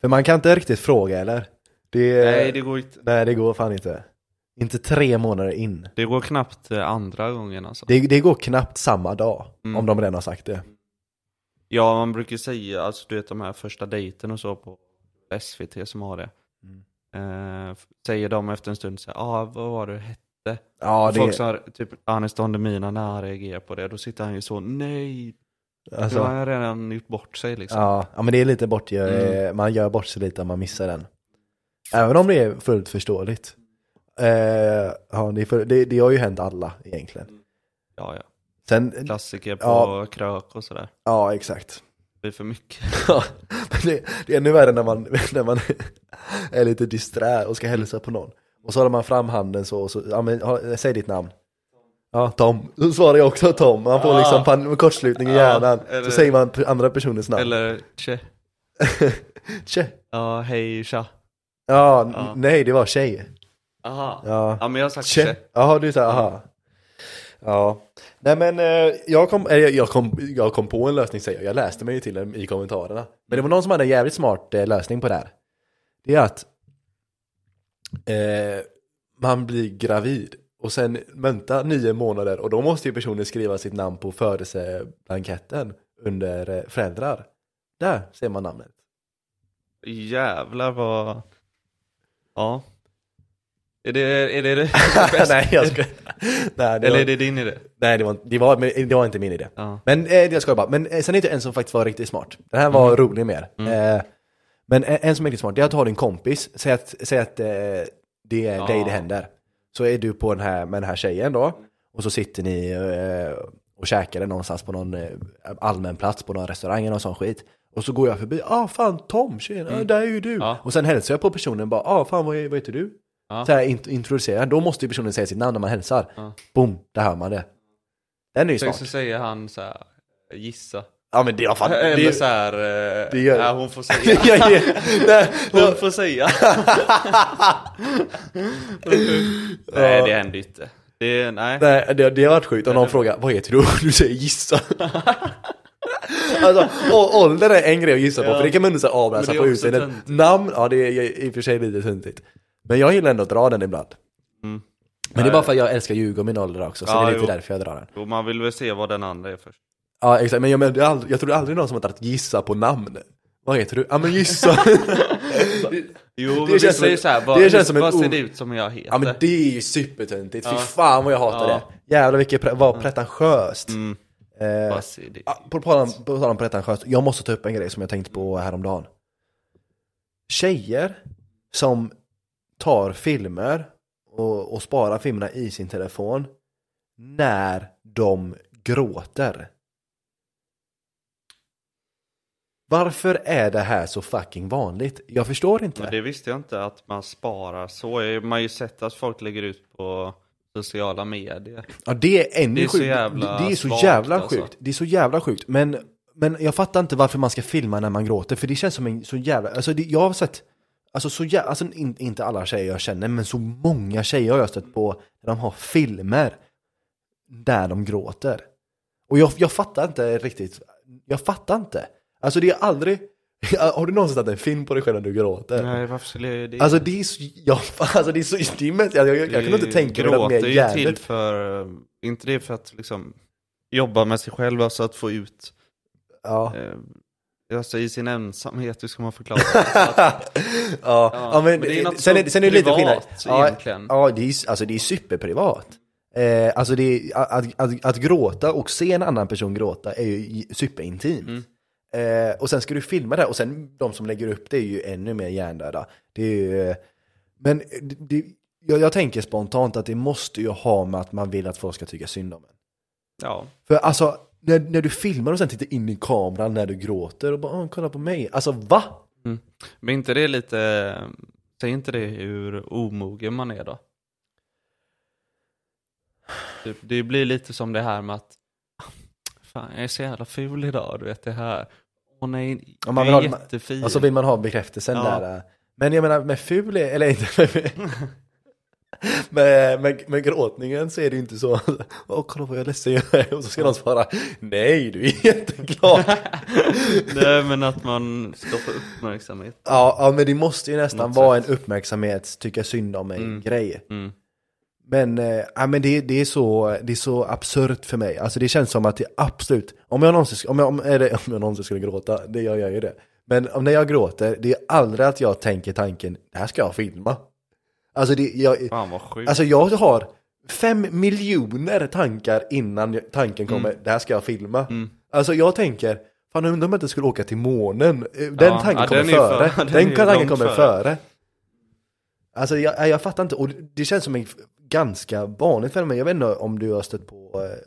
[0.00, 1.46] För man kan inte riktigt fråga eller?
[1.90, 2.98] Det, Nej det går inte.
[3.02, 4.04] nej, det går fan inte.
[4.60, 5.88] Inte tre månader in.
[5.96, 7.86] Det går knappt eh, andra gången alltså.
[7.86, 9.76] Det, det går knappt samma dag, Mm.
[9.76, 10.62] om de redan har sagt det.
[11.68, 14.78] Ja man brukar säga, alltså du vet de här första dejten och så på
[15.40, 16.30] SVT som har det.
[17.14, 17.74] Eh,
[18.06, 20.20] säger de efter en stund så här, ah, vad var det du hette?
[20.80, 23.98] Ja, Folk det, som har typ Anis Don Demina när han reagerar på det, då
[23.98, 25.34] sitter han ju så, nej,
[25.90, 27.80] då har alltså, han redan gjort bort sig liksom.
[27.80, 29.56] ja, ja, men det är lite bort, Mm.
[29.56, 31.06] man gör bort sig lite om man missar den.
[31.94, 33.56] Även om det är fullt förståeligt.
[34.20, 34.26] Eh,
[35.12, 37.26] ja, det, för, det, det har ju hänt alla egentligen.
[37.96, 38.22] Ja, ja.
[38.68, 40.06] Sen, Klassiker på Ja.
[40.06, 40.88] krök och sådär.
[41.04, 41.82] ja exakt.
[42.24, 42.78] Det blir för mycket.
[43.08, 45.02] Ja, men det, det är ännu värre när man,
[45.32, 45.58] när man
[46.52, 48.30] är lite disträ och ska hälsa på någon.
[48.66, 51.28] Och så håller man fram handen så, och så ja, men, ha- säg ditt namn.
[52.12, 52.72] Ja, Tom.
[52.76, 53.82] Då svarar jag också Tom.
[53.82, 54.18] Man får Ja.
[54.18, 55.80] liksom pan- kortslutning i Ja, hjärnan.
[55.90, 57.42] eller- Så säger man p- andra personens namn.
[57.42, 58.20] Eller, tje.
[59.66, 59.86] Tje.
[60.10, 61.06] Ja, hej, tja.
[61.66, 62.32] Ja, n- Ja.
[62.36, 63.26] nej det var tjej.
[63.84, 64.22] Aha.
[64.26, 64.58] Ja.
[64.60, 65.36] Ja, men jag har sagt tje.
[65.54, 66.42] Jaha, du sa aha.
[67.40, 67.80] Ja.
[68.24, 71.48] Nej men eh, jag kom, jag, kom, jag kom på en lösning säger jag.
[71.48, 73.06] Jag läste mig ju till den i kommentarerna.
[73.26, 75.32] Men det var någon som hade en jävligt smart eh, lösning på det här.
[76.04, 76.46] Det är att
[78.06, 78.64] eh,
[79.18, 83.72] man blir gravid och sen vänta nio månader och då måste ju personen skriva sitt
[83.72, 87.26] namn på födelseblanketten under eh, föräldrar.
[87.80, 88.72] Där ser man namnet.
[89.86, 91.22] Jävlar vad...
[92.34, 92.62] Ja.
[93.84, 94.00] Är det
[94.38, 94.70] är det, det
[95.28, 95.82] nej jag ska...
[96.54, 97.52] Nej, det Eller var, är det din idé?
[97.80, 98.56] nej det, var, det, var,
[98.86, 99.46] det var inte min idé.
[99.54, 99.80] Ja.
[99.84, 100.68] Men eh, jag ska bara.
[100.68, 102.28] Men eh, sen är det en som faktiskt var riktigt smart.
[102.50, 103.48] Den här var rolig mer.
[103.58, 104.02] Eh,
[104.66, 106.94] men en, en som är riktigt smart, det är att ha din kompis, säg att,
[107.02, 107.46] säg att eh,
[108.28, 108.66] det är Ja.
[108.66, 109.26] dig det händer.
[109.76, 111.52] Så är du på den här, med den här tjejen då,
[111.96, 113.38] och så sitter ni eh,
[113.80, 115.08] och käkar någonstans på någon eh,
[115.60, 117.44] allmän plats på någon restaurang eller sån skit.
[117.76, 120.34] Och så går jag förbi, ah fan Tom, tjena, ah, där är ju du.
[120.34, 120.58] Ja.
[120.62, 122.90] Och sen hälsar jag på personen bara, ah fan vad, är- vad heter du?
[123.28, 123.46] Ja.
[123.46, 126.12] Så här int- introducerar, då måste ju personen säga sitt namn när man hälsar.
[126.16, 126.32] Ja.
[126.54, 127.44] Boom, där hör man det.
[128.34, 128.76] Den är ju Sen smart.
[128.78, 129.76] så säger han så här,
[130.34, 130.84] gissa.
[131.12, 133.82] Ja men det var fan, Eller det, så här, eh, det gör- ja, hon får
[133.82, 134.20] säga.
[134.24, 134.62] jag
[135.06, 136.28] nej, Hon får säga.
[139.74, 140.68] nej, det händer inte.
[140.98, 141.58] Det, nej.
[141.60, 143.64] nej det, det har varit sjukt om någon frågar vad heter du?
[143.82, 144.60] Du säger gissa.
[146.42, 148.36] Alltså, ålder är en grej att gissa på, Ja.
[148.36, 149.90] för det kan man ändå avläsa på utseendet.
[150.06, 152.20] Namn, ja det är i och för sig lite töntigt.
[152.68, 153.88] Men jag gillar ändå att dra den ibland.
[154.42, 154.62] Mm.
[155.14, 157.06] Men det är bara för att jag älskar om min ålder också, så Ja, det
[157.06, 157.26] är lite jo.
[157.26, 157.86] därför jag drar den.
[157.96, 159.58] Jo, man vill väl se vad den andra är först.
[160.00, 162.54] Ja exakt, men jag, men aldrig, jag tror aldrig någon som har tagit gissa på
[162.54, 162.98] namn.
[163.44, 163.86] Vad heter du?
[163.90, 164.58] Ja men gissa!
[166.16, 168.08] Jo, Det men känns vi som säger så här, det vad, känns som vad ser
[168.08, 168.88] det ut som jag heter?
[168.90, 170.58] ja men det är ju supertöntigt, fy Ja.
[170.58, 171.60] fan vad jag hatar Ja.
[171.86, 171.94] det.
[171.94, 173.68] Jävlar vilket, pre- vad pretentiöst.
[173.68, 173.96] Mm,
[174.40, 177.32] Eh, vad ser det Ja, på tal om, på tal om pretentiöst, jag måste ta
[177.32, 178.84] upp en grej som jag tänkte på häromdagen.
[180.32, 180.98] Tjejer
[181.56, 181.90] som
[182.58, 183.70] tar filmer
[184.10, 186.26] och, och sparar filmerna i sin telefon
[186.98, 189.50] när de gråter.
[192.70, 195.00] Varför är det här så fucking vanligt?
[195.08, 195.82] Jag förstår inte.
[195.82, 197.98] Men det visste jag inte att man sparar så.
[197.98, 200.14] är- Man har ju sett att folk lägger ut på
[200.56, 201.66] sociala medier.
[201.86, 202.86] Ja det är ännu Det är så sjukt.
[202.86, 204.40] jävla det är så jävla alltså.
[204.40, 204.56] sjukt.
[204.58, 205.44] Det är så jävla sjukt.
[205.48, 205.76] Men,
[206.14, 208.36] men jag fattar inte varför man ska filma när man gråter.
[208.36, 210.42] För det känns som en så jävla, alltså det, jag har sett,
[210.94, 214.38] alltså så jävla, alltså in, inte alla tjejer jag känner, men så många tjejer har
[214.38, 216.36] jag stött på när de har filmer
[217.28, 218.40] där de gråter.
[219.10, 220.60] Och jag, jag fattar inte riktigt,
[221.04, 221.86] jag fattar inte.
[222.20, 222.98] Alltså det är aldrig,
[223.74, 225.62] har du någonsin tagit en film på dig själv när du gråter?
[225.62, 226.60] Nej, varför skulle jag det?
[226.60, 229.32] Alltså det är så, ja, alltså det är så, det är mest, jag, jag, jag,
[229.32, 230.98] jag kan inte tänka mig något mer är ju till jävligt.
[230.98, 231.66] för,
[232.02, 233.12] inte det för att liksom
[233.70, 235.52] jobba med sig själv, alltså att få ut
[236.22, 236.56] Ja.
[236.56, 236.74] eh,
[237.56, 239.64] Alltså i sin ensamhet, hur ska man förklara det?
[240.82, 243.02] ja, ja, men, men det är sen, är, sen är det lite skillnad.
[243.24, 243.86] Ja, egentligen.
[243.88, 245.66] ja det, är, alltså det är superprivat.
[246.14, 250.04] Eh, alltså det är, att, att, att gråta och se en annan person gråta är
[250.04, 251.28] ju superintimt.
[251.28, 251.44] Mm.
[251.94, 254.62] Eh, och sen ska du filma det och sen de som lägger upp det är
[254.62, 255.86] ju ännu mer hjärndöda.
[256.12, 256.76] Det är ju, eh,
[257.38, 258.24] men det, det,
[258.66, 261.74] jag, jag tänker spontant att det måste ju ha med att man vill att folk
[261.74, 262.50] ska tycka synd om en.
[263.22, 266.74] Ja, För alltså, när, när du filmar och sen tittar in i kameran när du
[266.74, 268.28] gråter och bara "Åh, kolla på mig.
[268.32, 268.82] Alltså va?
[269.80, 270.56] men inte det lite,
[271.60, 273.78] säger inte det hur omogen man är då?
[276.64, 278.34] Typ, det blir lite som det här med att
[279.42, 281.66] Fan, jag är så jävla ful idag, du vet det här.
[282.20, 283.84] Åh nej, Ja, man du vill är ha- jättefin.
[283.84, 285.02] Och så vill man ha bekräftelsen Ja.
[285.20, 285.36] där.
[285.36, 285.42] eh.
[285.76, 287.70] Men jag menar med ful, är- eller inte
[289.30, 291.60] med, med, med, gråtningen så är det ju inte så.
[292.06, 293.34] Åh kolla vad jag är ledsen jag är.
[293.34, 294.06] Och så ska någon svara
[294.40, 296.04] Nej du är jätteglad.
[297.14, 299.54] Nej men att man ska få uppmärksamhet.
[299.64, 301.48] ja, ja men det måste ju nästan Något vara sätt.
[301.48, 303.40] en uppmärksamhet, tycka synd om mig Mm.
[303.40, 303.80] grej.
[303.90, 304.12] Mm.
[304.86, 305.20] Men,
[305.54, 308.18] ja, men det, det, är så, det är så absurt för mig.
[308.18, 311.10] Alltså det känns som att det absolut, om jag någonsin, om jag, om, är det,
[311.26, 312.92] om jag någonsin skulle gråta, det gör jag ju det.
[313.26, 316.62] Men om när jag gråter, det är aldrig att jag tänker tanken, det här ska
[316.62, 317.16] jag filma.
[317.94, 319.28] Alltså, det, jag, Fan vad sjukt.
[319.28, 320.08] alltså jag har
[320.48, 324.66] fem miljoner tankar innan jag- tanken kommer, det här ska jag filma.
[324.70, 324.90] Mm.
[325.12, 325.98] Alltså jag tänker,
[326.32, 328.06] fan undrar om jag inte skulle åka till månen.
[328.14, 329.48] Eh, Den Ja, tanken ja, kommer den är ju före.
[329.50, 330.82] för- den är den ju tanken långt kommer före.
[330.82, 330.96] före.
[332.36, 334.26] Alltså jag, jag fattar inte, och det känns som en
[334.68, 335.96] ganska vanligt fenomen.
[335.98, 337.58] Jag vet inte om du har stött på, eh,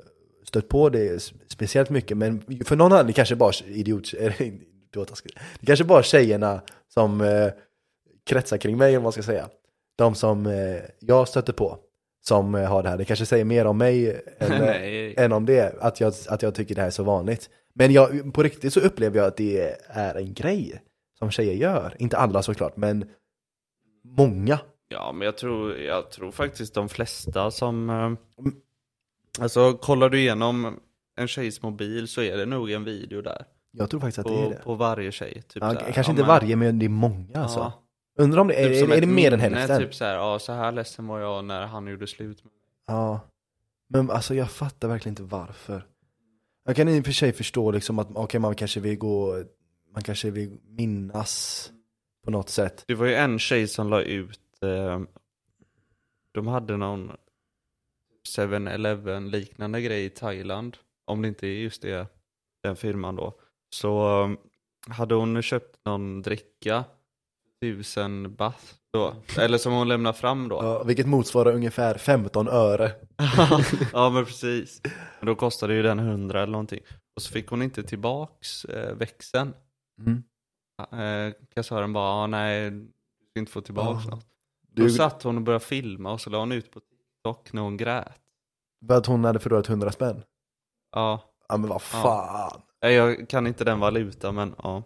[0.47, 4.41] stött på det s- speciellt mycket, men för någon annan, det kanske bara idiot, eller
[4.41, 5.23] idiot,
[5.59, 6.61] det kanske bara tjejerna
[6.93, 7.47] som eh,
[8.25, 9.47] kretsar kring mig om man ska säga.
[9.97, 11.77] De som eh, jag stöter på,
[12.21, 12.97] som eh, har det här.
[12.97, 16.55] Det kanske säger mer om mig än, eh, än om det, att jag, att jag
[16.55, 17.49] tycker det här är så vanligt.
[17.73, 20.81] Men jag, på riktigt så upplever jag att det är en grej
[21.19, 21.95] som tjejer gör.
[21.99, 23.05] Inte alla såklart, men
[24.17, 24.59] många.
[24.89, 27.89] Ja, men jag tror, jag tror faktiskt de flesta som...
[27.89, 28.11] eh,
[29.39, 30.79] Alltså, kollar du igenom
[31.17, 33.45] en tjejs mobil så är det nog en video där.
[33.71, 34.61] Jag tror faktiskt att det är På, det.
[34.63, 35.33] på varje tjej.
[35.47, 37.59] Typ Ja, kanske ja, inte men- varje, men det är många alltså.
[37.59, 37.83] Ja,
[38.17, 39.79] Undrar om det är, typ är, är det mer än hälften?
[39.79, 42.43] Typ så här, ja så här ledsen var jag när han gjorde slut.
[42.87, 43.19] Ja.
[43.89, 45.85] Men alltså jag fattar verkligen inte varför.
[46.65, 49.43] Jag kan i och för sig förstå liksom att okej man kanske vill gå,
[49.93, 51.71] man kanske vill minnas
[52.25, 52.83] på något sätt.
[52.87, 55.01] Det var ju en tjej som la ut, eh,
[56.31, 57.11] de hade någon
[58.37, 62.07] 7-Eleven liknande grej i Thailand, om det inte är just det,
[62.63, 63.39] den firman då.
[63.69, 64.31] Så eh,
[64.93, 66.83] hade hon köpt någon dricka,
[67.61, 70.55] tusen baht då, eller som hon lämnar fram då.
[70.55, 72.91] Ja, vilket motsvarar ungefär 15 öre.
[73.93, 74.81] ja men precis.
[75.19, 76.79] Men då kostade ju den 100 eller någonting.
[77.15, 79.53] Och så fick hon inte tillbaks eh, växeln.
[79.99, 80.23] Mm.
[81.27, 82.91] Eh, kassören bara, ah, nej, du
[83.31, 84.11] ska inte få tillbaks Ja.
[84.15, 84.25] något.
[84.71, 87.61] Du, Då satt hon och började filma och så la hon ut på TikTok när
[87.61, 88.21] hon grät.
[88.87, 90.23] för att hon hade förlorat 100 spänn.
[90.95, 92.61] Ja, Ja men vad fan.
[92.85, 94.83] Eh, jag kan inte den valuta men ja.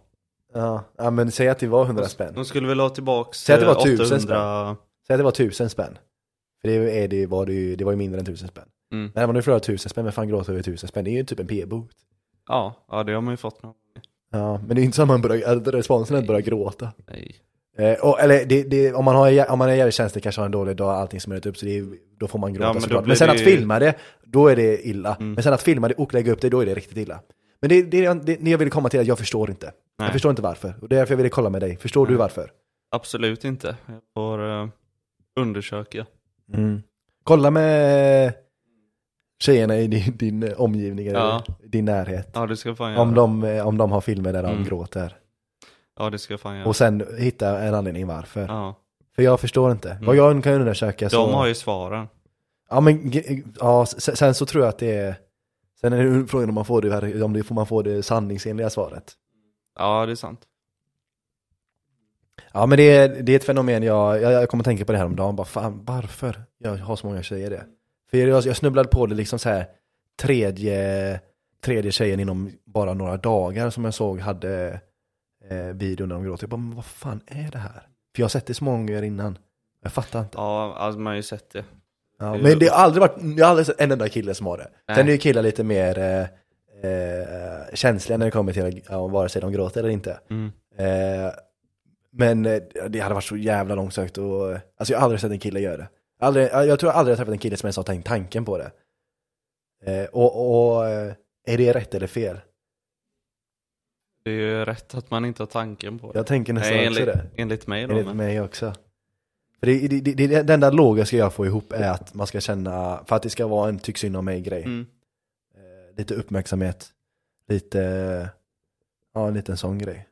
[0.54, 2.34] Ja, ja men säg att det var 100 spänn.
[2.34, 4.76] De skulle väl ha tillbaks Säg att det var eh, 1000 800
[5.06, 5.98] Säg att det var 1000 spänn.
[6.60, 8.68] För det, är det, var det, ju, det var ju mindre än 1000 spänn.
[8.92, 9.12] Mm.
[9.14, 11.04] Nej, man har ju förlorat 1000 spänn, men fan gråter över 1000 spänn?
[11.04, 11.90] Det är ju typ en p-bot.
[12.48, 13.74] Ja, ja det har man ju fått någon.
[14.32, 16.92] Ja, men det är inte så att man börjar, att responsen är att börja gråta.
[17.10, 17.36] Nej.
[17.78, 20.46] Eh, och, eller det, det, om, man har, om man är jävligt känslig, kanske har
[20.46, 21.84] en dålig dag, allting som är upp, så det
[22.18, 23.06] då får man gråta Ja, men såklart.
[23.06, 25.14] Men sen det att filma det, då är det illa.
[25.14, 25.32] Mm.
[25.32, 27.20] Men sen att filma det och lägga upp det, då är det riktigt illa.
[27.62, 29.66] Men det, det, det, det jag ville komma till är att jag förstår inte.
[29.66, 30.12] Jag Nej.
[30.12, 30.74] förstår inte varför.
[30.80, 31.76] Och det är därför jag ville kolla med dig.
[31.76, 32.18] Förstår du Nej.
[32.18, 32.50] varför?
[32.90, 33.76] Absolut inte.
[33.86, 34.68] Jag får eh,
[35.40, 36.06] undersöka.
[36.54, 36.82] Mm.
[37.24, 38.34] Kolla med
[39.42, 41.42] tjejerna i din, din omgivning, eller Ja.
[41.64, 42.30] din närhet.
[42.34, 43.02] Ja, det ska jag fan göra.
[43.02, 44.64] Om de, eh, om de har filmer där de Mm.
[44.64, 45.16] gråter.
[45.98, 46.66] Ja, det ska jag fan göra.
[46.68, 48.46] Och sen hitta en anledning varför.
[48.48, 48.74] Ja.
[49.16, 49.90] För jag förstår inte.
[49.90, 50.04] Mm.
[50.06, 51.16] Vad jag kan undersöka så...
[51.26, 52.08] De har ju svaren.
[52.70, 53.12] Ja men
[53.60, 55.14] ja, sen, sen så tror jag att det är
[55.82, 58.70] Sen är det frågan om man får det, om det får man få det sanningsenliga
[58.70, 59.12] svaret
[59.78, 60.40] Ja, det är sant.
[62.52, 64.98] Ja men det är, det är ett fenomen jag, jag, jag kommer tänka på det
[64.98, 67.64] här om dagen bara fan varför jag har så många tjejer det?
[68.10, 69.66] För jag, jag snubblade på det liksom så här
[70.22, 71.20] tredje,
[71.64, 74.80] tredje tjejen inom bara några dagar som jag såg hade
[75.50, 76.44] eh, videon när de gråter.
[76.44, 77.88] Jag bara, men vad fan är det här?
[78.14, 79.38] För jag har sett det så många gånger innan.
[79.82, 80.38] Jag fattar inte.
[80.38, 81.64] Ja, alltså man har ju sett det.
[82.22, 84.46] Ja, är- men det har aldrig varit, jag har aldrig sett en enda kille som
[84.46, 84.68] har det.
[84.88, 84.96] Nej.
[84.96, 86.20] Sen är ju killar lite mer eh,
[86.90, 90.20] eh, känsliga när det kommer till ja, vare sig de gråter eller inte.
[90.30, 90.52] Mm.
[90.78, 91.32] Eh,
[92.12, 95.38] men eh, det hade varit så jävla långsökt och, alltså jag har aldrig sett en
[95.38, 95.88] kille göra det.
[96.20, 98.58] Aldrig, jag tror jag aldrig har träffat en kille som ens har tänkt tanken på
[98.58, 98.70] det.
[99.84, 101.12] Eh, och och eh,
[101.46, 102.40] är det rätt eller fel?
[104.24, 106.18] Det är ju rätt att man inte har tanken på det.
[106.18, 107.42] Jag tänker nästan Nej, också enligt, det.
[107.42, 107.90] enligt mig då.
[107.92, 108.16] Enligt men.
[108.16, 108.72] mig också.
[109.66, 113.04] Det, det, det, det, det enda logiska jag får ihop är att man ska känna,
[113.06, 114.62] för att det ska vara en tyck synd om mig grej.
[114.62, 114.86] Mm.
[115.54, 116.88] Eh, lite uppmärksamhet,
[117.48, 117.80] lite,
[119.14, 120.08] ja en liten sån grej.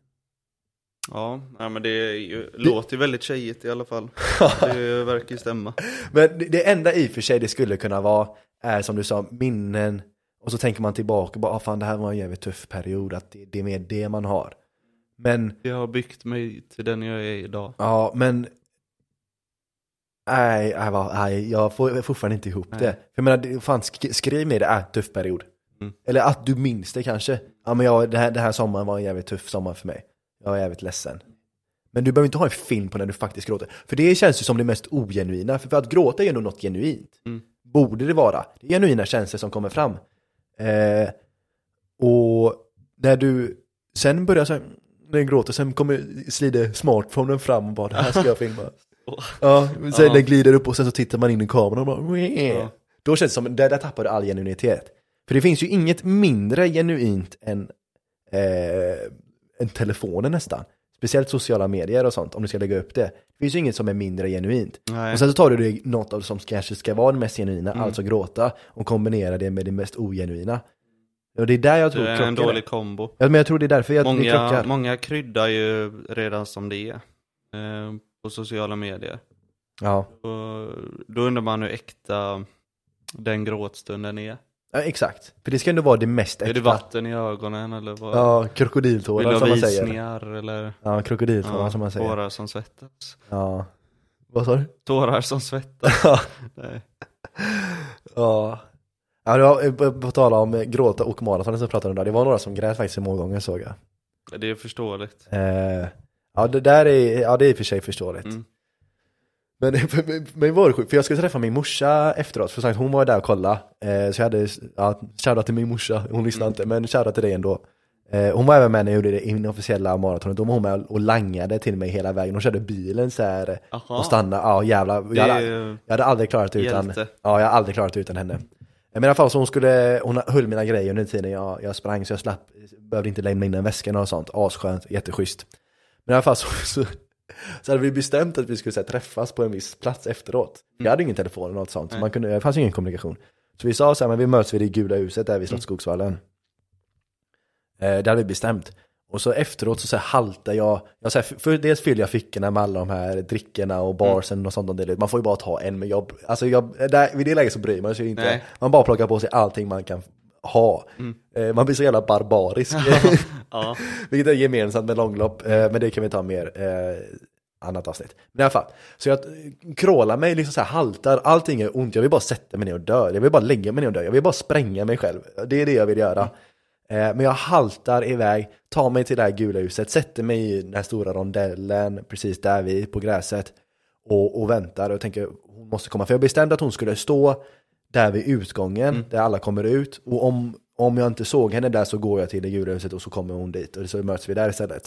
[1.10, 4.08] Ja, nej, men det, ju, låter ju väldigt tjejigt i alla fall.
[4.60, 5.74] Det verkar ju stämma.
[6.12, 8.28] Men det, det enda i och för sig det skulle kunna vara
[8.62, 10.02] är som du sa, minnen
[10.42, 12.68] och så tänker man tillbaka och bara, ah, fan det här var en jävligt tuff
[12.68, 14.54] period, att det, det är mer det man har.
[15.18, 17.74] Men, Jag har byggt mig till den jag är idag.
[17.78, 18.46] ja men
[20.26, 22.92] Nej, nej, vad- nej jag får fortfarande inte ihop det.
[22.92, 25.42] För jag menar, fan sk- skriv ner det, är tuff period.
[25.80, 25.92] Mm.
[26.06, 27.40] Eller att du minns det kanske.
[27.66, 30.02] Ja men jag, det, här, det här sommaren var en jävligt tuff sommar för mig.
[30.44, 31.20] Jag är jävligt ledsen.
[31.92, 33.68] Men du behöver inte ha en film på när du faktiskt gråter.
[33.86, 35.58] För det känns ju som det mest ogenuina.
[35.58, 37.10] För, för att gråta är ju ändå något genuint.
[37.26, 37.40] Mm.
[37.64, 38.44] Borde det vara.
[38.60, 39.92] Det är genuina känslor som kommer fram.
[40.58, 41.08] Eh,
[42.02, 42.54] och
[43.02, 43.56] när du
[43.96, 44.62] sen börjar så här,
[45.10, 48.62] när du gråter, sen kommer smartphonen fram och bara det här ska jag filma.
[49.40, 52.18] Ja, sen den glider upp och sen så tittar man in i kameran och bara
[52.18, 52.70] Ja.
[53.02, 54.84] Då känns det som, där, där tappar du all genuinitet.
[55.28, 57.68] För det finns ju inget mindre genuint än,
[58.32, 60.64] eh, än telefonen nästan.
[60.96, 63.02] Speciellt sociala medier och sånt, om du ska lägga upp det.
[63.02, 64.80] Det finns ju inget som är mindre genuint.
[64.90, 65.12] Nej.
[65.12, 67.36] Och sen så tar du det, något av det som kanske ska vara det mest
[67.36, 67.84] genuina, Mm.
[67.84, 70.60] alltså gråta, och kombinerar det med det mest ogenuina.
[71.38, 73.08] Och det är där jag tror Det är en dålig kombo.
[73.18, 74.64] Ja, men jag tror det är därför jag, det Många, krockar.
[74.64, 76.94] många kryddar ju redan som det är.
[77.54, 79.18] Eh, på sociala medier.
[79.80, 79.98] Ja.
[79.98, 80.68] Och
[81.08, 82.44] då undrar man hur äkta
[83.12, 84.36] den gråtstunden är.
[84.72, 85.34] ja, exakt.
[85.44, 86.62] För det ska ändå vara det mest Är det äkta.
[86.62, 88.16] vatten i ögonen eller vad?
[88.16, 89.82] Ja, krokodiltårar som man säger.
[89.82, 90.72] visningar eller?
[90.82, 92.08] Ja, krokodiltårar som man säger.
[92.08, 93.16] Tårar som svettas.
[93.28, 93.64] Ja.
[94.32, 94.64] Vad sa du?
[94.84, 96.00] Tårar som svettas.
[96.04, 96.20] Ja.
[96.54, 96.80] Nej.
[98.16, 98.58] Ja.
[99.24, 102.10] Ja, det var, på- på tala om gråta och maraton som pratade om det, det
[102.10, 103.72] var några som grät faktiskt många gånger såg jag.
[104.40, 105.26] Det är förståeligt.
[105.30, 105.86] Eh,
[106.40, 108.24] ja, det där är, ja det är i och för sig förståeligt.
[108.24, 108.44] Mm.
[109.60, 109.72] Men
[110.34, 113.04] mig var det sjukt, för jag skulle träffa min morsa efteråt, för sagt, hon var
[113.04, 113.52] där och kolla.
[113.84, 116.52] Eh, så jag hade, ja, shoutout till min morsa, hon lyssnade Mm.
[116.52, 117.58] inte, men shoutout till dig ändå.
[118.12, 120.82] Eh, hon var även med när jag gjorde det inofficiella maratonet, då var hon med
[120.88, 123.98] och langade till mig hela vägen, hon körde bilen så här Aha.
[123.98, 125.06] och stannade, ja jävlar.
[125.14, 125.46] Jag hade,
[125.86, 127.06] jag hade aldrig klarat det utan, hjälte.
[127.22, 128.38] ja jag har aldrig klarat det utan henne.
[128.94, 131.76] Men i alla fall så hon skulle, hon höll mina grejer under tiden jag, jag
[131.76, 132.40] sprang så jag slapp,
[132.90, 135.46] behövde inte lämna in den väskan och sånt, asskönt, jätteschysst.
[136.04, 136.84] Men i alla fall så, så,
[137.62, 140.60] så hade vi bestämt att vi skulle här, träffas på en viss plats efteråt.
[140.78, 143.16] Jag hade ingen telefon eller något sånt, så man kunde, det fanns ingen kommunikation.
[143.60, 146.18] Så vi sa så här, men vi möts vid det gula huset där vid Slottsskogsvallen.
[147.80, 148.72] Eh, det hade vi bestämt.
[149.12, 152.10] Och så efteråt så, så här, haltar jag, jag så här, för dels fyller jag
[152.10, 154.70] fickorna med alla de här drickorna och barsen och sånt.
[154.70, 156.12] Och det, man får ju bara ta en med jobb.
[156.26, 158.22] Alltså jag, där, vid det läget så bryr man sig inte.
[158.22, 158.44] Nej.
[158.58, 160.02] Man bara plockar på sig allting man kan
[160.42, 160.84] ha.
[161.34, 162.76] Eh, man blir så jävla barbarisk.
[163.52, 163.76] Ja.
[164.10, 167.18] Vilket är gemensamt med långlopp, eh, men det kan vi ta mer eh,
[167.68, 168.16] annat avsnitt.
[168.32, 168.64] Men i alla fall,
[168.96, 169.18] så jag
[169.76, 172.74] krålar mig, liksom så här haltar, allting är ont, jag vill bara sätta mig ner
[172.74, 174.96] och dö, jag vill bara lägga mig ner och dö, jag vill bara spränga mig
[174.96, 175.20] själv.
[175.46, 176.22] Det är det jag vill göra.
[176.88, 180.62] Eh, men jag haltar iväg, tar mig till det här gula huset, sätter mig i
[180.62, 183.52] den här stora rondellen, precis där vi, på gräset,
[184.08, 186.06] och, och väntar och tänker hon måste komma.
[186.06, 187.42] För jag bestämde att hon skulle stå
[187.92, 191.84] där vid utgången, där alla kommer ut, och om, om jag inte såg henne där
[191.84, 194.28] så går jag till det gula huset och så kommer hon dit och så möts
[194.28, 194.86] vi där istället.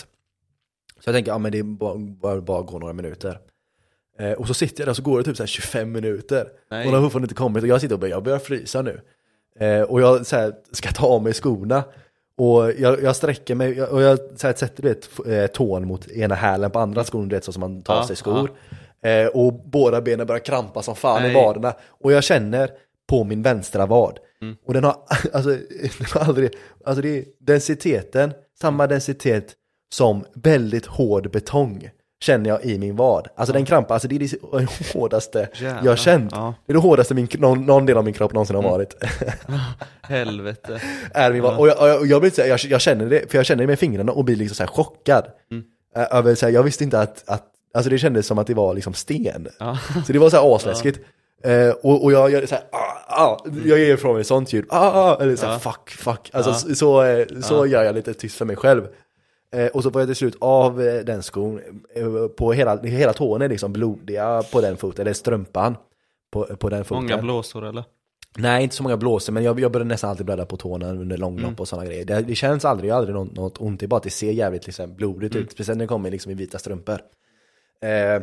[0.99, 3.39] Så jag tänker, ja men det bara, bara, bara gå några minuter.
[4.19, 6.47] Eh, och så sitter jag där och så går det typ så här 25 minuter.
[6.71, 6.85] Nej.
[6.85, 9.01] Hon har fortfarande inte kommit och jag sitter och börjar, jag börjar frysa nu.
[9.59, 11.83] Eh, och jag så här, ska ta av mig skorna.
[12.37, 16.07] Och jag, jag sträcker mig och jag så här, sätter du vet, eh, tån mot
[16.07, 18.51] ena hälen på andra skon, du vet så som man tar Ja, sig skor.
[19.01, 21.35] Eh, och båda benen börjar krampa som fan i Nej.
[21.35, 21.73] vaderna.
[21.87, 22.69] Och jag känner
[23.09, 24.19] på min vänstra vad.
[24.41, 24.55] Mm.
[24.65, 24.95] Och den har,
[25.33, 25.49] alltså,
[25.97, 26.51] den har aldrig,
[26.85, 29.55] alltså det är densiteten, samma densitet
[29.93, 31.89] som väldigt hård betong
[32.23, 33.27] känner jag i min vad.
[33.35, 36.31] Alltså den krampar, alltså det är det hårdaste Jävlar, jag har känt.
[36.31, 36.41] ja.
[36.41, 36.53] Mm.
[36.65, 39.03] Det är det hårdaste min, någon, någon del av min kropp någonsin har varit.
[40.01, 40.81] Helvete.
[41.13, 41.57] är min vad.
[41.57, 43.63] Och jag, och jag, jag, blir så här, jag, jag känner det, för jag känner
[43.63, 45.25] det med fingrarna och blir liksom så här chockad.
[45.51, 45.63] Mm.
[45.95, 48.73] Över, så här, jag visste inte att, att, alltså det kändes som att det var
[48.73, 49.47] liksom sten.
[49.59, 49.77] Ja.
[50.05, 50.99] Så det var så här asläskigt.
[51.43, 54.65] Eh, och, och jag gör så här, ah, ah, jag ger ifrån mig sånt ljud,
[54.69, 55.59] ah, ah, eller så här, Ja.
[55.59, 56.29] fuck, fuck.
[56.33, 56.55] Alltså Ja.
[56.55, 58.87] så, så, eh, så gör jag lite tyst för mig själv.
[59.51, 61.61] Eh, och så får jag till slut av eh, den skon,
[61.95, 65.75] eh, på hela, hela tån är liksom blodiga på den foten, eller strumpan
[66.31, 67.03] på, på den foten.
[67.03, 67.83] Många blåsor eller?
[68.37, 71.17] Nej, inte så många blåsor, men jag, jag började nästan alltid blöda på tårna under
[71.17, 71.55] långlopp Mm.
[71.59, 72.05] och sådana grejer.
[72.05, 74.31] Det, det känns aldrig, jag aldrig något, något ont, det är bara att det ser
[74.31, 75.43] jävligt liksom, blodigt Mm.
[75.45, 76.99] ut, speciellt när det kommer liksom, i vita strumpor.
[77.81, 78.21] Eh,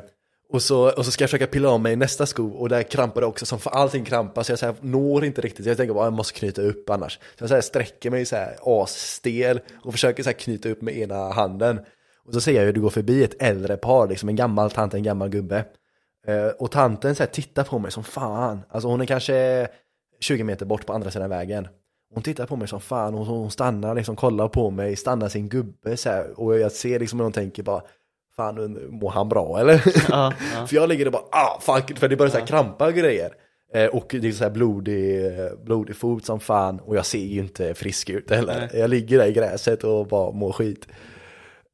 [0.52, 3.20] och, så, och så ska jag försöka pilla av mig nästa sko och där krampar
[3.20, 5.66] det också som för allting krampar så jag så här, når inte riktigt.
[5.66, 7.12] Jag tänker bara jag måste knyta upp annars.
[7.12, 10.82] Så jag så här, sträcker mig så här asstel och försöker så här, knyta upp
[10.82, 11.80] med ena handen.
[12.24, 14.94] Och så ser jag hur det går förbi ett äldre par, liksom en gammal tant,
[14.94, 15.64] en gammal gubbe.
[16.26, 18.60] Eh, och tanten så här, tittar på mig som fan.
[18.68, 19.68] Alltså hon är kanske
[20.20, 21.68] 20 meter bort på andra sidan vägen.
[22.14, 25.48] Hon tittar på mig som fan och hon stannar liksom, kollar på mig, stannar sin
[25.48, 27.82] gubbe så här, och jag ser liksom hur hon tänker bara
[28.40, 29.82] Fan, mår han bra eller?
[30.08, 30.66] Ja, ja.
[30.66, 33.30] för jag ligger och bara ah fuck, för det börjar så här krampa och grejer.
[33.74, 35.32] Eh, och det är så här blodig,
[35.64, 38.68] blodig fot som fan och jag ser ju inte frisk ut heller.
[38.72, 38.80] Nej.
[38.80, 40.88] Jag ligger där i gräset och bara mår skit.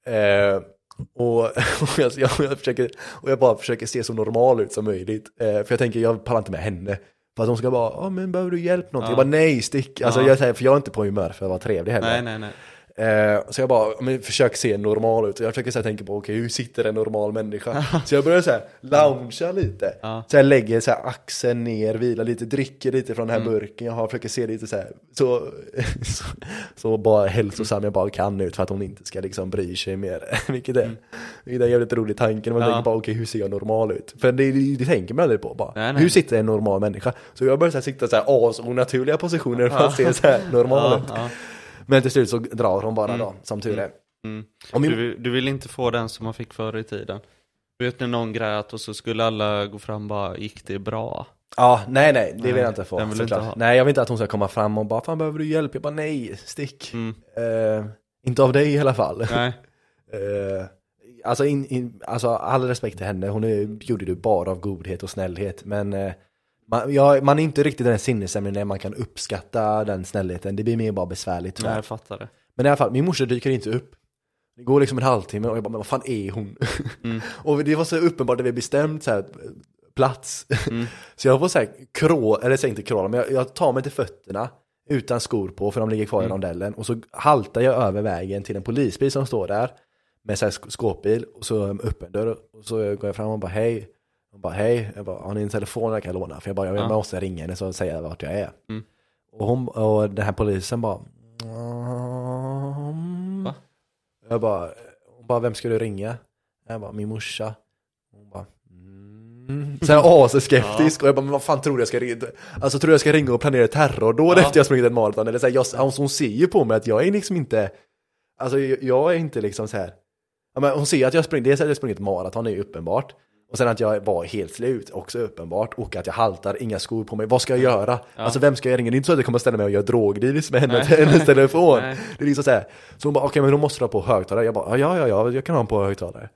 [0.07, 0.63] Eh,
[1.19, 1.41] och,
[1.83, 5.27] och, jag, jag, jag försöker, och jag bara försöker se så normal ut som möjligt.
[5.41, 6.99] Eh, för jag tänker, jag pallar inte med henne.
[7.37, 9.11] För att hon ska bara, ja men behöver du hjälp någonting?
[9.11, 10.01] Jag bara nej, stick.
[10.01, 10.29] Alltså Ja.
[10.29, 12.09] jag för jag är inte på humör för att vara trevlig heller.
[12.09, 12.51] Nej, nej, nej.
[12.99, 15.41] Eh, så jag bara, men försök se normal ut.
[15.41, 17.85] Jag försöker så här, tänka på, okej hur sitter en normal människa?
[18.05, 19.95] så jag börjar så här, loungea lite.
[20.03, 20.25] Ja.
[20.29, 23.49] Så jag lägger så här, axeln ner, vilar lite, dricker lite från den Mm.
[23.53, 24.87] här burken jag har, försöker se lite så här,
[25.19, 25.43] så,
[26.05, 26.25] så,
[26.77, 29.97] så bara hälsosam jag bara kan ut för att hon inte ska liksom bry sig
[29.97, 30.23] mer.
[30.53, 30.91] vilket, är,
[31.45, 32.69] vilket är en jävligt rolig tanke, man Mm.
[32.69, 32.75] Ja.
[32.75, 34.15] tänker bara, okej hur ser jag normal ut?
[34.19, 35.73] För det, det, det tänker man aldrig på bara.
[35.75, 36.03] Nej, nej.
[36.03, 37.13] Hur sitter en normal människa?
[37.35, 40.27] Så jag börjar så här, sitta så här as onaturliga positioner för att se så
[40.27, 41.05] här normal ut.
[41.09, 41.29] ja.
[41.87, 43.91] Men till slut så drar hon bara då, som tur är.
[44.25, 44.45] Mm.
[44.73, 47.21] Och min- Du, vill- du vill inte få den som man fick förr i tiden?
[47.79, 50.79] Du vet när någon grät och så skulle alla gå fram och bara, gick det
[50.79, 51.27] bra?
[51.57, 53.45] Ja, nej nej, det vill Nej, jag inte få vill du såklart.
[53.45, 53.59] inte.
[53.59, 55.75] Nej, jag vill inte att hon ska komma fram och bara Fan behöver du hjälp?
[55.75, 56.93] Jag bara nej, stick.
[56.95, 57.15] Mm.
[57.37, 57.87] Eh,
[58.27, 59.27] inte av dig i alla fall.
[59.31, 59.53] Nej.
[60.13, 60.67] Eh,
[61.25, 65.03] alltså, in, in, alltså all respekt till henne, hon är, gjorde det bara av godhet
[65.03, 65.65] och snällhet.
[65.65, 66.13] Men eh,
[66.71, 70.57] man, ja, man är inte riktigt i den sinnesstämningen när man kan uppskatta den snällheten.
[70.57, 72.29] Det blir mer bara besvärligt Nej, jag fattar det.
[72.55, 73.93] Men i alla fall, min morsa dyker inte upp.
[74.57, 76.57] Det går liksom en halvtimme och jag bara, men vad fan är hon?
[77.05, 77.21] Mm.
[77.45, 79.25] och det var så uppenbart att vi bestämt så här,
[79.95, 80.47] plats.
[81.17, 83.83] så jag får så här krå, eller säg inte kråla, men jag, jag tar mig
[83.83, 84.49] till fötterna
[84.91, 86.75] utan skor på för de ligger kvar i rondellen.
[86.75, 89.71] Och så haltar jag över vägen till en polisbil som står där
[90.25, 93.39] med så här sk- skåpbil och så öppen dörr och så går jag fram och
[93.39, 93.89] bara hej.
[94.37, 96.41] Hon bara hej, jag bara, har ni en telefon jag kan låna?
[96.41, 96.89] För jag bara, jag Ja.
[96.89, 98.51] måste ringa henne så säger jag vart jag är.
[98.69, 98.85] Mm.
[99.33, 100.99] Och, hon, och den här polisen bara
[103.45, 103.55] Va?
[104.29, 104.71] Jag bara,
[105.17, 106.17] hon bara, vem ska du ringa?
[106.69, 107.55] Jag bara, min morsa.
[108.13, 109.79] Hon bara, mm.
[109.83, 112.17] Så här asskeptisk och jag bara, men vad fan tror du jag ska ringa?
[112.61, 114.43] Alltså tror du jag ska ringa och planera terrordåd Ja.
[114.43, 115.29] efter jag sprungit ett maraton?
[115.29, 117.71] Eller så här, jag, alltså, hon ser ju på mig att jag är liksom inte,
[118.39, 119.93] alltså jag, jag är inte liksom så här.
[120.55, 122.61] Ja, men hon ser att jag springer, dels att jag sprungit maraton det är ju
[122.61, 123.15] uppenbart.
[123.57, 125.75] Och sen att jag var helt slut, också uppenbart.
[125.75, 127.27] Och att jag haltar, inga skor på mig.
[127.27, 127.99] Vad ska jag göra?
[128.17, 128.91] Alltså vem ska jag ringa?
[128.91, 131.05] Det är inte så att jag kommer ställa mig och göra drogdeals med henne Nej.
[131.05, 131.79] hennes telefon.
[131.79, 131.97] Nej.
[132.19, 132.67] Det är liksom så här.
[132.97, 134.45] Så hon bara, okej men då måste du ha på högtalare.
[134.45, 136.29] Jag bara, ja ja ja, jag kan ha den på högtalare.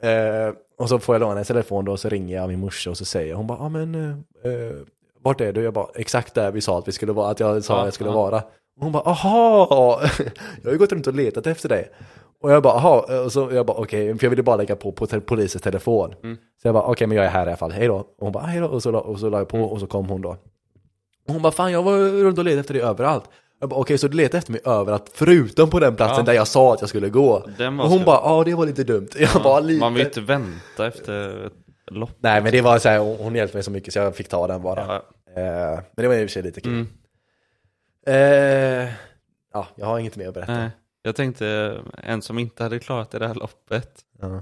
[0.00, 2.90] Eh, och så får jag låna hennes telefon då och så ringer jag min morsa
[2.90, 4.76] och så säger hon bara, ja men eh, eh,
[5.22, 5.62] vart är du?
[5.62, 7.86] Jag bara, exakt där vi sa att vi skulle vara, att jag sa Ja, att
[7.86, 8.16] jag skulle ja.
[8.16, 8.36] vara.
[8.76, 10.00] Och hon bara, aha!
[10.62, 11.90] jag har ju gått runt och letat efter dig.
[12.42, 14.92] Och jag bara, aha, och så jag bara, okej, för jag ville bara lägga på
[14.92, 16.14] på te- polisens telefon.
[16.22, 16.36] Mm.
[16.62, 17.94] Så jag bara, okej men jag är här i alla fall, hej då.
[17.96, 19.66] Och hon bara, hej då, och så, la- och så la jag Mm.
[19.66, 20.28] på och så kom hon då.
[21.28, 23.24] Och hon bara, fan jag var runt och letade efter dig överallt.
[23.60, 26.22] Jag bara, okej så du letade efter mig överallt, förutom på den platsen Ja.
[26.22, 27.32] där jag sa att jag skulle gå.
[27.80, 29.08] Och hon bara, ja det var lite dumt.
[29.18, 29.80] Jag bara, lite.
[29.80, 31.52] Man vill inte vänta efter ett
[31.90, 32.10] lopp.
[32.18, 34.28] Nej men det var så här, hon, hon hjälpte mig så mycket så jag fick
[34.28, 34.80] ta den bara.
[34.86, 34.94] Ja.
[35.42, 36.72] Eh, men det var i och för sig lite kul.
[36.72, 36.86] Mm.
[38.06, 38.88] Eh,
[39.52, 40.52] ja, jag har inget mer att berätta.
[40.56, 40.70] Nej.
[41.06, 43.90] Jag tänkte en som inte hade klarat det här loppet,
[44.22, 44.40] Ja.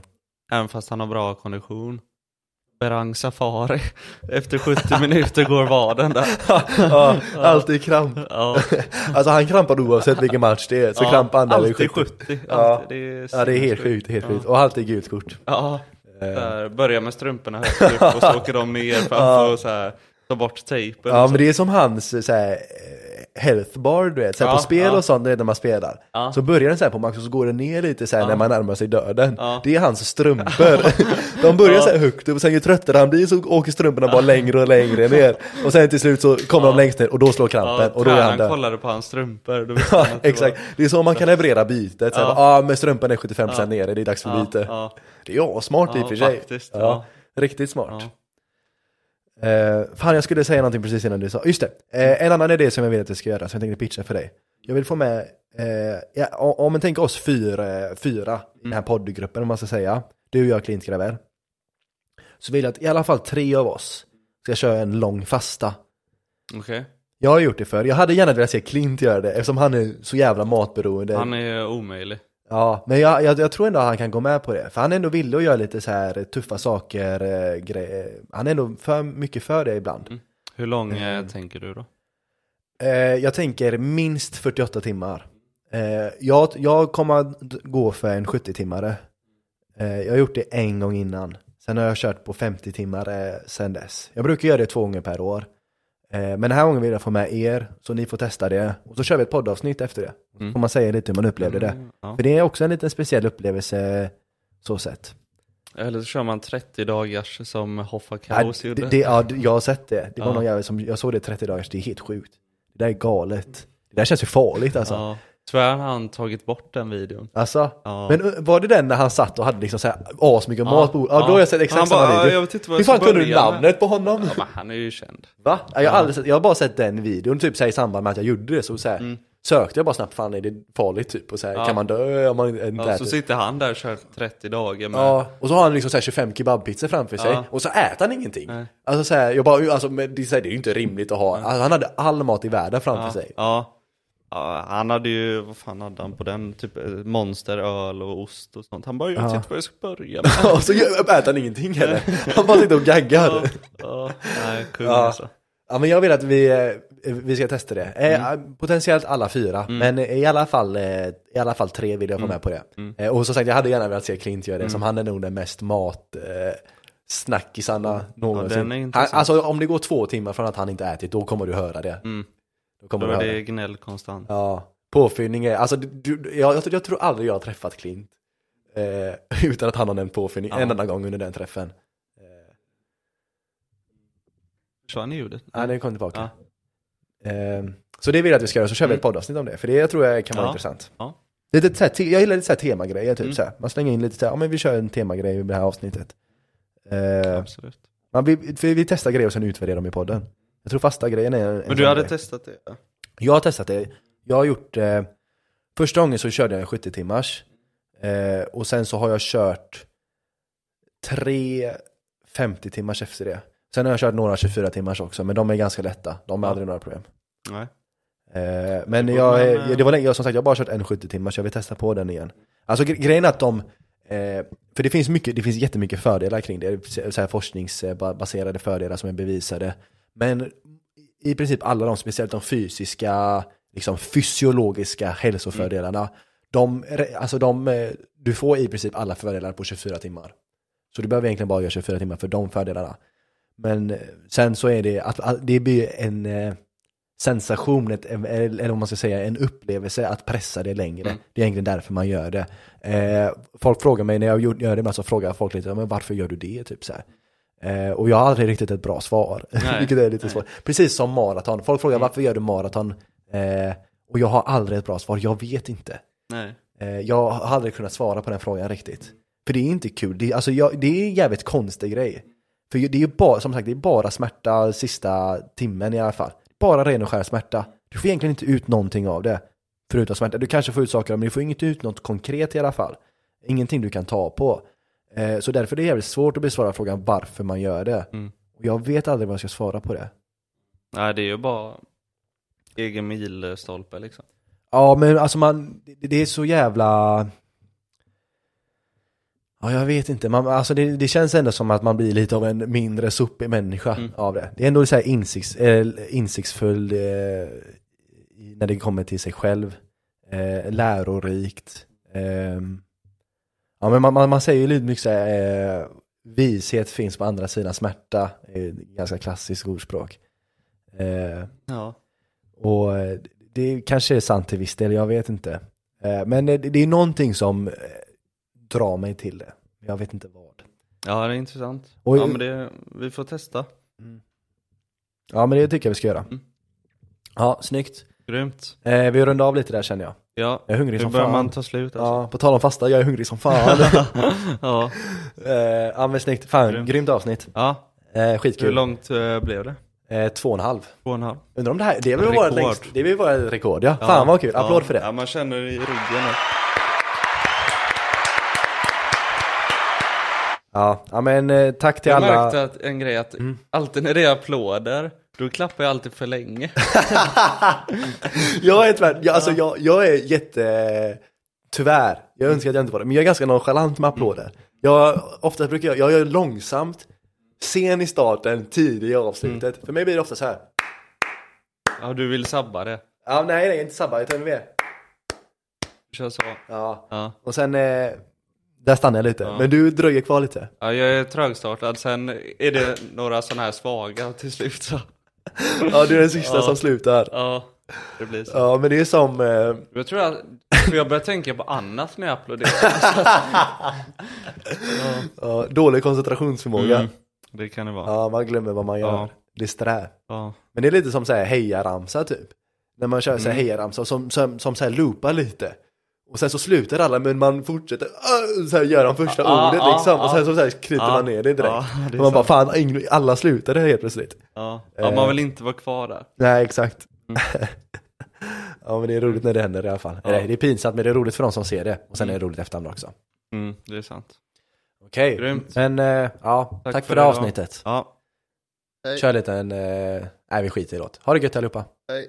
[0.53, 2.01] även fast han har bra kondition.
[2.81, 3.81] Berang Safari.
[4.33, 6.27] Efter 70 minuter går vaden där.
[6.79, 8.19] ja, alltid kramp.
[8.31, 8.57] Ja,
[9.15, 11.91] Alltså han krampar oavsett vilken match det är, så ja, krampar han där vid alltid
[11.91, 12.11] 70.
[12.27, 12.39] 70.
[12.49, 12.55] Ja.
[12.55, 12.89] Alltid.
[12.99, 14.45] Det är Ja det är helt sjukt, helt sjukt.
[14.45, 15.39] Och alltid gult kort.
[15.45, 15.81] Ja,
[16.21, 19.57] Eh, där, börja med strumporna högt upp och så åker de ner för att få
[19.57, 19.93] så här,
[20.29, 21.13] ta bort tejpen.
[21.15, 22.59] Ja och men det är som hans så här,
[23.39, 24.91] health bar du vet, så här, Ja, på spel ja.
[24.97, 26.01] och sånt du vet, när man spelar.
[26.13, 26.33] Ja.
[26.35, 28.27] Så börjar den så här på max och så går den ner lite så här,
[28.27, 29.35] när man närmar sig döden.
[29.39, 29.61] Ja.
[29.65, 30.79] Det är hans strumpor.
[31.43, 34.09] De börjar så här högt upp och sen ju tröttare han blir så åker strumporna
[34.09, 35.37] bara längre och längre ner.
[35.65, 38.11] Och sen till slut så kommer de längst ner och då slår krampen och då
[38.11, 38.51] är han tränaren död.
[38.51, 39.65] kollade på hans strumpor.
[39.65, 40.57] Då visste han Ja, att det exakt.
[40.57, 40.65] Var...
[40.77, 42.13] Det är så man kan leverera bytet.
[42.17, 42.35] Ja.
[42.37, 44.67] ah, men strumpan är 75% nere, det är dags för Ja, byte.
[44.69, 44.95] ja.
[45.27, 46.37] Det är smart i Ja, och för sig.
[46.39, 47.05] faktiskt, ja.
[47.41, 47.89] Riktigt smart.
[47.91, 48.01] Ja.
[49.43, 52.51] Eh, fan jag skulle säga någonting precis innan du sa, just det, eh, en annan
[52.51, 54.33] idé som jag vill att jag ska göra, som jag tänkte pitcha för dig.
[54.63, 55.19] Jag vill få med,
[55.59, 59.67] eh, ja, om man tänker oss fyra, fyra i den här poddgruppen om man ska
[59.67, 61.19] säga, du och jag Clint Graver.
[62.39, 64.07] Så vill jag att i alla fall tre av oss
[64.43, 65.75] ska köra en lång fasta.
[66.55, 66.85] Okej.
[67.19, 69.75] Jag har gjort det för jag hade gärna velat se Clint göra det eftersom han
[69.75, 71.17] är så jävla matberoende.
[71.17, 72.19] Han är omöjlig.
[72.49, 74.71] Ja, men jag, jag, jag tror ändå han kan gå med på det.
[74.71, 78.47] För han är ändå villig att göra lite så här tuffa saker, eh, gre- Han
[78.47, 80.21] är ändå för mycket för det ibland.
[80.57, 81.29] Hur lång eh, Mm.
[81.29, 81.85] tänker du då?
[82.83, 85.27] Eh, jag tänker minst 48 timmar.
[85.73, 88.95] Eh, jag, jag kommer att gå för en 70-timmare.
[89.77, 91.37] Eh, jag har gjort det en gång innan.
[91.65, 94.11] Sen har jag kört på 50 timmar eh, sen dess.
[94.15, 95.45] Jag brukar göra det två gånger per år.
[96.15, 98.75] Eh, men den här gången vill jag få med er, så ni får testa det.
[98.85, 100.13] Och så kör vi ett poddavsnitt efter det.
[100.39, 101.69] Så får man säga lite hur man upplevde det.
[101.69, 102.17] Mm, ja.
[102.17, 104.11] För det är också en liten speciell upplevelse
[104.67, 105.15] så sett.
[105.77, 108.87] Eller så kör man 30 dagars som Hoffa Ja, Kaos gjorde.
[108.89, 110.11] det, ja, jag har sett det.
[110.17, 110.35] Det var Ja.
[110.35, 112.33] någon jävel som, jag såg det 30 dagars, det är helt sjukt.
[112.73, 113.67] Det där är galet.
[113.91, 114.95] Det där känns ju farligt alltså.
[114.95, 115.19] Ja.
[115.51, 117.29] Tyvärr har han tagit bort den videon.
[117.35, 118.09] Alltså, Ja.
[118.11, 121.07] men uh, var det den när han satt och hade liksom såhär asmycket mat på
[121.11, 122.27] Ja, då har jag sett exakt Han samma bara, video.
[122.29, 124.23] "Ja, jag vet inte vad Hur fan kunde du börja med." namnet på honom?
[124.25, 125.27] Ja, men han är ju känd.
[125.45, 125.59] Va?
[125.75, 127.73] Ja, Jag har, aldrig sett, jag har bara sett den videon, typ så här, i
[127.73, 129.17] samband med att jag gjorde det, så, så här,
[129.47, 131.33] sökte jag bara snabbt, fan är det farligt typ?
[131.33, 131.61] Och så här, Mm.
[131.61, 131.67] Ja.
[131.67, 133.05] kan man dö om man inte Ja, äter?
[133.05, 135.01] så sitter han där och kör 30 dagar med...
[135.01, 137.45] Ja, och så har han liksom så här 25 kebabpizzor framför sig, Ja.
[137.51, 138.47] och så äter han ingenting.
[138.47, 138.67] Nej.
[138.87, 141.13] Alltså så här, jag bara, alltså, men det, så här, det är ju inte rimligt
[141.13, 143.33] att ha, alltså, han hade all mat i världen framför ja, sig.
[143.37, 143.74] ja.
[144.35, 146.53] Ja, han hade ju, vad fan hade han på den?
[146.53, 148.87] Typ eh, monster, öl och ost och sånt.
[148.87, 149.37] Han bara, jag vet Ja.
[149.37, 150.53] inte vad jag ska börja med.
[150.53, 152.01] och så äter han ingenting heller.
[152.37, 153.31] Han bara sitter och gaggar.
[153.33, 153.43] ja,
[153.79, 154.11] ja,
[154.47, 154.93] nej, kung Ja.
[154.93, 155.29] alltså.
[155.69, 157.85] Ja men jag vill att vi, eh, vi ska testa det.
[157.97, 158.57] Eh, Mm.
[158.57, 162.29] Potentiellt alla fyra, men i alla, fall, i alla fall tre vill jag Mm.
[162.29, 162.63] få med på det.
[163.05, 165.03] Eh, och som sagt, jag hade gärna velat se Clint göra det, som han är
[165.05, 166.17] nog den mest mat
[167.09, 168.59] snackisarna någonsin.
[168.59, 169.15] han, intressant.
[169.15, 171.83] alltså om det går två timmar från att han inte ätit, då kommer du höra
[171.83, 172.01] det.
[172.85, 173.43] Då kommer Då är det det.
[173.43, 174.27] gnäll konstant.
[174.29, 178.11] Ja, påfyllning är, alltså du, jag, jag, jag tror aldrig jag har träffat Clint.
[178.77, 180.61] Eh, utan att han har nämnt påfyllning Ja.
[180.61, 181.73] en enda gång under den träffen.
[184.87, 185.43] Försvann i ljudet?
[185.55, 186.31] Nej, den kom tillbaka.
[187.25, 187.31] Ja.
[187.31, 187.65] Eh,
[188.01, 188.97] så det vill jag att vi ska göra, så kör vi Mm.
[188.97, 189.57] ett poddavsnitt om det.
[189.57, 190.51] För det jag tror jag kan vara Ja.
[190.51, 190.93] intressant.
[190.99, 191.21] Ja.
[191.53, 193.35] Lite så här, jag gillar lite så här temagrejer, typ Mm.
[193.35, 193.53] så här.
[193.59, 195.63] Man slänger in lite så här, ja men vi kör en temagrej i det här
[195.63, 196.17] avsnittet.
[196.91, 197.79] Eh, Absolut.
[198.13, 200.27] man, vi, för vi testar grejer och sen utvärderar dem i podden.
[200.65, 202.09] Jag tror fasta grejen är en, en Men du hade grej.
[202.09, 202.57] testat det?
[202.67, 202.77] ja?
[203.19, 203.89] Jag har testat det.
[204.25, 205.03] Jag har gjort, eh,
[205.79, 207.45] första gången så körde jag en 70 timmars.
[208.01, 209.87] Eh, och sen så har jag kört
[211.07, 211.73] tre
[212.29, 213.41] 50 timmars efter det.
[213.75, 216.17] Sen har jag kört några 24 timmars också, men de är ganska lätta.
[216.27, 216.51] De är Ja.
[216.51, 217.03] aldrig några problem.
[217.51, 217.67] Nej.
[218.45, 220.69] Eh, men jag, man, eh, det var länge, jag, som sagt, jag har bara kört
[220.69, 222.33] en 70 timmars, jag vill testa på den igen.
[222.67, 223.59] Alltså gre- grejen är att de,
[224.09, 224.45] eh,
[224.77, 229.09] för det finns, mycket, det finns jättemycket fördelar kring det, så här forskningsbaserade fördelar som
[229.09, 229.75] är bevisade.
[230.15, 230.51] Men
[231.25, 233.45] i princip alla de, speciellt de fysiska,
[233.75, 236.09] liksom fysiologiska hälsofördelarna,
[236.51, 236.85] de,
[237.17, 240.33] alltså de, eh, du får i princip alla fördelar på 24 timmar.
[240.97, 242.97] Så du behöver egentligen bara göra 24 timmar för de fördelarna.
[243.57, 246.55] Men eh, sen så är det att, det blir en eh,
[247.21, 251.09] sensation, eller om man ska säga en upplevelse att pressa det längre.
[251.09, 251.23] Mm.
[251.33, 252.47] Det är egentligen därför man gör det.
[253.61, 256.37] Folk frågar mig när jag gör det, så frågar folk lite, men varför gör du
[256.37, 256.65] det?
[256.65, 257.05] Typ så här.
[257.65, 260.33] Eh, och jag har aldrig riktigt ett bra svar, Nej, vilket är lite nej.
[260.33, 260.47] svårt.
[260.65, 262.95] Precis som maraton, folk frågar varför gör du maraton?
[263.33, 263.75] Eh,
[264.11, 266.01] och jag har aldrig ett bra svar, jag vet inte.
[266.31, 266.55] Nej.
[266.81, 269.13] Eh, jag har aldrig kunnat svara på den frågan riktigt.
[269.47, 272.25] För det är inte kul, det är, alltså jag, det är en jävligt konstig grej.
[272.73, 276.13] För det är ju bara, som sagt, det är bara smärta sista timmen i alla
[276.13, 276.31] fall.
[276.61, 277.67] Bara ren och skär smärta.
[277.89, 279.41] Du får egentligen inte ut någonting av det.
[279.93, 280.39] Förutom smärta.
[280.39, 282.97] Du kanske får ut saker, men du får inget ut något konkret i alla fall.
[283.47, 284.63] Ingenting du kan ta på.
[285.17, 288.07] Eh, så därför är det jävligt svårt att besvara frågan varför man gör det.
[288.13, 288.33] Mm.
[288.59, 290.09] Jag vet aldrig vad jag ska svara på det.
[290.97, 291.75] Nej, det är ju bara...
[292.77, 294.25] egen milstolpe liksom.
[294.71, 297.27] Ja men alltså man, det, är så jävla
[299.63, 302.37] Ja jag vet inte, man, alltså det, det känns ändå som att man blir lite
[302.37, 304.11] av en mindre suppig människa Mm.
[304.17, 304.51] av det.
[304.57, 309.77] Det är ändå så här insikts, eh, insiktsfull i- när det kommer till sig själv.
[310.31, 311.87] Eh, lärorikt.
[313.85, 315.87] Ja men man, man, man säger ju mycket så här, eh,
[316.25, 318.31] vishet finns på andra sidan smärta.
[318.49, 320.19] är ett ganska klassiskt ordspråk.
[320.99, 321.95] Eh, Ja.
[322.57, 323.19] och eh,
[323.53, 325.61] det kanske är sant till viss del, jag vet inte.
[326.03, 327.75] Eh, Men det det är någonting som eh,
[328.69, 329.53] drar mig till det.
[329.81, 330.63] Jag vet inte vad.
[331.07, 331.97] Ja, det är intressant.
[332.03, 333.65] Och- ja, men det, vi får testa.
[335.33, 336.21] Ja men det tycker jag vi ska göra.
[336.31, 336.41] Mm.
[337.35, 338.05] Ja, snyggt.
[338.27, 338.79] Grymt.
[338.83, 340.15] Eh, vi rundar av lite där känner jag.
[340.37, 341.33] Ja, Jag är hungrig som börjar fan.
[341.33, 342.13] man ta slut alltså.
[342.15, 343.79] Ja, på tal om fasta, jag är hungrig som fan.
[344.63, 344.91] Ja.
[345.47, 345.53] eh,
[345.97, 346.89] ja men snyggt, fan Grymt.
[346.89, 347.47] grymt avsnitt.
[347.55, 347.75] ja.
[348.15, 348.75] Eh, Hur skitkul.
[348.75, 349.75] långt eh, blev det?
[350.17, 350.81] Eh, två och en halv.
[351.03, 351.37] Två och en halv?
[351.57, 352.53] Undrar om det här, det vara Rekord.
[352.55, 353.97] längst, det vara ett rekord ja.
[354.01, 354.87] Fan vad kul, applåd ja.
[354.87, 355.01] för det.
[355.01, 356.25] Ja, man känner det i ryggen.
[360.73, 362.43] Ja, ja men tack till Jag alla.
[362.43, 363.35] märkte att en grej att
[363.71, 366.71] alltid när det är applåder, då klappar jag alltid för länge.
[368.63, 371.19] Jag är tyvärr, jag, alltså jag, jag är jätte,
[371.73, 374.51] tyvärr, jag önskar att jag inte var det, men jag är ganska nonchalant med applåder.
[374.81, 377.07] Jag, ofta brukar jag, jag gör långsamt,
[377.63, 379.81] sen i starten, tidig i avslutet.
[379.85, 380.59] För mig blir det ofta så här.
[382.03, 383.01] Ja, du vill sabba det.
[383.27, 384.63] ja nej nej, inte sabba, utan mer.
[386.17, 386.43] Kör så.
[386.69, 387.33] Ja, Ja.
[387.45, 388.11] och sen, eh,
[388.85, 389.45] där stannar jag lite.
[389.45, 389.59] Ja.
[389.59, 390.69] Men du dröjer kvar lite.
[390.81, 395.01] ja, jag är trögstartad, sen är det några sådana här svaga till slut så.
[395.93, 396.63] Ja, du är den sista Ja.
[396.63, 397.29] som slutar.
[397.33, 397.65] Ja,
[398.19, 398.59] det blir så.
[398.59, 399.47] Ja, men det är som, eh,
[399.95, 400.35] Jag tror jag,
[400.89, 402.71] för jag börjar tänka på annat när jag applåderar.
[405.43, 406.97] ja, dålig koncentrationsförmåga.
[406.99, 407.09] Mm,
[407.53, 408.07] det kan det vara.
[408.11, 409.09] Ja, man glömmer vad man gör.
[409.09, 409.29] Ja.
[409.59, 410.07] Disträ.
[410.29, 410.55] Ja.
[410.75, 412.49] Men det är lite som så här hejaramsa typ.
[413.01, 415.75] När man kör så här hejaramsa som, som, som så här loopar lite.
[416.35, 419.69] Och sen så slutar alla men man fortsätter uh, så här gör de första Ja,
[419.69, 420.21] ordet ja, liksom.
[420.21, 420.33] Och ja.
[420.35, 421.59] sen så, så här knyter Ja, man ner det direkt.
[421.65, 422.71] ja, det och man bara fan,
[423.11, 424.37] alla slutade helt plötsligt.
[424.55, 424.81] Ja.
[424.97, 426.27] ja, man vill inte vara kvar där.
[426.39, 427.07] Nej exakt.
[428.87, 430.17] ja men det är roligt när det händer i alla fall.
[430.25, 430.31] Ja.
[430.31, 431.99] Det är pinsamt men det är roligt för de som ser det.
[432.11, 433.13] Och sen är det roligt efterhand också.
[433.55, 434.35] Mm, det är sant.
[435.07, 435.75] Okej, Grymt.
[435.75, 437.83] men eh, ja, tack, Tack för, för det avsnittet.
[437.85, 438.21] Ja.
[439.21, 441.17] Kör lite en, eh, nej vi skiter i låt.
[441.17, 441.85] Ha det gött allihopa.
[442.09, 442.29] Hej.